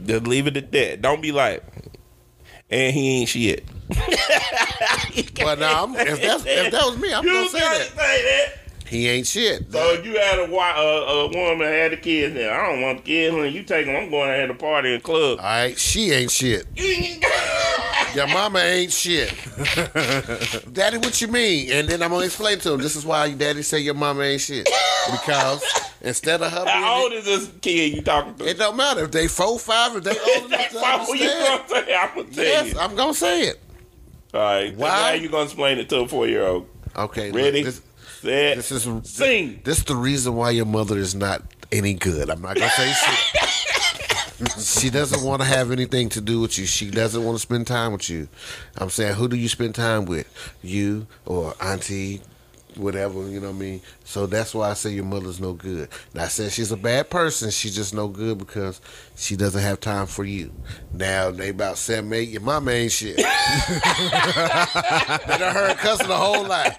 just 0.06 0.26
leave 0.26 0.48
it 0.48 0.56
at 0.56 0.72
that. 0.72 1.02
Don't 1.02 1.22
be 1.22 1.34
like, 1.34 1.62
and 2.70 2.94
he 2.96 3.20
ain't 3.20 3.30
shit. 3.30 3.66
but 3.90 5.60
nah, 5.60 5.86
if 5.98 6.24
if 6.24 6.72
that 6.72 6.82
was 6.86 6.98
me, 6.98 7.14
I'm 7.14 7.26
you 7.26 7.34
gonna 7.34 7.50
say 7.50 7.60
that 7.60 7.82
say 7.90 7.96
that. 8.56 8.60
He 8.88 9.08
ain't 9.10 9.28
shit. 9.28 9.72
So 9.72 9.94
you 9.94 10.18
had 10.18 10.40
a, 10.40 10.44
a, 10.44 10.58
uh, 10.58 11.14
a 11.14 11.28
woman 11.28 11.60
that 11.60 11.74
had 11.74 11.92
the 11.94 11.98
kids 11.98 12.34
there. 12.36 12.54
I 12.60 12.72
don't 12.72 12.82
want 12.82 12.98
the 13.00 13.04
kids. 13.04 13.36
When 13.36 13.52
you 13.54 13.64
take 13.64 13.86
them, 13.86 13.96
I'm 13.96 14.10
going 14.10 14.30
to 14.30 14.36
have 14.38 14.50
a 14.50 14.54
party 14.54 14.94
in 14.94 15.02
club. 15.02 15.40
All 15.40 15.46
right, 15.46 15.78
she 15.78 16.12
ain't 16.12 16.32
shit. 16.32 16.66
Your 18.16 18.28
mama 18.28 18.60
ain't 18.60 18.94
shit. 18.94 19.30
daddy, 20.74 20.98
what 21.00 21.20
you 21.22 21.28
mean? 21.28 21.70
And 21.72 21.88
then 21.90 22.02
I'm 22.02 22.12
gonna 22.12 22.24
explain 22.26 22.60
to 22.60 22.74
him. 22.74 22.80
This 22.80 22.96
is 22.96 23.06
why 23.06 23.34
daddy 23.34 23.62
say 23.62 23.80
your 23.80 23.94
mama 23.94 24.22
ain't 24.22 24.40
shit. 24.40 24.70
Because 25.12 25.62
instead 26.00 26.42
of 26.42 26.50
her 26.50 26.66
How 26.66 27.02
old 27.02 27.10
being, 27.12 27.20
is 27.24 27.26
this 27.26 27.52
kid 27.62 27.94
you 27.94 28.02
talking 28.02 28.36
to? 28.36 28.48
it 28.48 28.58
don't 28.58 28.78
matter 28.78 29.04
if 29.04 29.12
they 29.12 29.28
four, 29.28 29.60
five, 29.60 29.98
if 29.98 30.04
they 30.06 30.12
old 30.12 30.46
enough 30.46 30.70
to 30.70 30.76
you 31.18 31.28
gonna 31.28 31.68
say. 31.68 31.94
I'm 31.94 32.16
gonna 32.16 32.24
tell 32.30 32.44
Yes, 32.46 32.74
you. 32.74 32.80
I'm 32.80 32.96
gonna 32.96 33.14
say 33.14 33.42
it. 33.42 33.60
All 34.34 34.40
right. 34.40 34.74
Why? 34.76 34.88
Now 34.88 35.12
you 35.22 35.28
gonna 35.28 35.44
explain 35.44 35.78
it 35.80 35.90
to 35.90 36.00
a 36.02 36.08
four 36.08 36.26
year 36.26 36.44
old? 36.44 36.70
Okay, 36.96 37.32
look, 37.32 37.42
Ready? 37.42 37.64
this, 37.64 37.82
Set. 38.26 38.56
this 38.56 38.72
is 38.72 38.84
Sing. 39.04 39.62
This 39.64 39.78
is 39.78 39.84
the 39.84 39.96
reason 39.96 40.36
why 40.36 40.50
your 40.50 40.66
mother 40.66 40.98
is 40.98 41.14
not 41.14 41.44
any 41.72 41.94
good. 41.94 42.30
I'm 42.30 42.42
not 42.42 42.56
gonna 42.56 42.70
say 42.72 42.92
shit. 42.92 44.58
she 44.60 44.90
doesn't 44.90 45.24
want 45.24 45.42
to 45.42 45.48
have 45.48 45.72
anything 45.72 46.10
to 46.10 46.22
do 46.22 46.42
with 46.42 46.58
you. 46.58 46.66
She 46.66 46.90
doesn't 46.90 47.24
want 47.24 47.36
to 47.36 47.40
spend 47.40 47.68
time 47.68 47.92
with 47.92 48.10
you. 48.10 48.28
I'm 48.78 48.90
saying, 48.90 49.16
who 49.16 49.28
do 49.28 49.36
you 49.36 49.48
spend 49.48 49.76
time 49.76 50.06
with? 50.06 50.28
You 50.64 51.06
or 51.26 51.54
auntie, 51.62 52.22
whatever, 52.78 53.28
you 53.30 53.40
know 53.40 53.48
what 53.50 53.56
I 53.56 53.60
mean? 53.60 53.82
So 54.04 54.26
that's 54.26 54.54
why 54.54 54.70
I 54.70 54.74
say 54.74 54.92
your 54.92 55.06
mother's 55.06 55.40
no 55.40 55.54
good. 55.54 55.90
Not 56.14 56.32
saying 56.32 56.52
she's 56.52 56.72
a 56.72 56.78
bad 56.78 57.10
person, 57.10 57.52
she's 57.52 57.76
just 57.76 57.94
no 57.94 58.08
good 58.08 58.38
because 58.38 58.82
she 59.16 59.36
doesn't 59.36 59.62
have 59.62 59.80
time 59.80 60.08
for 60.08 60.24
you. 60.24 60.52
Now 60.94 61.32
they 61.32 61.50
about 61.50 61.78
seven, 61.78 62.12
eight, 62.14 62.30
your 62.30 62.42
mama 62.42 62.72
ain't 62.72 62.92
shit. 62.92 63.18
they 63.18 63.24
I 63.26 63.30
heard 65.54 65.78
cussing 65.78 66.08
the 66.08 66.16
whole 66.16 66.46
life. 66.46 66.78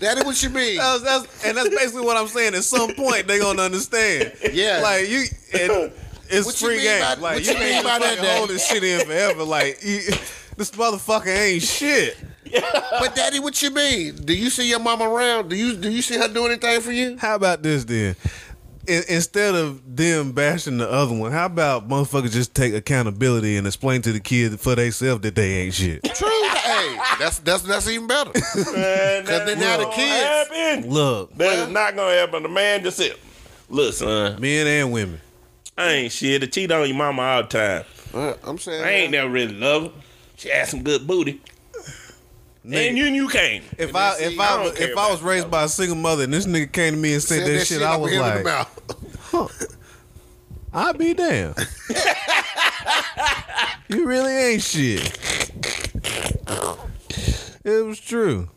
Daddy, 0.00 0.22
what 0.22 0.42
you 0.42 0.50
mean? 0.50 0.76
that's, 0.78 1.02
that's 1.02 1.44
and 1.46 1.56
that's 1.56 1.68
basically 1.70 2.04
what 2.04 2.16
I'm 2.16 2.28
saying. 2.28 2.54
At 2.54 2.64
some 2.64 2.94
point, 2.94 3.26
they 3.26 3.38
gonna 3.38 3.62
understand. 3.62 4.32
Yeah. 4.52 4.80
like 4.82 5.08
you. 5.08 5.24
And, 5.58 5.92
it's 6.30 6.46
What 6.46 6.56
free 6.56 6.80
game. 6.80 7.00
by- 7.02 7.14
like 7.14 7.20
what 7.36 7.44
you 7.46 7.52
you 7.52 7.58
mean 7.58 7.82
by 7.84 7.98
that, 7.98 8.18
hold 8.18 8.48
this 8.50 8.66
shit 8.66 8.82
in 8.82 9.06
forever. 9.06 9.44
Like 9.44 9.78
you, 9.82 10.00
this 10.56 10.70
motherfucker 10.72 11.26
ain't 11.36 11.62
shit. 11.62 12.16
But 13.00 13.16
daddy, 13.16 13.40
what 13.40 13.60
you 13.62 13.70
mean? 13.70 14.14
Do 14.14 14.32
you 14.32 14.48
see 14.48 14.68
your 14.68 14.78
mama 14.78 15.08
around? 15.08 15.48
Do 15.48 15.56
you 15.56 15.74
do 15.76 15.90
you 15.90 16.00
see 16.02 16.16
her 16.16 16.28
do 16.28 16.46
anything 16.46 16.80
for 16.82 16.92
you? 16.92 17.16
How 17.18 17.34
about 17.34 17.62
this 17.64 17.84
then? 17.84 18.14
In, 18.86 19.02
instead 19.08 19.56
of 19.56 19.80
them 19.96 20.30
bashing 20.32 20.78
the 20.78 20.88
other 20.88 21.14
one, 21.16 21.32
how 21.32 21.46
about 21.46 21.88
motherfuckers 21.88 22.30
just 22.30 22.54
take 22.54 22.72
accountability 22.74 23.56
and 23.56 23.66
explain 23.66 24.02
to 24.02 24.12
the 24.12 24.20
kids 24.20 24.62
for 24.62 24.76
themselves 24.76 25.22
that 25.22 25.34
they 25.34 25.52
ain't 25.62 25.74
shit? 25.74 26.04
True. 26.04 26.28
hey, 26.28 26.96
that's 27.18 27.38
that's 27.40 27.62
that's 27.62 27.88
even 27.88 28.06
better. 28.06 28.30
Man, 28.34 28.44
that 29.24 29.46
then 29.46 29.58
now 29.58 29.78
the 29.78 29.86
kids- 29.86 30.08
happen. 30.50 30.90
Look, 30.90 31.34
That 31.36 31.58
is 31.58 31.68
not 31.70 31.96
gonna 31.96 32.14
happen. 32.14 32.44
The 32.44 32.48
man 32.50 32.84
just 32.84 32.98
said, 32.98 33.14
"Look, 33.68 33.94
son, 33.94 34.40
men 34.40 34.66
and 34.68 34.92
women. 34.92 35.20
I 35.76 35.88
ain't 35.90 36.12
shit. 36.12 36.40
To 36.42 36.46
cheat 36.46 36.70
on 36.70 36.86
your 36.86 36.96
mama 36.96 37.22
all 37.22 37.42
the 37.42 37.48
time. 37.48 37.84
Uh, 38.14 38.34
I'm 38.44 38.58
saying 38.58 38.84
I 38.84 38.90
ain't 38.90 39.10
never 39.10 39.28
really 39.28 39.54
love 39.54 39.84
her. 39.86 39.90
She 40.36 40.48
had 40.48 40.68
some 40.68 40.82
good 40.82 41.06
booty, 41.06 41.40
and 42.64 42.98
you 42.98 43.04
you 43.04 43.28
came. 43.28 43.62
If 43.78 43.88
And 43.90 43.96
I 43.96 44.14
see, 44.14 44.24
if 44.24 44.40
I 44.40 44.56
I 44.56 44.62
was 44.62 44.78
if 44.78 44.96
I 44.96 45.10
was 45.10 45.22
raised 45.22 45.50
by 45.50 45.64
a 45.64 45.68
single 45.68 45.96
mother 45.96 46.24
and 46.24 46.32
this 46.32 46.46
nigga 46.46 46.72
came 46.72 46.94
to 46.94 47.00
me 47.00 47.14
and 47.14 47.22
said, 47.22 47.46
Said 47.46 47.60
that, 47.60 47.66
shit, 47.66 47.82
I 47.82 47.94
I'ma 47.94 48.02
was 48.02 48.10
hit 48.12 48.20
him 48.20 48.26
in 48.26 48.44
like, 48.44 48.44
the 48.44 48.94
mouth. 49.32 49.76
I'd 50.72 50.98
be 50.98 51.14
damn. 51.14 51.54
you 53.88 54.06
really 54.06 54.32
ain't 54.32 54.62
shit. 54.62 55.18
It 57.64 57.84
was 57.86 58.00
true. 58.00 58.48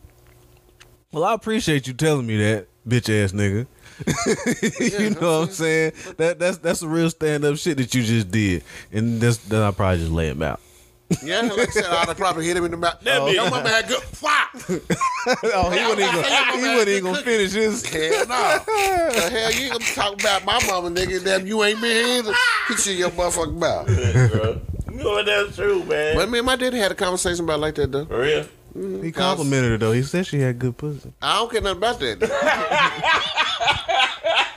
Well, 1.12 1.24
I 1.24 1.34
appreciate 1.34 1.88
you 1.88 1.94
telling 1.94 2.26
me 2.26 2.38
that 2.38 2.68
bitch 2.88 3.10
ass 3.24 3.34
nigga. 3.34 3.68
you 5.02 5.10
know 5.12 5.40
what 5.42 5.48
I'm 5.50 5.54
saying? 5.54 5.94
That 6.18 6.40
that's 6.40 6.58
that's 6.58 6.80
the 6.80 6.88
real 6.88 7.10
stand 7.10 7.46
up 7.46 7.58
shit 7.58 7.78
that 7.78 7.94
you 7.94 8.04
just 8.04 8.32
did, 8.32 8.64
and 8.92 9.22
that's 9.22 9.38
then 9.38 9.62
I 9.62 9.72
probably 9.72 10.00
just 10.00 10.12
lay 10.12 10.30
him 10.30 10.42
out. 10.42 10.60
Yeah, 11.24 11.42
like 11.42 11.70
I 11.70 11.72
said, 11.72 11.86
I'd 11.86 12.08
have 12.08 12.18
probably 12.18 12.46
hit 12.46 12.58
him 12.58 12.66
in 12.66 12.72
the 12.72 12.78
mouth. 12.78 13.00
That 13.02 13.22
Oh, 13.22 13.26
bitch- 13.28 13.34
your 13.36 13.50
mama 13.50 13.70
had 13.70 13.88
good 13.88 14.02
fuck. 14.04 14.50
oh, 15.54 15.70
he 15.70 15.80
wasn't 15.80 16.00
even 16.02 16.16
gonna, 16.16 16.58
he 16.58 16.68
wasn't 16.68 16.90
even 16.90 17.04
gonna 17.06 17.22
finish 17.24 17.52
his. 17.54 17.86
Hell 17.86 18.28
no. 18.28 18.60
the 18.66 19.30
hell 19.32 19.52
you 19.54 19.70
gonna 19.72 19.86
talk 19.86 20.14
about 20.20 20.44
my 20.46 20.60
mama, 20.68 20.90
nigga? 20.90 21.24
Damn, 21.24 21.48
you 21.48 21.64
ain't 21.64 21.80
been 21.80 21.92
here 22.06 22.20
either. 22.20 22.34
Hit 22.68 22.86
you 22.86 22.92
in 22.94 22.98
your 23.00 23.10
motherfucking 23.12 23.56
mouth. 23.58 23.88
bro. 24.34 24.62
You 24.92 24.98
know 25.04 25.24
that's 25.24 25.56
true, 25.56 25.84
man. 25.86 26.16
But 26.16 26.30
me 26.30 26.40
and 26.40 26.46
my 26.46 26.56
daddy 26.56 26.78
had 26.78 26.92
a 26.92 26.96
conversation 26.96 27.46
about 27.46 27.56
it 27.56 27.62
like 27.62 27.76
that 27.76 27.92
though. 27.92 28.06
For 28.06 28.20
real. 28.20 28.46
He 29.02 29.12
complimented 29.12 29.72
her 29.72 29.78
though. 29.78 29.92
He 29.94 30.04
said 30.04 30.28
she 30.28 30.40
had 30.40 30.60
good 30.60 30.78
pussy. 30.78 31.12
I 31.22 31.36
don't 31.38 31.50
care 31.52 31.62
nothing 31.62 31.78
about 31.78 32.00
that. 32.00 32.18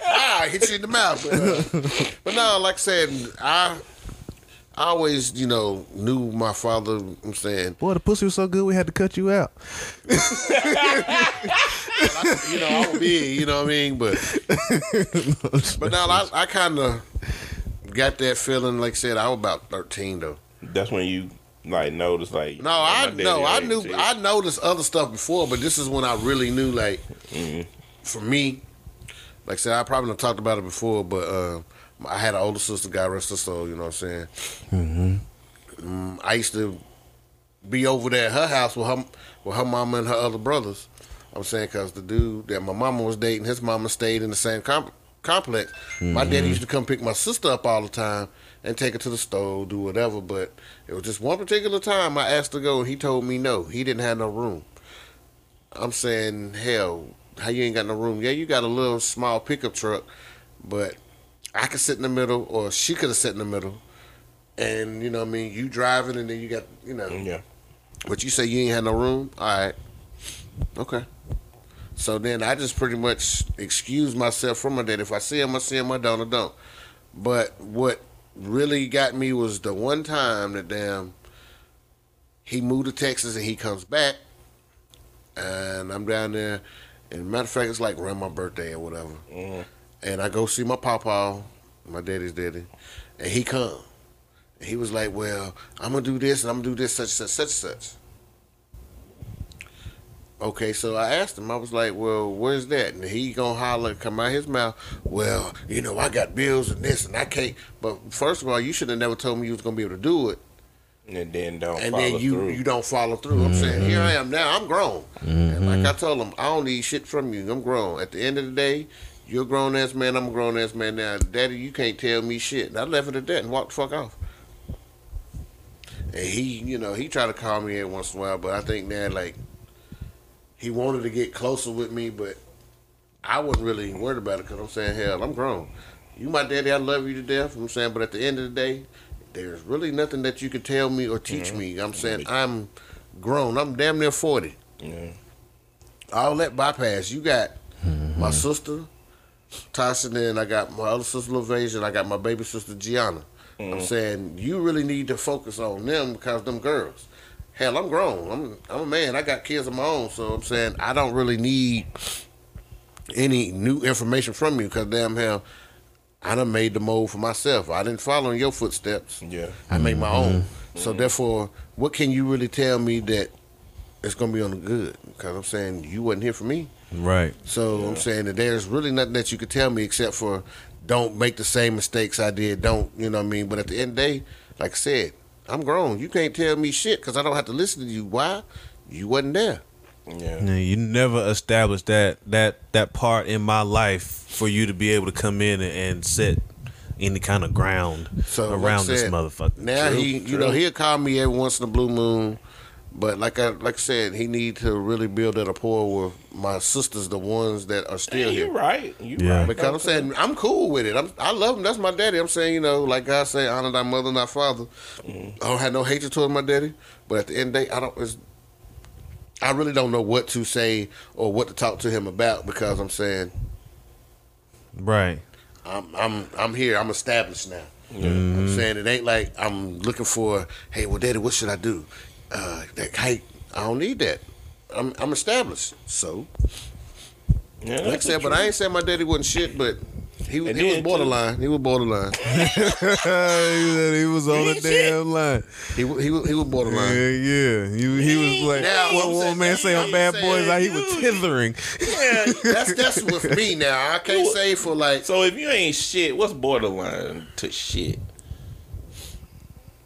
I 0.07 0.49
hit 0.53 0.69
you 0.69 0.77
in 0.77 0.83
the 0.83 0.89
mouth. 0.89 1.23
But, 1.23 1.35
uh, 1.41 1.63
but 2.25 2.35
no, 2.35 2.59
like 2.61 2.75
I 2.75 2.79
said, 2.79 3.11
I 3.41 3.77
I 4.81 4.85
always, 4.85 5.39
you 5.39 5.47
know, 5.47 5.85
knew 5.93 6.33
my 6.33 6.55
father. 6.55 7.01
I'm 7.23 7.35
saying, 7.35 7.75
Boy, 7.75 7.93
the 7.93 8.01
pussy 8.01 8.25
was 8.25 8.35
so 8.35 8.49
good 8.49 8.65
we 8.65 8.75
had 8.75 8.87
to 8.87 8.93
cut 8.93 9.15
you 9.15 9.31
out. 9.31 9.53
you 10.09 10.17
know, 12.61 12.67
I'm 12.67 12.99
big, 12.99 13.39
you 13.39 13.45
know 13.45 13.59
what 13.59 13.67
I 13.67 13.69
mean? 13.69 13.99
But 13.99 14.15
but 15.79 15.93
now 15.93 16.07
I, 16.07 16.27
I 16.33 16.47
kind 16.47 16.79
of 16.79 17.03
got 17.91 18.17
that 18.17 18.39
feeling. 18.39 18.79
Like 18.79 18.93
I 18.93 18.97
said, 18.97 19.19
I 19.19 19.29
was 19.29 19.39
about 19.39 19.69
13 19.69 20.21
though. 20.21 20.39
That's 20.63 20.91
when 20.91 21.07
you 21.07 21.29
like 21.67 21.93
noticed 21.93 22.33
like 22.33 22.63
No, 22.63 22.71
I 22.71 23.05
my 23.05 23.11
daddy 23.11 23.25
no, 23.25 23.45
I 23.45 23.61
knew 23.61 23.83
shit. 23.83 23.95
I 23.95 24.15
noticed 24.15 24.61
other 24.61 24.83
stuff 24.83 25.13
before, 25.13 25.47
but 25.47 25.61
this 25.61 25.77
is 25.77 25.91
when 25.91 26.05
I 26.05 26.15
really 26.23 26.51
knew. 26.51 26.73
Like 26.73 27.01
for 28.03 28.23
me, 28.23 28.63
like 29.45 29.57
I 29.57 29.57
said, 29.57 29.75
I 29.75 29.83
probably 29.83 30.09
done 30.09 30.17
talked 30.17 30.39
about 30.39 30.57
it 30.57 30.65
before, 30.65 31.05
but 31.05 31.29
uh, 31.29 31.61
I 32.07 32.19
had 32.19 32.35
an 32.35 32.41
older 32.41 32.59
sister, 32.59 32.89
God 32.89 33.13
rest 33.13 33.31
her 33.31 33.37
soul. 33.37 33.69
You 33.69 33.75
know 33.77 33.83
what 33.85 34.03
I'm 34.03 34.29
saying? 34.73 35.21
Mm, 35.77 36.19
I 36.23 36.35
used 36.35 36.53
to 36.55 36.79
be 37.69 37.87
over 37.87 38.09
there 38.11 38.27
at 38.27 38.33
her 38.33 38.47
house 38.47 38.77
with 38.77 38.87
her 38.87 39.05
with 39.45 39.57
her 39.57 39.65
mama 39.65 39.99
and 39.99 40.09
her 40.09 40.15
other 40.15 40.39
brothers. 40.39 40.89
I'm 41.33 41.45
saying 41.45 41.67
because 41.67 41.93
the 41.93 42.03
dude 42.03 42.49
that 42.49 42.61
my 42.63 42.73
mama 42.73 43.03
was 43.03 43.17
dating, 43.17 43.45
his 43.45 43.63
mama 43.63 43.89
stayed 43.89 44.23
in 44.23 44.31
the 44.31 44.37
same 44.37 44.63
comp- 44.63 44.93
complex. 45.23 45.73
My 46.01 46.25
daddy 46.25 46.49
used 46.49 46.61
to 46.63 46.67
come 46.67 46.85
pick 46.85 47.01
my 47.01 47.13
sister 47.13 47.49
up 47.51 47.67
all 47.67 47.83
the 47.83 47.89
time 47.89 48.29
and 48.65 48.77
take 48.77 48.95
her 48.95 48.99
to 48.99 49.11
the 49.11 49.19
store, 49.19 49.65
do 49.65 49.79
whatever. 49.79 50.21
But 50.21 50.53
it 50.89 50.95
was 50.95 51.05
just 51.05 51.21
one 51.21 51.39
particular 51.39 51.79
time 51.79 52.19
I 52.19 52.29
asked 52.31 52.53
to 52.53 52.61
go, 52.61 52.81
and 52.81 52.89
he 52.89 52.97
told 52.97 53.25
me 53.25 53.39
no. 53.39 53.65
He 53.65 53.85
didn't 53.85 54.03
have 54.03 54.19
no 54.19 54.29
room. 54.29 54.65
I'm 55.73 55.93
saying, 55.93 56.55
hell, 56.55 57.15
how 57.39 57.51
you 57.51 57.63
ain't 57.63 57.77
got 57.77 57.87
no 57.87 57.95
room? 57.95 58.21
Yeah, 58.23 58.31
you 58.31 58.45
got 58.45 58.65
a 58.65 58.69
little 58.69 58.99
small 59.01 59.39
pickup 59.39 59.75
truck, 59.75 60.05
but 60.65 60.97
I 61.55 61.67
could 61.67 61.81
sit 61.81 61.97
in 61.97 62.03
the 62.03 62.09
middle, 62.09 62.47
or 62.49 62.71
she 62.71 62.95
could 62.95 63.09
have 63.09 63.17
sat 63.17 63.33
in 63.33 63.39
the 63.39 63.45
middle. 63.45 63.81
And 64.59 65.03
you 65.03 65.11
know 65.11 65.21
what 65.21 65.29
I 65.29 65.31
mean? 65.31 65.53
You 65.53 65.69
driving, 65.69 66.17
and 66.17 66.29
then 66.29 66.41
you 66.41 66.49
got, 66.49 66.65
you 66.85 66.95
know. 66.95 67.09
Yeah. 67.09 67.41
But 68.07 68.23
you 68.23 68.31
say 68.31 68.45
you 68.45 68.61
ain't 68.61 68.75
had 68.75 68.85
no 68.85 68.93
room? 68.93 69.31
All 69.39 69.47
right. 69.47 69.75
Okay. 70.77 71.05
So 71.95 72.19
then 72.19 72.43
I 72.43 72.55
just 72.55 72.77
pretty 72.77 72.97
much 72.97 73.45
excuse 73.59 74.15
myself 74.17 74.59
from 74.59 74.77
my 74.77 74.83
dad. 74.83 75.01
If 75.01 75.13
I 75.13 75.19
see 75.19 75.41
him, 75.41 75.55
I 75.55 75.59
see 75.59 75.77
him. 75.77 75.93
I 75.93 75.99
don't, 75.99 76.21
I 76.21 76.25
don't. 76.25 76.55
But 77.15 77.61
what 77.61 78.01
really 78.37 78.87
got 78.87 79.15
me 79.15 79.33
was 79.33 79.61
the 79.61 79.75
one 79.75 80.03
time 80.03 80.53
that 80.53 80.69
damn 80.69 81.13
he 82.43 82.61
moved 82.61 82.87
to 82.87 82.93
Texas 82.93 83.37
and 83.37 83.45
he 83.45 83.55
comes 83.55 83.85
back, 83.85 84.17
and 85.37 85.93
I'm 85.93 86.07
down 86.07 86.33
there. 86.33 86.61
And 87.11 87.31
matter 87.31 87.45
of 87.45 87.51
fact, 87.51 87.71
it's 87.71 87.81
like 87.81 87.99
around 87.99 88.19
my 88.19 88.29
birthday 88.29 88.73
or 88.73 88.79
whatever. 88.79 89.15
Mm-hmm. 89.33 89.63
And 90.03 90.23
I 90.23 90.29
go 90.29 90.47
see 90.47 90.65
my 90.65 90.77
papa, 90.77 91.43
my 91.87 92.01
daddy's 92.01 92.33
daddy, 92.33 92.65
and 93.19 93.29
he 93.29 93.45
come. 93.45 93.79
And 94.59 94.69
he 94.69 94.77
was 94.77 94.93
like, 94.93 95.15
"Well, 95.15 95.55
I'm 95.79 95.93
gonna 95.93 96.05
do 96.05 96.19
this 96.19 96.43
and 96.43 96.51
I'm 96.51 96.63
gonna 96.63 96.75
do 96.75 96.83
this, 96.83 96.95
such 96.95 97.09
such 97.09 97.31
such 97.31 97.49
such." 97.49 97.91
Okay, 100.43 100.73
so 100.73 100.97
I 100.97 101.15
asked 101.17 101.37
him. 101.37 101.51
I 101.51 101.57
was 101.57 101.71
like, 101.73 101.95
"Well, 101.95 102.33
where's 102.33 102.69
that?" 102.69 102.95
And 102.95 103.05
he 103.05 103.33
gonna 103.35 103.59
holler, 103.59 103.95
come 103.95 104.19
out 104.19 104.33
his 104.33 104.47
mouth. 104.47 104.75
Well, 105.05 105.53
you 105.69 105.83
know, 105.83 105.99
I 105.99 106.09
got 106.09 106.35
bills 106.35 106.71
and 106.71 106.83
this, 106.83 107.05
and 107.05 107.15
I 107.15 107.27
can't. 107.27 107.55
But 107.83 107.99
first 108.09 108.41
of 108.41 108.49
all, 108.49 108.59
you 108.59 108.73
should 108.73 108.89
have 108.89 108.99
never 108.99 109.15
told 109.15 109.39
me 109.39 109.49
you 109.49 109.53
was 109.53 109.61
gonna 109.61 109.77
be 109.77 109.83
able 109.83 109.97
to 109.97 110.03
do 110.03 110.31
it, 110.31 110.39
And 111.09 111.31
then 111.33 111.59
don't 111.59 111.83
and 111.83 111.91
follow 111.93 112.03
then 112.03 112.21
you 112.21 112.33
through. 112.33 112.49
you 112.53 112.65
don't 112.65 112.85
follow 112.85 113.17
through. 113.17 113.45
I'm 113.45 113.55
saying, 113.55 113.83
here 113.83 114.01
I 114.01 114.13
mm-hmm. 114.13 114.21
am 114.21 114.31
now. 114.31 114.57
I'm 114.57 114.67
grown, 114.67 115.05
and 115.21 115.67
like 115.67 115.81
I 115.81 115.83
mm-hmm. 115.83 115.99
told 115.99 116.19
him, 116.21 116.33
I 116.39 116.45
don't 116.45 116.65
need 116.65 116.83
shit 116.83 117.07
from 117.07 117.35
you. 117.35 117.51
I'm 117.51 117.61
grown. 117.61 118.01
At 118.01 118.13
the 118.13 118.23
end 118.23 118.39
of 118.39 118.47
the 118.47 118.53
day, 118.53 118.87
you're 119.31 119.45
a 119.45 119.47
grown 119.47 119.77
ass 119.77 119.95
man. 119.95 120.17
I'm 120.17 120.29
a 120.29 120.31
grown 120.31 120.59
ass 120.59 120.75
man 120.75 120.97
now. 120.97 121.19
Daddy, 121.19 121.57
you 121.57 121.73
can't 121.73 121.99
tell 121.99 122.21
me 122.23 122.39
shit. 122.39 122.69
And 122.69 122.79
I 122.79 122.85
left 122.85 123.09
it 123.09 123.17
at 123.17 123.27
that 123.29 123.45
and 123.45 123.51
walked 123.51 123.71
the 123.71 123.75
fuck 123.75 123.93
off. 123.93 124.17
And 126.13 126.27
he, 126.27 126.59
you 126.59 126.79
know, 126.79 126.95
he 126.95 127.09
tried 127.09 127.27
to 127.27 127.33
call 127.33 127.61
me 127.61 127.79
every 127.79 127.93
once 127.93 128.13
in 128.13 128.19
a 128.19 128.23
while, 128.23 128.39
but 128.39 128.53
I 128.53 128.61
think 128.61 128.89
now, 128.89 129.09
like, 129.09 129.37
he 130.57 130.71
wanted 130.71 131.05
to 131.05 131.11
get 131.11 131.33
closer 131.33 131.71
with 131.71 131.93
me, 131.93 132.11
but 132.11 132.37
I 133.23 133.39
wasn't 133.39 133.65
really 133.65 133.95
worried 133.95 134.19
about 134.19 134.41
it 134.41 134.43
because 134.43 134.59
I'm 134.59 134.69
saying, 134.69 134.97
hell, 134.97 135.23
I'm 135.23 135.33
grown. 135.33 135.71
You 136.19 136.29
my 136.29 136.43
daddy, 136.43 136.71
I 136.71 136.77
love 136.77 137.07
you 137.07 137.15
to 137.15 137.23
death. 137.23 137.57
I'm 137.57 137.69
saying, 137.69 137.93
but 137.93 138.03
at 138.03 138.13
the 138.13 138.23
end 138.23 138.39
of 138.39 138.45
the 138.45 138.51
day, 138.51 138.85
there's 139.33 139.63
really 139.63 139.91
nothing 139.91 140.23
that 140.23 140.43
you 140.43 140.51
can 140.51 140.63
tell 140.63 140.91
me 140.91 141.09
or 141.09 141.19
teach 141.19 141.49
mm-hmm. 141.51 141.59
me. 141.59 141.79
I'm 141.79 141.95
saying 141.95 142.25
I'm 142.29 142.69
grown. 143.21 143.57
I'm 143.57 143.77
damn 143.77 143.99
near 143.99 144.11
forty. 144.11 144.57
Yeah. 144.81 145.13
All 146.13 146.35
that 146.37 146.57
bypass. 146.57 147.11
You 147.11 147.21
got 147.21 147.53
my 147.85 147.91
mm-hmm. 147.91 148.31
sister, 148.33 148.81
Tyson, 149.73 150.17
and 150.17 150.39
I 150.39 150.45
got 150.45 150.77
my 150.77 150.85
other 150.85 151.05
sister, 151.05 151.33
LaVasia, 151.33 151.77
and 151.77 151.85
I 151.85 151.91
got 151.91 152.07
my 152.07 152.17
baby 152.17 152.45
sister, 152.45 152.75
Gianna. 152.75 153.25
I'm 153.59 153.67
mm-hmm. 153.67 153.81
saying 153.81 154.39
you 154.39 154.61
really 154.61 154.85
need 154.85 155.09
to 155.09 155.19
focus 155.19 155.59
on 155.59 155.85
them 155.85 156.15
because 156.15 156.43
them 156.45 156.61
girls. 156.61 157.07
Hell, 157.53 157.77
I'm 157.77 157.89
grown. 157.89 158.31
I'm 158.31 158.59
I'm 158.71 158.81
a 158.81 158.87
man. 158.87 159.17
I 159.17 159.23
got 159.23 159.45
kids 159.45 159.67
of 159.67 159.75
my 159.75 159.85
own, 159.85 160.09
so 160.09 160.35
I'm 160.35 160.43
saying 160.43 160.77
I 160.79 160.95
don't 160.95 161.13
really 161.13 161.37
need 161.37 161.87
any 163.15 163.53
new 163.53 163.81
information 163.83 164.33
from 164.33 164.59
you 164.61 164.69
because 164.69 164.87
damn 164.87 165.15
hell, 165.15 165.43
I 166.23 166.35
done 166.35 166.53
made 166.53 166.73
the 166.73 166.81
mold 166.81 167.11
for 167.11 167.19
myself. 167.19 167.69
I 167.69 167.83
didn't 167.83 168.01
follow 168.01 168.31
in 168.31 168.39
your 168.39 168.53
footsteps. 168.53 169.21
Yeah. 169.23 169.51
I 169.71 169.77
made 169.77 169.99
my 169.99 170.07
mm-hmm. 170.09 170.37
own. 170.37 170.45
So 170.75 170.91
mm-hmm. 170.91 170.99
therefore, 171.01 171.51
what 171.77 171.93
can 171.93 172.11
you 172.11 172.25
really 172.27 172.49
tell 172.49 172.79
me 172.79 173.01
that 173.01 173.29
it's 174.03 174.15
gonna 174.15 174.33
be 174.33 174.41
on 174.41 174.53
the 174.53 174.57
good? 174.57 174.97
Because 175.05 175.37
I'm 175.37 175.45
saying 175.45 175.85
you 175.85 176.03
wasn't 176.03 176.23
here 176.23 176.33
for 176.33 176.45
me. 176.45 176.69
Right. 176.93 177.35
So 177.45 177.85
I'm 177.85 177.97
saying 177.97 178.27
that 178.27 178.37
there's 178.37 178.67
really 178.67 178.91
nothing 178.91 179.13
that 179.15 179.31
you 179.31 179.39
could 179.39 179.51
tell 179.51 179.71
me 179.71 179.83
except 179.85 180.15
for 180.15 180.43
don't 180.87 181.17
make 181.17 181.37
the 181.37 181.45
same 181.45 181.77
mistakes 181.77 182.19
I 182.19 182.31
did. 182.31 182.63
Don't 182.63 182.91
you 182.97 183.11
know 183.11 183.19
what 183.19 183.27
I 183.27 183.29
mean? 183.29 183.47
But 183.47 183.61
at 183.61 183.69
the 183.69 183.81
end 183.81 183.91
of 183.91 183.97
the 183.97 184.03
day, 184.03 184.23
like 184.59 184.73
I 184.73 184.75
said, 184.75 185.13
I'm 185.49 185.63
grown. 185.63 185.99
You 185.99 186.09
can't 186.09 186.35
tell 186.35 186.57
me 186.57 186.71
shit 186.71 187.01
because 187.01 187.17
I 187.17 187.23
don't 187.23 187.37
have 187.37 187.45
to 187.47 187.53
listen 187.53 187.83
to 187.83 187.89
you. 187.89 188.05
Why? 188.05 188.43
You 188.89 189.09
wasn't 189.09 189.35
there. 189.35 189.63
Yeah. 190.07 190.45
Yeah, 190.45 190.57
you 190.57 190.77
never 190.77 191.29
established 191.29 191.87
that 191.87 192.19
that 192.27 192.73
that 192.73 192.93
part 192.93 193.27
in 193.27 193.43
my 193.43 193.63
life 193.63 194.03
for 194.03 194.49
you 194.49 194.67
to 194.67 194.75
be 194.75 194.91
able 194.91 195.07
to 195.07 195.13
come 195.13 195.41
in 195.41 195.61
and, 195.61 195.73
and 195.73 196.05
set 196.05 196.39
any 196.99 197.21
kind 197.21 197.45
of 197.45 197.55
ground 197.55 198.09
So 198.27 198.51
like 198.51 198.61
I 198.61 198.63
around 198.63 198.87
this 198.87 199.05
motherfucker. 199.05 199.59
Now 199.59 199.89
True, 199.89 199.99
he, 199.99 200.19
you 200.19 200.39
know, 200.39 200.51
he'll 200.51 200.71
call 200.71 200.99
me 200.99 201.19
every 201.21 201.35
once 201.35 201.59
in 201.59 201.65
a 201.65 201.67
blue 201.67 201.89
moon. 201.89 202.39
But 202.93 203.19
like 203.19 203.39
I 203.39 203.51
like 203.51 203.75
I 203.75 203.79
said, 203.79 204.15
he 204.15 204.27
need 204.27 204.57
to 204.57 204.77
really 204.77 205.07
build 205.07 205.37
that 205.37 205.47
rapport 205.47 206.05
with 206.05 206.35
my 206.35 206.59
sisters, 206.59 207.09
the 207.09 207.19
ones 207.19 207.67
that 207.67 207.89
are 207.89 207.99
still 207.99 208.19
Yeah, 208.19 208.31
here. 208.31 208.47
you 208.47 208.53
right. 208.53 209.01
You 209.01 209.17
Yeah. 209.21 209.39
right. 209.39 209.49
Because 209.49 209.75
I'm 209.75 209.79
saying 209.79 210.13
I'm 210.17 210.35
cool 210.35 210.71
with 210.71 210.87
it. 210.87 210.97
I'm, 210.97 211.13
I 211.19 211.33
love 211.33 211.57
him. 211.57 211.63
That's 211.63 211.79
my 211.79 211.93
daddy. 211.93 212.19
I'm 212.19 212.29
saying 212.29 212.55
you 212.55 212.61
know, 212.61 212.83
like 212.85 213.07
God 213.07 213.29
say, 213.29 213.47
honor 213.47 213.71
thy 213.71 213.83
mother 213.85 214.09
and 214.09 214.17
thy 214.17 214.27
father. 214.27 214.65
Mm-hmm. 215.07 215.43
I 215.43 215.49
don't 215.49 215.59
have 215.61 215.73
no 215.73 215.85
hatred 215.85 216.13
towards 216.13 216.33
my 216.33 216.43
daddy, 216.43 216.75
but 217.07 217.19
at 217.21 217.27
the 217.29 217.39
end 217.39 217.55
of 217.55 217.63
the 217.63 217.67
day, 217.67 217.71
I 217.71 217.81
don't. 217.81 217.97
It's, 217.97 218.19
I 219.43 219.53
really 219.53 219.73
don't 219.73 219.91
know 219.93 220.03
what 220.03 220.29
to 220.29 220.45
say 220.45 220.91
or 221.15 221.33
what 221.33 221.49
to 221.49 221.55
talk 221.55 221.79
to 221.81 221.91
him 221.91 222.07
about 222.07 222.45
because 222.45 222.79
I'm 222.79 222.91
saying 222.91 223.31
Right. 224.75 225.21
I'm 225.65 225.95
I'm 225.95 226.29
I'm 226.39 226.55
here. 226.55 226.77
I'm 226.79 226.91
established 226.91 227.51
now. 227.51 227.63
I'm 227.93 228.01
mm-hmm. 228.03 228.55
saying 228.57 228.77
it 228.77 228.87
ain't 228.87 229.05
like 229.05 229.33
I'm 229.39 229.79
looking 229.81 230.05
for. 230.05 230.47
Hey, 230.71 230.87
well, 230.87 230.99
daddy, 230.99 231.19
what 231.19 231.35
should 231.35 231.49
I 231.49 231.57
do? 231.57 231.85
Uh, 232.31 232.63
that, 232.77 232.97
hey, 232.97 233.23
I 233.55 233.61
don't 233.67 233.79
need 233.79 233.99
that. 234.01 234.21
I'm 234.75 234.93
I'm 234.99 235.13
established. 235.13 235.75
So 235.87 236.27
Yeah, 237.65 237.81
like 237.81 237.95
I 237.95 237.99
said, 237.99 238.23
but 238.23 238.33
I 238.33 238.45
ain't 238.47 238.55
saying 238.55 238.73
my 238.73 238.81
daddy 238.83 239.05
wasn't 239.05 239.27
shit, 239.27 239.59
but 239.59 239.77
he 240.29 240.39
was 240.41 240.51
And 240.51 240.59
he 240.59 240.65
was 240.65 240.75
then, 240.75 240.83
too- 240.85 240.89
borderline. 240.89 241.41
He 241.41 241.49
was 241.49 241.59
borderline. 241.59 242.13
he 242.23 242.47
said 242.47 243.95
he 243.99 244.05
was 244.05 244.29
on 244.29 244.45
the 244.45 244.51
ain't 244.53 244.63
shit. 244.63 244.91
damn 244.93 245.11
line. 245.11 245.43
He 245.75 245.83
he 245.83 245.85
was, 245.85 246.03
he 246.05 246.11
was 246.11 246.29
Yeah, 246.29 246.45
borderline. 246.45 246.93
yeah. 246.95 247.67
He, 247.69 248.03
he 248.03 248.17
was 248.17 248.49
like, 248.49 248.63
Now, 248.63 248.95
what 248.95 249.07
I'm 249.07 249.13
one 249.15 249.39
man 249.39 249.57
say 249.57 249.75
on 249.75 249.87
I'm 249.87 249.91
Bad 249.93 250.13
Boys, 250.21 250.47
like 250.47 250.63
he 250.63 250.69
was 250.71 250.83
you- 250.95 251.01
tithering. 251.01 251.55
Yeah. 251.81 252.33
That's 252.45 252.75
that's 252.75 253.03
with 253.13 253.37
me 253.37 253.57
now. 253.57 253.95
I 253.95 253.99
can't 253.99 254.29
say 254.29 254.55
for 254.55 254.75
like 254.77 255.05
So 255.05 255.23
if 255.23 255.37
you 255.37 255.49
ain't 255.49 255.75
shit, 255.75 256.17
what's 256.17 256.33
borderline 256.33 257.27
to 257.37 257.51
shit? 257.51 257.99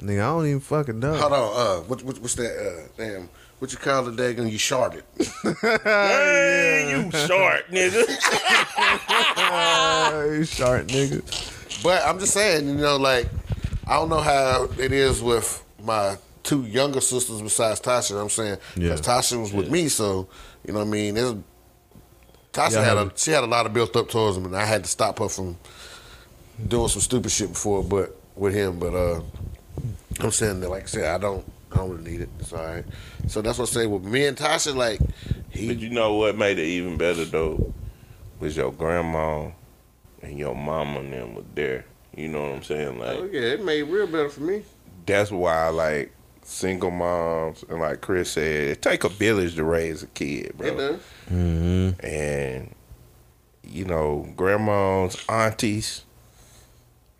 Nigga, 0.04 0.20
I 0.20 0.26
don't 0.26 0.46
even 0.46 0.60
fucking 0.60 0.98
know. 1.00 1.14
hold 1.16 1.32
on. 1.32 1.56
Uh, 1.56 1.80
what, 1.84 2.02
what 2.02 2.18
what's 2.20 2.34
that? 2.34 2.58
Uh, 2.58 2.88
damn. 2.96 3.28
what 3.58 3.72
you 3.72 3.78
call 3.78 4.04
the 4.04 4.12
day 4.12 4.34
when 4.34 4.48
you 4.48 4.58
sharded. 4.58 5.02
Hey, 5.84 6.90
you 6.90 7.10
short 7.26 7.70
nigga. 7.70 8.06
you 10.38 10.44
shark 10.44 10.86
nigga. 10.88 11.82
But 11.82 12.04
I'm 12.04 12.18
just 12.18 12.34
saying, 12.34 12.68
you 12.68 12.74
know, 12.76 12.96
like 12.96 13.28
I 13.86 13.94
don't 13.94 14.08
know 14.08 14.20
how 14.20 14.68
it 14.78 14.92
is 14.92 15.22
with 15.22 15.62
my 15.82 16.16
two 16.42 16.64
younger 16.64 17.00
sisters 17.00 17.40
besides 17.40 17.80
Tasha. 17.80 18.10
you 18.10 18.16
know 18.16 18.20
what 18.20 18.24
I'm 18.24 18.30
saying 18.30 18.58
Yeah. 18.76 18.94
because 18.94 19.00
Tasha 19.00 19.40
was 19.40 19.52
with 19.52 19.70
me, 19.70 19.88
so 19.88 20.28
you 20.66 20.72
know 20.72 20.80
what 20.80 20.88
I 20.88 20.90
mean. 20.90 21.16
It's, 21.16 21.34
Tasha 22.52 22.72
Yeah, 22.72 22.84
had 22.84 22.96
a 22.98 23.12
she 23.16 23.30
had 23.30 23.44
a 23.44 23.46
lot 23.46 23.66
of 23.66 23.72
built 23.72 23.96
up 23.96 24.08
towards 24.08 24.36
him, 24.36 24.44
and 24.46 24.56
I 24.56 24.64
had 24.64 24.84
to 24.84 24.90
stop 24.90 25.18
her 25.18 25.28
from 25.28 25.56
doing 26.68 26.88
some 26.88 27.02
stupid 27.02 27.30
shit 27.32 27.48
before, 27.50 27.82
but 27.82 28.16
with 28.36 28.54
him. 28.54 28.78
But 28.78 28.94
uh 28.94 29.20
I'm 30.20 30.30
saying 30.30 30.60
that, 30.60 30.68
like 30.70 30.84
I 30.84 30.86
said, 30.86 31.04
I 31.04 31.18
don't 31.18 31.44
I 31.72 31.76
don't 31.78 31.90
really 31.90 32.10
need 32.12 32.20
it. 32.20 32.28
It's 32.38 32.52
all 32.52 32.64
right. 32.64 32.84
So 33.28 33.42
that's 33.42 33.58
what 33.58 33.68
I 33.68 33.72
say 33.72 33.86
with 33.86 34.04
me 34.04 34.26
and 34.26 34.36
Tasha. 34.36 34.74
Like 34.74 35.00
But 35.50 35.78
you 35.78 35.90
know 35.90 36.14
what 36.14 36.36
made 36.36 36.58
it 36.58 36.66
even 36.66 36.96
better 36.96 37.24
though 37.24 37.72
was 38.40 38.56
your 38.56 38.72
grandma 38.72 39.50
and 40.22 40.38
your 40.38 40.54
mama 40.54 41.00
and 41.00 41.12
them 41.12 41.34
were 41.34 41.42
there. 41.54 41.84
You 42.16 42.28
know 42.28 42.42
what 42.42 42.52
I'm 42.52 42.62
saying? 42.62 42.98
Like 42.98 43.18
oh 43.18 43.28
yeah, 43.32 43.40
it 43.40 43.64
made 43.64 43.80
it 43.80 43.84
real 43.84 44.06
better 44.06 44.28
for 44.28 44.42
me. 44.42 44.62
that's 45.06 45.30
why 45.30 45.68
like 45.68 46.12
single 46.42 46.90
moms 46.90 47.64
and 47.68 47.80
like 47.80 48.00
Chris 48.00 48.32
said, 48.32 48.68
it 48.68 48.82
take 48.82 49.02
a 49.04 49.08
village 49.08 49.56
to 49.56 49.64
raise 49.64 50.02
a 50.02 50.06
kid, 50.08 50.56
bro. 50.56 50.66
It 50.68 50.76
does. 50.76 51.00
Mm-hmm. 51.30 52.06
and 52.06 52.74
you 53.66 53.84
know, 53.84 54.28
grandmas, 54.36 55.16
aunties. 55.28 56.04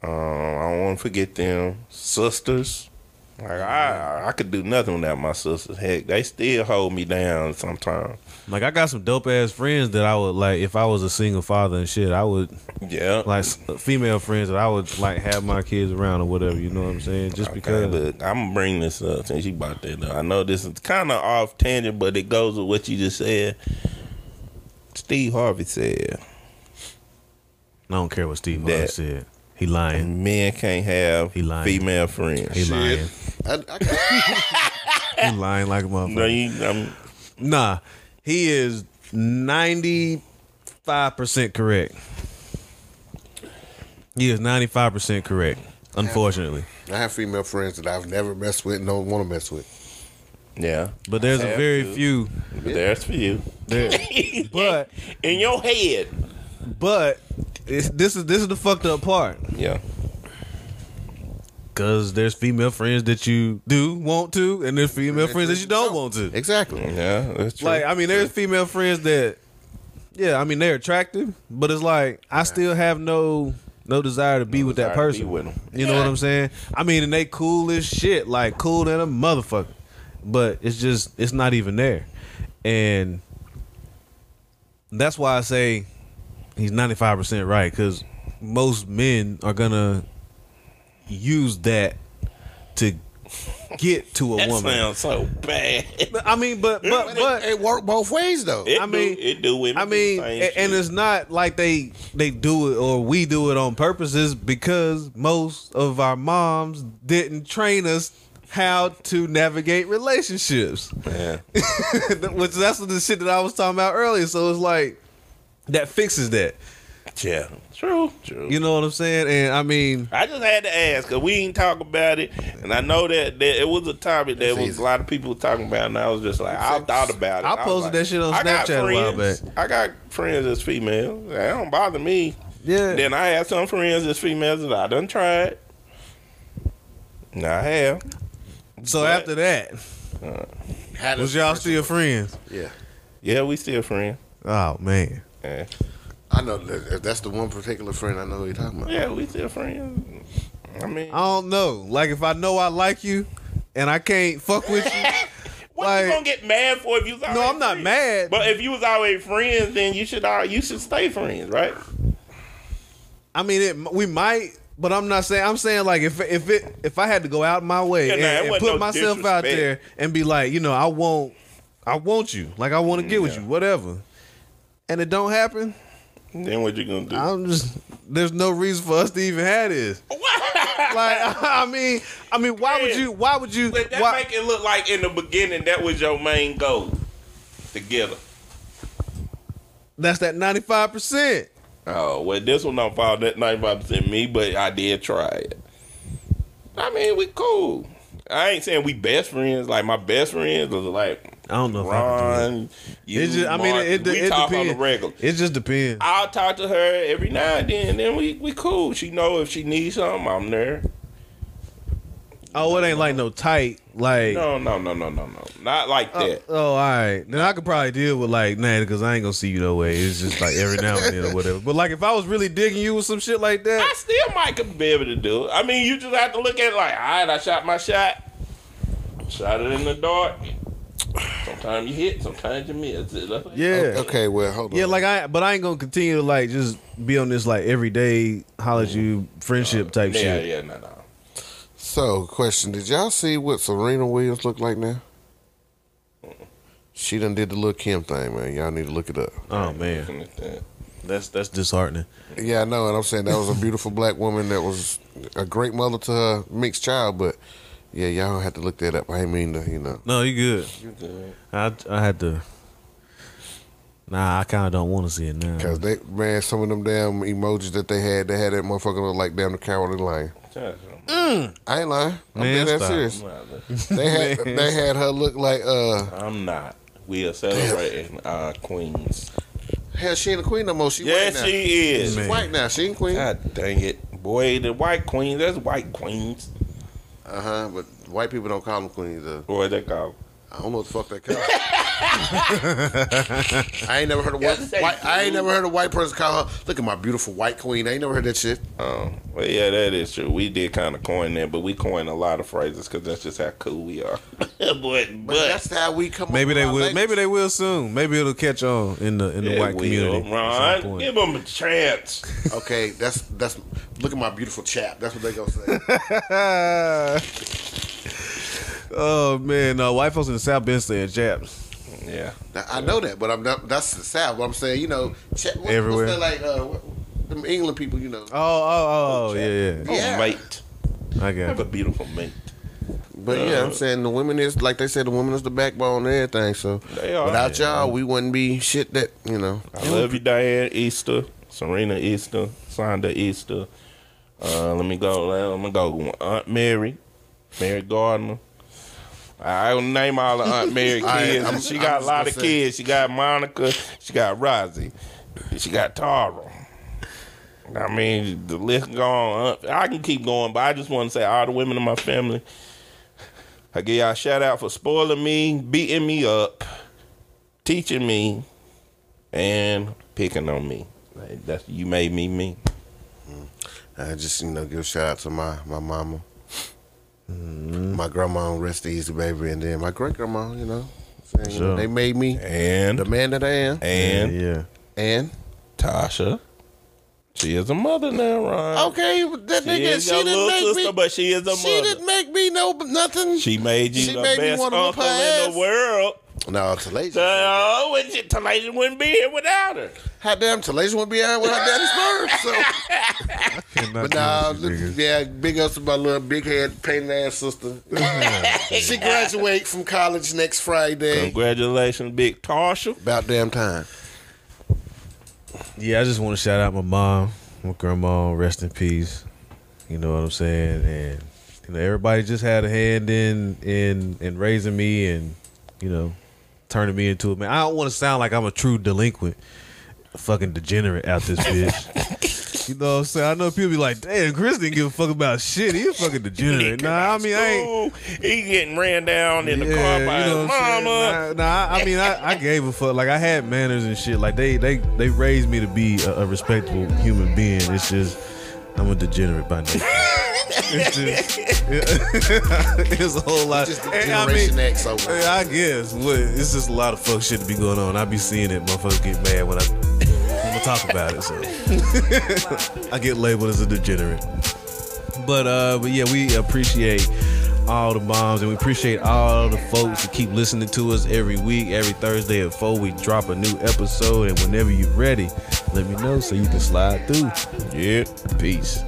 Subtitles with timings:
[0.05, 2.90] Um, I don't want to forget them sisters.
[3.39, 5.76] Like I, I could do nothing without my sisters.
[5.76, 8.16] Heck, they still hold me down sometimes.
[8.47, 11.10] Like I got some dope ass friends that I would like if I was a
[11.10, 12.12] single father and shit.
[12.12, 12.56] I would
[12.89, 16.60] Yeah, like female friends that I would like have my kids around or whatever.
[16.60, 17.32] You know what I'm saying?
[17.32, 17.93] Just Okay, because.
[17.93, 20.14] look, I'm gonna bring this up since you brought that up.
[20.14, 23.18] I know this is kind of off tangent, but it goes with what you just
[23.18, 23.56] said.
[24.94, 26.20] Steve Harvey said
[27.90, 29.26] I don't care what Steve Harvey said.
[29.56, 30.22] He lying.
[30.24, 31.64] men can't have He lying.
[31.78, 32.55] female friends.
[32.56, 33.09] He lying.
[33.47, 36.14] I, I, He lying like a motherfucker.
[36.14, 36.93] No, you, I'm,
[37.39, 37.78] Nah,
[38.22, 40.22] he is ninety
[40.85, 41.94] five percent correct.
[44.16, 45.60] He is ninety five percent correct.
[45.97, 49.51] Unfortunately, I have female friends that I've never messed with and don't want to mess
[49.52, 49.66] with.
[50.56, 51.94] yeah, but there's a very to.
[51.94, 52.28] few.
[52.55, 53.40] but there's for you.
[53.66, 53.90] There,
[54.52, 54.90] but
[55.22, 56.09] in your head,
[56.78, 57.20] but
[57.66, 59.39] it's, this is this is the fucked up part.
[59.57, 59.78] yeah.
[61.74, 65.66] Cause there's female friends that you do want to, and there's female friends that you
[65.66, 66.27] don't want to.
[66.32, 66.81] Exactly.
[66.81, 67.66] Yeah, that's true.
[67.66, 69.39] Like, I mean, there's female friends that,
[70.12, 73.55] yeah, I mean, they're attractive, but it's like I still have no
[73.86, 75.31] no desire to be with that Desire to be person.
[75.32, 75.61] with 'em.
[75.73, 76.51] You know what I'm saying?
[76.74, 79.66] I mean, and they cool as shit, like cool than a motherfucker.
[80.24, 82.07] But it's just it's not even there,
[82.65, 83.20] and
[84.93, 85.86] that's why I say
[86.56, 88.05] he's 95 percent right because
[88.40, 90.05] most men are gonna
[91.09, 91.97] use that
[92.76, 92.94] to
[93.78, 94.72] get to a that woman.
[94.72, 95.85] sounds so bad.
[96.24, 98.64] I mean, but but But, it, it worked both ways though.
[98.66, 99.56] It I do, mean- it do.
[99.56, 103.56] Women I mean, and it's not like they they do it or we do it
[103.56, 104.14] on purpose.
[104.14, 108.12] It's because most of our moms didn't train us
[108.48, 111.39] how to navigate relationships, yeah.
[112.31, 114.26] which that's the shit that I was talking about earlier.
[114.26, 115.01] So it's like
[115.69, 116.55] that fixes that.
[117.23, 118.49] yeah, true, true.
[118.51, 119.28] You know what I'm saying?
[119.28, 122.32] And I mean, I just had to ask because we ain't talk about it,
[122.62, 124.81] and I know that, that it was a topic that was easy.
[124.81, 127.47] a lot of people talking about, and I was just like, I thought about it.
[127.47, 129.91] I was posted like, that shit on I got Snapchat a while friends- I got
[130.09, 131.20] friends that's female.
[131.28, 132.35] That don't bother me.
[132.65, 132.95] yeah.
[132.95, 135.59] Then I have some friends that's females that I done tried.
[137.35, 138.03] Now I have.
[138.85, 139.73] so but- after that,
[140.23, 140.45] uh,
[140.99, 142.36] Had was y'all still friends?
[142.51, 142.69] Yeah.
[143.23, 144.19] Yeah, we still friends.
[144.45, 145.66] Oh man, Yeah,
[146.30, 148.90] I know that if that's the one particular friend I know who you're talking about.
[148.92, 150.26] yeah we still friends.
[150.82, 151.84] I mean, I don't know.
[151.86, 153.26] Like if I know I like you
[153.76, 155.02] and I can't fuck with you.
[155.74, 157.14] what like- you gonna get mad for if you?
[157.16, 157.84] Was No, I'm not friends?
[157.84, 158.30] mad.
[158.30, 161.74] But if you was always friends, then you should al- you should stay friends, right?
[163.34, 165.44] I mean, it, we might, but I'm not saying.
[165.44, 168.14] I'm saying like if if it if I had to go out my way Yeah,
[168.14, 171.34] and, nah, and put no myself out there and be like, you know, I want,
[171.86, 173.98] I want you, like I want to get with you, whatever,
[174.89, 175.74] and it don't happen.
[176.32, 177.16] Then what you gonna do?
[177.16, 177.77] I'm just
[178.12, 180.02] there's no reason for us to even have this.
[180.11, 182.01] like I mean,
[182.32, 183.12] I mean, why would you?
[183.12, 183.70] Why would you?
[183.70, 186.93] But that Why, make it look like in the beginning that was your main goal
[187.73, 188.16] together.
[189.97, 191.48] that's that 95 percent.
[191.86, 195.28] Oh well, this one don't fall that ninety five percent me, but I did try
[195.28, 195.59] it.
[196.77, 197.89] I mean, we cool.
[198.31, 199.69] I ain't saying we best friends.
[199.69, 202.56] Like my best friends was like I don't know if I can do.
[202.56, 202.68] Ron.
[203.04, 204.70] You, It just, I mean, Mark, it, it, we it talk depends.
[204.70, 205.12] on the regular.
[205.20, 205.98] It just depends.
[206.00, 207.88] I'll talk to her every now and then.
[207.88, 208.94] And then we we cool.
[208.94, 210.82] She know if she needs something, I'm there.
[212.56, 214.34] Oh, it ain't like no tight like.
[214.34, 216.42] No, no, no, no, no, no, not like Oh, that.
[216.48, 217.24] oh, all right.
[217.28, 219.74] Then I could probably deal with like, nah, because I ain't gonna see you no
[219.74, 219.96] way.
[219.96, 221.58] It's just like every now and then or whatever.
[221.58, 223.80] But like, if I was really digging you with some shit like that.
[223.80, 225.50] I that, still might be able to do it.
[225.52, 227.76] I mean, you just have to look at it like, all right, I shot my
[227.76, 228.22] shot,
[229.28, 230.36] shot it in the dark.
[231.45, 233.12] Sometimes you hit, sometimes you miss.
[233.12, 234.78] Like- yeah, Okay, well, hold on.
[234.78, 234.86] yeah.
[234.86, 236.77] Like I, but I ain't gonna continue to like just
[237.07, 240.47] be on this like everyday holler at you friendship type yeah, shit.
[240.47, 240.89] yeah, yeah, no, no.
[241.77, 245.01] So, question: Did y'all see what Serena Williams look like now?
[246.93, 248.55] She done did the Lil' Kim thing, man.
[248.55, 249.32] Y'all need to look it up.
[249.51, 250.62] Oh man, Looking at that.
[251.05, 252.07] that's that's disheartening.
[252.39, 254.99] Yeah, I know, and I'm saying that was a beautiful black woman that was
[255.36, 257.36] a great mother to her mixed child, but
[257.94, 259.08] yeah, y'all don't have to look that up.
[259.08, 260.00] I ain't mean to, you know.
[260.04, 260.68] No, you good.
[260.82, 261.34] You good.
[261.52, 262.40] I I had to.
[264.10, 265.58] Nah, I kind of don't want to see it now.
[265.58, 269.00] Cause they man, some of them damn emojis that they had, they had that motherfucker
[269.00, 270.32] look like damn the Carolyn Lane.
[270.52, 270.74] Josh,
[271.08, 272.14] I ain't lying.
[272.34, 272.88] I'm Man, dead that stop.
[273.70, 273.88] serious.
[273.88, 276.76] They had they had her look like uh I'm not.
[277.06, 279.30] We are celebrating our queens.
[279.94, 280.90] hell she ain't a queen no more.
[280.90, 281.46] She Yes, white now.
[281.46, 282.08] she is.
[282.10, 282.28] She's Man.
[282.28, 282.68] white now.
[282.68, 283.14] She ain't queen.
[283.14, 284.58] God dang it, boy!
[284.58, 285.38] The white queens.
[285.38, 286.50] That's white queens.
[287.26, 287.70] Uh huh.
[287.72, 289.26] But white people don't call them queens.
[289.26, 290.14] Uh, Boy, they call.
[290.56, 291.36] I don't know what the fuck they call.
[293.89, 295.39] I ain't never heard a white, white I ain't do.
[295.39, 296.51] never heard a white person call her.
[296.66, 297.86] Look at my beautiful white queen.
[297.89, 298.60] I ain't never heard that shit.
[298.78, 300.31] Um, well, yeah, that is true.
[300.31, 303.22] We did kind of coin that, but we coined a lot of phrases because that's
[303.22, 304.18] just how cool we are.
[304.39, 306.32] but, But, but that's how we come.
[306.32, 306.72] Maybe up they will.
[306.74, 306.94] language.
[306.94, 307.93] Maybe they will soon.
[307.94, 309.82] Maybe it'll catch on in the in the it white will.
[309.82, 310.31] community.
[310.31, 312.22] Ron, give them a chance.
[312.55, 313.59] Okay, that's that's.
[314.01, 315.01] Look at my beautiful chap.
[315.01, 315.78] That's what they gonna say.
[318.96, 321.70] Oh man, no, white folks in the South been saying chaps.
[322.06, 322.32] Yeah.
[322.70, 324.36] I know that, but I'm not, that's the South.
[324.38, 326.06] But I'm saying, you know, chap, what, Everywhere.
[326.06, 326.42] What's that like?
[326.42, 328.24] Uh, what, them England people, you know.
[328.24, 329.84] Oh, oh, oh, yeah, yeah.
[329.88, 330.18] Oh, Yeah.
[330.18, 330.62] mate.
[331.20, 331.70] I Have got a it.
[331.72, 332.32] beautiful mate.
[333.16, 336.04] But yeah, I'm saying the women is like they said, the woman is the backbone
[336.04, 336.52] of everything.
[336.52, 337.24] So They are.
[337.24, 339.62] without y'all, we wouldn't be shit that you know.
[339.72, 343.66] I love you, Diane Easter, Serena Easter, Sonda Easter.
[344.42, 345.28] Uh, let me go.
[345.28, 346.12] Let me go.
[346.20, 346.98] Aunt Mary,
[347.58, 348.38] Mary Gardner.
[349.44, 351.44] I don't name all the Aunt Mary kids.
[351.44, 352.76] I'm- she I'm got a lot of say- kids.
[352.76, 353.70] She got Monica.
[354.00, 354.90] She got Rosie.
[355.58, 356.50] She got Tara.
[357.74, 359.56] I mean, the list go on.
[359.64, 361.82] Uh, I can keep going, but I just want to say all the women in
[361.82, 362.42] my family.
[363.74, 366.62] I give y'all a shout out for spoiling me, beating me up,
[367.64, 368.44] teaching me,
[369.32, 370.86] and picking on me.
[371.16, 372.56] Like, that's you made me me.
[373.96, 376.20] I just you know give a shout out to my my mama,
[377.30, 377.96] Mm-hmm.
[377.96, 380.52] my grandma, rest easy baby, and then my great grandma.
[380.52, 380.88] You know,
[381.24, 381.76] saying, you know, Sure.
[381.76, 384.62] they made me And the man that I am, and yeah.
[384.96, 385.30] and
[385.78, 386.38] Tasha,
[387.34, 388.78] she is a mother now, Ron.
[388.92, 390.92] okay, that She nigga, is she didn't little make sister, me.
[390.92, 391.82] but she is a She mother.
[391.94, 393.38] didn't make me no nothing.
[393.38, 396.14] She made you She the made best wanna uncle in the world.
[396.48, 397.16] No, Talasia.
[397.16, 399.90] Oh, when Talasia wouldn't be here without her.
[400.20, 403.62] How damn, Talasia wouldn't be here without her daddy's sperm.
[403.74, 407.76] So, but nah, do yeah, big ups to my little big head painted ass sister.
[408.70, 411.30] she graduate from college next Friday.
[411.30, 413.00] Congratulations, big Tasha.
[413.00, 413.86] About damn time.
[415.78, 417.30] Yeah, I just want to shout out my mom,
[417.62, 419.24] my grandma, rest in peace.
[419.88, 420.84] You know what I'm saying?
[420.84, 421.24] And
[421.66, 425.34] you know, everybody just had a hand in in in raising me and
[425.80, 426.12] you know,
[426.74, 427.51] turning me into a man.
[427.51, 429.36] I don't want to sound like I'm a true delinquent,
[430.16, 432.68] fucking degenerate out this bitch.
[432.68, 433.30] you know what I'm saying?
[433.30, 435.76] I know people be like, "Damn, Chris didn't give a fuck about shit.
[435.76, 437.96] He a fucking degenerate." Nah, I mean, I ain't.
[437.96, 441.34] He getting ran down in the car by his what I'm mama.
[441.36, 442.96] Nah, nah, I I mean, I, I gave a fuck.
[442.96, 444.18] Like I had manners and shit.
[444.18, 447.60] Like they they they raised me to be a, a respectable human being.
[447.70, 448.18] It's just
[448.76, 449.78] I'm a degenerate by nature.
[450.80, 451.64] it's just
[453.01, 453.66] it's a whole lot.
[453.66, 455.18] Just and I Generation mean, X over.
[455.18, 457.96] yeah, I guess what it's just a lot of fuck shit to be going on.
[457.96, 458.64] I be seeing it.
[458.64, 461.22] Motherfuckers get mad when I when I talk about it.
[461.22, 461.34] So
[462.92, 464.24] I get labeled as a degenerate.
[465.26, 467.09] But uh, but yeah, we appreciate
[467.66, 471.36] all the moms and we appreciate all the folks that keep listening to us every
[471.36, 471.68] week.
[471.68, 475.28] Every Thursday at four, we drop a new episode, and whenever you're ready,
[475.72, 477.30] let me know so you can slide through.
[477.78, 478.05] Yeah.
[478.38, 478.82] Peace.